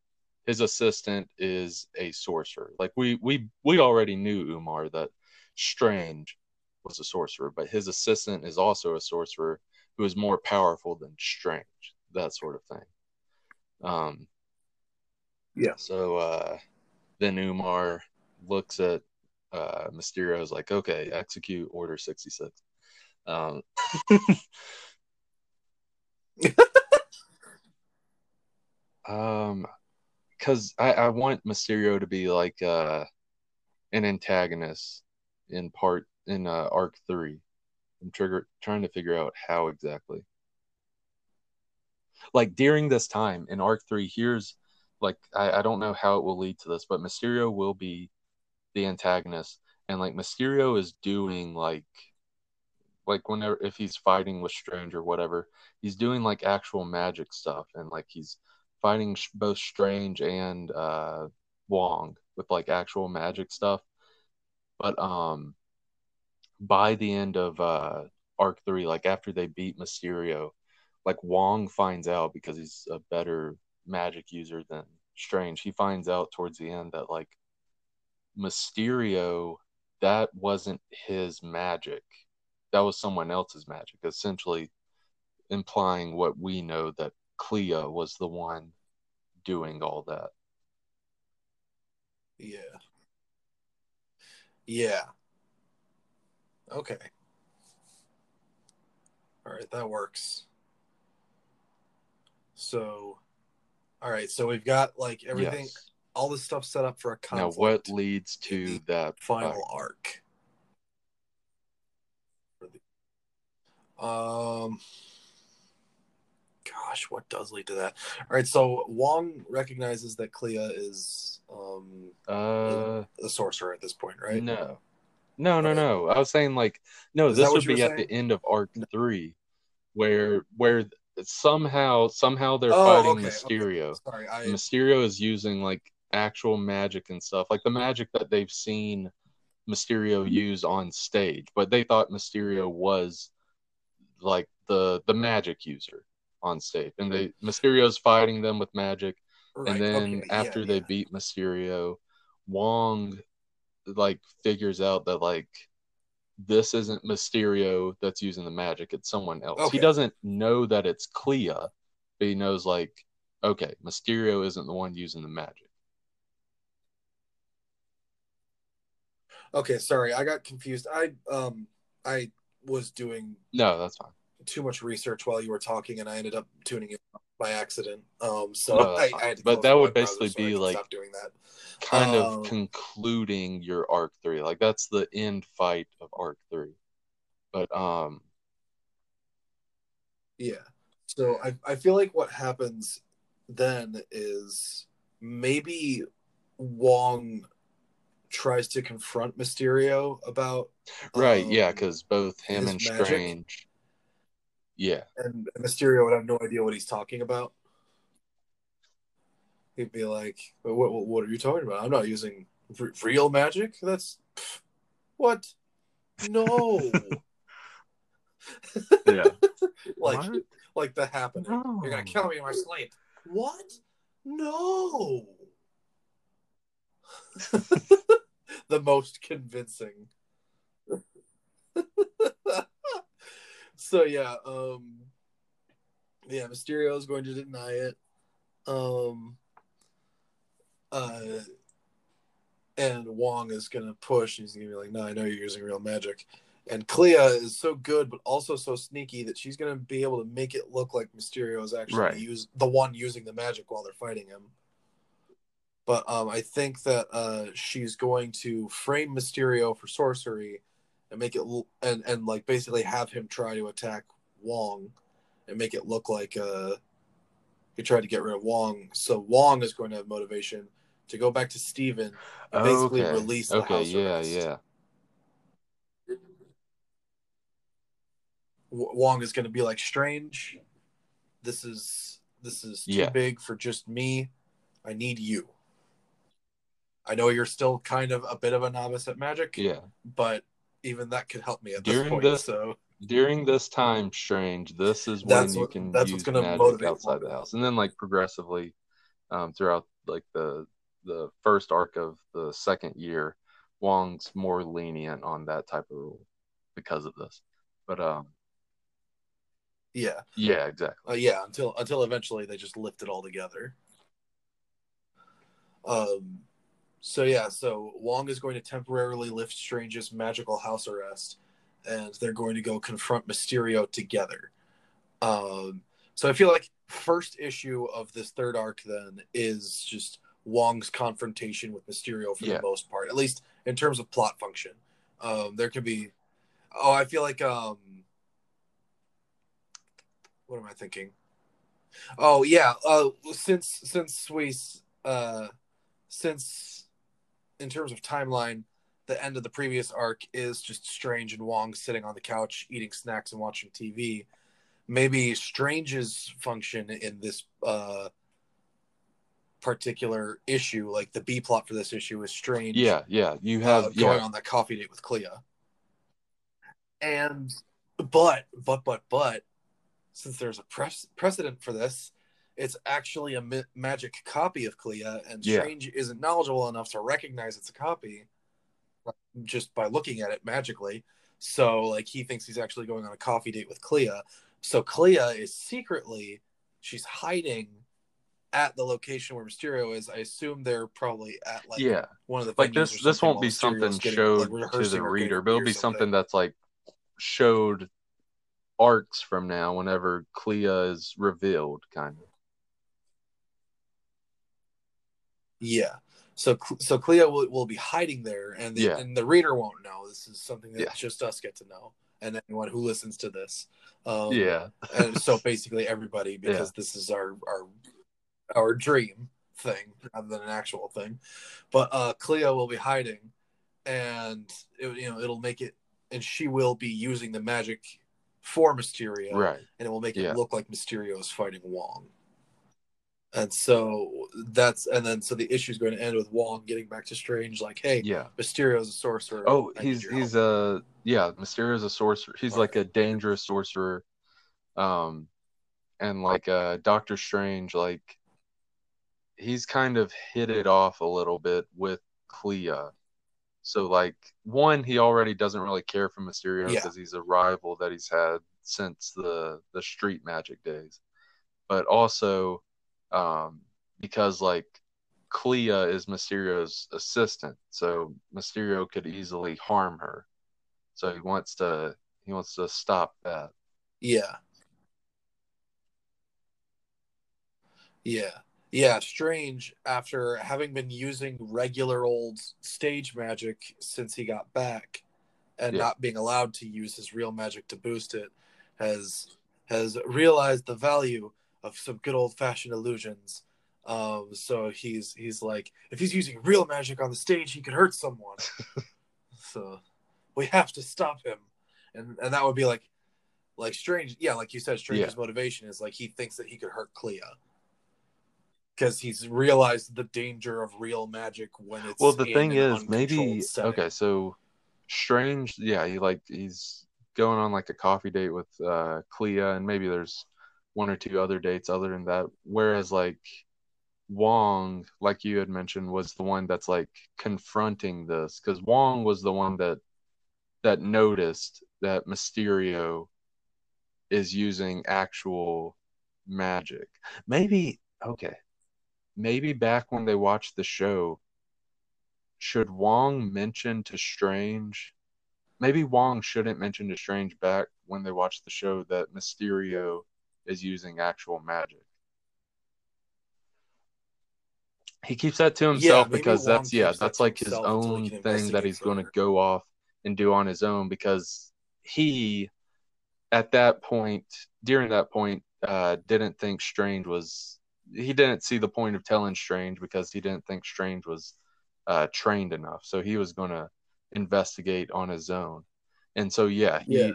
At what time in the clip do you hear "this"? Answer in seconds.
42.89-43.09, 46.69-46.85, 106.29-106.43, 123.81-123.93, 127.37-127.51, 156.47-156.75, 281.43-281.65, 282.43-282.65, 291.85-291.95, 292.23-292.45, 293.45-293.69, 294.77-295.07, 307.15-307.41, 328.13-328.31, 357.21-357.45, 361.75-361.93, 371.73-372.13, 392.73-393.03, 393.03-393.23, 410.09-410.29, 413.31-413.67, 416.73-416.95, 528.07-528.41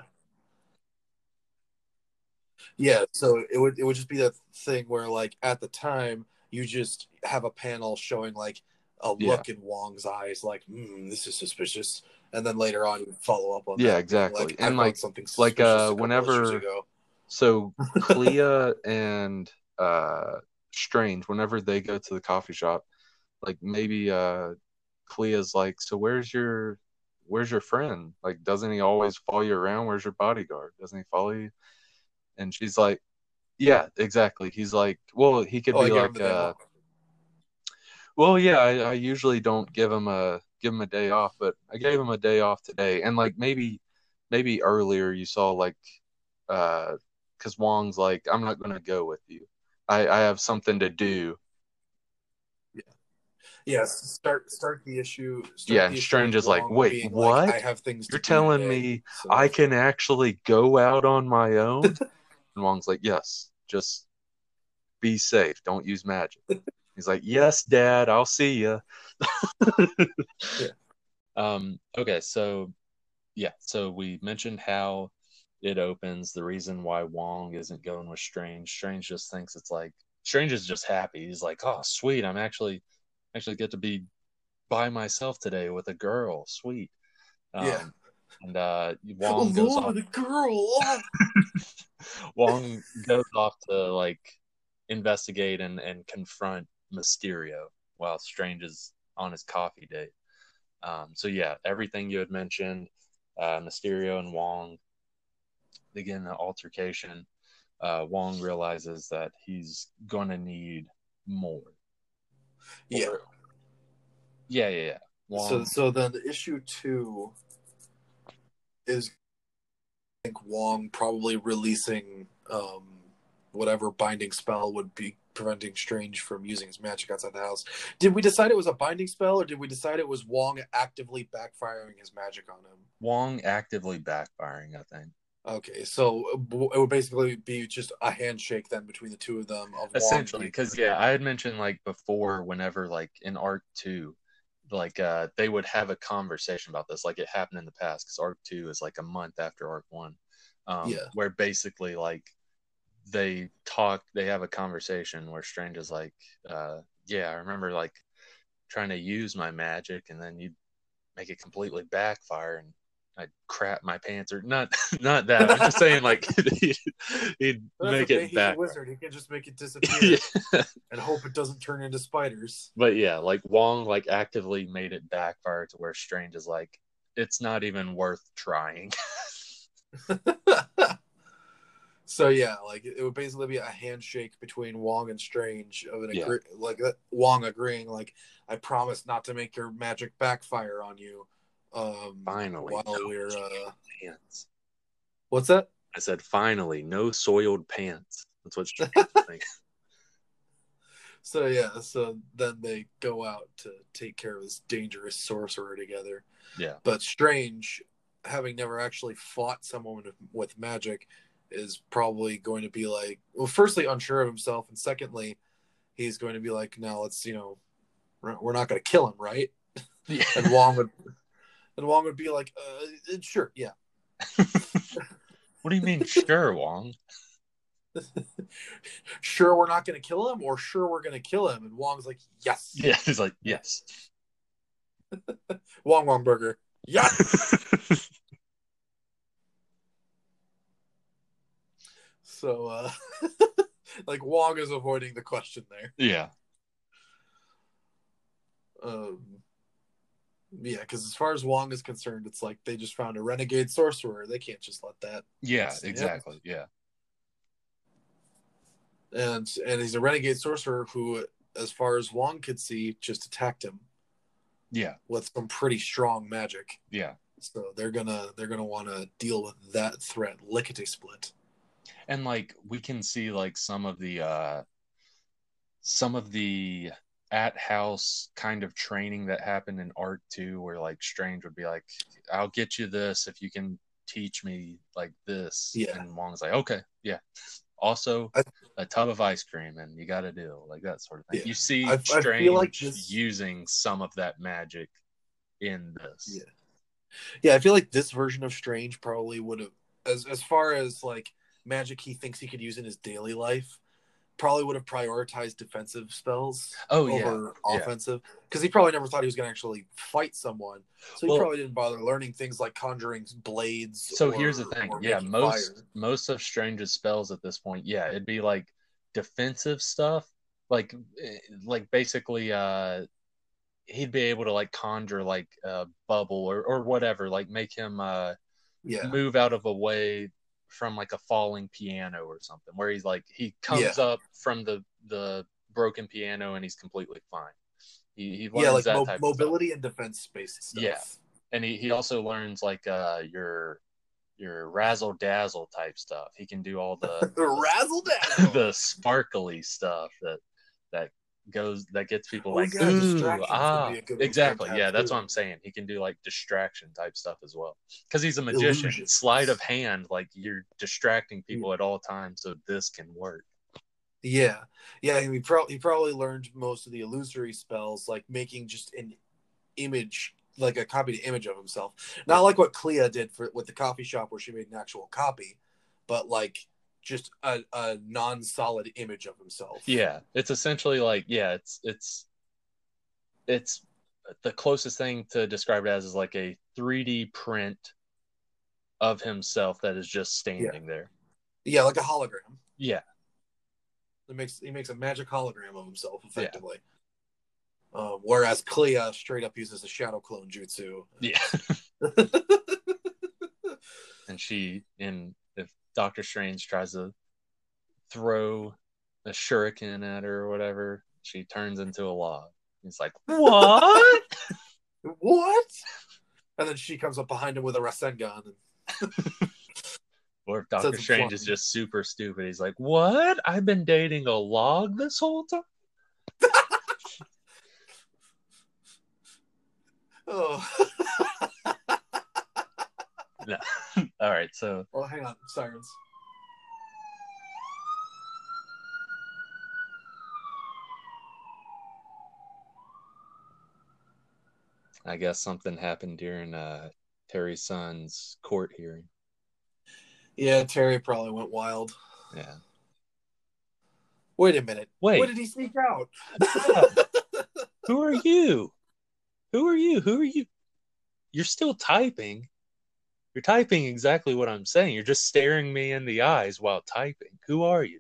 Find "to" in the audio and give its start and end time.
22.00-22.14, 50.80-50.90, 83.72-83.78, 93.70-93.94, 158.90-158.98, 175.68-175.78, 189.26-189.34, 203.58-203.72, 212.64-212.70, 216.34-216.40, 218.82-218.92, 230.00-230.08, 231.14-231.20, 268.88-269.10, 309.46-309.50, 324.46-324.54, 385.32-385.46, 406.94-407.14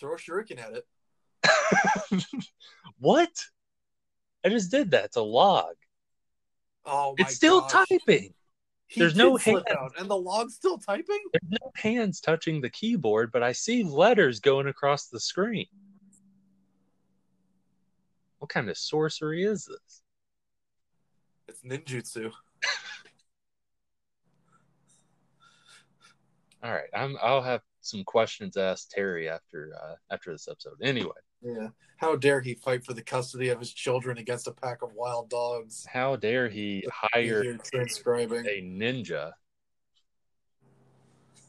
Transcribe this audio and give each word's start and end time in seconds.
Throw 0.00 0.14
a 0.14 0.16
shuriken 0.16 0.58
at 0.58 0.72
it. 0.74 2.24
what? 2.98 3.30
I 4.44 4.48
just 4.48 4.70
did 4.70 4.92
that. 4.92 5.06
It's 5.06 5.16
a 5.16 5.22
log. 5.22 5.74
Oh, 6.86 7.14
it's 7.18 7.34
still 7.36 7.60
gosh. 7.60 7.86
typing. 7.88 8.34
He 8.86 9.00
There's 9.00 9.14
no 9.14 9.36
hands. 9.36 9.62
and 9.98 10.08
the 10.08 10.16
log's 10.16 10.54
still 10.54 10.78
typing. 10.78 11.20
There's 11.32 11.60
no 11.62 11.72
hands 11.76 12.20
touching 12.20 12.60
the 12.60 12.70
keyboard, 12.70 13.30
but 13.32 13.42
I 13.42 13.52
see 13.52 13.84
letters 13.84 14.40
going 14.40 14.66
across 14.66 15.06
the 15.06 15.20
screen. 15.20 15.66
What 18.38 18.48
kind 18.48 18.68
of 18.68 18.76
sorcery 18.76 19.44
is 19.44 19.66
this? 19.66 20.02
It's 21.46 21.62
ninjutsu. 21.62 22.32
All 26.62 26.70
right, 26.72 26.88
I'm. 26.94 27.16
I'll 27.20 27.42
have 27.42 27.62
some 27.80 28.04
questions 28.04 28.56
asked 28.56 28.90
Terry 28.92 29.28
after 29.28 29.72
uh, 29.82 29.94
after 30.10 30.30
this 30.32 30.46
episode. 30.48 30.74
Anyway, 30.80 31.10
Yeah. 31.42 31.68
How 31.96 32.14
dare 32.16 32.40
he 32.40 32.54
fight 32.54 32.84
for 32.84 32.94
the 32.94 33.02
custody 33.02 33.48
of 33.48 33.58
his 33.60 33.72
children 33.72 34.18
against 34.18 34.46
a 34.48 34.52
pack 34.52 34.82
of 34.82 34.90
wild 34.94 35.28
dogs? 35.30 35.84
how 35.92 36.16
dare 36.16 36.48
he 36.48 36.84
hire 37.12 37.56
transcribing. 37.64 38.46
a 38.46 38.60
ninja? 38.62 39.32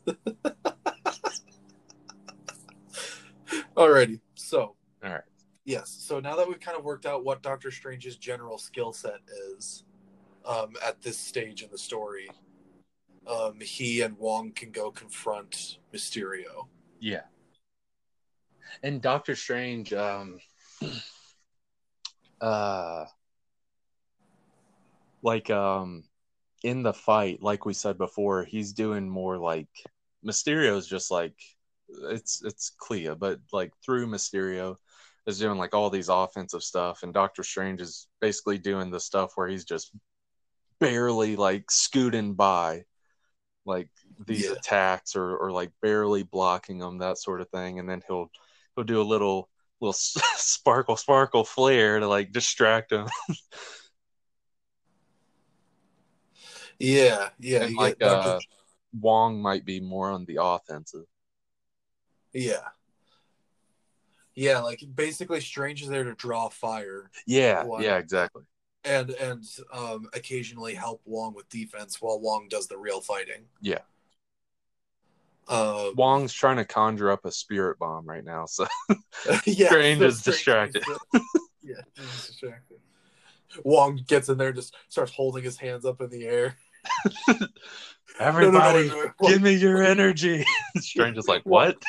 Alrighty. 3.78 4.20
So, 4.36 4.76
All 5.04 5.12
right. 5.12 5.22
yes. 5.66 5.90
So 6.00 6.20
now 6.20 6.36
that 6.36 6.48
we've 6.48 6.60
kind 6.60 6.78
of 6.78 6.84
worked 6.84 7.06
out 7.06 7.24
what 7.24 7.42
Doctor 7.42 7.72
Strange's 7.72 8.18
general 8.18 8.58
skill 8.58 8.94
set 8.94 9.20
is 9.56 9.84
um, 10.46 10.74
at 10.86 11.02
this 11.02 11.18
stage 11.18 11.62
in 11.64 11.70
the 11.72 11.78
story, 11.78 12.30
um, 13.28 13.60
he 13.60 14.02
and 14.02 14.18
Wong 14.18 14.52
can 14.52 14.72
go 14.72 14.92
confront 14.92 15.78
Mysterio. 15.94 16.68
Yeah. 17.00 17.24
And 18.82 19.02
Doctor 19.02 19.36
Strange, 19.36 19.94
um, 19.94 20.40
uh, 22.42 23.06
like, 25.22 25.50
um, 25.50 26.04
in 26.64 26.82
the 26.82 26.94
fight, 26.94 27.42
like 27.42 27.66
we 27.66 27.74
said 27.74 27.98
before, 27.98 28.44
he's 28.44 28.74
doing 28.74 29.10
more 29.10 29.38
like 29.38 29.68
Mysterio's 30.26 30.88
just 30.88 31.12
like 31.12 31.36
it's 31.90 32.42
it's 32.44 32.72
Clea, 32.78 33.16
but 33.16 33.40
like 33.52 33.74
through 33.86 34.08
Mysterio 34.08 34.78
is 35.28 35.40
doing 35.40 35.58
like 35.58 35.74
all 35.74 35.90
these 35.90 36.10
offensive 36.10 36.64
stuff, 36.64 37.04
and 37.04 37.14
Doctor 37.14 37.44
Strange 37.44 37.82
is 37.82 38.08
basically 38.22 38.58
doing 38.58 38.90
the 38.90 39.00
stuff 39.00 39.34
where 39.36 39.48
he's 39.48 39.66
just 39.66 39.92
barely 40.80 41.36
like 41.36 41.70
scooting 41.70 42.34
by, 42.34 42.86
like 43.66 43.90
these 44.26 44.46
Yeah. 44.46 44.54
attacks 44.54 45.16
or 45.16 45.38
or 45.38 45.52
like 45.52 45.72
barely 45.82 46.24
blocking 46.24 46.80
them, 46.80 47.00
that 47.00 47.18
sort 47.18 47.42
of 47.42 47.50
thing, 47.50 47.80
and 47.80 47.90
then 47.90 48.02
he'll 48.08 48.30
he'll 48.76 48.84
do 48.86 49.02
a 49.02 49.04
little 49.04 49.50
little 49.82 49.94
sparkle 50.38 50.98
sparkle 50.98 51.44
flare 51.44 52.00
to 52.00 52.08
like 52.08 52.32
distract 52.32 52.92
him. 52.92 53.08
Yeah, 56.80 57.30
yeah. 57.40 57.64
and 57.66 57.78
like 57.78 58.02
uh, 58.02 58.40
Wong 59.00 59.42
might 59.42 59.66
be 59.66 59.80
more 59.80 60.12
on 60.12 60.26
the 60.26 60.40
offensive. 60.42 61.06
Yeah. 62.34 62.70
Yeah, 64.36 64.60
like 64.60 64.84
basically 64.96 65.42
Strange 65.42 65.84
is 65.84 65.90
there 65.90 66.04
to 66.04 66.16
draw 66.16 66.50
fire 66.50 67.12
Yeah, 67.28 67.66
yeah, 67.80 67.98
exactly. 67.98 68.44
And 68.86 69.12
and 69.12 69.44
um 69.72 70.08
occasionally 70.14 70.74
help 70.74 71.02
Wong 71.06 71.34
with 71.34 71.50
defense 71.50 72.02
while 72.02 72.20
Wong 72.20 72.48
does 72.50 72.68
the 72.68 72.78
real 72.78 73.02
fighting. 73.02 73.46
Yeah. 73.62 73.80
Um 75.48 75.94
Wong's 75.96 76.34
trying 76.34 76.58
to 76.58 76.66
conjure 76.66 77.12
up 77.12 77.26
a 77.26 77.32
spirit 77.32 77.80
bomb 77.80 78.06
right 78.06 78.24
now, 78.24 78.46
so 78.46 78.68
yeah, 79.46 79.68
Strange 79.68 80.00
so 80.00 80.06
is 80.06 80.22
distracted. 80.22 80.84
yeah, 81.62 81.82
he's 81.96 82.28
distracted. 82.28 82.78
Wong 83.64 84.02
gets 84.08 84.30
in 84.30 84.38
there 84.38 84.52
just 84.52 84.76
starts 84.90 85.12
holding 85.12 85.44
his 85.44 85.58
hands 85.58 85.86
up 85.86 86.02
in 86.02 86.10
the 86.10 86.26
air. 86.26 86.58
No, 88.20 88.26
no, 88.26 88.52
no, 88.52 88.60
everybody, 88.60 88.92
wait. 88.92 89.32
give 89.32 89.42
me 89.42 89.54
your 89.54 89.82
energy. 89.82 90.46
Strange 90.78 91.18
is 91.18 91.28
like, 91.28 91.42
what? 91.46 91.82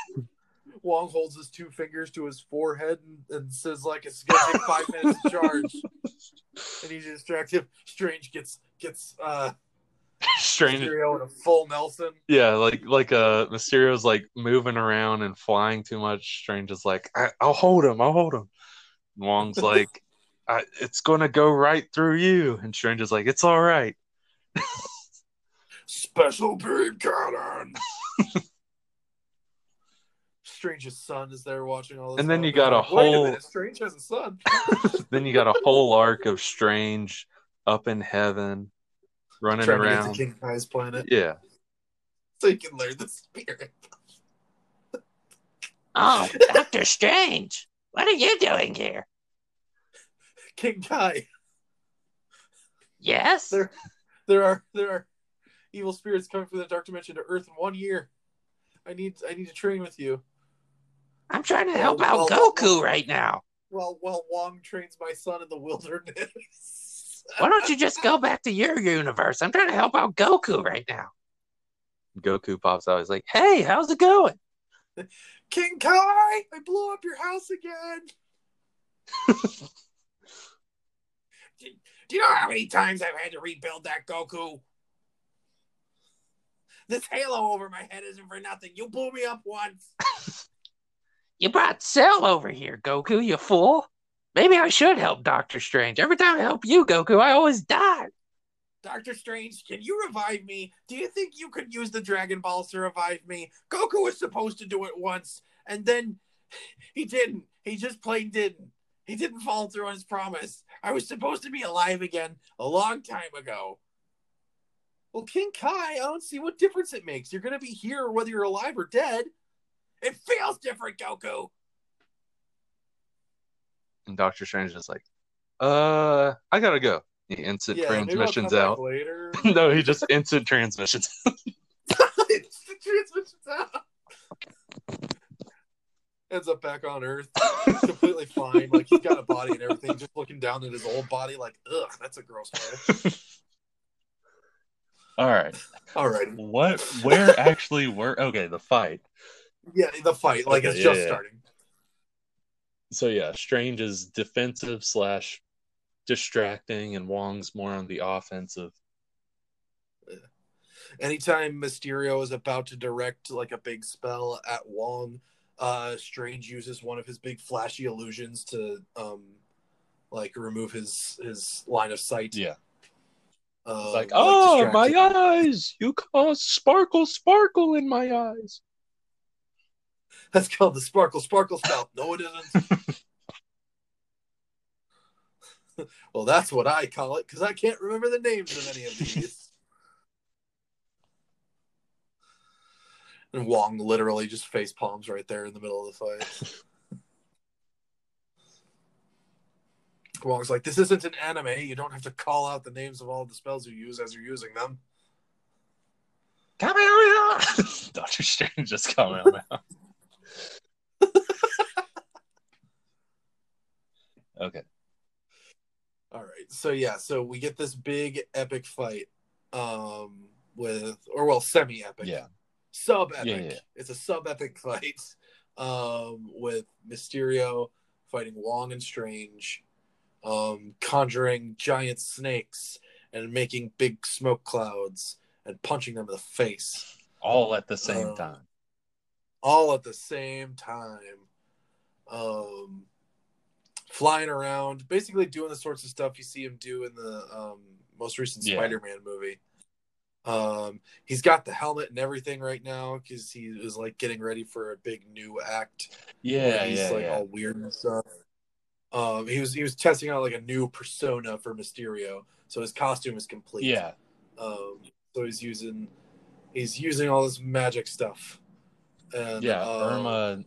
Wong 0.84 1.08
holds 1.08 1.36
his 1.36 1.48
two 1.48 1.70
fingers 1.70 2.10
to 2.12 2.26
his 2.26 2.44
forehead 2.50 2.98
and, 3.06 3.36
and 3.42 3.52
says 3.52 3.84
like 3.84 4.04
it's 4.04 4.22
gonna 4.22 4.52
take 4.52 4.62
five 4.62 4.84
minutes 4.90 5.22
to 5.22 5.30
charge. 5.30 5.76
And 6.84 6.92
he 6.92 7.00
distracts 7.00 7.52
him. 7.52 7.66
Strange 7.84 8.30
gets 8.30 8.60
gets 8.78 9.16
uh 9.20 9.50
Strange, 10.38 10.80
Mysterio 10.80 11.16
in 11.16 11.22
a 11.22 11.28
full 11.28 11.66
Nelson. 11.66 12.10
yeah, 12.28 12.50
like 12.54 12.84
like 12.84 13.12
uh, 13.12 13.46
Mysterio's 13.46 14.04
like 14.04 14.24
moving 14.36 14.76
around 14.76 15.22
and 15.22 15.36
flying 15.36 15.82
too 15.82 15.98
much. 15.98 16.38
Strange 16.42 16.70
is 16.70 16.84
like, 16.84 17.10
I, 17.16 17.30
I'll 17.40 17.52
hold 17.52 17.84
him, 17.84 18.00
I'll 18.00 18.12
hold 18.12 18.34
him. 18.34 18.48
And 19.16 19.26
Wong's 19.26 19.58
like, 19.62 20.02
I, 20.48 20.62
it's 20.80 21.00
gonna 21.00 21.28
go 21.28 21.50
right 21.50 21.86
through 21.94 22.16
you, 22.16 22.58
and 22.62 22.74
Strange 22.74 23.00
is 23.00 23.12
like, 23.12 23.26
it's 23.26 23.44
all 23.44 23.60
right. 23.60 23.96
Special 25.86 26.56
beam 26.56 26.98
cannon. 26.98 27.74
Strange's 30.64 30.96
son 30.96 31.30
is 31.30 31.44
there 31.44 31.66
watching 31.66 31.98
all 31.98 32.16
this. 32.16 32.20
And 32.22 32.30
then 32.30 32.38
stuff. 32.38 32.46
you 32.46 32.52
got 32.52 32.72
a 32.72 32.76
Like, 32.78 32.90
Wait 32.92 33.12
whole- 33.14 33.24
minute, 33.24 33.42
Strange 33.42 33.78
has 33.80 33.94
a 33.94 34.00
son. 34.00 34.38
then 35.10 35.26
you 35.26 35.34
got 35.34 35.46
a 35.46 35.54
whole 35.62 35.92
arc 35.92 36.24
of 36.24 36.40
Strange 36.40 37.26
up 37.66 37.86
in 37.86 38.00
heaven, 38.00 38.70
running 39.42 39.66
Trying 39.66 39.78
to 39.80 39.84
around. 39.84 40.06
get 40.06 40.16
to 40.16 40.24
King 40.24 40.34
Kai's 40.40 40.64
planet 40.64 41.04
Yeah, 41.10 41.34
so 42.40 42.48
he 42.48 42.56
can 42.56 42.78
learn 42.78 42.96
the 42.96 43.08
spirit. 43.08 43.72
Oh, 45.94 46.28
Doctor 46.54 46.84
Strange, 46.86 47.68
what 47.92 48.06
are 48.08 48.12
you 48.12 48.38
doing 48.38 48.74
here? 48.74 49.06
King 50.56 50.80
Kai. 50.82 51.26
Yes? 52.98 53.48
There, 53.50 53.70
there 54.26 54.44
are 54.44 54.64
there 54.72 54.90
are 54.90 55.06
evil 55.74 55.92
spirits 55.92 56.26
coming 56.26 56.46
from 56.46 56.58
the 56.58 56.64
dark 56.66 56.86
dimension 56.86 57.16
to 57.16 57.22
Earth 57.28 57.48
in 57.48 57.54
one 57.54 57.74
year. 57.74 58.08
I 58.86 58.94
need 58.94 59.16
I 59.28 59.34
need 59.34 59.48
to 59.48 59.54
train 59.54 59.82
with 59.82 59.98
you. 59.98 60.22
I'm 61.30 61.42
trying 61.42 61.72
to 61.72 61.78
help 61.78 62.00
Well, 62.00 62.22
out 62.22 62.30
well, 62.30 62.52
Goku 62.52 62.82
right 62.82 63.06
now. 63.06 63.42
Well, 63.70 63.98
while 64.00 64.24
Wong 64.30 64.60
trains 64.62 64.96
my 65.00 65.12
son 65.12 65.42
in 65.42 65.48
the 65.48 65.58
wilderness. 65.58 67.24
Why 67.38 67.48
don't 67.48 67.68
you 67.68 67.76
just 67.76 68.02
go 68.02 68.18
back 68.18 68.42
to 68.42 68.50
your 68.50 68.78
universe? 68.78 69.40
I'm 69.42 69.50
trying 69.50 69.68
to 69.68 69.74
help 69.74 69.94
out 69.96 70.14
Goku 70.14 70.62
right 70.62 70.84
now. 70.88 71.08
Goku 72.20 72.60
pops 72.60 72.86
out. 72.86 72.98
He's 72.98 73.08
like, 73.08 73.24
"Hey, 73.26 73.62
how's 73.62 73.90
it 73.90 73.98
going?" 73.98 74.38
King 75.50 75.78
Kai, 75.80 75.90
I 75.90 76.42
blew 76.64 76.92
up 76.92 77.00
your 77.02 77.16
house 77.16 77.48
again. 77.50 78.00
Do 82.08 82.16
you 82.16 82.22
know 82.22 82.34
how 82.34 82.48
many 82.48 82.66
times 82.66 83.02
I've 83.02 83.18
had 83.18 83.32
to 83.32 83.40
rebuild 83.40 83.84
that 83.84 84.06
Goku? 84.06 84.60
This 86.88 87.06
halo 87.10 87.52
over 87.52 87.70
my 87.70 87.88
head 87.90 88.04
isn't 88.04 88.28
for 88.28 88.38
nothing. 88.40 88.72
You 88.74 88.88
blew 88.88 89.10
me 89.10 89.24
up 89.24 89.40
once. 89.44 89.88
You 91.38 91.50
brought 91.50 91.82
Cell 91.82 92.24
over 92.24 92.48
here, 92.48 92.80
Goku, 92.82 93.24
you 93.24 93.36
fool. 93.36 93.86
Maybe 94.34 94.56
I 94.56 94.68
should 94.68 94.98
help 94.98 95.22
Doctor 95.22 95.60
Strange. 95.60 96.00
Every 96.00 96.16
time 96.16 96.36
I 96.36 96.40
help 96.40 96.64
you, 96.64 96.84
Goku, 96.86 97.20
I 97.20 97.32
always 97.32 97.60
die. 97.60 98.06
Doctor 98.82 99.14
Strange, 99.14 99.64
can 99.64 99.80
you 99.80 100.04
revive 100.06 100.44
me? 100.44 100.72
Do 100.88 100.96
you 100.96 101.08
think 101.08 101.34
you 101.36 101.48
could 101.50 101.72
use 101.72 101.90
the 101.90 102.00
Dragon 102.00 102.40
Balls 102.40 102.70
to 102.70 102.80
revive 102.80 103.20
me? 103.26 103.50
Goku 103.70 104.02
was 104.02 104.18
supposed 104.18 104.58
to 104.58 104.66
do 104.66 104.84
it 104.84 104.92
once, 104.96 105.42
and 105.66 105.86
then 105.86 106.16
he 106.94 107.04
didn't. 107.04 107.44
He 107.62 107.76
just 107.76 108.02
plain 108.02 108.30
didn't. 108.30 108.68
He 109.06 109.16
didn't 109.16 109.40
follow 109.40 109.68
through 109.68 109.86
on 109.86 109.94
his 109.94 110.04
promise. 110.04 110.62
I 110.82 110.92
was 110.92 111.06
supposed 111.06 111.42
to 111.42 111.50
be 111.50 111.62
alive 111.62 112.02
again 112.02 112.36
a 112.58 112.66
long 112.66 113.02
time 113.02 113.34
ago. 113.38 113.78
Well, 115.12 115.24
King 115.24 115.50
Kai, 115.58 115.94
I 115.94 115.98
don't 115.98 116.22
see 116.22 116.38
what 116.38 116.58
difference 116.58 116.92
it 116.92 117.04
makes. 117.06 117.32
You're 117.32 117.42
gonna 117.42 117.58
be 117.58 117.68
here 117.68 118.10
whether 118.10 118.30
you're 118.30 118.42
alive 118.42 118.76
or 118.76 118.86
dead. 118.86 119.26
It 120.02 120.16
feels 120.16 120.58
different, 120.58 120.98
Goku. 120.98 121.48
And 124.06 124.16
Doctor 124.16 124.44
Strange 124.44 124.74
is 124.74 124.88
like, 124.88 125.02
uh, 125.60 126.34
I 126.52 126.60
gotta 126.60 126.80
go. 126.80 127.02
He 127.28 127.36
instant 127.36 127.78
maybe 127.78 127.86
I'll 127.86 128.04
transmissions 128.04 128.52
come 128.52 128.60
out. 128.60 128.80
later. 128.80 129.32
no, 129.44 129.70
he 129.70 129.82
just 129.82 130.04
instant 130.10 130.46
transmissions. 130.46 131.08
it's 131.26 132.64
the 132.64 132.74
transmissions 132.82 133.48
out. 133.50 133.82
Ends 136.30 136.48
up 136.48 136.60
back 136.60 136.84
on 136.84 137.04
Earth, 137.04 137.28
completely 137.80 138.26
fine. 138.26 138.68
Like 138.72 138.88
he's 138.88 139.00
got 139.00 139.18
a 139.18 139.22
body 139.22 139.52
and 139.52 139.62
everything, 139.62 139.96
just 139.96 140.10
looking 140.16 140.40
down 140.40 140.64
at 140.64 140.72
his 140.72 140.84
old 140.84 141.08
body, 141.08 141.36
like, 141.36 141.54
ugh, 141.72 141.92
that's 142.00 142.18
a 142.18 142.22
gross 142.22 142.50
way. 142.52 143.12
All 145.18 145.28
right. 145.28 145.54
All 145.94 146.08
right, 146.08 146.34
What? 146.34 146.80
Where 147.02 147.38
actually 147.38 147.86
were? 147.86 148.20
Okay, 148.20 148.48
the 148.48 148.58
fight. 148.58 149.00
Yeah, 149.72 149.86
the 150.02 150.14
fight, 150.14 150.46
like 150.46 150.64
Okay, 150.64 150.68
it's 150.68 150.78
yeah, 150.78 150.84
just 150.84 151.00
yeah. 151.00 151.06
starting. 151.06 151.30
So 152.92 153.08
yeah, 153.08 153.32
Strange 153.32 153.80
is 153.80 154.06
defensive 154.06 154.84
slash 154.84 155.42
distracting, 156.06 156.96
and 156.96 157.08
Wong's 157.08 157.54
more 157.54 157.72
on 157.72 157.86
the 157.86 158.00
offensive. 158.04 158.72
Anytime 161.00 161.60
Mysterio 161.60 162.22
is 162.22 162.30
about 162.30 162.66
to 162.66 162.76
direct 162.76 163.30
like 163.30 163.52
a 163.52 163.58
big 163.58 163.84
spell 163.84 164.40
at 164.48 164.60
Wong, 164.66 165.20
uh, 165.58 165.96
Strange 165.96 166.48
uses 166.48 166.82
one 166.82 166.98
of 166.98 167.06
his 167.06 167.18
big 167.18 167.40
flashy 167.40 167.86
illusions 167.86 168.44
to, 168.44 168.78
um, 168.96 169.22
like 170.12 170.36
remove 170.36 170.70
his 170.70 171.18
his 171.22 171.64
line 171.66 171.90
of 171.90 171.98
sight. 171.98 172.36
Yeah. 172.36 172.54
Uh, 173.66 173.82
It's 173.86 173.94
like, 173.94 174.10
oh, 174.12 174.56
distract 174.66 174.74
my 174.74 175.00
eyes! 175.00 175.74
You 175.80 175.94
cause 175.94 176.42
sparkle, 176.42 177.06
sparkle 177.06 177.74
in 177.74 177.88
my 177.88 178.14
eyes. 178.14 178.60
That's 180.32 180.54
called 180.54 180.74
the 180.74 180.80
sparkle 180.80 181.20
sparkle 181.20 181.58
spell. 181.58 181.90
No, 181.96 182.14
it 182.14 182.22
isn't. 182.22 183.02
well, 186.14 186.24
that's 186.24 186.52
what 186.52 186.66
I 186.66 186.86
call 186.86 187.16
it 187.16 187.26
because 187.26 187.42
I 187.42 187.52
can't 187.52 187.80
remember 187.80 188.10
the 188.10 188.18
names 188.18 188.56
of 188.56 188.76
any 188.76 188.86
of 188.86 188.96
these. 188.98 189.48
and 193.32 193.46
Wong 193.46 193.78
literally 193.78 194.26
just 194.26 194.46
face 194.46 194.72
palms 194.72 195.08
right 195.08 195.26
there 195.26 195.46
in 195.46 195.54
the 195.54 195.60
middle 195.60 195.86
of 195.86 195.92
the 195.92 195.98
fight. 195.98 196.62
Wong's 200.24 200.50
like, 200.50 200.62
"This 200.62 200.78
isn't 200.78 201.04
an 201.04 201.14
anime. 201.22 201.58
You 201.58 201.74
don't 201.74 201.92
have 201.92 202.02
to 202.02 202.10
call 202.10 202.46
out 202.46 202.64
the 202.64 202.70
names 202.70 203.00
of 203.00 203.08
all 203.08 203.24
the 203.24 203.34
spells 203.34 203.66
you 203.66 203.74
use 203.74 204.00
as 204.00 204.14
you're 204.14 204.22
using 204.24 204.54
them." 204.54 204.78
Kamehameha! 206.58 207.92
Doctor 207.92 208.22
Strange 208.22 208.70
just 208.70 208.96
Kamehameha. 208.96 209.60
Okay. 214.40 214.62
All 216.12 216.22
right. 216.22 216.50
So 216.50 216.70
yeah, 216.70 216.96
so 216.96 217.22
we 217.22 217.38
get 217.38 217.56
this 217.56 217.74
big 217.74 218.20
epic 218.34 218.66
fight 218.66 219.08
um 219.52 220.28
with 220.56 220.96
or 221.12 221.24
well 221.26 221.40
semi-epic. 221.40 222.06
Yeah. 222.06 222.26
Sub-epic. 222.72 223.26
Yeah, 223.26 223.36
yeah. 223.52 223.58
It's 223.76 223.90
a 223.90 223.94
sub-epic 223.94 224.58
fight 224.66 225.00
um 225.56 226.30
with 226.34 226.66
Mysterio 226.88 227.68
fighting 228.10 228.34
Wong 228.36 228.72
and 228.72 228.82
Strange 228.82 229.62
um 230.22 230.74
conjuring 230.80 231.54
giant 231.58 231.98
snakes 232.00 232.78
and 233.12 233.32
making 233.32 233.70
big 233.78 234.04
smoke 234.06 234.42
clouds 234.44 235.16
and 235.46 235.60
punching 235.62 235.94
them 235.94 236.06
in 236.08 236.12
the 236.12 236.18
face 236.18 236.96
All 237.20 237.54
at 237.54 237.66
the 237.68 237.76
same 237.76 238.08
Um, 238.08 238.16
time. 238.16 238.40
all 239.42 239.74
at 239.74 239.82
the 239.82 239.92
same 239.94 240.54
time. 240.54 241.28
Um, 242.10 242.86
flying 243.94 244.28
around, 244.28 244.88
basically 244.88 245.24
doing 245.24 245.48
the 245.48 245.54
sorts 245.54 245.84
of 245.84 245.88
stuff 245.88 246.18
you 246.18 246.24
see 246.24 246.44
him 246.44 246.56
do 246.58 246.82
in 246.82 246.92
the 246.96 247.24
um, 247.32 247.60
most 247.96 248.18
recent 248.18 248.44
Yeah. 248.44 248.56
Spider-Man 248.56 248.98
movie. 249.04 249.38
Um, 250.24 250.80
he's 251.04 251.22
got 251.22 251.44
the 251.44 251.52
helmet 251.52 251.90
and 251.90 251.98
everything 252.00 252.40
right 252.40 252.62
now 252.64 252.98
because 252.98 253.30
he 253.30 253.42
is 253.42 253.76
like 253.76 253.96
getting 253.96 254.20
ready 254.20 254.42
for 254.42 254.72
a 254.72 254.76
big 254.78 255.06
new 255.12 255.40
act. 255.40 255.96
Yeah, 256.22 256.64
he's 256.64 256.80
yeah, 256.80 256.90
like 256.90 257.02
yeah. 257.02 257.14
all 257.14 257.26
weird 257.26 257.54
and 257.54 257.72
stuff. 257.72 258.04
Um, 258.90 259.28
he 259.28 259.38
was 259.38 259.54
he 259.54 259.62
was 259.62 259.76
testing 259.76 260.10
out 260.10 260.22
like 260.22 260.34
a 260.34 260.40
new 260.40 260.68
persona 260.68 261.38
for 261.38 261.54
Mysterio, 261.54 262.22
so 262.48 262.62
his 262.62 262.72
costume 262.72 263.16
is 263.16 263.26
complete. 263.26 263.64
Yeah. 263.64 263.92
Um, 264.38 264.80
so 265.14 265.24
he's 265.24 265.40
using 265.40 265.86
he's 266.52 266.80
using 266.80 267.08
all 267.08 267.22
this 267.22 267.38
magic 267.38 267.86
stuff. 267.86 268.40
And 269.12 269.44
Yeah, 269.44 269.62
um, 269.62 269.82
Irma 269.82 270.44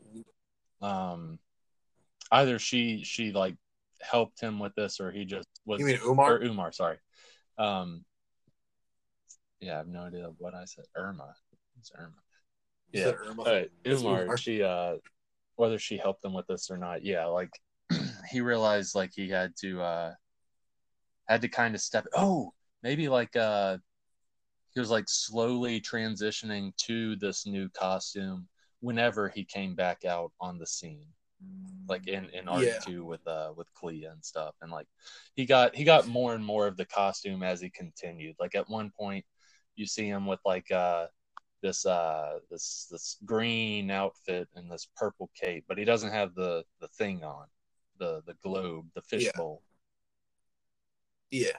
um 0.81 1.39
either 2.31 2.59
she 2.59 3.03
she 3.03 3.31
like 3.31 3.55
helped 4.01 4.39
him 4.39 4.59
with 4.59 4.73
this 4.75 4.99
or 4.99 5.11
he 5.11 5.25
just 5.25 5.47
was 5.65 5.79
You 5.79 5.85
mean 5.87 5.99
Umar? 6.05 6.35
or 6.35 6.43
Umar, 6.43 6.71
sorry. 6.71 6.97
Um 7.57 8.03
yeah, 9.59 9.75
I 9.75 9.77
have 9.77 9.87
no 9.87 10.01
idea 10.03 10.29
what 10.37 10.53
I 10.53 10.65
said. 10.65 10.85
Irma. 10.95 11.33
It's 11.79 11.91
Irma. 11.97 12.13
You 12.91 13.01
Yeah. 13.01 13.11
Irma. 13.11 13.41
Uh, 13.43 13.63
Umar, 13.87 14.23
Umar. 14.23 14.37
she 14.37 14.63
uh 14.63 14.95
whether 15.55 15.79
she 15.79 15.97
helped 15.97 16.23
him 16.23 16.33
with 16.33 16.45
this 16.47 16.69
or 16.69 16.77
not, 16.77 17.03
yeah, 17.03 17.25
like 17.25 17.49
he 18.31 18.41
realized 18.41 18.93
like 18.93 19.11
he 19.15 19.29
had 19.29 19.53
to 19.61 19.81
uh 19.81 20.13
had 21.27 21.41
to 21.41 21.47
kind 21.47 21.75
of 21.75 21.81
step 21.81 22.05
oh, 22.15 22.53
maybe 22.83 23.09
like 23.09 23.35
uh 23.35 23.77
he 24.73 24.79
was 24.79 24.91
like 24.91 25.05
slowly 25.07 25.81
transitioning 25.81 26.75
to 26.77 27.15
this 27.15 27.47
new 27.47 27.67
costume 27.69 28.47
whenever 28.79 29.27
he 29.27 29.43
came 29.43 29.73
back 29.73 30.05
out 30.05 30.31
on 30.39 30.59
the 30.59 30.67
scene 30.67 31.07
like 31.87 32.07
in 32.07 32.29
in 32.31 32.47
art 32.47 32.65
Yeah. 32.65 32.79
two 32.79 33.05
with 33.05 33.25
uh 33.27 33.53
with 33.55 33.71
Clea 33.73 34.05
and 34.05 34.23
stuff 34.23 34.55
and 34.61 34.71
like 34.71 34.87
he 35.35 35.45
got 35.45 35.75
he 35.75 35.83
got 35.83 36.07
more 36.07 36.33
and 36.35 36.43
more 36.45 36.67
of 36.67 36.77
the 36.77 36.85
costume 36.85 37.43
as 37.43 37.61
he 37.61 37.69
continued 37.69 38.35
like 38.39 38.55
at 38.55 38.69
one 38.69 38.91
point 38.97 39.25
you 39.75 39.85
see 39.85 40.07
him 40.07 40.25
with 40.25 40.39
like 40.45 40.69
uh 40.71 41.07
this 41.61 41.85
uh 41.85 42.39
this 42.51 42.87
this 42.91 43.17
green 43.25 43.89
outfit 43.89 44.47
and 44.55 44.69
this 44.71 44.87
purple 44.95 45.29
cape 45.39 45.63
but 45.67 45.77
he 45.77 45.85
doesn't 45.85 46.11
have 46.11 46.35
the 46.35 46.63
the 46.81 46.87
thing 46.89 47.23
on 47.23 47.45
the 47.99 48.21
the 48.25 48.35
globe 48.43 48.85
the 48.93 49.01
fishbowl 49.01 49.61
Yeah. 51.31 51.57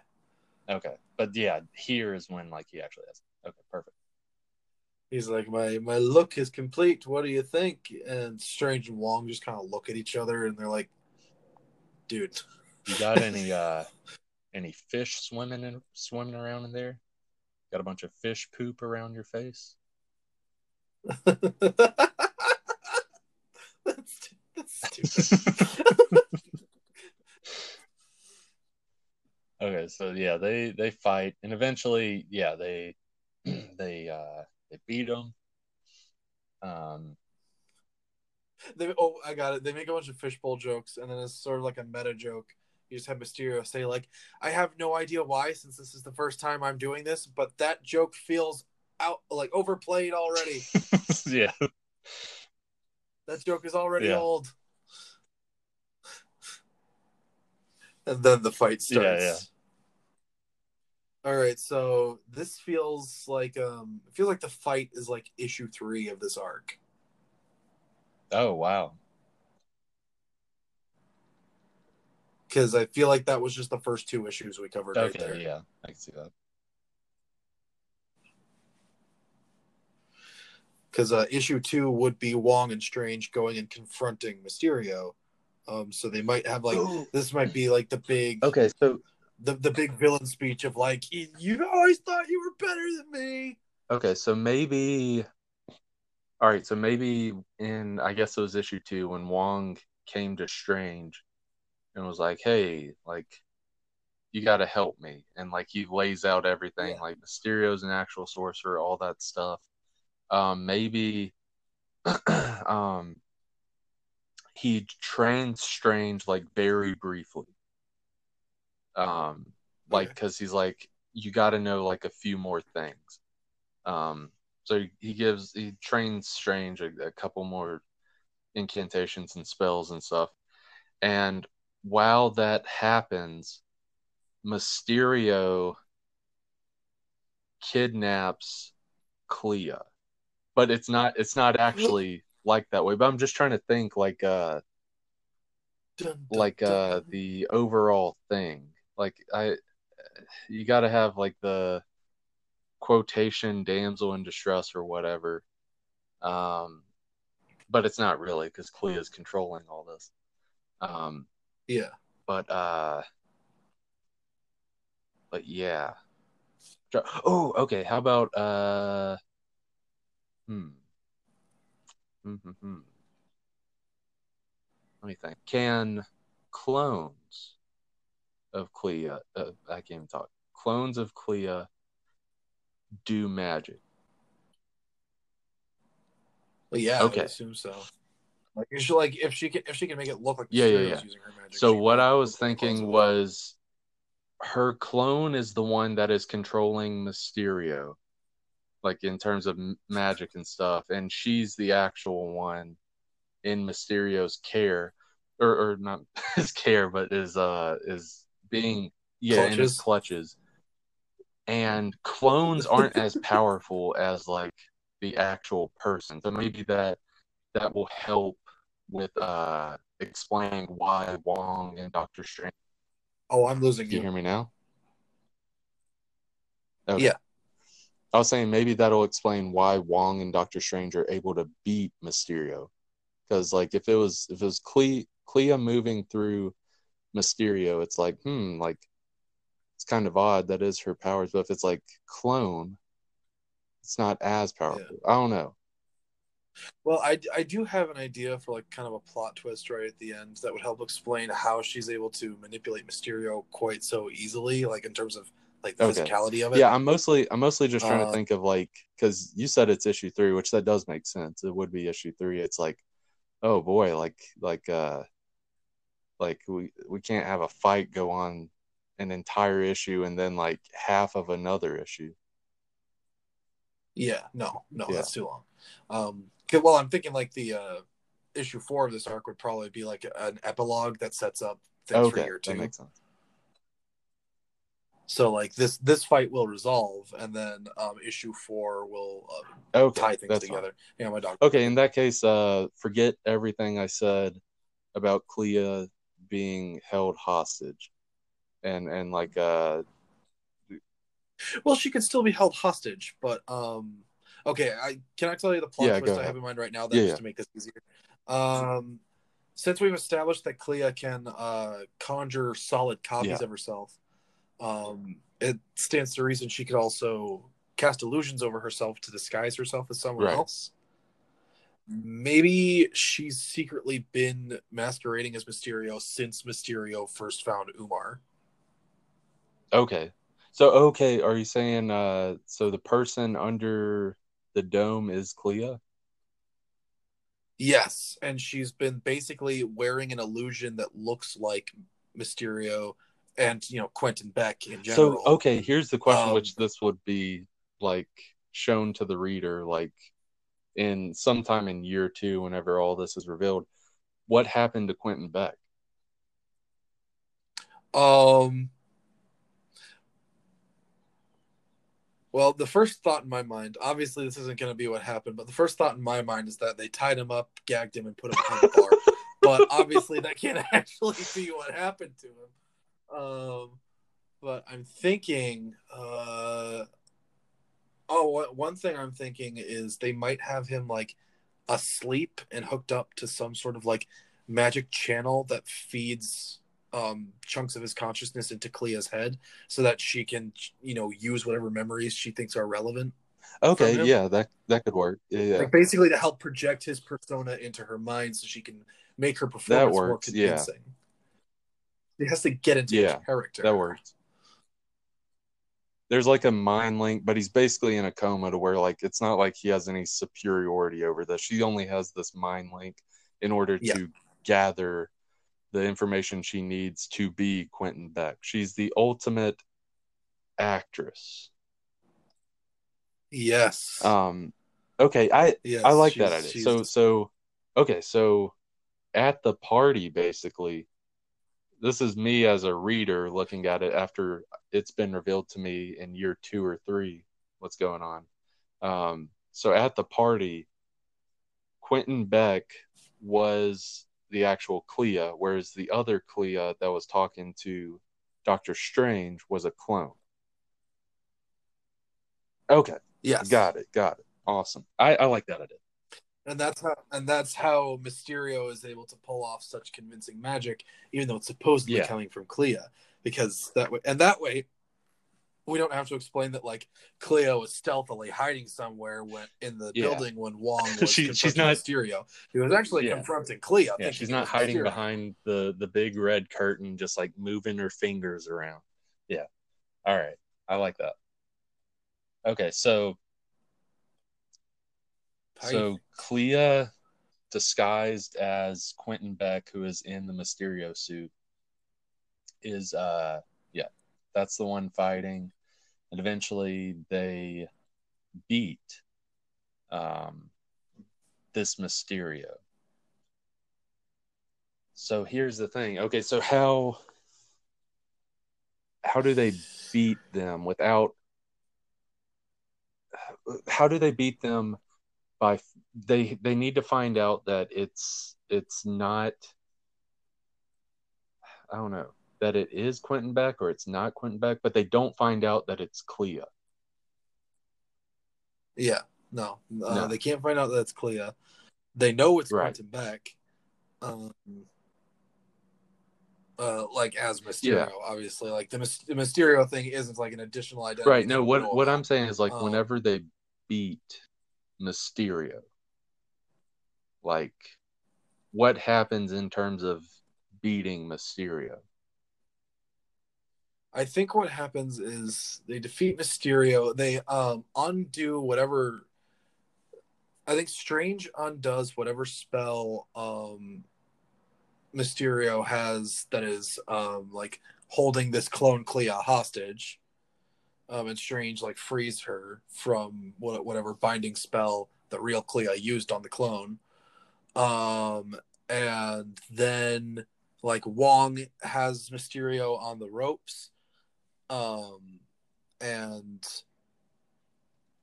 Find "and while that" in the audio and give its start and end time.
131.03-132.67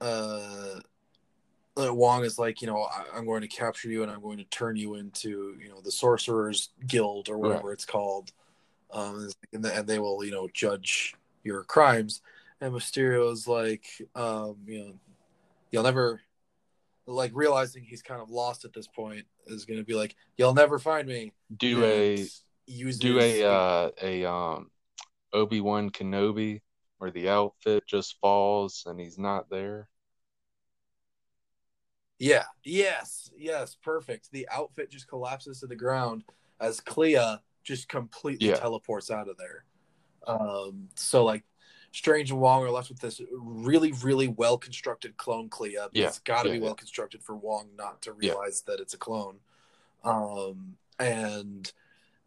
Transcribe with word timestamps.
uh 0.02 0.80
uh, 1.78 1.94
Wong 1.94 2.24
is 2.24 2.40
like, 2.40 2.62
you 2.62 2.68
know, 2.68 2.84
I, 2.84 3.04
I'm 3.14 3.26
going 3.26 3.42
to 3.42 3.48
capture 3.48 3.90
you 3.90 4.02
and 4.02 4.12
I'm 4.12 4.22
going 4.22 4.38
to 4.38 4.46
turn 4.46 4.78
you 4.78 4.96
into, 4.96 5.58
you 5.62 5.68
know, 5.68 5.82
the 5.82 5.92
Sorcerers 5.92 6.70
Guild 6.88 7.28
or 7.28 7.38
whatever 7.38 7.74
it's 7.74 7.84
called, 7.84 8.32
um, 8.94 9.30
and, 9.52 9.62
the, 9.62 9.76
and 9.76 9.86
they 9.86 10.00
will, 10.00 10.24
you 10.24 10.32
know, 10.32 10.48
judge 10.54 11.16
your 11.44 11.64
crimes. 11.64 12.22
And 12.62 12.74
Mysterio 12.74 13.32
is 13.32 13.48
like, 13.48 13.86
um, 14.16 14.58
you 14.66 14.80
know, 14.80 14.94
you'll 15.72 15.84
never, 15.84 16.22
like, 17.06 17.32
realizing 17.34 17.84
he's 17.84 18.02
kind 18.02 18.22
of 18.22 18.30
lost 18.30 18.66
at 18.66 18.74
this 18.74 18.88
point, 18.88 19.26
is 19.48 19.66
going 19.66 19.80
to 19.80 19.86
be 19.86 19.94
like, 19.94 20.16
you'll 20.38 20.54
never 20.54 20.80
find 20.80 21.08
me. 21.08 21.34
Do 21.56 21.84
a 21.84 22.16
And 22.16 22.30
uses 22.68 23.00
do 23.00 23.20
a 23.20 23.44
uh, 23.44 23.90
a 24.02 24.26
um 24.26 24.72
Obi 25.34 25.62
Wan 25.62 25.90
Kenobi 25.90 26.62
where 26.98 27.12
the 27.12 27.30
outfit 27.30 27.86
just 27.86 28.20
falls 28.22 28.84
and 28.88 29.00
he's 29.00 29.20
not 29.20 29.50
there. 29.50 29.90
Yeah. 32.18 32.46
Yes. 32.64 33.30
Yes. 33.38 33.76
Perfect. 33.84 34.32
The 34.32 34.48
outfit 34.50 34.90
just 34.90 35.08
collapses 35.10 35.60
to 35.60 35.68
the 35.68 35.76
ground 35.76 36.24
as 36.62 36.80
Clea 36.80 37.38
just 37.64 37.90
completely 37.90 38.48
Yeah. 38.48 38.56
teleports 38.56 39.12
out 39.12 39.28
of 39.28 39.38
there. 39.38 39.66
Um. 40.26 40.88
So 40.96 41.26
like, 41.26 41.44
Strange 41.96 42.30
and 42.30 42.42
Wong 42.42 42.62
are 42.62 42.70
left 42.70 42.90
with 42.90 43.00
this 43.00 43.22
really, 43.32 43.94
really 43.94 44.28
well 44.28 44.58
constructed 44.58 45.16
clone 45.16 45.48
Clea. 45.48 45.78
Yeah. 45.94 46.08
It's 46.08 46.20
got 46.20 46.44
to 46.44 46.50
Yeah, 46.50 46.56
be 46.56 46.60
yeah. 46.60 46.66
well 46.66 46.76
constructed 46.76 47.24
for 47.24 47.38
Wong 47.38 47.70
not 47.78 48.02
to 48.02 48.14
Yeah. 48.20 48.32
realize 48.32 48.64
that 48.64 48.82
it's 48.82 48.94
a 48.94 48.98
clone. 48.98 49.40
Um. 50.04 50.76
And 51.00 51.72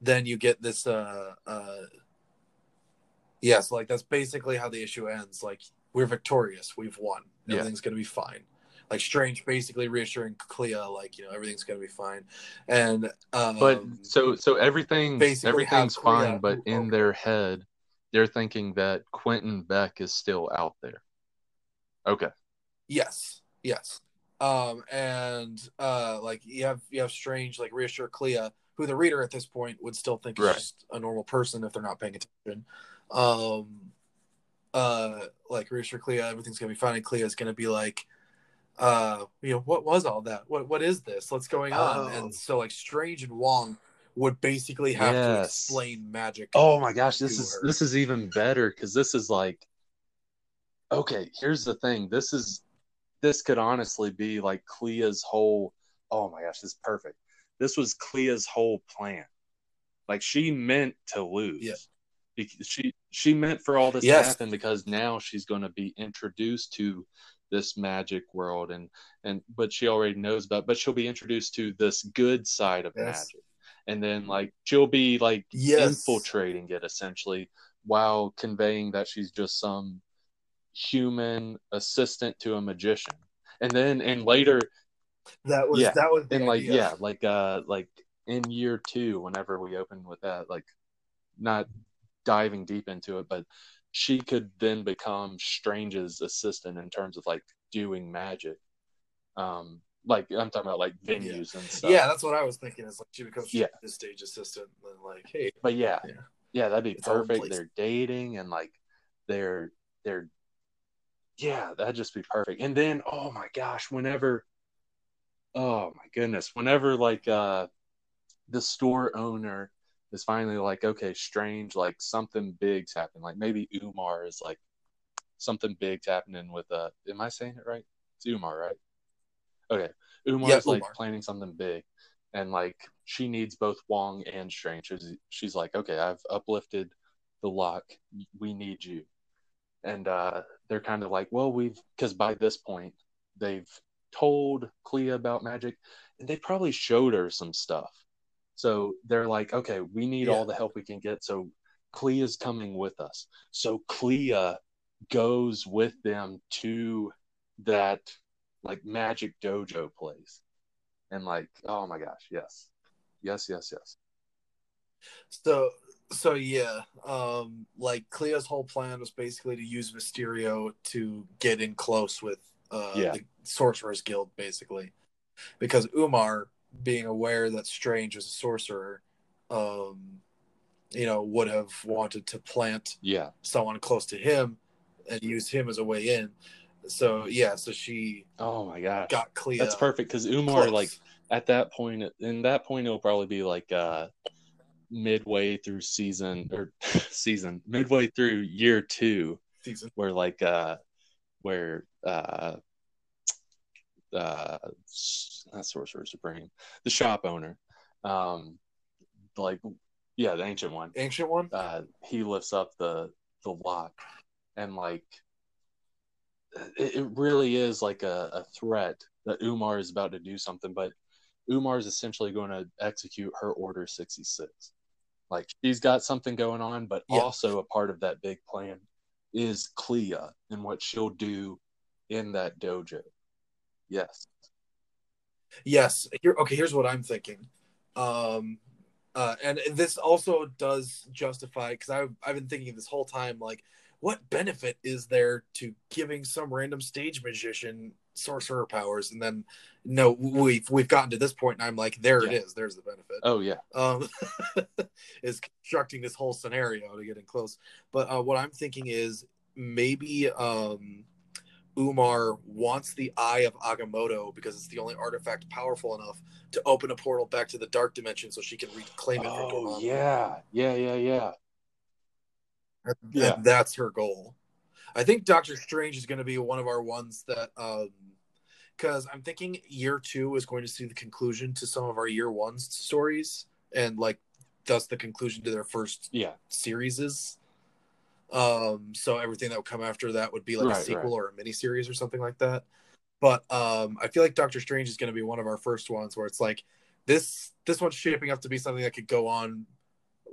then 0.00 0.24
you 0.24 0.38
get 0.38 0.62
this. 0.62 0.86
Uh. 0.86 1.34
Uh. 1.46 1.82
Yeah. 3.42 3.60
So 3.60 3.74
like 3.74 3.88
that's 3.88 4.02
basically 4.02 4.56
how 4.56 4.70
the 4.70 4.82
issue 4.82 5.06
ends. 5.06 5.42
Like 5.42 5.60
we're 5.92 6.06
victorious. 6.06 6.74
We've 6.74 6.96
won. 6.98 7.24
Yeah. 7.46 7.56
Everything's 7.56 7.82
gonna 7.82 7.96
be 7.96 8.04
fine 8.04 8.44
like 8.90 9.00
Strange 9.00 9.44
basically 9.44 9.88
reassuring 9.88 10.34
Clea, 10.38 10.76
like 10.76 11.18
you 11.18 11.26
know 11.26 11.30
everything's 11.30 11.62
gonna 11.62 11.78
be 11.78 11.88
fine, 11.88 12.24
and 12.68 13.10
um, 13.34 13.58
But 13.58 13.82
so 14.00 14.34
so 14.34 14.54
everything 14.56 15.22
everything's 15.44 15.94
fine, 15.96 16.38
but 16.38 16.60
in 16.64 16.88
their 16.88 17.12
head 17.12 17.66
they're 18.12 18.26
thinking 18.26 18.74
that 18.74 19.04
Quentin 19.10 19.62
Beck 19.62 20.00
is 20.00 20.12
still 20.12 20.50
out 20.54 20.76
there. 20.82 21.02
Okay. 22.06 22.28
Yes, 22.86 23.42
yes. 23.62 24.00
Um, 24.40 24.84
and 24.90 25.60
uh, 25.78 26.20
like 26.22 26.42
you 26.44 26.64
have 26.64 26.80
you 26.90 27.00
have 27.00 27.10
Strange 27.10 27.58
like 27.58 27.72
reassure 27.72 28.08
Clea, 28.08 28.50
who 28.74 28.86
the 28.86 28.96
reader 28.96 29.22
at 29.22 29.30
this 29.30 29.46
point 29.46 29.78
would 29.82 29.96
still 29.96 30.16
think 30.16 30.38
is 30.38 30.54
just 30.54 30.84
a 30.92 30.98
normal 30.98 31.24
person 31.24 31.64
if 31.64 31.72
they're 31.72 31.82
not 31.82 32.00
paying 32.00 32.16
attention. 32.16 32.64
Um, 33.10 33.66
uh, 34.72 35.20
like 35.50 35.70
reassure 35.70 35.98
Clea, 35.98 36.20
everything's 36.20 36.58
gonna 36.58 36.70
be 36.70 36.76
fine. 36.78 36.94
And 36.94 37.04
Clea 37.04 37.22
is 37.22 37.34
gonna 37.34 37.52
be 37.52 37.66
like, 37.66 38.06
uh, 38.78 39.24
you 39.42 39.54
know, 39.54 39.60
what 39.60 39.84
was 39.84 40.06
all 40.06 40.22
that? 40.22 40.44
What 40.46 40.68
what 40.68 40.82
is 40.82 41.00
this? 41.00 41.30
What's 41.30 41.48
going 41.48 41.72
on? 41.72 41.96
Oh. 41.98 42.16
And 42.16 42.34
so 42.34 42.58
like 42.58 42.70
Strange 42.70 43.24
and 43.24 43.32
Wong 43.32 43.76
would 44.18 44.40
basically 44.40 44.92
have 44.94 45.14
to 45.14 45.42
explain 45.44 46.10
magic. 46.10 46.50
Oh 46.54 46.80
my 46.80 46.92
gosh, 46.92 47.18
this 47.18 47.38
is 47.38 47.54
her. 47.54 47.66
this 47.66 47.80
is 47.80 47.96
even 47.96 48.28
better 48.30 48.70
because 48.70 48.92
this 48.92 49.14
is 49.14 49.30
like 49.30 49.64
okay, 50.90 51.30
here's 51.40 51.64
the 51.64 51.74
thing. 51.76 52.08
This 52.10 52.32
is 52.32 52.62
this 53.20 53.42
could 53.42 53.58
honestly 53.58 54.10
be 54.10 54.40
like 54.40 54.64
Clea's 54.64 55.22
whole 55.22 55.72
oh 56.10 56.30
my 56.30 56.42
gosh, 56.42 56.60
this 56.60 56.72
is 56.72 56.78
perfect. 56.82 57.16
This 57.60 57.76
was 57.76 57.94
Clea's 57.94 58.46
whole 58.46 58.82
plan. 58.90 59.24
Like 60.08 60.22
she 60.22 60.50
meant 60.50 60.94
to 61.08 61.22
lose. 61.22 61.62
Yeah. 61.62 61.74
Because 62.36 62.66
she 62.66 62.94
she 63.10 63.34
meant 63.34 63.60
for 63.60 63.78
all 63.78 63.92
this 63.92 64.04
Yes. 64.04 64.22
to 64.22 64.28
happen 64.28 64.50
because 64.50 64.86
now 64.86 65.18
she's 65.18 65.44
going 65.44 65.62
to 65.62 65.68
be 65.70 65.94
introduced 65.96 66.72
to 66.74 67.06
this 67.50 67.76
magic 67.76 68.24
world 68.34 68.70
and 68.70 68.90
and 69.24 69.42
but 69.56 69.72
she 69.72 69.88
already 69.88 70.14
knows 70.14 70.44
about 70.46 70.66
but 70.66 70.76
she'll 70.76 70.92
be 70.92 71.08
introduced 71.08 71.54
to 71.54 71.72
this 71.78 72.02
good 72.14 72.46
side 72.46 72.84
of 72.84 72.92
Yes. 72.96 73.04
magic 73.04 73.44
and 73.88 74.02
then 74.02 74.26
like 74.28 74.52
she'll 74.64 74.86
be 74.86 75.18
like 75.18 75.44
Yes. 75.52 75.80
infiltrating 75.80 76.68
it 76.70 76.84
essentially 76.84 77.50
while 77.84 78.32
conveying 78.36 78.92
that 78.92 79.08
she's 79.08 79.32
just 79.32 79.58
some 79.58 80.00
human 80.74 81.56
assistant 81.72 82.38
to 82.38 82.54
a 82.54 82.60
magician 82.60 83.14
and 83.60 83.72
then 83.72 84.00
and 84.00 84.24
later 84.24 84.60
That 85.46 85.68
was 85.68 85.80
Yeah. 85.80 85.92
that 85.94 86.12
was 86.12 86.26
and 86.30 86.46
like 86.46 86.62
yeah 86.62 86.94
like 87.00 87.24
uh 87.24 87.62
like 87.66 87.88
in 88.26 88.48
year 88.50 88.80
two 88.86 89.20
whenever 89.20 89.58
we 89.58 89.76
open 89.76 90.04
with 90.04 90.20
that 90.20 90.48
like 90.48 90.64
not 91.40 91.66
diving 92.24 92.64
deep 92.64 92.88
into 92.88 93.18
it 93.18 93.26
but 93.28 93.44
she 93.90 94.18
could 94.18 94.50
then 94.60 94.84
become 94.84 95.38
strange's 95.38 96.20
assistant 96.20 96.78
in 96.78 96.90
terms 96.90 97.16
of 97.16 97.24
like 97.26 97.42
doing 97.72 98.12
magic 98.12 98.58
um 99.36 99.80
like 100.06 100.26
i'm 100.30 100.50
talking 100.50 100.68
about 100.68 100.78
like 100.78 100.94
venues 101.04 101.54
and 101.54 101.64
stuff. 101.70 101.90
Yeah, 101.90 102.06
that's 102.06 102.22
what 102.22 102.34
I 102.34 102.42
was 102.42 102.56
thinking. 102.56 102.86
Is 102.86 102.98
like 102.98 103.08
she 103.10 103.24
becomes 103.24 103.52
Yeah. 103.52 103.66
the 103.82 103.88
stage 103.88 104.22
assistant, 104.22 104.68
and 104.82 104.92
then 104.92 105.04
like, 105.04 105.24
hey, 105.32 105.50
but 105.62 105.74
yeah. 105.74 105.98
Yeah. 106.06 106.12
yeah, 106.52 106.68
that'd 106.68 106.84
be 106.84 106.92
It's 106.92 107.06
perfect. 107.06 107.50
they're 107.50 107.70
dating 107.76 108.38
and 108.38 108.48
like 108.48 108.72
they're 109.26 109.72
they're 110.04 110.28
yeah 111.36 111.72
that'd 111.76 111.96
just 111.96 112.14
be 112.14 112.22
perfect. 112.22 112.60
And 112.62 112.74
then 112.74 113.02
oh 113.10 113.30
my 113.30 113.46
gosh 113.54 113.90
whenever 113.90 114.44
oh 115.54 115.92
my 115.94 116.04
goodness 116.14 116.50
whenever 116.54 116.96
like 116.96 117.26
uh 117.28 117.66
the 118.48 118.60
store 118.60 119.16
owner 119.16 119.70
is 120.12 120.24
finally 120.24 120.56
like 120.56 120.84
okay 120.84 121.12
strange 121.14 121.74
like 121.76 121.96
something 121.98 122.52
big's 122.60 122.94
happened 122.94 123.22
like 123.22 123.36
maybe 123.36 123.68
umar 123.82 124.24
is 124.24 124.40
like 124.42 124.58
something 125.38 125.76
big's 125.80 126.06
happening 126.06 126.50
with 126.52 126.70
uh 126.70 126.90
am 127.08 127.20
i 127.20 127.28
saying 127.28 127.54
it 127.56 127.66
right? 127.66 127.84
It's 128.16 128.26
umar 128.26 128.58
right 128.58 128.76
okay. 129.70 129.88
Umar's 130.26 130.66
Yeah, 130.66 130.72
like 130.72 130.82
Umar. 130.82 130.92
planning 130.94 131.22
something 131.22 131.52
big 131.56 131.84
and 132.34 132.50
like 132.50 132.76
she 133.04 133.28
needs 133.28 133.56
both 133.56 133.78
wong 133.88 134.22
and 134.30 134.52
strange 134.52 134.86
she's, 134.86 135.14
she's 135.30 135.54
like 135.54 135.74
okay 135.74 135.98
i've 135.98 136.20
uplifted 136.28 136.90
the 137.42 137.48
lock. 137.48 137.84
We 138.40 138.52
need 138.52 138.84
you. 138.84 139.04
And 139.84 140.08
uh 140.08 140.42
they're 140.68 140.80
kind 140.80 141.02
of 141.04 141.10
like 141.10 141.28
well 141.30 141.52
we've 141.52 141.78
because 141.96 142.12
by 142.14 142.34
this 142.34 142.56
point 142.56 142.94
they've 143.38 143.68
told 144.12 144.68
clea 144.84 145.10
about 145.10 145.44
magic 145.44 145.76
and 146.18 146.28
they 146.28 146.36
probably 146.36 146.72
showed 146.72 147.14
her 147.14 147.30
some 147.30 147.52
stuff. 147.52 147.92
So 148.56 148.94
they're 149.06 149.28
like 149.28 149.52
okay 149.54 149.80
we 149.80 150.06
need 150.06 150.28
Yeah. 150.28 150.34
all 150.34 150.46
the 150.46 150.54
help 150.54 150.72
we 150.74 150.82
can 150.82 150.98
get 150.98 151.22
so 151.24 151.48
clea's 151.92 152.36
coming 152.36 152.74
with 152.76 152.98
us. 153.00 153.26
So 153.52 153.82
clea 153.88 154.34
goes 155.10 155.66
with 155.66 155.94
them 156.02 156.40
to 156.50 157.12
that 157.64 158.00
like 158.62 158.84
magic 158.84 159.34
dojo 159.40 159.92
place. 159.94 160.40
And 161.10 161.24
like 161.24 161.48
oh 161.64 161.86
my 161.86 161.98
gosh 161.98 162.26
yes. 162.30 162.68
Yes 163.22 163.48
yes 163.48 163.72
yes. 163.72 163.96
So 165.28 165.70
so 166.10 166.34
yeah, 166.34 166.80
um, 167.06 167.66
like 167.78 168.08
Clea's 168.10 168.46
whole 168.46 168.64
plan 168.64 168.98
was 169.00 169.10
basically 169.10 169.56
to 169.56 169.62
use 169.62 169.92
Mysterio 169.92 170.72
to 170.84 171.26
get 171.38 171.60
in 171.60 171.74
close 171.74 172.22
with 172.22 172.38
uh 172.70 172.92
Yeah. 172.94 173.12
the 173.12 173.24
Sorcerers 173.42 174.02
Guild, 174.02 174.30
basically, 174.36 174.92
because 175.58 175.86
Umar, 175.96 176.48
being 176.82 177.06
aware 177.06 177.50
that 177.50 177.66
Strange 177.66 178.16
was 178.16 178.26
a 178.26 178.30
sorcerer, 178.30 179.02
um, 179.50 180.20
you 180.90 181.06
know, 181.06 181.22
would 181.22 181.48
have 181.48 181.72
wanted 181.84 182.26
to 182.28 182.38
plant 182.38 182.96
yeah. 183.00 183.30
someone 183.42 183.78
close 183.80 184.06
to 184.06 184.16
him 184.16 184.58
and 185.10 185.22
use 185.22 185.48
him 185.48 185.68
as 185.68 185.78
a 185.78 185.84
way 185.84 186.08
in. 186.08 186.30
So 186.88 187.26
yeah, 187.26 187.54
so 187.56 187.72
she 187.72 188.26
oh 188.38 188.66
my 188.66 188.80
gosh 188.80 189.08
got 189.10 189.32
Clea. 189.34 189.58
that's 189.58 189.74
perfect 189.74 190.08
because 190.08 190.26
umar 190.26 190.62
close. 190.62 190.72
like 190.72 190.90
at 191.30 191.46
that 191.46 191.72
point 191.72 192.02
in 192.20 192.42
that 192.42 192.64
point 192.64 192.86
it'll 192.86 192.98
probably 192.98 193.26
be 193.26 193.42
like 193.42 193.70
uh 193.72 194.06
midway 194.90 195.56
through 195.58 195.80
season 195.82 196.48
or 196.52 196.72
season 197.10 197.60
midway 197.66 198.06
through 198.06 198.38
year 198.38 198.80
two 198.80 199.38
season. 199.62 199.90
where 199.96 200.12
like 200.12 200.40
uh 200.42 200.76
where 201.42 201.84
uh 202.06 202.54
uh 204.14 204.58
not 205.52 205.66
sorcerer 205.66 206.06
supreme 206.06 206.50
the 206.84 206.90
shop 206.90 207.20
owner 207.24 207.58
um 208.04 208.58
like 209.36 209.60
yeah 210.16 210.34
the 210.34 210.44
ancient 210.44 210.72
one 210.72 210.90
Ancient 210.96 211.28
one. 211.28 211.50
uh 211.52 211.82
he 212.04 212.22
lifts 212.22 212.52
up 212.54 212.70
the 212.78 213.10
the 213.44 213.50
lock 213.50 213.92
and 214.56 214.74
like 214.74 215.04
it, 216.76 217.06
really 217.16 217.56
is 217.56 217.82
like 217.82 218.02
a, 218.02 218.30
a 218.32 218.44
threat 218.58 219.00
that 219.26 219.42
umar 219.42 219.78
is 219.78 219.90
about 219.90 220.12
to 220.12 220.18
do 220.18 220.38
something 220.38 220.72
but 220.72 220.92
umar 221.50 221.78
is 221.78 221.86
essentially 221.86 222.32
going 222.32 222.50
to 222.50 222.66
execute 222.80 223.32
her 223.40 223.52
order 223.52 223.86
66 223.86 224.72
like 225.30 225.46
she's 225.62 225.80
got 225.80 226.02
something 226.02 226.36
going 226.36 226.60
on 226.60 226.86
but 226.86 227.02
Yeah. 227.08 227.20
also 227.20 227.58
a 227.58 227.64
part 227.64 227.90
of 227.90 228.00
that 228.00 228.20
big 228.22 228.38
plan 228.48 228.78
is 229.34 229.68
clea 229.74 230.14
and 230.50 230.64
what 230.64 230.82
she'll 230.82 231.10
do 231.10 231.58
in 232.08 232.32
that 232.32 232.58
dojo 232.58 233.02
yes 233.88 234.26
Yes. 235.64 236.06
Here, 236.22 236.34
okay. 236.40 236.56
Here's 236.56 236.74
what 236.74 236.86
I'm 236.86 237.02
thinking. 237.02 237.48
Um, 237.96 238.58
uh, 239.14 239.36
and 239.42 239.60
this 239.72 239.96
also 239.96 240.46
does 240.58 241.08
justify 241.12 241.72
because 241.72 241.90
I've 241.90 242.14
I've 242.24 242.36
been 242.36 242.46
thinking 242.46 242.74
this 242.74 242.86
whole 242.86 243.04
time 243.04 243.38
like, 243.40 243.64
what 244.00 244.28
benefit 244.30 244.78
is 244.84 245.06
there 245.06 245.44
to 245.54 245.74
giving 245.90 246.24
some 246.24 246.52
random 246.52 246.80
stage 246.80 247.22
magician 247.22 247.92
sorcerer 248.14 248.66
powers? 248.66 249.10
And 249.12 249.20
then 249.20 249.44
no, 249.84 250.12
we've 250.12 250.68
we've 250.70 250.88
gotten 250.88 251.10
to 251.10 251.16
this 251.18 251.32
point, 251.32 251.58
and 251.58 251.66
I'm 251.66 251.76
like, 251.76 252.00
there 252.00 252.22
it 252.24 252.32
Yeah. 252.32 252.38
is. 252.38 252.54
There's 252.54 252.76
the 252.76 252.82
benefit. 252.82 253.16
oh 253.22 253.40
yeah 253.40 253.56
um, 253.74 254.08
is 255.22 255.40
constructing 255.40 256.00
this 256.02 256.14
whole 256.14 256.32
scenario 256.32 256.96
to 256.96 257.04
get 257.04 257.16
in 257.16 257.24
close. 257.24 257.58
But 257.92 258.10
uh, 258.10 258.22
what 258.22 258.38
I'm 258.38 258.50
thinking 258.50 258.86
is 258.86 259.24
maybe 259.56 260.30
um, 260.30 261.04
Umar 261.78 262.34
wants 262.44 262.94
the 262.94 263.12
Eye 263.16 263.40
of 263.40 263.54
Agamotto 263.54 264.34
because 264.34 264.56
it's 264.56 264.68
the 264.68 264.78
only 264.78 264.94
artifact 264.94 265.48
powerful 265.48 265.94
enough 265.94 266.20
to 266.52 266.62
open 266.66 266.90
a 266.90 266.96
portal 266.96 267.26
back 267.26 267.48
to 267.48 267.58
the 267.58 267.66
Dark 267.68 267.94
Dimension 267.94 268.30
so 268.32 268.40
she 268.40 268.56
can 268.56 268.68
reclaim 268.74 269.22
it 269.22 269.28
oh 269.30 269.78
yeah 269.80 270.36
yeah 270.50 270.74
yeah 270.74 270.94
yeah 270.94 271.30
Yeah. 273.12 273.36
that's 273.42 273.74
her 273.74 273.90
goal. 273.90 274.34
I 274.94 275.04
think 275.04 275.24
Doctor 275.24 275.56
Strange 275.56 275.96
is 275.96 276.06
going 276.06 276.18
to 276.18 276.24
be 276.24 276.38
one 276.38 276.58
of 276.58 276.66
our 276.66 276.82
ones 276.82 277.24
that, 277.28 277.50
um, 277.56 277.90
because 278.76 279.06
I'm 279.12 279.22
thinking 279.22 279.58
year 279.68 280.00
two 280.00 280.34
is 280.36 280.46
going 280.46 280.62
to 280.62 280.68
see 280.68 280.86
the 280.86 280.94
conclusion 280.94 281.52
to 281.54 281.66
some 281.66 281.84
of 281.84 281.98
our 281.98 282.06
year 282.06 282.30
one's 282.30 282.72
stories, 282.74 283.46
and 283.74 283.98
like 283.98 284.18
thus 284.66 284.86
the 284.86 284.96
conclusion 284.96 285.42
to 285.44 285.50
their 285.50 285.64
first 285.64 286.08
yeah 286.12 286.32
series 286.48 287.00
is. 287.00 287.38
Um, 288.32 288.92
so 288.94 289.18
everything 289.18 289.48
that 289.48 289.58
would 289.58 289.64
come 289.64 289.82
after 289.82 290.12
that 290.12 290.32
would 290.32 290.44
be 290.44 290.56
like 290.56 290.76
a 290.76 290.80
sequel 290.80 291.02
right. 291.02 291.24
or 291.24 291.28
a 291.28 291.34
mini 291.34 291.52
series 291.52 291.88
or 291.88 291.94
something 291.94 292.20
like 292.20 292.38
that. 292.38 292.64
But 293.20 293.50
um, 293.50 293.96
I 294.00 294.08
feel 294.08 294.22
like 294.22 294.34
Doctor 294.34 294.60
Strange 294.60 294.88
is 294.88 294.96
going 294.96 295.08
to 295.08 295.14
be 295.14 295.22
one 295.22 295.38
of 295.38 295.46
our 295.46 295.56
first 295.56 295.90
ones 295.90 296.16
where 296.16 296.26
it's 296.26 296.40
like 296.40 296.62
this 297.06 297.52
this 297.66 297.80
one's 297.80 297.94
shaping 297.94 298.30
up 298.30 298.40
to 298.42 298.48
be 298.48 298.58
something 298.58 298.84
that 298.84 298.94
could 298.94 299.08
go 299.08 299.26
on 299.26 299.66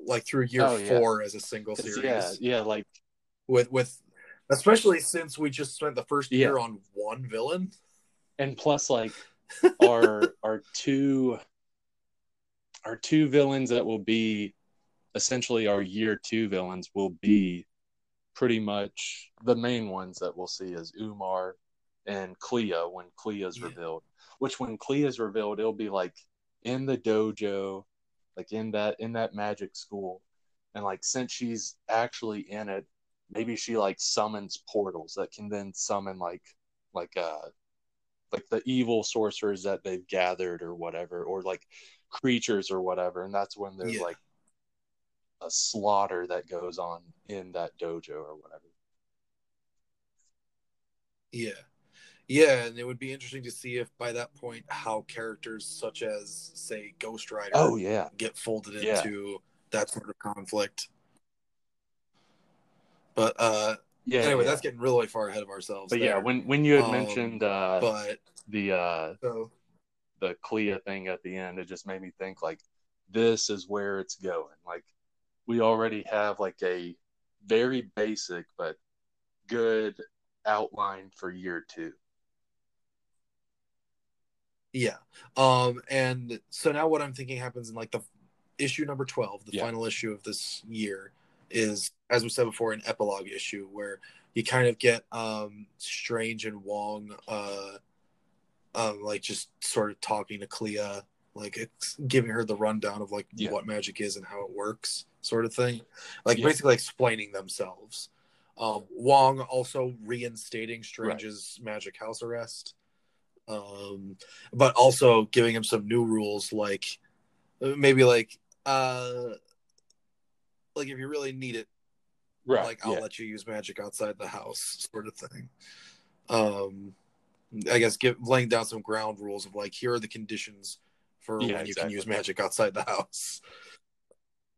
like 0.06 0.26
through 0.26 0.46
year 0.46 0.64
Oh, 0.64 0.78
yeah. 0.78 1.00
four 1.00 1.22
as 1.22 1.36
a 1.36 1.40
single 1.40 1.76
series 1.76 2.04
yeah 2.04 2.32
yeah 2.40 2.62
like 2.62 2.86
with 3.48 3.72
with 3.72 4.02
especially 4.52 5.00
since 5.00 5.38
we 5.38 5.50
just 5.50 5.76
spent 5.76 5.96
the 5.96 6.06
first 6.06 6.32
Yeah. 6.32 6.38
year 6.48 6.60
on 6.60 6.80
one 6.94 7.28
villain. 7.28 7.72
and 8.40 8.56
plus 8.58 8.90
like 8.90 9.14
our 9.80 10.34
our 10.44 10.64
two 10.74 11.40
our 12.86 12.96
two 12.96 13.28
villains 13.28 13.70
that 13.72 13.86
will 13.86 14.00
be 14.00 14.54
essentially 15.16 15.68
our 15.68 15.82
year 15.82 16.20
two 16.24 16.48
villains 16.50 16.90
will 16.94 17.12
be 17.22 17.66
pretty 18.36 18.60
much 18.60 19.32
the 19.44 19.56
main 19.56 19.90
ones 19.90 20.20
that 20.20 20.36
we'll 20.36 20.46
see 20.48 20.74
is 20.74 20.94
Umar 21.00 21.56
and 22.06 22.38
Clea 22.40 22.74
when 22.92 23.06
Clea's 23.16 23.58
Yeah. 23.60 23.68
revealed. 23.68 24.04
Which 24.40 24.60
when 24.60 24.78
Clea's 24.78 25.18
revealed, 25.20 25.60
it'll 25.60 25.72
be 25.74 25.90
like 25.90 26.14
in 26.64 26.86
the 26.86 26.98
dojo, 26.98 27.86
like 28.38 28.52
in 28.52 28.72
that 28.72 28.96
in 29.00 29.14
that 29.14 29.34
magic 29.34 29.76
school. 29.76 30.22
And 30.76 30.84
like 30.84 31.04
since 31.04 31.32
she's 31.32 31.76
actually 31.90 32.42
in 32.52 32.70
it, 32.70 32.86
maybe 33.32 33.56
she 33.56 33.78
like 33.78 33.98
summons 34.00 34.62
portals 34.70 35.14
that 35.18 35.32
can 35.32 35.50
then 35.50 35.74
summon 35.74 36.20
like 36.20 36.44
like 36.94 37.16
uh 37.18 37.50
like 38.32 38.46
the 38.50 38.62
evil 38.66 39.04
sorcerers 39.04 39.64
that 39.64 39.84
they've 39.84 40.08
gathered 40.08 40.62
or 40.62 40.76
whatever, 40.76 41.24
or 41.24 41.42
like 41.44 41.66
creatures 42.10 42.72
or 42.72 42.82
whatever. 42.82 43.24
And 43.24 43.34
that's 43.34 43.58
when 43.58 43.78
there's 43.78 43.94
Yeah. 43.94 44.02
like 44.02 44.18
a 45.42 45.50
slaughter 45.50 46.28
that 46.28 46.48
goes 46.50 46.78
on 46.78 47.02
in 47.28 47.54
that 47.54 47.78
dojo 47.78 48.16
or 48.16 48.36
whatever. 48.36 48.68
Yeah. 51.32 51.62
Yeah, 52.28 52.66
and 52.66 52.78
it 52.80 52.84
would 52.84 52.98
be 53.00 53.14
interesting 53.14 53.44
to 53.44 53.52
see 53.52 53.78
if 53.78 53.88
by 53.98 54.12
that 54.14 54.34
point 54.36 54.66
how 54.68 55.02
characters 55.08 55.66
such 55.66 56.02
as 56.02 56.52
say 56.56 56.94
Ghost 57.00 57.32
Rider 57.32 57.52
Oh 57.54 57.76
yeah. 57.76 58.10
get 58.18 58.38
folded 58.38 58.82
Yeah. 58.82 58.98
into 58.98 59.42
that 59.72 59.90
sort 59.90 60.10
of 60.10 60.18
conflict. 60.20 60.90
But 63.14 63.36
uh 63.38 63.76
Yeah. 64.06 64.22
anyway, 64.22 64.44
yeah. 64.44 64.50
that's 64.50 64.62
getting 64.62 64.80
really 64.80 65.08
far 65.08 65.30
ahead 65.30 65.44
of 65.44 65.50
ourselves. 65.50 65.92
but 65.92 66.00
yeah, 66.00 66.18
when 66.18 66.46
when 66.48 66.66
you 66.66 66.76
had 66.76 66.86
Um, 66.86 66.92
mentioned 66.92 67.44
uh 67.44 67.78
but 67.80 68.20
the 68.48 68.72
uh 68.72 69.16
so 69.22 69.52
the 70.20 70.36
Clea 70.42 70.78
thing 70.86 71.08
at 71.08 71.22
the 71.24 71.36
end, 71.36 71.60
it 71.60 71.66
just 71.66 71.86
made 71.86 72.02
me 72.02 72.12
think 72.18 72.42
like 72.42 72.60
this 73.10 73.50
is 73.52 73.68
where 73.68 74.00
it's 74.00 74.16
going. 74.16 74.56
Like 74.66 74.84
we 75.46 75.62
already 75.62 76.04
have 76.10 76.40
like 76.40 76.58
a 76.64 76.96
very 77.46 77.92
basic 77.96 78.46
but 78.58 78.78
good 79.48 80.02
outline 80.46 81.12
for 81.16 81.30
year 81.32 81.64
two. 81.68 81.94
Yeah. 84.76 84.98
Um 85.38 85.82
and 85.90 86.40
so 86.50 86.72
now 86.74 86.88
what 86.88 87.02
I'm 87.02 87.14
thinking 87.14 87.38
happens 87.38 87.70
in 87.70 87.76
like 87.76 87.92
the 87.92 88.02
issue 88.58 88.84
number 88.86 89.06
12, 89.06 89.46
the 89.46 89.54
Yeah. 89.54 89.64
final 89.64 89.86
issue 89.86 90.12
of 90.12 90.22
this 90.24 90.64
year 90.70 91.12
is 91.50 91.92
as 92.10 92.24
we 92.24 92.30
said 92.30 92.44
before 92.44 92.74
an 92.74 92.82
epilogue 92.86 93.28
issue 93.30 93.68
where 93.72 94.00
you 94.34 94.44
kind 94.44 94.68
of 94.68 94.78
get 94.78 95.06
um 95.14 95.66
Strange 95.78 96.46
and 96.46 96.62
Wong 96.64 97.16
uh 97.28 97.78
um 98.76 99.02
like 99.02 99.22
just 99.22 99.50
sort 99.64 99.92
of 99.92 100.02
talking 100.02 100.42
to 100.42 100.48
Clea 100.48 101.02
like 101.36 101.56
it's 101.58 101.96
giving 102.08 102.32
her 102.32 102.44
the 102.44 102.56
rundown 102.56 103.02
of 103.02 103.12
like 103.14 103.28
Yeah. 103.34 103.52
what 103.52 103.66
magic 103.66 104.02
is 104.02 104.18
and 104.18 104.26
how 104.26 104.44
it 104.44 104.52
works 104.52 105.06
sort 105.22 105.46
of 105.46 105.54
thing. 105.54 105.82
Like 106.26 106.38
Yeah. 106.38 106.48
basically 106.48 106.74
explaining 106.74 107.32
themselves. 107.32 108.10
Um 108.58 108.84
Wong 108.92 109.40
also 109.40 109.96
reinstating 110.04 110.84
Strange's 110.84 111.60
magic 111.64 111.98
house 111.98 112.22
arrest 112.22 112.76
um 113.48 114.18
but 114.54 114.74
also 114.76 115.26
giving 115.26 115.56
him 115.56 115.64
some 115.64 115.88
new 115.88 116.04
rules 116.04 116.52
like 116.52 116.86
maybe 117.62 118.04
like 118.04 118.38
uh 118.66 119.30
like 120.76 120.88
if 120.88 120.98
you 120.98 121.08
really 121.08 121.32
need 121.32 121.56
it 121.56 121.68
right? 122.46 122.66
like 122.66 122.86
i'll 122.86 122.94
yeah. 122.94 123.00
let 123.00 123.20
you 123.20 123.26
use 123.26 123.46
magic 123.46 123.80
outside 123.80 124.18
the 124.18 124.28
house 124.28 124.88
sort 124.92 125.08
of 125.08 125.14
thing 125.14 125.50
um 126.30 126.94
i 127.72 127.78
guess 127.78 127.98
give 127.98 128.16
laying 128.22 128.50
down 128.50 128.66
some 128.66 128.82
ground 128.82 129.20
rules 129.20 129.46
of 129.46 129.54
like 129.56 129.74
here 129.74 129.94
are 129.94 130.00
the 130.00 130.08
conditions 130.08 130.80
for 131.20 131.42
Yeah, 131.42 131.58
when 131.58 131.66
you 131.68 131.76
can 131.76 131.90
use 131.90 132.08
magic 132.08 132.40
outside 132.40 132.74
the 132.74 132.84
house 132.84 133.42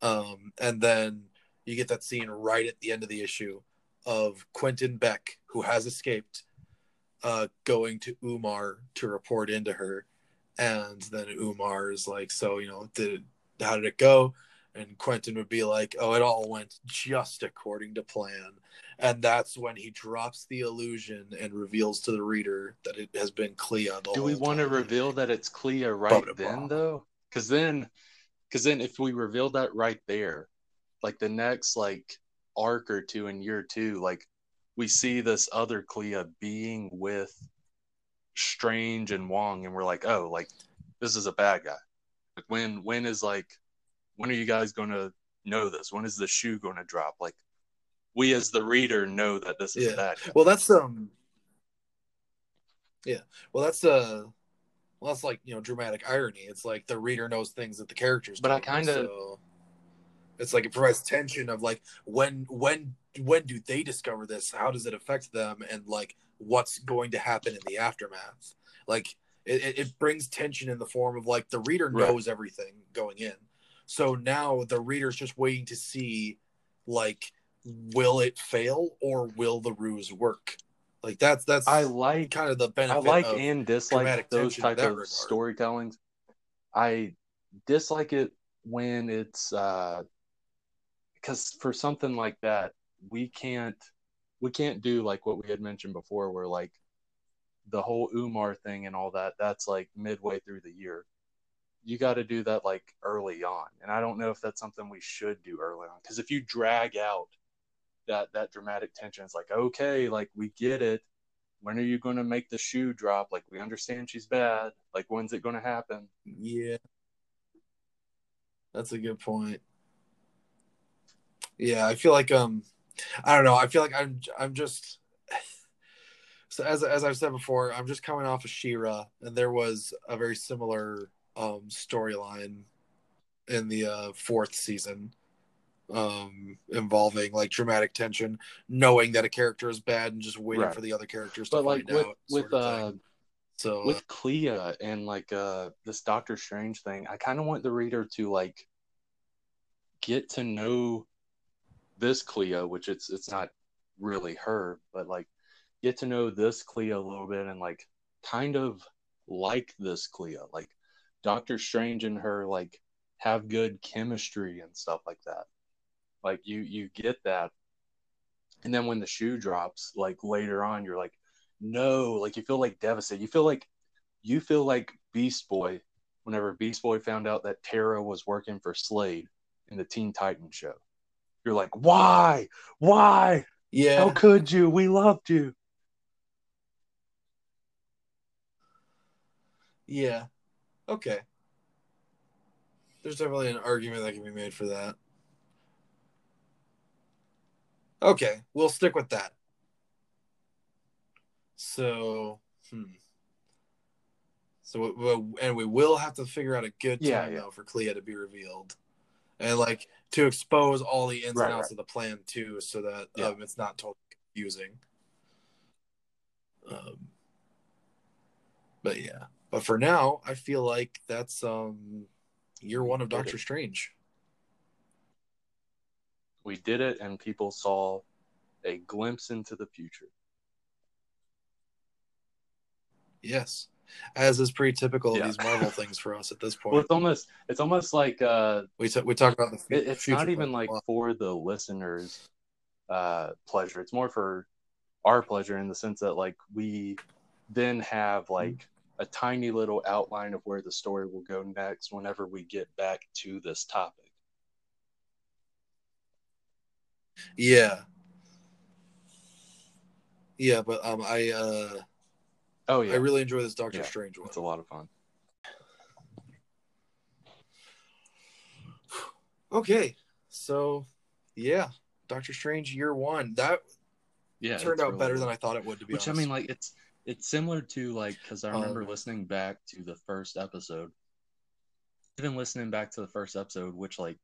um 0.02 0.54
and 0.60 0.80
then 0.82 1.24
you 1.66 1.76
get 1.76 1.90
that 1.90 2.04
scene 2.04 2.30
right 2.30 2.68
at 2.68 2.80
the 2.80 2.92
end 2.92 3.04
of 3.04 3.10
the 3.10 3.22
issue 3.22 3.62
of 4.06 4.46
quentin 4.54 4.96
beck 4.96 5.38
who 5.48 5.62
has 5.64 5.86
escaped 5.86 6.44
uh 7.24 7.48
going 7.64 8.00
to 8.00 8.16
umar 8.24 8.78
to 8.96 9.08
report 9.08 9.50
into 9.50 9.74
her 9.74 10.06
and 10.58 11.02
then 11.12 11.28
umar 11.40 11.92
is 11.92 12.08
like 12.08 12.32
so 12.32 12.60
you 12.60 12.68
know 12.68 12.90
did 12.94 13.24
how 13.60 13.76
did 13.76 13.86
it 13.86 13.98
go 13.98 14.34
and 14.76 14.98
quentin 14.98 15.36
would 15.36 15.50
be 15.50 15.64
like 15.64 15.96
oh 16.00 16.14
it 16.14 16.22
all 16.22 16.50
went 16.50 16.80
just 16.86 17.44
according 17.44 17.96
to 17.96 18.04
plan 18.04 18.52
and 19.00 19.22
that's 19.22 19.58
when 19.58 19.76
he 19.76 19.92
drops 19.92 20.46
the 20.50 20.62
illusion 20.62 21.28
and 21.40 21.54
reveals 21.54 22.02
to 22.02 22.12
the 22.12 22.22
reader 22.22 22.76
that 22.84 22.98
it 22.98 23.10
has 23.16 23.30
been 23.30 23.54
clea 23.56 23.90
the 24.04 24.12
Do 24.14 24.24
we 24.24 24.36
want 24.36 24.60
to 24.60 24.68
reveal 24.68 25.12
that 25.14 25.30
it's 25.30 25.50
Clea 25.50 25.86
right 25.86 26.26
then 26.36 26.60
blah. 26.60 26.68
though? 26.68 27.06
Because 27.30 27.48
then, 27.48 27.90
because 28.50 28.64
then 28.64 28.82
if 28.82 28.98
we 28.98 29.12
reveal 29.12 29.52
that 29.52 29.76
right 29.76 30.00
there, 30.08 30.48
like 31.04 31.20
the 31.20 31.30
next 31.30 31.78
like 31.78 32.18
arc 32.56 32.90
or 32.90 33.02
two 33.02 33.28
in 33.28 33.42
year 33.42 33.62
two, 33.62 34.02
like 34.02 34.26
we 34.78 34.88
see 34.88 35.20
this 35.22 35.50
other 35.52 35.82
Clea 35.82 36.24
being 36.40 36.90
with 36.94 37.34
Strange 38.36 39.12
and 39.12 39.30
Wong, 39.30 39.66
and 39.66 39.74
we're 39.74 39.84
like, 39.84 40.06
oh, 40.06 40.30
like 40.32 40.48
this 41.02 41.16
is 41.16 41.26
a 41.26 41.32
bad 41.34 41.64
guy. 41.66 41.76
Like 42.38 42.46
when 42.48 42.84
when 42.84 43.06
is 43.06 43.24
like 43.24 43.48
when 44.16 44.30
are 44.30 44.34
you 44.34 44.46
guys 44.46 44.72
going 44.72 44.90
to 44.90 45.12
know 45.44 45.70
this? 45.70 45.92
When 45.92 46.06
is 46.06 46.16
the 46.16 46.28
shoe 46.28 46.60
going 46.60 46.78
to 46.78 46.84
drop? 46.84 47.16
Like 47.20 47.36
we 48.16 48.34
as 48.34 48.52
the 48.52 48.64
reader 48.64 49.06
know 49.08 49.40
that 49.40 49.58
this 49.60 49.76
is 49.76 49.86
Yeah. 49.86 49.96
bad 49.96 50.18
guy. 50.24 50.32
Well, 50.36 50.46
that's 50.46 50.70
um, 50.70 51.10
yeah. 53.06 53.22
Well, 53.54 53.64
that's 53.64 53.84
uh, 53.84 54.24
well, 55.00 55.14
that's 55.14 55.24
like 55.24 55.40
you 55.44 55.56
know 55.56 55.62
dramatic 55.62 56.08
irony. 56.08 56.42
It's 56.42 56.66
like 56.66 56.86
the 56.86 57.00
reader 57.00 57.28
knows 57.28 57.50
things 57.50 57.78
that 57.80 57.88
the 57.88 57.96
characters. 57.96 58.40
But 58.40 58.52
I 58.52 58.60
kinda- 58.60 58.94
so 58.94 59.40
it's 60.40 60.54
like 60.54 60.66
it 60.66 60.72
provides 60.72 61.02
tension 61.02 61.50
of 61.50 61.64
like 61.64 61.82
when 62.06 62.46
when 62.50 62.96
when 63.20 63.44
do 63.44 63.60
they 63.60 63.84
discover 63.84 64.26
this? 64.26 64.52
How 64.52 64.72
does 64.72 64.86
it 64.86 64.94
affect 64.94 65.34
them? 65.34 65.64
And 65.70 65.88
like 65.88 66.16
what's 66.38 66.80
going 66.80 67.12
to 67.12 67.20
happen 67.20 67.54
in 67.54 67.60
the 67.66 67.78
aftermath? 67.78 68.56
Like 68.88 69.16
it, 69.46 69.78
it, 69.78 70.00
brings 70.00 70.28
tension 70.28 70.70
in 70.70 70.78
the 70.78 70.86
form 70.86 71.18
of 71.18 71.26
like 71.26 71.50
the 71.50 71.60
reader 71.60 71.90
Right. 71.90 72.08
knows 72.08 72.28
everything 72.28 72.74
going 72.94 73.18
in. 73.18 73.34
So 73.86 74.16
now 74.16 74.64
the 74.68 74.82
reader's 74.82 75.16
just 75.16 75.38
waiting 75.38 75.66
to 75.66 75.76
see 75.76 76.38
like 76.86 77.32
will 77.94 78.20
it 78.20 78.38
fail 78.38 78.90
or 79.02 79.28
will 79.36 79.60
the 79.60 79.74
ruse 79.74 80.12
work? 80.12 80.58
Like 81.04 81.20
that's 81.20 81.46
that's 81.46 81.68
I 81.68 81.84
like 81.84 82.32
kind 82.32 82.50
of 82.50 82.58
the 82.58 82.68
I 82.68 82.72
benefit. 82.72 83.04
like 83.06 83.26
of, 83.26 83.38
and 83.38 83.66
dislike 83.66 84.30
those 84.30 84.56
type 84.58 84.78
of 84.78 84.84
regard. 84.84 85.08
storytellings. 85.08 85.98
I 86.74 87.14
dislike 87.66 88.14
it 88.14 88.32
when 88.64 89.10
it's 89.10 89.54
uh 89.54 90.04
because 91.16 91.56
for 91.60 91.74
something 91.74 92.16
like 92.16 92.38
that, 92.42 92.72
we 93.10 93.28
can't 93.28 93.78
we 94.40 94.52
can't 94.52 94.82
do 94.82 95.04
like 95.04 95.26
what 95.26 95.42
we 95.42 95.50
had 95.50 95.62
mentioned 95.62 95.94
before, 95.94 96.32
where 96.32 96.48
like 96.48 96.72
the 97.70 97.82
whole 97.82 98.10
Umar 98.16 98.56
thing 98.56 98.86
and 98.86 98.96
all 98.96 99.12
that. 99.12 99.34
That's 99.40 99.68
like 99.68 99.90
midway 99.96 100.40
through 100.40 100.62
the 100.62 100.72
year. 100.72 101.06
You 101.84 101.98
got 101.98 102.16
to 102.16 102.24
do 102.24 102.44
that 102.44 102.66
like 102.66 102.84
early 103.04 103.44
on, 103.44 103.68
and 103.82 103.92
I 103.92 104.02
don't 104.02 104.20
know 104.20 104.30
if 104.30 104.42
that's 104.42 104.60
something 104.60 104.90
we 104.90 105.02
should 105.02 105.42
do 105.44 105.60
early 105.62 105.88
on 105.88 106.00
because 106.02 106.20
if 106.20 106.32
you 106.32 106.42
drag 106.42 106.98
out 106.98 107.28
that 108.08 108.30
that 108.34 108.52
dramatic 108.52 108.94
tension, 108.94 109.26
it's 109.26 109.36
like 109.36 109.52
okay, 109.52 110.10
like 110.10 110.30
we 110.36 110.50
get 110.58 110.82
it 110.82 111.02
when 111.62 111.78
are 111.78 111.84
you 111.84 111.98
going 111.98 112.18
to 112.18 112.24
make 112.24 112.50
the 112.50 112.58
shoe 112.58 112.94
drop? 112.94 113.30
Like, 113.32 113.44
we 113.52 113.60
understand 113.60 114.10
she's 114.10 114.26
bad. 114.26 114.72
Like, 114.94 115.06
when's 115.10 115.34
it 115.34 115.42
going 115.42 115.56
to 115.56 115.62
happen? 115.62 116.08
Yeah. 116.24 116.78
That's 118.74 118.92
a 118.92 118.98
good 118.98 119.20
point. 119.20 119.62
Yeah, 121.58 121.88
I 121.88 121.96
feel 121.96 122.12
like 122.12 122.32
um 122.32 122.62
I 123.24 123.36
don't 123.36 123.46
know, 123.46 123.56
I 123.56 123.68
feel 123.68 123.82
like 123.82 123.96
I'm 123.96 124.20
I'm 124.38 124.54
just 124.54 125.00
so 126.50 126.64
as 126.64 126.84
as 126.84 127.04
I've 127.04 127.18
said 127.18 127.32
before, 127.32 127.74
I'm 127.74 127.88
just 127.88 128.04
coming 128.04 128.26
off 128.26 128.44
of 128.46 128.50
She-Ra 128.52 129.06
and 129.22 129.36
there 129.36 129.52
was 129.52 129.94
a 130.08 130.18
very 130.18 130.36
similar 130.36 131.10
um 131.36 131.64
storyline 131.70 132.62
in 133.48 133.68
the 133.70 133.86
uh 133.86 134.12
fourth 134.16 134.56
season 134.56 135.14
um 135.94 136.58
involving 136.70 137.32
like 137.32 137.50
dramatic 137.50 137.94
tension 137.94 138.38
knowing 138.68 139.14
that 139.14 139.24
a 139.24 139.30
character 139.30 139.70
is 139.70 139.80
bad 139.80 140.12
and 140.12 140.22
just 140.22 140.38
waiting 140.38 140.66
Right. 140.66 140.74
for 140.76 140.82
the 140.82 140.92
other 140.92 141.06
characters 141.06 141.50
to 141.50 141.58
But 141.58 141.64
like 141.66 141.86
find 141.88 141.96
with 141.98 142.08
out 142.08 142.18
with 142.30 142.54
uh 142.54 142.90
thing. 142.90 143.00
so 143.56 143.84
uh, 143.84 143.86
with 143.86 144.08
Clea 144.08 144.74
and 144.82 145.06
like 145.06 145.32
uh 145.32 145.70
this 145.86 146.02
Doctor 146.02 146.36
Strange 146.36 146.82
thing, 146.82 147.08
I 147.08 147.16
kind 147.18 147.40
of 147.40 147.46
want 147.46 147.64
the 147.64 147.72
reader 147.72 148.04
to 148.16 148.30
like 148.30 148.68
get 150.02 150.30
to 150.32 150.44
know 150.44 151.06
this 151.98 152.22
Clea, 152.22 152.64
which 152.64 152.88
it's 152.88 153.10
it's 153.10 153.30
not 153.30 153.50
really 154.00 154.36
her, 154.46 154.80
but 154.94 155.08
like 155.08 155.28
get 155.84 155.98
to 155.98 156.06
know 156.06 156.30
this 156.30 156.64
Clea 156.64 156.92
a 156.92 157.00
little 157.00 157.28
bit 157.28 157.46
and 157.46 157.60
like 157.60 157.88
kind 158.24 158.56
of 158.56 158.82
like 159.28 159.74
this 159.80 160.08
Clea. 160.08 160.38
like 160.54 160.70
Doctor 161.24 161.58
Strange 161.58 162.04
and 162.04 162.18
her 162.20 162.46
like 162.46 162.80
have 163.18 163.50
good 163.50 163.82
chemistry 163.82 164.60
and 164.60 164.76
stuff 164.76 165.02
like 165.06 165.22
that. 165.26 165.46
Like 166.24 166.42
you 166.44 166.62
you 166.62 166.90
get 166.96 167.18
that. 167.24 167.52
And 168.64 168.74
then 168.74 168.86
when 168.88 169.00
the 169.00 169.08
shoe 169.08 169.38
drops, 169.38 169.94
like 169.96 170.24
later 170.24 170.64
on, 170.64 170.84
you're 170.84 170.98
like, 170.98 171.14
no, 171.62 172.14
like 172.14 172.38
you 172.38 172.44
feel 172.44 172.60
like 172.60 172.80
devastated. 172.80 173.22
You 173.22 173.28
feel 173.28 173.46
like 173.46 173.68
you 174.24 174.40
feel 174.40 174.66
like 174.66 174.92
Beast 175.14 175.48
Boy 175.50 175.82
whenever 176.24 176.54
Beast 176.54 176.82
Boy 176.82 177.00
found 177.00 177.26
out 177.26 177.44
that 177.44 177.64
Tara 177.64 178.04
was 178.04 178.28
working 178.28 178.60
for 178.60 178.74
Slade 178.74 179.28
in 179.70 179.78
the 179.78 179.86
Teen 179.86 180.12
Titans 180.12 180.54
show. 180.54 180.74
You're 181.48 181.56
like, 181.56 181.78
why? 181.78 182.50
Why? 182.80 183.46
yeah 183.72 184.00
How 184.00 184.10
could 184.10 184.52
you? 184.52 184.70
We 184.70 184.90
loved 184.90 185.30
you. 185.30 185.54
Yeah. 189.86 190.26
Okay. 190.90 191.20
There's 193.02 193.16
definitely 193.16 193.50
an 193.50 193.60
argument 193.60 194.04
that 194.04 194.14
can 194.14 194.26
be 194.26 194.32
made 194.32 194.54
for 194.54 194.66
that. 194.66 194.96
Okay, 198.02 198.42
we'll 198.54 198.68
stick 198.68 198.94
with 198.94 199.08
that. 199.10 199.32
So, 201.56 202.42
hmm. 202.70 202.84
So, 204.64 205.34
and 205.42 205.56
we 205.56 205.64
will 205.64 205.96
have 205.96 206.16
to 206.16 206.26
figure 206.26 206.58
out 206.58 206.66
a 206.66 206.74
good 206.82 207.00
time 207.00 207.10
Yeah, 207.10 207.28
yeah. 207.30 207.40
though 207.40 207.52
for 207.52 207.64
Clea 207.64 207.94
to 207.94 208.02
be 208.02 208.16
revealed, 208.16 208.76
and 209.40 209.58
like 209.58 209.88
to 210.12 210.26
expose 210.26 210.82
all 210.82 211.08
the 211.08 211.24
ins 211.24 211.36
Right, 211.36 211.46
and 211.46 211.54
outs 211.54 211.66
right. 211.66 211.72
of 211.72 211.78
the 211.78 211.84
plan 211.84 212.20
too, 212.26 212.62
so 212.62 212.82
that 212.82 213.08
Yeah. 213.16 213.28
um, 213.28 213.42
it's 213.42 213.58
not 213.58 213.78
totally 213.78 213.98
confusing. 214.34 214.80
Um, 216.70 217.10
but 218.84 219.02
yeah, 219.02 219.26
but 219.52 219.64
for 219.64 219.78
now, 219.78 220.22
I 220.26 220.34
feel 220.34 220.64
like 220.64 221.00
that's 221.08 221.44
um 221.44 222.08
year 222.62 222.84
one 222.84 223.02
of 223.02 223.10
Did 223.10 223.16
it. 223.16 223.24
Doctor 223.24 223.38
Strange. 223.38 223.94
We 226.44 226.58
did 226.58 226.80
it, 226.82 227.00
and 227.02 227.20
people 227.20 227.52
saw 227.52 228.02
a 228.64 228.78
glimpse 228.78 229.30
into 229.30 229.56
the 229.56 229.66
future. 229.66 230.08
Yes, 233.22 233.68
as 234.16 234.40
is 234.40 234.52
pretty 234.52 234.74
typical 234.74 235.16
Yeah. 235.16 235.24
of 235.24 235.26
these 235.28 235.38
Marvel 235.44 235.70
things 235.70 235.98
for 235.98 236.16
us 236.16 236.32
at 236.32 236.40
this 236.40 236.56
point. 236.56 236.74
Well, 236.74 236.82
it's 236.82 236.92
almost 236.92 237.28
it's 237.50 237.60
almost 237.60 237.94
like 237.94 238.22
uh, 238.22 238.64
we 238.78 238.90
t- 238.90 239.02
we 239.02 239.16
talk 239.16 239.34
about 239.34 239.52
the 239.52 239.58
fu- 239.58 239.76
it, 239.76 239.88
it's 239.88 240.04
future 240.04 240.20
not 240.20 240.30
even 240.30 240.52
like 240.52 240.70
lot. 240.70 240.84
for 240.86 241.14
the 241.14 241.34
listeners' 241.34 242.28
uh, 242.90 243.30
pleasure. 243.48 243.82
It's 243.82 243.94
more 243.94 244.10
for 244.10 244.48
our 245.06 245.22
pleasure 245.22 245.58
in 245.58 245.68
the 245.68 245.76
sense 245.76 246.00
that 246.02 246.14
like 246.14 246.36
we 246.54 246.98
then 247.50 247.80
have 247.82 248.30
like 248.30 248.68
a 249.00 249.06
tiny 249.06 249.52
little 249.52 249.84
outline 249.88 250.34
of 250.34 250.42
where 250.44 250.62
the 250.62 250.72
story 250.72 251.08
will 251.08 251.22
go 251.22 251.44
next 251.56 251.92
whenever 251.94 252.26
we 252.28 252.44
get 252.44 252.68
back 252.78 253.02
to 253.14 253.40
this 253.40 253.64
topic. 253.64 254.12
yeah, 257.38 257.82
yeah. 260.38 260.62
But 260.62 260.86
um, 260.86 261.02
I 261.06 261.32
uh, 261.32 261.82
Oh 262.70 262.82
yeah, 262.82 262.94
I 262.94 262.98
really 262.98 263.22
enjoy 263.22 263.42
this 263.42 263.56
Doctor 263.56 263.78
Yeah, 263.80 263.84
Strange 263.86 264.18
one. 264.18 264.28
it's 264.28 264.38
a 264.38 264.42
lot 264.42 264.60
of 264.60 264.68
fun. 264.68 264.90
Okay, 269.52 269.96
so 270.30 270.86
yeah, 271.36 271.70
Doctor 272.08 272.34
Strange 272.34 272.74
year 272.76 272.94
one 272.94 273.34
that 273.36 273.60
Yeah, 274.40 274.58
turned 274.58 274.82
out 274.82 274.88
really 274.88 275.00
better 275.00 275.14
good. 275.16 275.22
than 275.22 275.30
I 275.30 275.36
thought 275.36 275.56
it 275.56 275.66
would. 275.66 275.80
To 275.80 275.86
be 275.86 275.94
Which 275.94 276.08
honest, 276.08 276.20
I 276.20 276.22
mean, 276.22 276.30
like 276.30 276.50
it's 276.50 276.74
it's 277.06 277.30
similar 277.30 277.62
to 277.62 277.94
like 277.94 278.18
because 278.22 278.44
I 278.44 278.52
remember 278.52 278.82
Um, 278.82 278.90
listening 278.90 279.26
back 279.26 279.58
to 279.68 279.84
the 279.84 279.96
first 280.06 280.36
episode, 280.36 280.92
even 282.20 282.36
listening 282.36 282.70
back 282.70 282.92
to 282.92 283.02
the 283.02 283.08
first 283.08 283.36
episode, 283.38 283.74
which 283.74 283.98
like 284.00 284.18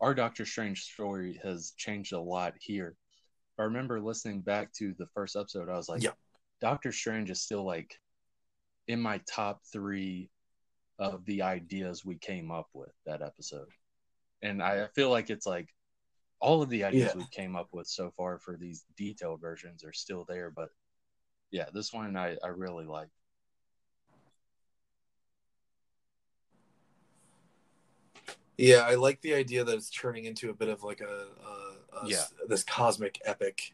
our 0.00 0.14
Doctor 0.14 0.46
Strange 0.46 0.82
story 0.84 1.38
has 1.42 1.72
changed 1.76 2.14
a 2.14 2.20
lot 2.20 2.54
here. 2.58 2.96
I 3.58 3.64
remember 3.64 4.00
listening 4.00 4.40
back 4.40 4.72
to 4.74 4.94
the 4.98 5.06
first 5.08 5.36
episode, 5.36 5.68
I 5.68 5.76
was 5.76 5.90
like, 5.90 6.02
Yeah. 6.02 6.12
Doctor 6.60 6.92
Strange 6.92 7.30
is 7.30 7.40
still 7.40 7.64
like 7.64 7.98
in 8.88 9.00
my 9.00 9.18
top 9.26 9.62
three 9.72 10.30
of 10.98 11.24
the 11.24 11.42
ideas 11.42 12.04
we 12.04 12.16
came 12.16 12.50
up 12.50 12.68
with 12.74 12.92
that 13.06 13.22
episode, 13.22 13.68
and 14.42 14.62
I 14.62 14.86
feel 14.94 15.10
like 15.10 15.30
it's 15.30 15.46
like 15.46 15.68
all 16.40 16.62
of 16.62 16.68
the 16.68 16.84
ideas 16.84 17.12
Yeah. 17.14 17.18
we 17.18 17.26
came 17.30 17.56
up 17.56 17.68
with 17.72 17.86
so 17.86 18.12
far 18.16 18.38
for 18.38 18.56
these 18.56 18.84
detailed 18.96 19.40
versions 19.40 19.84
are 19.84 19.92
still 19.92 20.24
there, 20.28 20.50
but 20.50 20.70
yeah, 21.50 21.66
this 21.72 21.92
one 21.92 22.16
I, 22.16 22.36
I 22.42 22.48
really 22.48 22.86
like. 22.86 23.08
yeah, 28.56 28.80
I 28.86 28.94
like 28.96 29.22
the 29.22 29.34
idea 29.34 29.64
that 29.64 29.74
it's 29.74 29.88
turning 29.90 30.26
into 30.26 30.50
a 30.50 30.54
bit 30.54 30.68
of 30.68 30.82
like 30.82 31.00
a, 31.00 31.06
a, 31.94 32.04
a 32.04 32.08
Yeah. 32.08 32.24
this 32.46 32.62
cosmic 32.62 33.18
epic. 33.24 33.72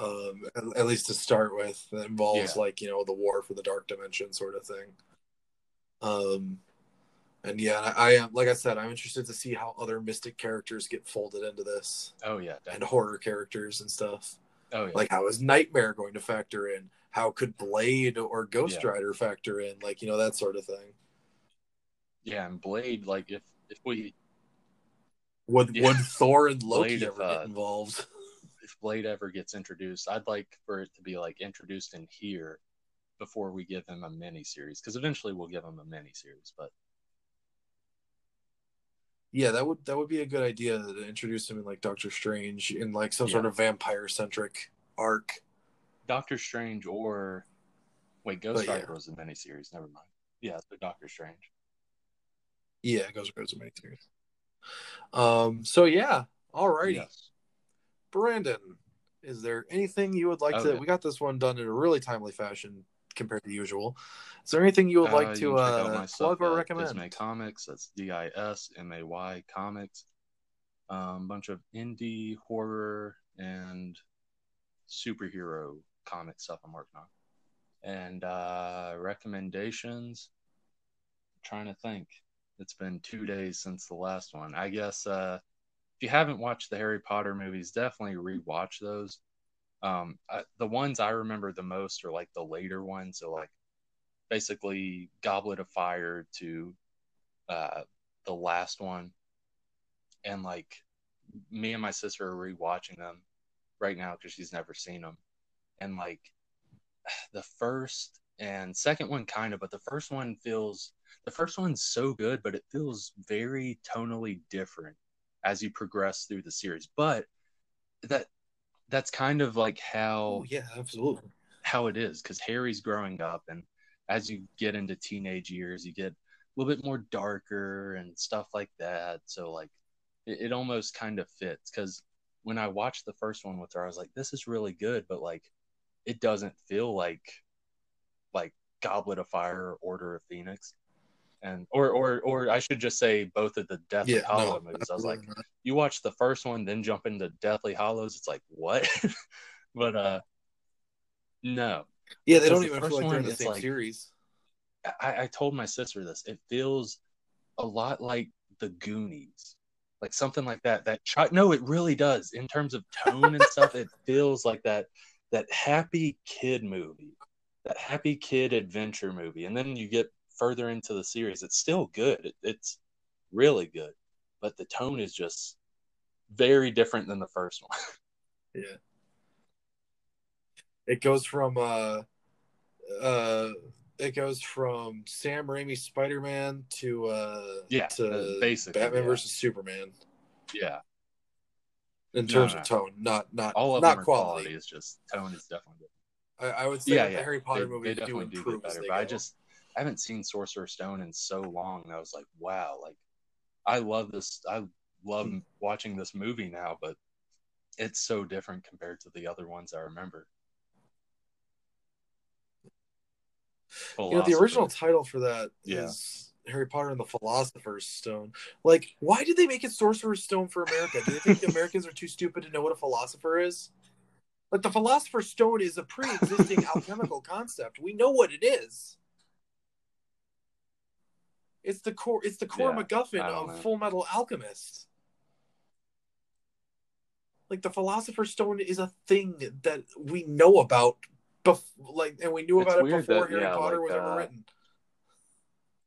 Um, 0.00 0.42
at, 0.56 0.64
at 0.78 0.86
least 0.86 1.06
to 1.06 1.14
start 1.14 1.54
with, 1.54 1.86
that 1.90 2.06
involves 2.06 2.56
Yeah. 2.56 2.62
like 2.62 2.80
you 2.80 2.88
know 2.88 3.04
the 3.04 3.12
war 3.12 3.42
for 3.42 3.54
the 3.54 3.62
dark 3.62 3.86
dimension 3.86 4.32
sort 4.32 4.56
of 4.56 4.64
thing. 4.66 4.86
Um, 6.02 6.58
and 7.44 7.60
yeah, 7.60 7.80
I, 7.80 7.90
I 7.90 8.12
am 8.16 8.30
like 8.32 8.48
I 8.48 8.54
said, 8.54 8.78
I'm 8.78 8.90
interested 8.90 9.26
to 9.26 9.32
see 9.34 9.54
how 9.54 9.74
other 9.78 10.00
mystic 10.00 10.38
characters 10.38 10.88
get 10.88 11.08
folded 11.08 11.42
into 11.44 11.62
this, 11.64 12.14
Oh 12.22 12.38
yeah, 12.38 12.56
and 12.72 12.82
horror 12.82 13.18
characters 13.18 13.80
and 13.80 13.90
stuff. 13.90 14.36
oh 14.72 14.86
yeah, 14.86 14.92
Like 14.94 15.10
how 15.10 15.26
is 15.28 15.42
Nightmare 15.42 15.92
going 15.94 16.14
to 16.14 16.20
factor 16.20 16.68
in? 16.68 16.90
How 17.12 17.30
could 17.30 17.56
Blade 17.58 18.18
or 18.18 18.44
Ghost 18.46 18.82
Yeah. 18.84 18.90
Rider 18.90 19.14
factor 19.14 19.60
in? 19.60 19.74
Like 19.82 20.02
you 20.02 20.08
know 20.08 20.16
that 20.18 20.36
sort 20.36 20.56
of 20.56 20.64
thing. 20.64 20.94
yeah, 22.24 22.46
and 22.46 22.60
Blade, 22.60 23.06
like 23.06 23.30
if 23.30 23.42
if 23.68 23.78
we 23.84 24.14
Would 25.48 25.74
Yeah. 25.74 25.88
would 25.88 25.96
Thor 25.98 26.48
and 26.48 26.62
Loki 26.68 26.96
Blade, 26.96 27.02
ever 27.04 27.22
uh, 27.22 27.38
get 27.40 27.46
involved? 27.48 28.06
If 28.70 28.80
Blade 28.80 29.06
ever 29.06 29.30
gets 29.30 29.54
introduced, 29.54 30.08
I'd 30.08 30.26
like 30.26 30.48
for 30.66 30.80
it 30.80 30.90
to 30.94 31.02
be 31.02 31.18
like 31.18 31.40
introduced 31.40 31.94
in 31.94 32.06
here 32.10 32.60
before 33.18 33.50
we 33.50 33.64
give 33.64 33.86
him 33.86 34.04
a 34.04 34.10
mini 34.10 34.44
series 34.44 34.80
because 34.80 34.96
eventually 34.96 35.32
we'll 35.32 35.48
give 35.48 35.64
him 35.64 35.78
a 35.78 35.84
mini 35.84 36.10
series. 36.14 36.52
But 36.56 36.70
Yeah, 39.32 39.50
that 39.52 39.66
would 39.66 39.84
that 39.86 39.96
would 39.96 40.08
be 40.08 40.22
a 40.22 40.26
good 40.26 40.42
idea 40.42 40.78
to 40.78 41.08
introduce 41.08 41.50
him 41.50 41.58
in 41.58 41.64
like 41.64 41.80
Doctor 41.80 42.10
Strange 42.10 42.70
in 42.70 42.92
like 42.92 43.12
some 43.12 43.28
sort 43.28 43.46
of 43.46 43.56
vampire 43.56 44.08
centric 44.08 44.70
arc. 44.96 45.32
Doctor 46.06 46.38
Strange 46.38 46.86
or 46.86 47.46
wait, 48.24 48.40
Ghost 48.40 48.66
But 48.66 48.66
yeah. 48.66 48.80
Rider 48.80 48.94
was 48.94 49.08
a 49.08 49.16
mini 49.16 49.34
series. 49.34 49.70
Never 49.72 49.86
mind. 49.86 50.06
Yeah, 50.40 50.58
the 50.70 50.76
Doctor 50.76 51.08
Strange. 51.08 51.50
Yeah, 52.82 53.00
it 53.00 53.14
goes 53.14 53.30
goes 53.30 53.54
many 53.56 53.72
series. 53.80 54.06
Um. 55.12 55.64
So 55.64 55.84
yeah. 55.84 56.24
Alrighty, 56.52 56.94
Yes. 56.94 57.29
Brandon. 58.10 58.56
Is 59.22 59.42
there 59.42 59.66
anything 59.70 60.14
you 60.14 60.28
would 60.28 60.40
like 60.40 60.54
Oh, 60.56 60.64
to? 60.64 60.78
We 60.78 60.86
got 60.86 61.02
this 61.02 61.20
one 61.20 61.38
done 61.38 61.58
in 61.58 61.66
a 61.66 61.72
really 61.72 62.00
timely 62.00 62.32
fashion 62.32 62.84
compared 63.14 63.44
to 63.44 63.52
usual. 63.52 63.96
Is 64.44 64.50
there 64.50 64.62
anything 64.62 64.88
you 64.88 65.02
would 65.02 65.12
like 65.12 65.28
Uh, 65.28 65.34
to 65.34 65.56
check 65.56 65.58
out 65.58 65.94
uh, 65.94 66.06
plug 66.16 66.40
or 66.40 66.56
recommend? 66.56 66.88
Dismay 66.88 67.08
Comics. 67.10 67.66
That's 67.66 67.90
D 67.96 68.10
I 68.10 68.28
S 68.28 68.70
M 68.76 68.92
A 68.92 69.04
Y 69.04 69.44
Comics. 69.54 70.06
Um, 70.88 71.28
bunch 71.28 71.48
of 71.48 71.60
indie 71.74 72.36
horror 72.38 73.16
and 73.38 73.98
superhero 74.88 75.78
comic 76.04 76.40
stuff 76.40 76.60
I'm 76.64 76.72
working 76.72 76.98
on. 76.98 77.06
And 77.82 78.24
uh, 78.24 78.94
recommendations. 78.98 80.30
trying 81.44 81.66
to 81.66 81.74
think. 81.74 82.08
It's 82.58 82.74
been 82.74 83.00
two 83.00 83.24
days 83.24 83.58
since 83.58 83.86
the 83.86 83.94
last 83.94 84.34
one. 84.34 84.54
I 84.54 84.68
guess 84.68 85.06
uh, 85.06 85.38
if 86.00 86.04
you 86.04 86.08
haven't 86.08 86.38
watched 86.38 86.70
the 86.70 86.78
Harry 86.78 86.98
Potter 86.98 87.34
movies, 87.34 87.72
definitely 87.72 88.16
rewatch 88.16 88.78
those. 88.80 89.18
Um, 89.82 90.18
I, 90.30 90.44
the 90.58 90.66
ones 90.66 90.98
I 90.98 91.10
remember 91.10 91.52
the 91.52 91.62
most 91.62 92.06
are 92.06 92.10
like 92.10 92.30
the 92.34 92.42
later 92.42 92.82
ones. 92.82 93.18
So 93.18 93.30
like 93.30 93.50
basically 94.30 95.10
Goblet 95.22 95.60
of 95.60 95.68
Fire 95.68 96.26
to 96.38 96.74
uh, 97.50 97.82
the 98.24 98.32
last 98.34 98.80
one, 98.80 99.10
and 100.24 100.42
like 100.42 100.74
me 101.50 101.74
and 101.74 101.82
my 101.82 101.90
sister 101.90 102.28
are 102.28 102.34
rewatching 102.34 102.96
them 102.96 103.20
right 103.78 103.98
now 103.98 104.14
because 104.14 104.32
she's 104.32 104.54
never 104.54 104.72
seen 104.72 105.02
them, 105.02 105.18
and 105.80 105.98
like 105.98 106.20
the 107.34 107.42
first 107.58 108.20
and 108.38 108.74
second 108.74 109.10
one 109.10 109.26
kind 109.26 109.52
of, 109.52 109.60
but 109.60 109.70
the 109.70 109.80
first 109.80 110.10
one 110.10 110.34
feels 110.36 110.92
the 111.26 111.30
first 111.30 111.58
one's 111.58 111.82
so 111.82 112.14
good, 112.14 112.42
but 112.42 112.54
it 112.54 112.64
feels 112.72 113.12
very 113.28 113.78
tonally 113.84 114.40
different 114.50 114.96
as 115.44 115.62
you 115.62 115.70
progress 115.70 116.24
through 116.26 116.42
the 116.42 116.50
series. 116.52 116.88
But 116.96 117.26
that 118.04 118.26
that's 118.90 119.10
kind 119.10 119.42
of 119.42 119.56
like 119.56 119.80
how 119.80 120.36
Oh 120.36 120.44
yeah, 120.48 120.66
absolutely. 120.76 121.30
how 121.62 121.86
it 121.86 121.96
is 121.96 122.22
because 122.22 122.40
Harry's 122.40 122.80
growing 122.80 123.20
up, 123.20 123.42
and 123.48 123.62
as 124.08 124.28
you 124.30 124.42
get 124.58 124.74
into 124.74 124.96
teenage 124.96 125.50
years, 125.50 125.84
you 125.84 125.92
get 125.92 126.12
a 126.12 126.16
little 126.56 126.74
bit 126.74 126.84
more 126.84 127.06
darker 127.10 127.94
and 127.94 128.18
stuff 128.18 128.48
like 128.54 128.70
that. 128.78 129.20
So 129.26 129.52
like, 129.52 129.70
it, 130.26 130.38
it 130.46 130.52
almost 130.52 130.94
kind 130.94 131.18
of 131.20 131.28
fits 131.38 131.70
because 131.70 132.02
when 132.42 132.58
I 132.58 132.68
watched 132.68 133.06
the 133.06 133.12
first 133.14 133.44
one 133.44 133.58
with 133.60 133.72
her, 133.74 133.84
I 133.84 133.86
was 133.86 133.98
like, 133.98 134.10
this 134.16 134.32
is 134.32 134.46
really 134.48 134.72
good, 134.72 135.06
but 135.08 135.22
like, 135.22 135.44
it 136.06 136.20
doesn't 136.20 136.54
feel 136.68 136.94
like 136.96 137.22
like 138.34 138.52
Goblet 138.82 139.18
of 139.18 139.28
Fire 139.28 139.72
or 139.72 139.78
Order 139.82 140.16
of 140.16 140.22
Phoenix. 140.24 140.74
And 141.42 141.66
or 141.70 141.88
or 141.90 142.20
or 142.20 142.50
I 142.50 142.58
should 142.58 142.80
just 142.80 142.98
say 142.98 143.24
both 143.34 143.56
of 143.56 143.66
the 143.68 143.78
Deathly 143.88 144.14
Yeah, 144.14 144.26
Hallow 144.26 144.58
no, 144.58 144.72
movies. 144.72 144.90
I 144.90 144.94
was 144.94 145.04
like, 145.04 145.26
not. 145.26 145.44
you 145.62 145.74
watch 145.74 146.02
the 146.02 146.12
first 146.12 146.44
one, 146.44 146.64
then 146.66 146.82
jump 146.82 147.06
into 147.06 147.30
Deathly 147.40 147.72
Hallows. 147.72 148.16
It's 148.16 148.28
like 148.28 148.42
what? 148.48 148.86
but 149.74 149.96
uh, 149.96 150.20
no, 151.42 151.84
yeah, 152.26 152.38
they 152.40 152.48
don't 152.50 152.60
the 152.60 152.66
even 152.66 152.82
feel 152.82 153.00
like 153.00 153.08
they're 153.08 153.18
in 153.20 153.24
the 153.24 153.34
same 153.34 153.48
like- 153.48 153.62
series. 153.62 154.10
I, 155.00 155.22
I 155.22 155.26
told 155.26 155.54
my 155.54 155.66
sister 155.66 156.04
this. 156.04 156.22
It 156.26 156.38
feels 156.48 156.98
a 157.58 157.66
lot 157.66 158.00
like 158.00 158.30
the 158.60 158.70
Goonies, 158.70 159.56
like 160.00 160.14
something 160.14 160.44
like 160.44 160.62
that. 160.62 160.84
That 160.86 161.00
chi- 161.10 161.28
no, 161.32 161.52
it 161.52 161.60
really 161.62 161.94
does. 161.94 162.32
In 162.32 162.48
terms 162.48 162.72
of 162.74 162.84
tone 163.06 163.34
and 163.34 163.42
stuff, 163.44 163.74
it 163.74 163.88
feels 164.06 164.44
like 164.44 164.62
that 164.62 164.86
that 165.32 165.50
happy 165.52 166.18
kid 166.26 166.64
movie, 166.64 167.14
that 167.64 167.76
happy 167.76 168.16
kid 168.16 168.52
adventure 168.52 169.12
movie. 169.12 169.44
And 169.44 169.56
then 169.56 169.76
you 169.76 169.88
get 169.88 170.10
further 170.40 170.70
into 170.70 170.94
the 170.94 171.04
series, 171.04 171.44
it's 171.44 171.58
still 171.58 171.90
good. 171.92 172.24
It, 172.24 172.34
it's 172.42 172.78
really 173.30 173.66
good, 173.66 173.92
but 174.40 174.56
the 174.56 174.64
tone 174.64 174.98
is 174.98 175.14
just 175.14 175.56
very 176.34 176.70
different 176.72 177.06
than 177.06 177.20
the 177.20 177.28
first 177.28 177.62
one. 177.62 177.78
Yeah. 178.52 178.78
It 180.88 181.00
goes 181.00 181.24
from 181.24 181.56
uh 181.56 182.02
uh 183.00 183.50
it 183.96 184.16
goes 184.16 184.40
from 184.42 185.04
Sam 185.06 185.46
Raimi's 185.46 185.82
Spider 185.82 186.20
Man 186.20 186.64
to 186.80 187.06
uh 187.06 187.44
Yeah, 187.68 187.86
to 187.86 188.10
uh, 188.10 188.40
basically, 188.40 188.80
Batman 188.80 189.02
yeah. 189.04 189.08
versus 189.08 189.30
Superman 189.30 189.92
yeah, 190.52 190.80
in 192.12 192.26
terms 192.26 192.54
no. 192.54 192.58
of 192.60 192.66
tone, 192.66 192.90
not 192.98 193.32
not 193.32 193.54
all 193.54 193.76
of 193.76 193.82
not 193.82 194.02
quality. 194.02 194.04
quality. 194.04 194.54
It's 194.54 194.66
just 194.66 194.98
tone 195.14 195.32
is 195.32 195.44
definitely 195.44 195.86
different. 195.86 196.58
I, 196.58 196.64
I 196.64 196.66
would 196.66 196.82
say 196.82 196.96
Yeah, 196.96 197.06
yeah. 197.06 197.18
the 197.18 197.22
Harry 197.22 197.40
Potter 197.40 197.66
they, 197.66 197.70
movies 197.70 197.96
they 197.98 198.04
do 198.04 198.12
do 198.14 198.20
improve 198.20 198.64
as 198.64 198.74
better, 198.74 198.86
but 198.88 198.98
I 198.98 199.04
just 199.04 199.36
I 199.76 199.80
haven't 199.80 200.00
seen 200.00 200.22
Sorcerer's 200.24 200.72
Stone 200.72 201.00
in 201.02 201.12
so 201.12 201.40
long, 201.40 201.82
and 201.84 201.92
I 201.92 201.98
was 201.98 202.12
like, 202.14 202.26
wow, 202.38 202.78
like 202.82 202.96
I 203.66 203.78
love 203.78 204.10
this. 204.12 204.42
I 204.48 204.64
love 205.04 205.28
Hmm. 205.28 205.38
watching 205.60 205.96
this 205.96 206.14
movie 206.14 206.48
now, 206.48 206.78
but 206.80 206.96
it's 207.78 208.00
so 208.00 208.24
different 208.24 208.64
compared 208.64 209.00
to 209.00 209.10
the 209.14 209.26
other 209.26 209.46
ones 209.48 209.72
I 209.74 209.80
remember. 209.80 210.26
you 213.98 214.16
know 214.16 214.22
the 214.22 214.34
original 214.34 214.66
title 214.68 215.04
for 215.04 215.20
that 215.20 215.50
is 215.64 216.32
Yeah. 216.46 216.52
Harry 216.52 216.66
Potter 216.66 216.90
and 216.90 216.98
the 217.00 217.04
Philosopher's 217.04 217.86
Stone. 217.86 218.32
Like, 218.64 218.88
why 218.98 219.24
did 219.24 219.36
they 219.36 219.46
make 219.46 219.62
it 219.62 219.72
Sorcerer's 219.72 220.24
Stone 220.24 220.48
for 220.48 220.62
America? 220.64 221.02
Do 221.02 221.12
they 221.12 221.20
think 221.20 221.40
the 221.40 221.46
Americans 221.50 221.86
are 221.86 221.92
too 221.92 222.08
stupid 222.08 222.42
to 222.42 222.50
know 222.50 222.62
what 222.62 222.72
a 222.72 222.76
philosopher 222.76 223.38
is? 223.38 223.70
Like 224.50 224.62
the 224.62 224.70
Philosopher's 224.70 225.28
Stone 225.30 225.60
is 225.60 225.78
a 225.78 225.84
pre-existing 225.84 226.64
alchemical 226.74 227.20
concept. 227.20 227.78
We 227.80 227.92
know 227.92 228.10
what 228.10 228.32
it 228.32 228.44
is. 228.44 228.96
It's 231.62 231.80
the 231.80 231.92
core. 231.92 232.20
It's 232.24 232.38
the 232.38 232.46
core 232.46 232.70
Yeah, 232.74 232.82
MacGuffin 232.82 233.20
of 233.20 233.48
know. 233.48 233.54
Full 233.54 233.76
Metal 233.78 234.06
Alchemist. 234.14 234.86
Like 237.48 237.62
the 237.62 237.70
Philosopher's 237.70 238.30
Stone 238.30 238.60
is 238.60 238.78
a 238.78 238.92
thing 239.06 239.34
that 239.62 239.84
we 239.98 240.24
know 240.24 240.58
about, 240.60 240.98
bef- 241.44 241.62
like, 241.78 242.18
and 242.22 242.32
we 242.32 242.42
knew 242.42 242.60
It's 242.60 242.72
about 242.72 242.86
it 242.86 242.90
before 243.06 243.22
that, 243.26 243.30
Harry 243.30 243.42
yeah, 243.42 243.54
Potter 243.56 243.80
like, 243.80 243.88
was 243.88 243.92
ever 243.96 244.12
uh, 244.12 244.16
written. 244.16 244.44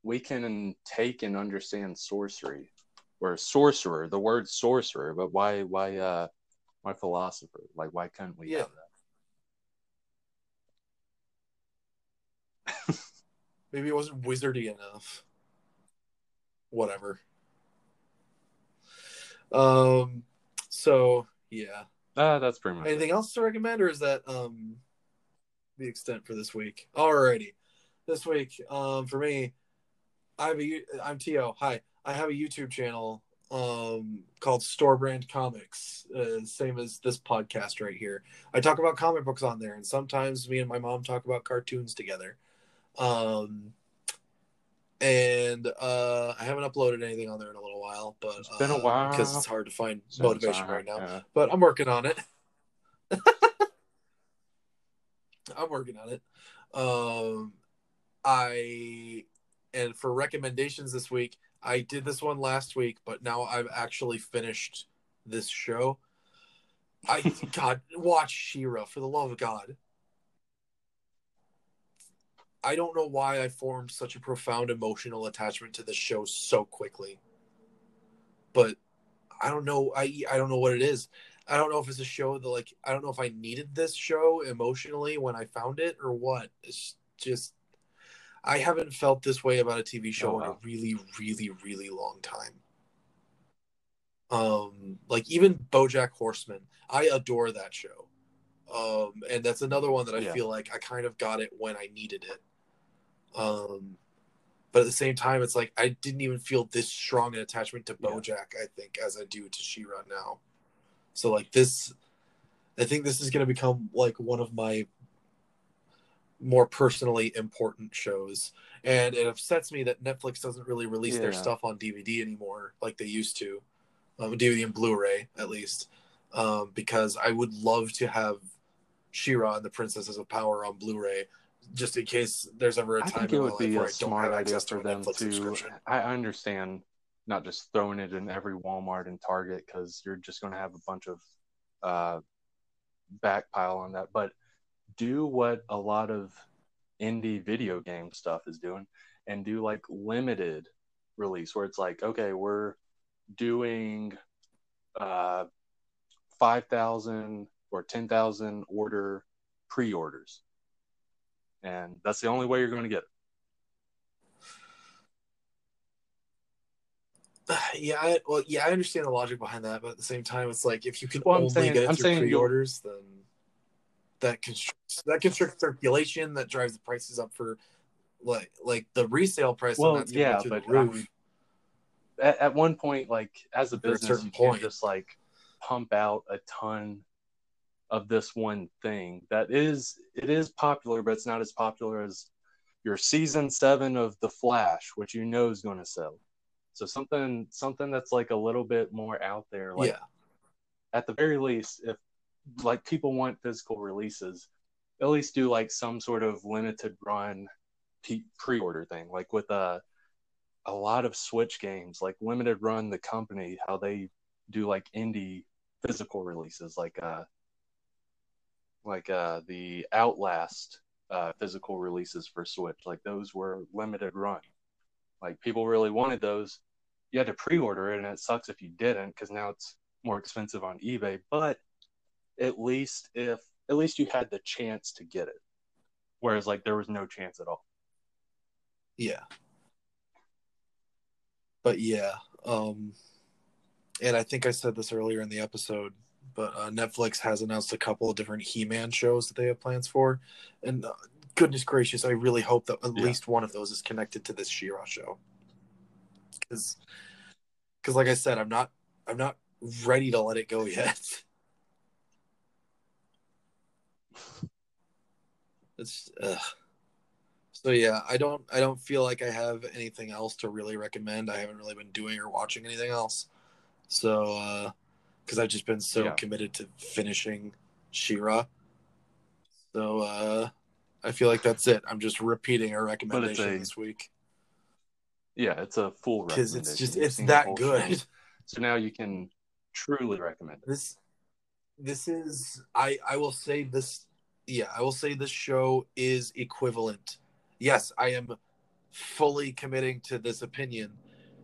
we 0.04 0.20
can 0.20 0.76
take 0.86 1.24
and 1.24 1.38
understand 1.38 1.98
sorcery 1.98 2.70
or 3.22 3.38
sorcerer, 3.38 4.10
the 4.10 4.20
word 4.20 4.50
sorcerer, 4.50 5.14
but 5.14 5.32
why 5.32 5.64
why 5.64 5.98
uh 5.98 6.28
why 6.82 6.92
philosopher? 6.92 7.64
Like 7.76 7.90
why 7.94 8.10
couldn't 8.10 8.38
we 8.38 8.50
Yeah. 8.52 8.58
have 8.58 8.72
that? 12.88 13.00
Maybe 13.72 13.88
it 13.88 13.96
wasn't 13.96 14.24
wizardy 14.24 14.66
enough. 14.66 15.24
Whatever. 16.74 17.20
Um. 19.52 20.24
So 20.70 21.28
yeah. 21.52 21.84
Uh, 22.18 22.40
that's 22.40 22.58
pretty 22.58 22.80
much 22.80 22.88
it. 22.88 22.92
Anything 22.92 23.12
else 23.12 23.32
to 23.34 23.42
recommend, 23.42 23.80
or 23.80 23.90
is 23.90 24.00
that 24.00 24.28
um 24.28 24.78
the 25.78 25.88
extent 25.88 26.26
for 26.26 26.34
this 26.34 26.54
week? 26.54 26.88
Alrighty. 26.96 27.54
This 28.08 28.26
week, 28.26 28.60
um, 28.70 29.06
for 29.06 29.20
me, 29.20 29.54
I 30.40 30.48
have 30.48 30.60
a 30.60 30.82
I'm 31.04 31.20
Tio. 31.20 31.56
Hi. 31.60 31.82
I 32.04 32.14
have 32.14 32.30
a 32.30 32.34
YouTube 32.34 32.72
channel 32.72 33.22
um 33.52 34.24
called 34.40 34.64
Store 34.64 34.98
Brand 34.98 35.30
Comics, 35.30 36.08
uh, 36.16 36.44
same 36.44 36.80
as 36.80 37.00
this 37.04 37.20
podcast 37.20 37.82
right 37.82 37.96
here. 37.96 38.24
I 38.52 38.62
talk 38.62 38.80
about 38.80 38.98
comic 38.98 39.26
books 39.26 39.44
on 39.44 39.60
there, 39.60 39.76
and 39.76 39.86
sometimes 39.86 40.50
me 40.50 40.58
and 40.58 40.68
my 40.68 40.80
mom 40.80 41.04
talk 41.04 41.26
about 41.26 41.44
cartoons 41.44 41.94
together. 41.94 42.38
Um, 42.98 43.74
and 45.04 45.68
uh, 45.82 46.34
I 46.40 46.44
haven't 46.46 46.64
uploaded 46.64 47.04
anything 47.04 47.30
on 47.30 47.38
there 47.40 47.50
in 47.50 47.56
a 47.58 47.62
little 47.62 47.82
while, 47.82 48.16
but 48.22 48.36
It's 48.40 48.58
been 48.58 48.72
a 48.72 48.76
uh, 48.78 48.80
while. 48.80 49.12
because 49.12 49.36
it's 49.36 49.46
hard 49.46 49.66
to 49.66 49.72
find 49.72 50.02
Since 50.08 50.24
motivation 50.24 50.64
I- 50.66 50.72
right 50.72 50.86
now. 50.86 50.98
yeah. 50.98 51.20
But 51.34 51.52
I'm 51.52 51.60
working 51.60 51.88
on 51.90 52.06
it. 52.06 52.18
I'm 55.58 55.70
working 55.70 55.98
on 55.98 56.10
it. 56.10 56.22
Um, 56.74 57.54
I 58.24 59.26
and 59.74 59.96
for 59.96 60.14
recommendations 60.14 60.92
this 60.94 61.12
week, 61.12 61.38
I 61.62 61.82
did 61.82 62.06
this 62.06 62.22
one 62.22 62.40
last 62.40 62.76
week, 62.76 62.98
but 63.06 63.22
now 63.24 63.44
I've 63.44 63.68
actually 63.76 64.18
finished 64.20 64.88
this 65.26 65.50
show. 65.50 66.00
I 67.08 67.22
God, 67.52 67.82
watch 67.98 68.32
She-Ra 68.32 68.86
for 68.86 69.02
the 69.02 69.08
love 69.08 69.32
of 69.32 69.38
God. 69.38 69.76
I 72.64 72.76
don't 72.76 72.96
know 72.96 73.08
why 73.08 73.42
I 73.42 73.50
formed 73.50 73.92
such 73.92 74.16
a 74.16 74.20
profound 74.20 74.70
emotional 74.70 75.26
attachment 75.26 75.74
to 75.76 75.84
this 75.84 75.96
show 75.96 76.26
so 76.26 76.66
quickly. 76.66 77.20
But 78.54 78.78
I 79.42 79.50
don't 79.50 79.66
know 79.66 79.92
I 79.96 80.24
I 80.32 80.38
don't 80.38 80.50
know 80.50 80.60
what 80.60 80.74
it 80.74 80.82
is. 80.82 81.10
I 81.48 81.58
don't 81.58 81.70
know 81.72 81.80
if 81.80 81.90
it's 81.90 82.00
a 82.00 82.06
show 82.06 82.38
that 82.38 82.48
like 82.48 82.74
I 82.84 82.94
don't 82.94 83.04
know 83.04 83.10
if 83.12 83.20
I 83.20 83.30
needed 83.36 83.76
this 83.76 83.96
show 83.96 84.42
emotionally 84.42 85.18
when 85.18 85.36
I 85.36 85.46
found 85.46 85.80
it 85.80 85.98
or 86.02 86.14
what. 86.14 86.50
It's 86.64 86.96
just 87.18 87.54
I 88.44 88.58
haven't 88.60 88.94
felt 88.94 89.24
this 89.24 89.44
way 89.44 89.60
about 89.60 89.80
a 89.80 89.84
TV 89.84 90.14
show 90.14 90.40
Oh, 90.40 90.40
in 90.42 90.46
a 90.52 90.58
really, 90.64 90.96
really, 91.20 91.50
really 91.64 91.90
long 91.90 92.20
time. 92.22 92.62
Um, 94.30 94.98
like 95.08 95.30
even 95.30 95.56
BoJack 95.72 96.12
Horseman, 96.12 96.62
I 96.90 97.06
adore 97.06 97.52
that 97.52 97.74
show. 97.74 98.10
Um, 98.74 99.22
and 99.30 99.44
that's 99.44 99.62
another 99.62 99.92
one 99.92 100.06
that 100.08 100.16
I 100.16 100.20
Yeah. 100.20 100.34
feel 100.34 100.50
like 100.50 100.74
I 100.74 100.80
kind 100.80 101.06
of 101.06 101.18
got 101.18 101.42
it 101.42 101.52
when 101.58 101.78
I 101.78 101.90
needed 101.94 102.24
it. 102.26 102.42
Um, 103.36 103.98
but 104.72 104.80
at 104.80 104.86
the 104.86 104.92
same 104.92 105.16
time, 105.16 105.42
it's 105.42 105.56
like 105.56 105.72
I 105.78 105.90
didn't 105.90 106.22
even 106.22 106.40
feel 106.40 106.66
this 106.66 106.90
strong 106.90 107.36
an 107.36 107.42
attachment 107.42 107.86
to 107.88 107.98
Yeah. 108.00 108.10
BoJack. 108.10 108.56
I 108.62 108.66
think 108.76 108.98
as 109.04 109.18
I 109.18 109.26
do 109.26 109.48
to 109.48 109.60
She-Ra 109.60 110.02
now. 110.10 110.40
So 111.14 111.32
like 111.32 111.52
this, 111.52 111.94
I 112.78 112.86
think 112.86 113.06
this 113.06 113.22
is 113.22 113.30
going 113.30 113.46
to 113.46 113.54
become 113.54 113.90
like 113.94 114.20
one 114.20 114.40
of 114.40 114.54
my 114.54 114.88
more 116.40 116.66
personally 116.66 117.32
important 117.36 117.94
shows. 117.94 118.52
And 118.84 119.16
it 119.16 119.28
upsets 119.28 119.72
me 119.72 119.84
that 119.84 120.04
Netflix 120.04 120.42
doesn't 120.42 120.68
really 120.68 120.88
release 120.88 121.18
their 121.18 121.32
stuff 121.32 121.60
on 121.64 121.78
DVD 121.78 122.22
anymore 122.22 122.74
like 122.82 122.98
they 122.98 123.06
used 123.06 123.38
to, 123.38 123.62
um, 124.20 124.38
DVD 124.38 124.66
and 124.66 124.74
Blu-ray 124.74 125.30
at 125.38 125.50
least, 125.50 125.88
um, 126.34 126.72
because 126.74 127.16
I 127.16 127.32
would 127.32 127.54
love 127.54 127.94
to 127.94 128.08
have 128.08 128.38
She-Ra 129.12 129.56
and 129.56 129.64
the 129.64 129.70
Princesses 129.70 130.18
of 130.18 130.28
Power 130.28 130.66
on 130.66 130.78
Blu-ray, 130.78 131.28
just 131.74 131.98
in 131.98 132.06
case 132.06 132.48
there's 132.58 132.78
ever 132.78 132.98
a 132.98 133.02
time 133.02 133.12
I 133.16 133.20
think 133.20 133.34
it 133.34 133.40
would 133.40 133.58
be 133.58 133.76
a 133.76 133.88
smart 133.88 134.34
idea 134.34 134.60
to 134.60 134.66
for 134.66 134.84
them 134.84 135.04
to. 135.04 135.58
I 135.86 136.00
understand 136.00 136.82
not 137.28 137.44
just 137.44 137.72
throwing 137.74 138.00
it 138.00 138.14
in 138.14 138.30
every 138.30 138.54
Walmart 138.54 139.08
and 139.08 139.20
Target 139.26 139.64
because 139.66 140.02
you're 140.06 140.18
just 140.18 140.42
going 140.42 140.54
to 140.54 140.60
have 140.60 140.74
a 140.76 140.80
bunch 140.86 141.08
of 141.08 141.22
uh, 141.82 142.20
backpile 143.24 143.78
on 143.78 143.94
that, 143.94 144.08
but 144.14 144.32
do 144.98 145.26
what 145.26 145.64
a 145.70 145.78
lot 145.78 146.12
of 146.12 146.32
indie 147.02 147.44
video 147.44 147.80
game 147.80 148.12
stuff 148.14 148.42
is 148.48 148.60
doing 148.60 148.86
and 149.28 149.46
do 149.46 149.62
like 149.62 149.82
limited 149.90 150.68
release 151.18 151.56
where 151.56 151.66
it's 151.66 151.78
like, 151.78 152.04
okay, 152.04 152.34
we're 152.34 152.74
doing 153.36 154.18
uh, 155.00 155.46
5,000 156.40 157.48
or 157.72 157.84
10,000 157.84 158.64
order 158.68 159.24
pre 159.70 159.94
orders. 159.94 160.42
And 161.64 161.96
that's 162.04 162.20
the 162.20 162.28
only 162.28 162.46
way 162.46 162.60
you're 162.60 162.70
going 162.70 162.84
to 162.84 162.90
get 162.90 163.00
it. 163.00 163.04
Yeah, 167.76 167.96
I, 168.02 168.20
well, 168.28 168.44
yeah, 168.48 168.66
I 168.68 168.72
understand 168.72 169.06
the 169.06 169.10
logic 169.12 169.40
behind 169.40 169.66
that, 169.66 169.82
but 169.82 169.92
at 169.92 169.98
the 169.98 170.04
same 170.04 170.24
time, 170.24 170.50
it's 170.50 170.64
like 170.64 170.86
if 170.86 171.02
you 171.02 171.08
can 171.08 171.22
Well, 171.26 171.38
only 171.38 171.50
saying- 171.50 171.74
get 171.74 171.84
it 171.90 171.96
through 171.96 172.18
pre-orders, 172.20 172.80
then 172.84 173.02
that 174.22 174.42
constricts 174.42 175.04
that 175.06 175.22
constricts 175.22 175.60
circulation. 175.60 176.36
That 176.36 176.48
drives 176.48 176.74
the 176.74 176.80
prices 176.80 177.20
up 177.20 177.34
for 177.34 177.58
like 178.24 178.52
like 178.64 178.86
the 178.94 179.08
resale 179.08 179.54
price. 179.54 179.78
Well, 179.78 180.02
yeah, 180.08 180.40
but 180.48 180.66
the 180.66 180.72
roof. 180.72 181.08
At, 182.22 182.38
at 182.40 182.54
one 182.54 182.76
point, 182.76 183.10
like 183.10 183.32
as 183.54 183.74
a 183.74 183.76
After 183.76 183.88
a 183.88 183.92
business, 183.92 184.08
certain 184.08 184.26
you 184.28 184.32
can't 184.32 184.50
point. 184.52 184.62
just 184.62 184.84
like 184.84 185.18
pump 185.60 185.92
out 185.94 186.24
a 186.30 186.38
ton 186.48 187.00
of 187.94 188.08
this 188.08 188.36
one 188.36 188.68
thing. 188.82 189.22
That 189.30 189.52
is 189.52 190.00
it 190.16 190.30
is 190.30 190.50
popular, 190.50 191.04
but 191.04 191.12
it's 191.12 191.28
not 191.28 191.42
as 191.42 191.52
popular 191.52 192.04
as 192.04 192.26
your 192.84 192.98
season 192.98 193.50
seven 193.52 193.96
of 193.96 194.20
The 194.20 194.30
Flash, 194.30 194.92
which 194.96 195.14
you 195.14 195.26
know 195.26 195.50
is 195.52 195.62
going 195.62 195.78
to 195.78 195.86
sell. 195.86 196.18
So 196.74 196.88
something 196.88 197.46
something 197.52 197.92
that's 197.92 198.12
like 198.12 198.32
a 198.32 198.36
little 198.36 198.64
bit 198.64 198.92
more 198.92 199.22
out 199.22 199.46
there, 199.52 199.76
like 199.76 199.92
yeah, 199.92 200.00
at 200.92 201.06
the 201.06 201.14
very 201.14 201.38
least, 201.38 201.82
if 201.86 201.96
like 202.64 202.84
people 202.84 203.14
want 203.14 203.40
physical 203.44 203.78
releases, 203.78 204.50
at 205.00 205.10
least 205.10 205.36
do 205.36 205.48
like 205.48 205.70
some 205.70 206.00
sort 206.02 206.24
of 206.24 206.44
limited 206.44 206.98
run 207.06 207.48
pre-order 208.40 208.86
thing, 208.92 209.08
like 209.10 209.32
with 209.32 209.50
a 209.52 209.82
a 210.66 210.74
lot 210.74 211.06
of 211.06 211.16
Switch 211.16 211.60
games, 211.60 212.00
like 212.02 212.16
limited 212.22 212.58
run 212.60 212.90
the 212.90 212.98
company, 212.98 213.60
how 213.68 213.78
they 213.78 214.10
do 214.50 214.68
like 214.68 214.88
indie 214.96 215.44
physical 215.86 216.24
releases, 216.24 216.76
like 216.76 216.98
uh 217.00 217.24
like 218.86 219.10
uh 219.10 219.42
the 219.48 219.86
Outlast 219.94 220.80
uh, 221.14 221.32
physical 221.40 221.78
releases 221.78 222.28
for 222.28 222.44
Switch. 222.44 222.80
Like 222.86 223.04
those 223.04 223.34
were 223.34 223.64
limited 223.74 224.16
run. 224.16 224.40
Like 225.22 225.40
people 225.42 225.68
really 225.68 225.92
wanted 225.92 226.22
those. 226.22 226.60
You 227.12 227.20
had 227.20 227.28
to 227.28 227.34
pre-order 227.34 227.94
it, 227.94 227.98
and 227.98 228.08
it 228.08 228.20
sucks 228.20 228.50
if 228.50 228.62
you 228.62 228.70
didn't 228.70 229.10
because 229.10 229.30
now 229.30 229.50
it's 229.50 229.76
more 230.04 230.18
expensive 230.18 230.64
on 230.64 230.80
eBay. 230.80 231.20
But 231.30 231.60
at 232.40 232.60
least 232.60 233.10
if 233.14 233.40
at 233.70 233.78
least 233.78 234.00
you 234.00 234.08
had 234.12 234.30
the 234.32 234.40
chance 234.44 234.92
to 234.94 235.04
get 235.04 235.28
it, 235.28 235.40
whereas 236.20 236.48
like 236.48 236.64
there 236.64 236.76
was 236.76 236.90
no 236.90 237.06
chance 237.06 237.40
at 237.40 237.48
all. 237.48 237.64
Yeah. 238.98 239.22
But 241.64 241.80
yeah, 241.80 242.14
um 242.46 242.94
and 244.02 244.18
I 244.18 244.24
think 244.24 244.46
I 244.46 244.52
said 244.52 244.76
this 244.76 244.92
earlier 244.92 245.22
in 245.22 245.30
the 245.30 245.40
episode, 245.40 245.94
but 246.36 246.54
uh, 246.56 246.70
Netflix 246.70 247.20
has 247.20 247.42
announced 247.42 247.74
a 247.74 247.78
couple 247.78 248.10
of 248.10 248.16
different 248.16 248.44
He-Man 248.44 248.92
shows 248.92 249.28
that 249.28 249.36
they 249.36 249.48
have 249.48 249.60
plans 249.60 249.88
for, 249.88 250.20
and 250.64 250.86
uh, 250.86 250.94
goodness 251.36 251.64
gracious, 251.64 252.06
I 252.06 252.10
really 252.10 252.42
hope 252.42 252.66
that 252.68 252.84
at 252.84 252.96
Yeah. 252.96 253.04
least 253.04 253.28
one 253.28 253.44
of 253.44 253.52
those 253.54 253.72
is 253.72 253.82
connected 253.82 254.24
to 254.26 254.34
this 254.34 254.50
She-Ra 254.50 254.86
show. 254.86 255.18
Because, 256.40 256.78
because 257.82 257.96
like 257.96 258.08
I 258.08 258.14
said, 258.14 258.38
I'm 258.38 258.50
not, 258.50 258.72
I'm 259.08 259.18
not 259.18 259.38
ready 259.86 260.12
to 260.12 260.22
let 260.22 260.38
it 260.38 260.48
go 260.48 260.66
yet. 260.66 261.00
It's, 265.80 266.12
ugh. 266.22 266.38
so 267.52 267.72
yeah, 267.72 268.02
I 268.08 268.18
don't, 268.18 268.44
I 268.54 268.60
don't 268.60 268.80
feel 268.80 269.04
like 269.04 269.24
I 269.24 269.32
have 269.32 269.66
anything 269.74 270.12
else 270.12 270.36
to 270.38 270.50
really 270.50 270.78
recommend. 270.78 271.32
I 271.32 271.38
haven't 271.38 271.58
really 271.58 271.74
been 271.74 271.90
doing 271.90 272.20
or 272.20 272.30
watching 272.30 272.64
anything 272.64 272.92
else. 272.92 273.26
So, 273.88 274.38
uh, 274.38 274.72
because 275.26 275.40
I've 275.40 275.50
just 275.50 275.66
been 275.66 275.80
so 275.80 276.06
Yeah. 276.06 276.12
committed 276.12 276.54
to 276.56 276.68
finishing 276.78 277.54
She-Ra. 277.92 278.46
So, 279.74 280.00
uh, 280.02 280.50
I 281.04 281.12
feel 281.12 281.28
like 281.28 281.42
that's 281.42 281.68
it. 281.68 281.84
I'm 281.88 282.00
just 282.00 282.20
repeating 282.22 282.74
our 282.76 282.86
recommendation 282.86 283.50
a- 283.56 283.58
this 283.60 283.76
week 283.76 284.10
Yeah, 285.36 285.60
it's 285.62 285.78
a 285.78 285.92
full 285.92 286.26
because 286.26 286.56
it's 286.56 286.76
just. 286.78 286.96
It's 286.96 287.18
that 287.18 287.48
good. 287.56 288.00
show. 288.00 288.06
So 288.46 288.62
now 288.62 288.76
you 288.76 288.92
can 288.92 289.30
truly 289.74 290.20
recommend 290.20 290.60
it. 290.64 290.68
This, 290.70 290.98
this 291.80 292.08
is 292.08 292.62
I 292.76 293.00
I 293.10 293.18
will 293.18 293.32
say 293.32 293.64
this. 293.64 294.06
Yeah, 294.46 294.68
I 294.76 294.82
will 294.82 294.92
say 294.92 295.14
this 295.16 295.30
show 295.32 295.88
is 295.96 296.32
equivalent. 296.36 297.18
Yes, 297.60 297.92
I 297.98 298.10
am 298.10 298.36
fully 298.92 299.54
committing 299.54 300.02
to 300.02 300.20
this 300.20 300.42
opinion. 300.44 300.92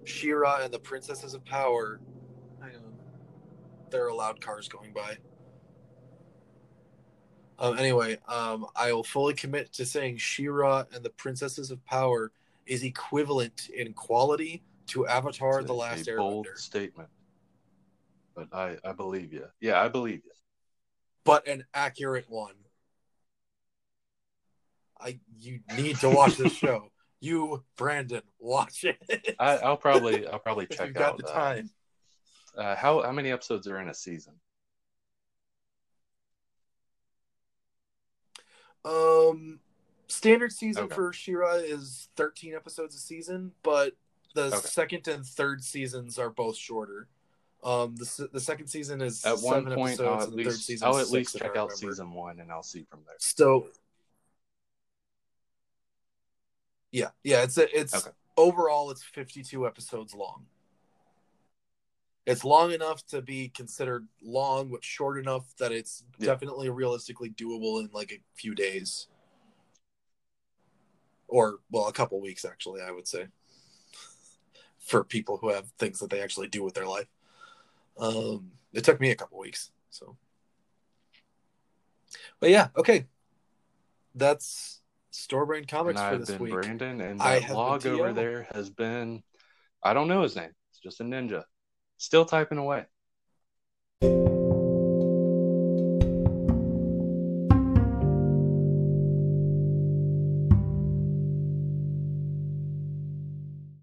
She-Ra 0.06 0.60
and 0.64 0.74
the 0.74 0.80
Princesses 0.80 1.34
of 1.34 1.44
Power. 1.46 2.00
There 3.90 4.08
are 4.08 4.14
loud 4.14 4.40
cars 4.42 4.68
going 4.68 4.94
by. 4.94 5.18
Um, 7.58 7.78
anyway, 7.78 8.18
um, 8.28 8.68
I 8.76 8.94
will 8.94 9.04
fully 9.04 9.34
commit 9.34 9.74
to 9.74 9.86
saying 9.86 10.18
She-Ra 10.18 10.86
and 10.94 11.04
the 11.04 11.10
Princesses 11.10 11.72
of 11.72 11.84
Power 11.86 12.32
is 12.66 12.84
equivalent 12.84 13.70
in 13.76 13.94
quality 13.94 14.64
to 14.88 15.08
Avatar: 15.08 15.60
It's 15.60 15.68
The 15.68 15.74
a- 15.74 15.76
Last 15.76 16.08
a 16.08 16.16
bold 16.16 16.48
statement. 16.56 17.10
But 18.36 18.48
I, 18.54 18.78
I 18.86 18.94
believe 18.94 19.34
you. 19.34 19.48
Yeah, 19.60 19.82
I 19.82 19.90
believe 19.90 20.22
you. 20.24 20.32
but 21.26 21.48
an 21.48 21.66
accurate 21.74 22.30
one. 22.30 22.54
I 25.02 25.20
you 25.38 25.60
need 25.76 25.98
to 25.98 26.10
watch 26.10 26.38
this 26.38 26.54
show. 26.66 26.92
You, 27.20 27.64
Brandon, 27.76 28.22
watch 28.40 28.86
it. 28.86 29.36
I, 29.40 29.58
I'll 29.58 29.76
probably 29.76 30.26
I'll 30.32 30.40
probably 30.40 30.68
check 30.68 30.96
out 30.96 31.18
the 31.18 31.24
time. 31.24 31.70
Uh, 32.58 32.76
how 32.76 33.02
how 33.02 33.12
many 33.12 33.32
episodes 33.32 33.68
are 33.68 33.80
in 33.80 33.90
a 33.90 33.94
season? 33.94 34.34
Um, 38.86 39.60
standard 40.08 40.52
season 40.52 40.86
Okay. 40.86 40.96
for 40.96 41.14
She-Ra 41.14 41.56
is 41.56 42.10
13 42.16 42.56
episodes 42.56 42.96
a 42.96 43.00
season, 43.00 43.52
but 43.64 43.94
the 44.36 44.48
Okay. 44.48 44.58
second 44.58 45.08
and 45.08 45.26
third 45.26 45.64
seasons 45.64 46.18
are 46.18 46.30
both 46.30 46.56
shorter. 46.56 47.08
Um, 47.62 47.98
the 47.98 48.30
the 48.32 48.40
second 48.40 48.68
season 48.68 49.02
is 49.02 49.26
At 49.26 49.42
one 49.42 49.66
point, 49.66 50.00
episodes, 50.00 50.00
I'll 50.02 50.22
at 50.22 50.34
least 50.34 50.66
season 50.66 50.88
I'll 50.88 50.98
at 50.98 51.10
least 51.10 51.38
check 51.38 51.58
out 51.58 51.74
season 51.74 52.14
one, 52.14 52.40
and 52.40 52.50
I'll 52.52 52.64
see 52.64 52.86
from 52.90 53.02
there. 53.06 53.18
So, 53.20 53.68
yeah, 56.92 57.10
yeah, 57.24 57.44
it's 57.44 57.58
a, 57.58 57.78
it's 57.78 57.96
Okay. 57.98 58.12
overall 58.38 58.92
it's 58.92 59.04
52 59.04 59.68
episodes 59.68 60.14
long. 60.14 60.46
It's 62.30 62.44
long 62.44 62.72
enough 62.72 63.04
to 63.08 63.24
be 63.24 63.50
considered 63.50 64.08
long, 64.22 64.70
but 64.70 64.84
short 64.84 65.18
enough 65.18 65.56
that 65.58 65.72
it's 65.72 66.04
Yeah. 66.20 66.28
definitely 66.28 66.70
realistically 66.70 67.32
doable 67.32 67.80
in 67.84 67.90
like 67.92 68.12
a 68.12 68.22
few 68.36 68.54
days. 68.54 69.08
Or 71.28 71.60
well, 71.72 71.88
a 71.88 71.94
couple 71.94 72.22
weeks 72.22 72.46
actually, 72.46 72.82
I 72.82 72.92
would 72.92 73.08
say. 73.08 73.30
For 74.78 75.04
people 75.04 75.38
who 75.38 75.50
have 75.50 75.72
things 75.80 76.00
that 76.00 76.12
they 76.12 76.22
actually 76.22 76.48
do 76.48 76.64
with 76.64 76.76
their 76.76 76.88
life. 76.88 77.08
Um 77.98 78.52
it 78.74 78.84
took 78.84 79.00
me 79.00 79.10
a 79.10 79.16
couple 79.16 79.40
weeks, 79.40 79.72
so 79.90 80.16
but 82.40 82.52
yeah, 82.52 82.70
okay. 82.78 83.08
That's 84.14 84.82
Store 85.10 85.48
Brand 85.48 85.68
Comics 85.68 86.00
and 86.00 86.08
for 86.08 86.14
I've 86.14 86.20
this 86.20 86.30
been 86.30 86.42
week. 86.42 86.54
Brandon, 86.54 87.02
and 87.02 87.20
that 87.22 87.50
log 87.50 87.88
over 87.88 88.14
there 88.14 88.48
has 88.54 88.70
been 88.70 89.24
I 89.82 89.94
don't 89.96 90.08
know 90.08 90.22
his 90.22 90.36
name. 90.36 90.54
It's 90.70 90.80
just 90.80 91.02
a 91.02 91.04
ninja. 91.04 91.46
Still 92.00 92.24
typing 92.24 92.58
away. 92.58 92.86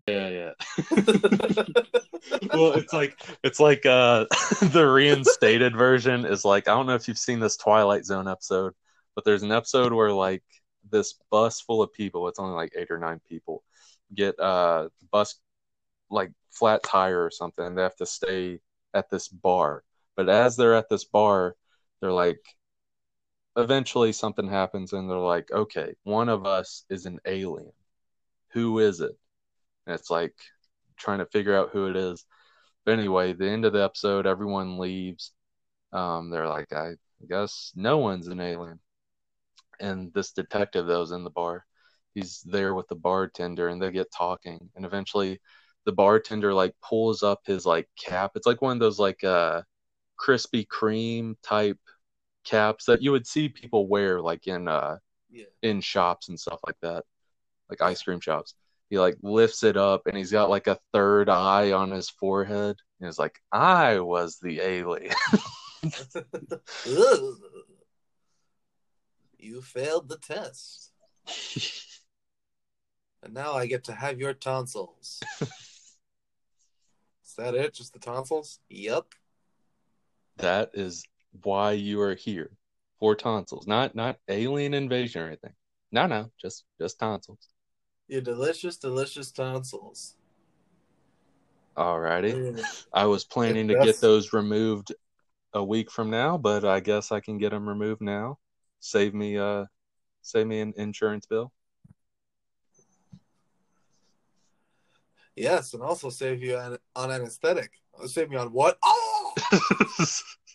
Yeah, 0.09 0.29
yeah. 0.31 0.53
well, 2.55 2.73
it's 2.73 2.95
like 2.95 3.21
it's 3.45 3.61
like 3.61 3.85
uh 3.85 4.25
the 4.63 4.91
reinstated 4.91 5.77
version 5.77 6.25
is 6.25 6.43
like 6.43 6.69
I 6.69 6.71
don't 6.73 6.87
know 6.87 6.95
if 6.95 7.09
you've 7.09 7.19
seen 7.19 7.39
this 7.39 7.59
Twilight 7.59 8.07
Zone 8.07 8.29
episode, 8.29 8.73
but 9.15 9.27
there's 9.27 9.43
an 9.43 9.53
episode 9.53 9.93
where 9.93 10.11
like 10.11 10.43
this 10.91 11.17
bus 11.31 11.61
full 11.61 11.83
of 11.83 11.93
people, 11.93 12.29
it's 12.29 12.39
only 12.39 12.55
like 12.55 12.73
eight 12.79 12.91
or 12.91 12.99
nine 12.99 13.21
people, 13.29 13.63
get 14.15 14.41
uh 14.41 14.89
bus 15.13 15.39
like 16.11 16.33
flat 16.51 16.83
tire 16.83 17.25
or 17.25 17.31
something, 17.31 17.75
they 17.75 17.83
have 17.83 17.97
to 17.97 18.07
stay 18.07 18.61
at 18.95 19.11
this 19.11 19.29
bar. 19.29 19.83
But 20.17 20.29
as 20.29 20.57
they're 20.57 20.75
at 20.75 20.89
this 20.89 21.05
bar, 21.05 21.57
they're 22.01 22.13
like 22.13 22.41
eventually 23.57 24.13
something 24.13 24.49
happens 24.49 24.93
and 24.93 25.11
they're 25.11 25.19
like, 25.19 25.51
okay, 25.51 25.95
one 26.05 26.29
of 26.29 26.47
us 26.47 26.85
is 26.91 27.07
an 27.07 27.19
alien. 27.27 27.73
Who 28.53 28.79
is 28.79 29.01
it? 29.01 29.13
And 29.87 29.95
it's 29.95 30.11
like 30.11 30.35
trying 30.97 31.19
to 31.19 31.27
figure 31.27 31.57
out 31.57 31.71
who 31.73 31.89
it 31.89 31.97
is. 31.97 32.25
But 32.85 32.99
anyway, 32.99 33.33
the 33.33 33.49
end 33.49 33.65
of 33.65 33.73
the 33.73 33.83
episode, 33.83 34.27
everyone 34.27 34.79
leaves. 34.79 35.33
Um, 35.93 36.31
they're 36.31 36.49
like, 36.49 36.73
I 36.73 36.93
guess 37.29 37.73
no 37.75 37.99
one's 37.99 38.29
an 38.29 38.41
alien. 38.41 38.81
And 39.81 40.13
this 40.15 40.33
detective 40.33 40.87
that 40.87 40.99
was 40.99 41.13
in 41.13 41.25
the 41.25 41.31
bar, 41.31 41.65
he's 42.15 42.43
there 42.43 42.75
with 42.75 42.89
the 42.89 42.95
bartender 42.95 43.69
and 43.69 43.81
they 43.81 43.91
get 43.91 44.09
talking. 44.17 44.71
And 44.77 44.85
eventually 44.85 45.41
the 45.87 45.93
bartender 45.93 46.53
like 46.53 46.75
pulls 46.83 47.23
up 47.23 47.41
his 47.47 47.65
like 47.65 47.89
cap. 47.99 48.33
It's 48.35 48.47
like 48.47 48.61
one 48.61 48.73
of 48.73 48.81
those 48.81 48.99
like 48.99 49.25
uh 49.25 49.63
Krispy 50.21 50.67
Kreme 50.67 51.37
type 51.43 51.79
caps 52.45 52.85
that 52.87 53.03
you 53.03 53.13
would 53.13 53.27
see 53.27 53.49
people 53.49 53.89
wear 53.89 54.21
like 54.21 54.47
in 54.47 54.69
uh 54.69 54.99
yeah. 55.31 55.45
in 55.63 55.81
shops 55.81 56.29
and 56.29 56.39
stuff 56.39 56.61
like 56.67 56.77
that, 56.83 57.05
like 57.71 57.81
ice 57.81 58.03
cream 58.03 58.21
shops. 58.21 58.55
He 58.91 58.99
like 58.99 59.17
lifts 59.23 59.63
it 59.63 59.77
up 59.77 60.03
and 60.07 60.17
he's 60.17 60.31
got 60.31 60.51
like 60.51 60.67
a 60.67 60.79
third 60.93 61.29
eye 61.29 61.73
on 61.73 61.91
his 61.91 62.11
forehead. 62.11 62.77
And 63.01 63.09
he's 63.09 63.19
like, 63.19 63.41
I 63.51 64.01
was 64.01 64.39
the 64.39 64.61
alien. 64.61 65.15
You 69.39 69.63
failed 69.63 70.09
the 70.09 70.19
test. 70.19 70.91
And 73.23 73.35
now 73.35 73.55
I 73.55 73.67
get 73.67 73.85
to 73.85 73.93
have 73.93 74.21
your 74.21 74.35
tonsils. 74.35 75.21
Is 77.39 77.45
that 77.45 77.55
it? 77.55 77.75
Just 77.75 77.93
the 77.93 77.99
tonsils? 77.99 78.61
Yep. 78.71 79.05
that 80.39 80.71
is 80.73 81.05
why 81.43 81.73
you 81.73 82.01
are 82.01 82.15
here. 82.15 82.51
For 82.99 83.15
tonsils. 83.15 83.67
Not 83.67 83.95
not 83.95 84.17
alien 84.27 84.73
invasion 84.73 85.21
or 85.21 85.27
anything. 85.27 85.53
No, 85.93 86.07
no, 86.07 86.31
just 86.41 86.65
just 86.81 86.99
tonsils. 86.99 87.49
Your 88.09 88.23
delicious, 88.23 88.79
delicious 88.79 89.31
tonsils. 89.31 90.15
Alrighty. 91.77 92.59
Ugh. 92.59 92.65
I 92.95 93.05
was 93.05 93.25
planning 93.25 93.69
to 93.69 93.75
get 93.75 94.01
those 94.01 94.33
removed 94.33 94.95
a 95.53 95.63
week 95.63 95.91
from 95.91 96.09
now, 96.09 96.39
but 96.39 96.65
I 96.65 96.81
guess 96.81 97.13
I 97.13 97.21
can 97.21 97.37
get 97.37 97.51
them 97.51 97.69
removed 97.69 98.01
now. 98.01 98.39
Save 98.81 99.13
me 99.13 99.37
uh 99.37 99.67
save 100.23 100.47
me 100.47 100.61
an 100.61 100.73
insurance 100.79 101.27
bill. 101.27 101.53
Yes, 105.37 105.75
and 105.75 105.83
also 105.83 106.09
save 106.09 106.43
you 106.43 106.57
on, 106.57 106.79
on 106.97 107.11
anesthetic. 107.11 107.71
Save 108.07 108.31
me 108.31 108.37
on 108.37 108.53
what? 108.53 108.79
Oh! 108.83 109.35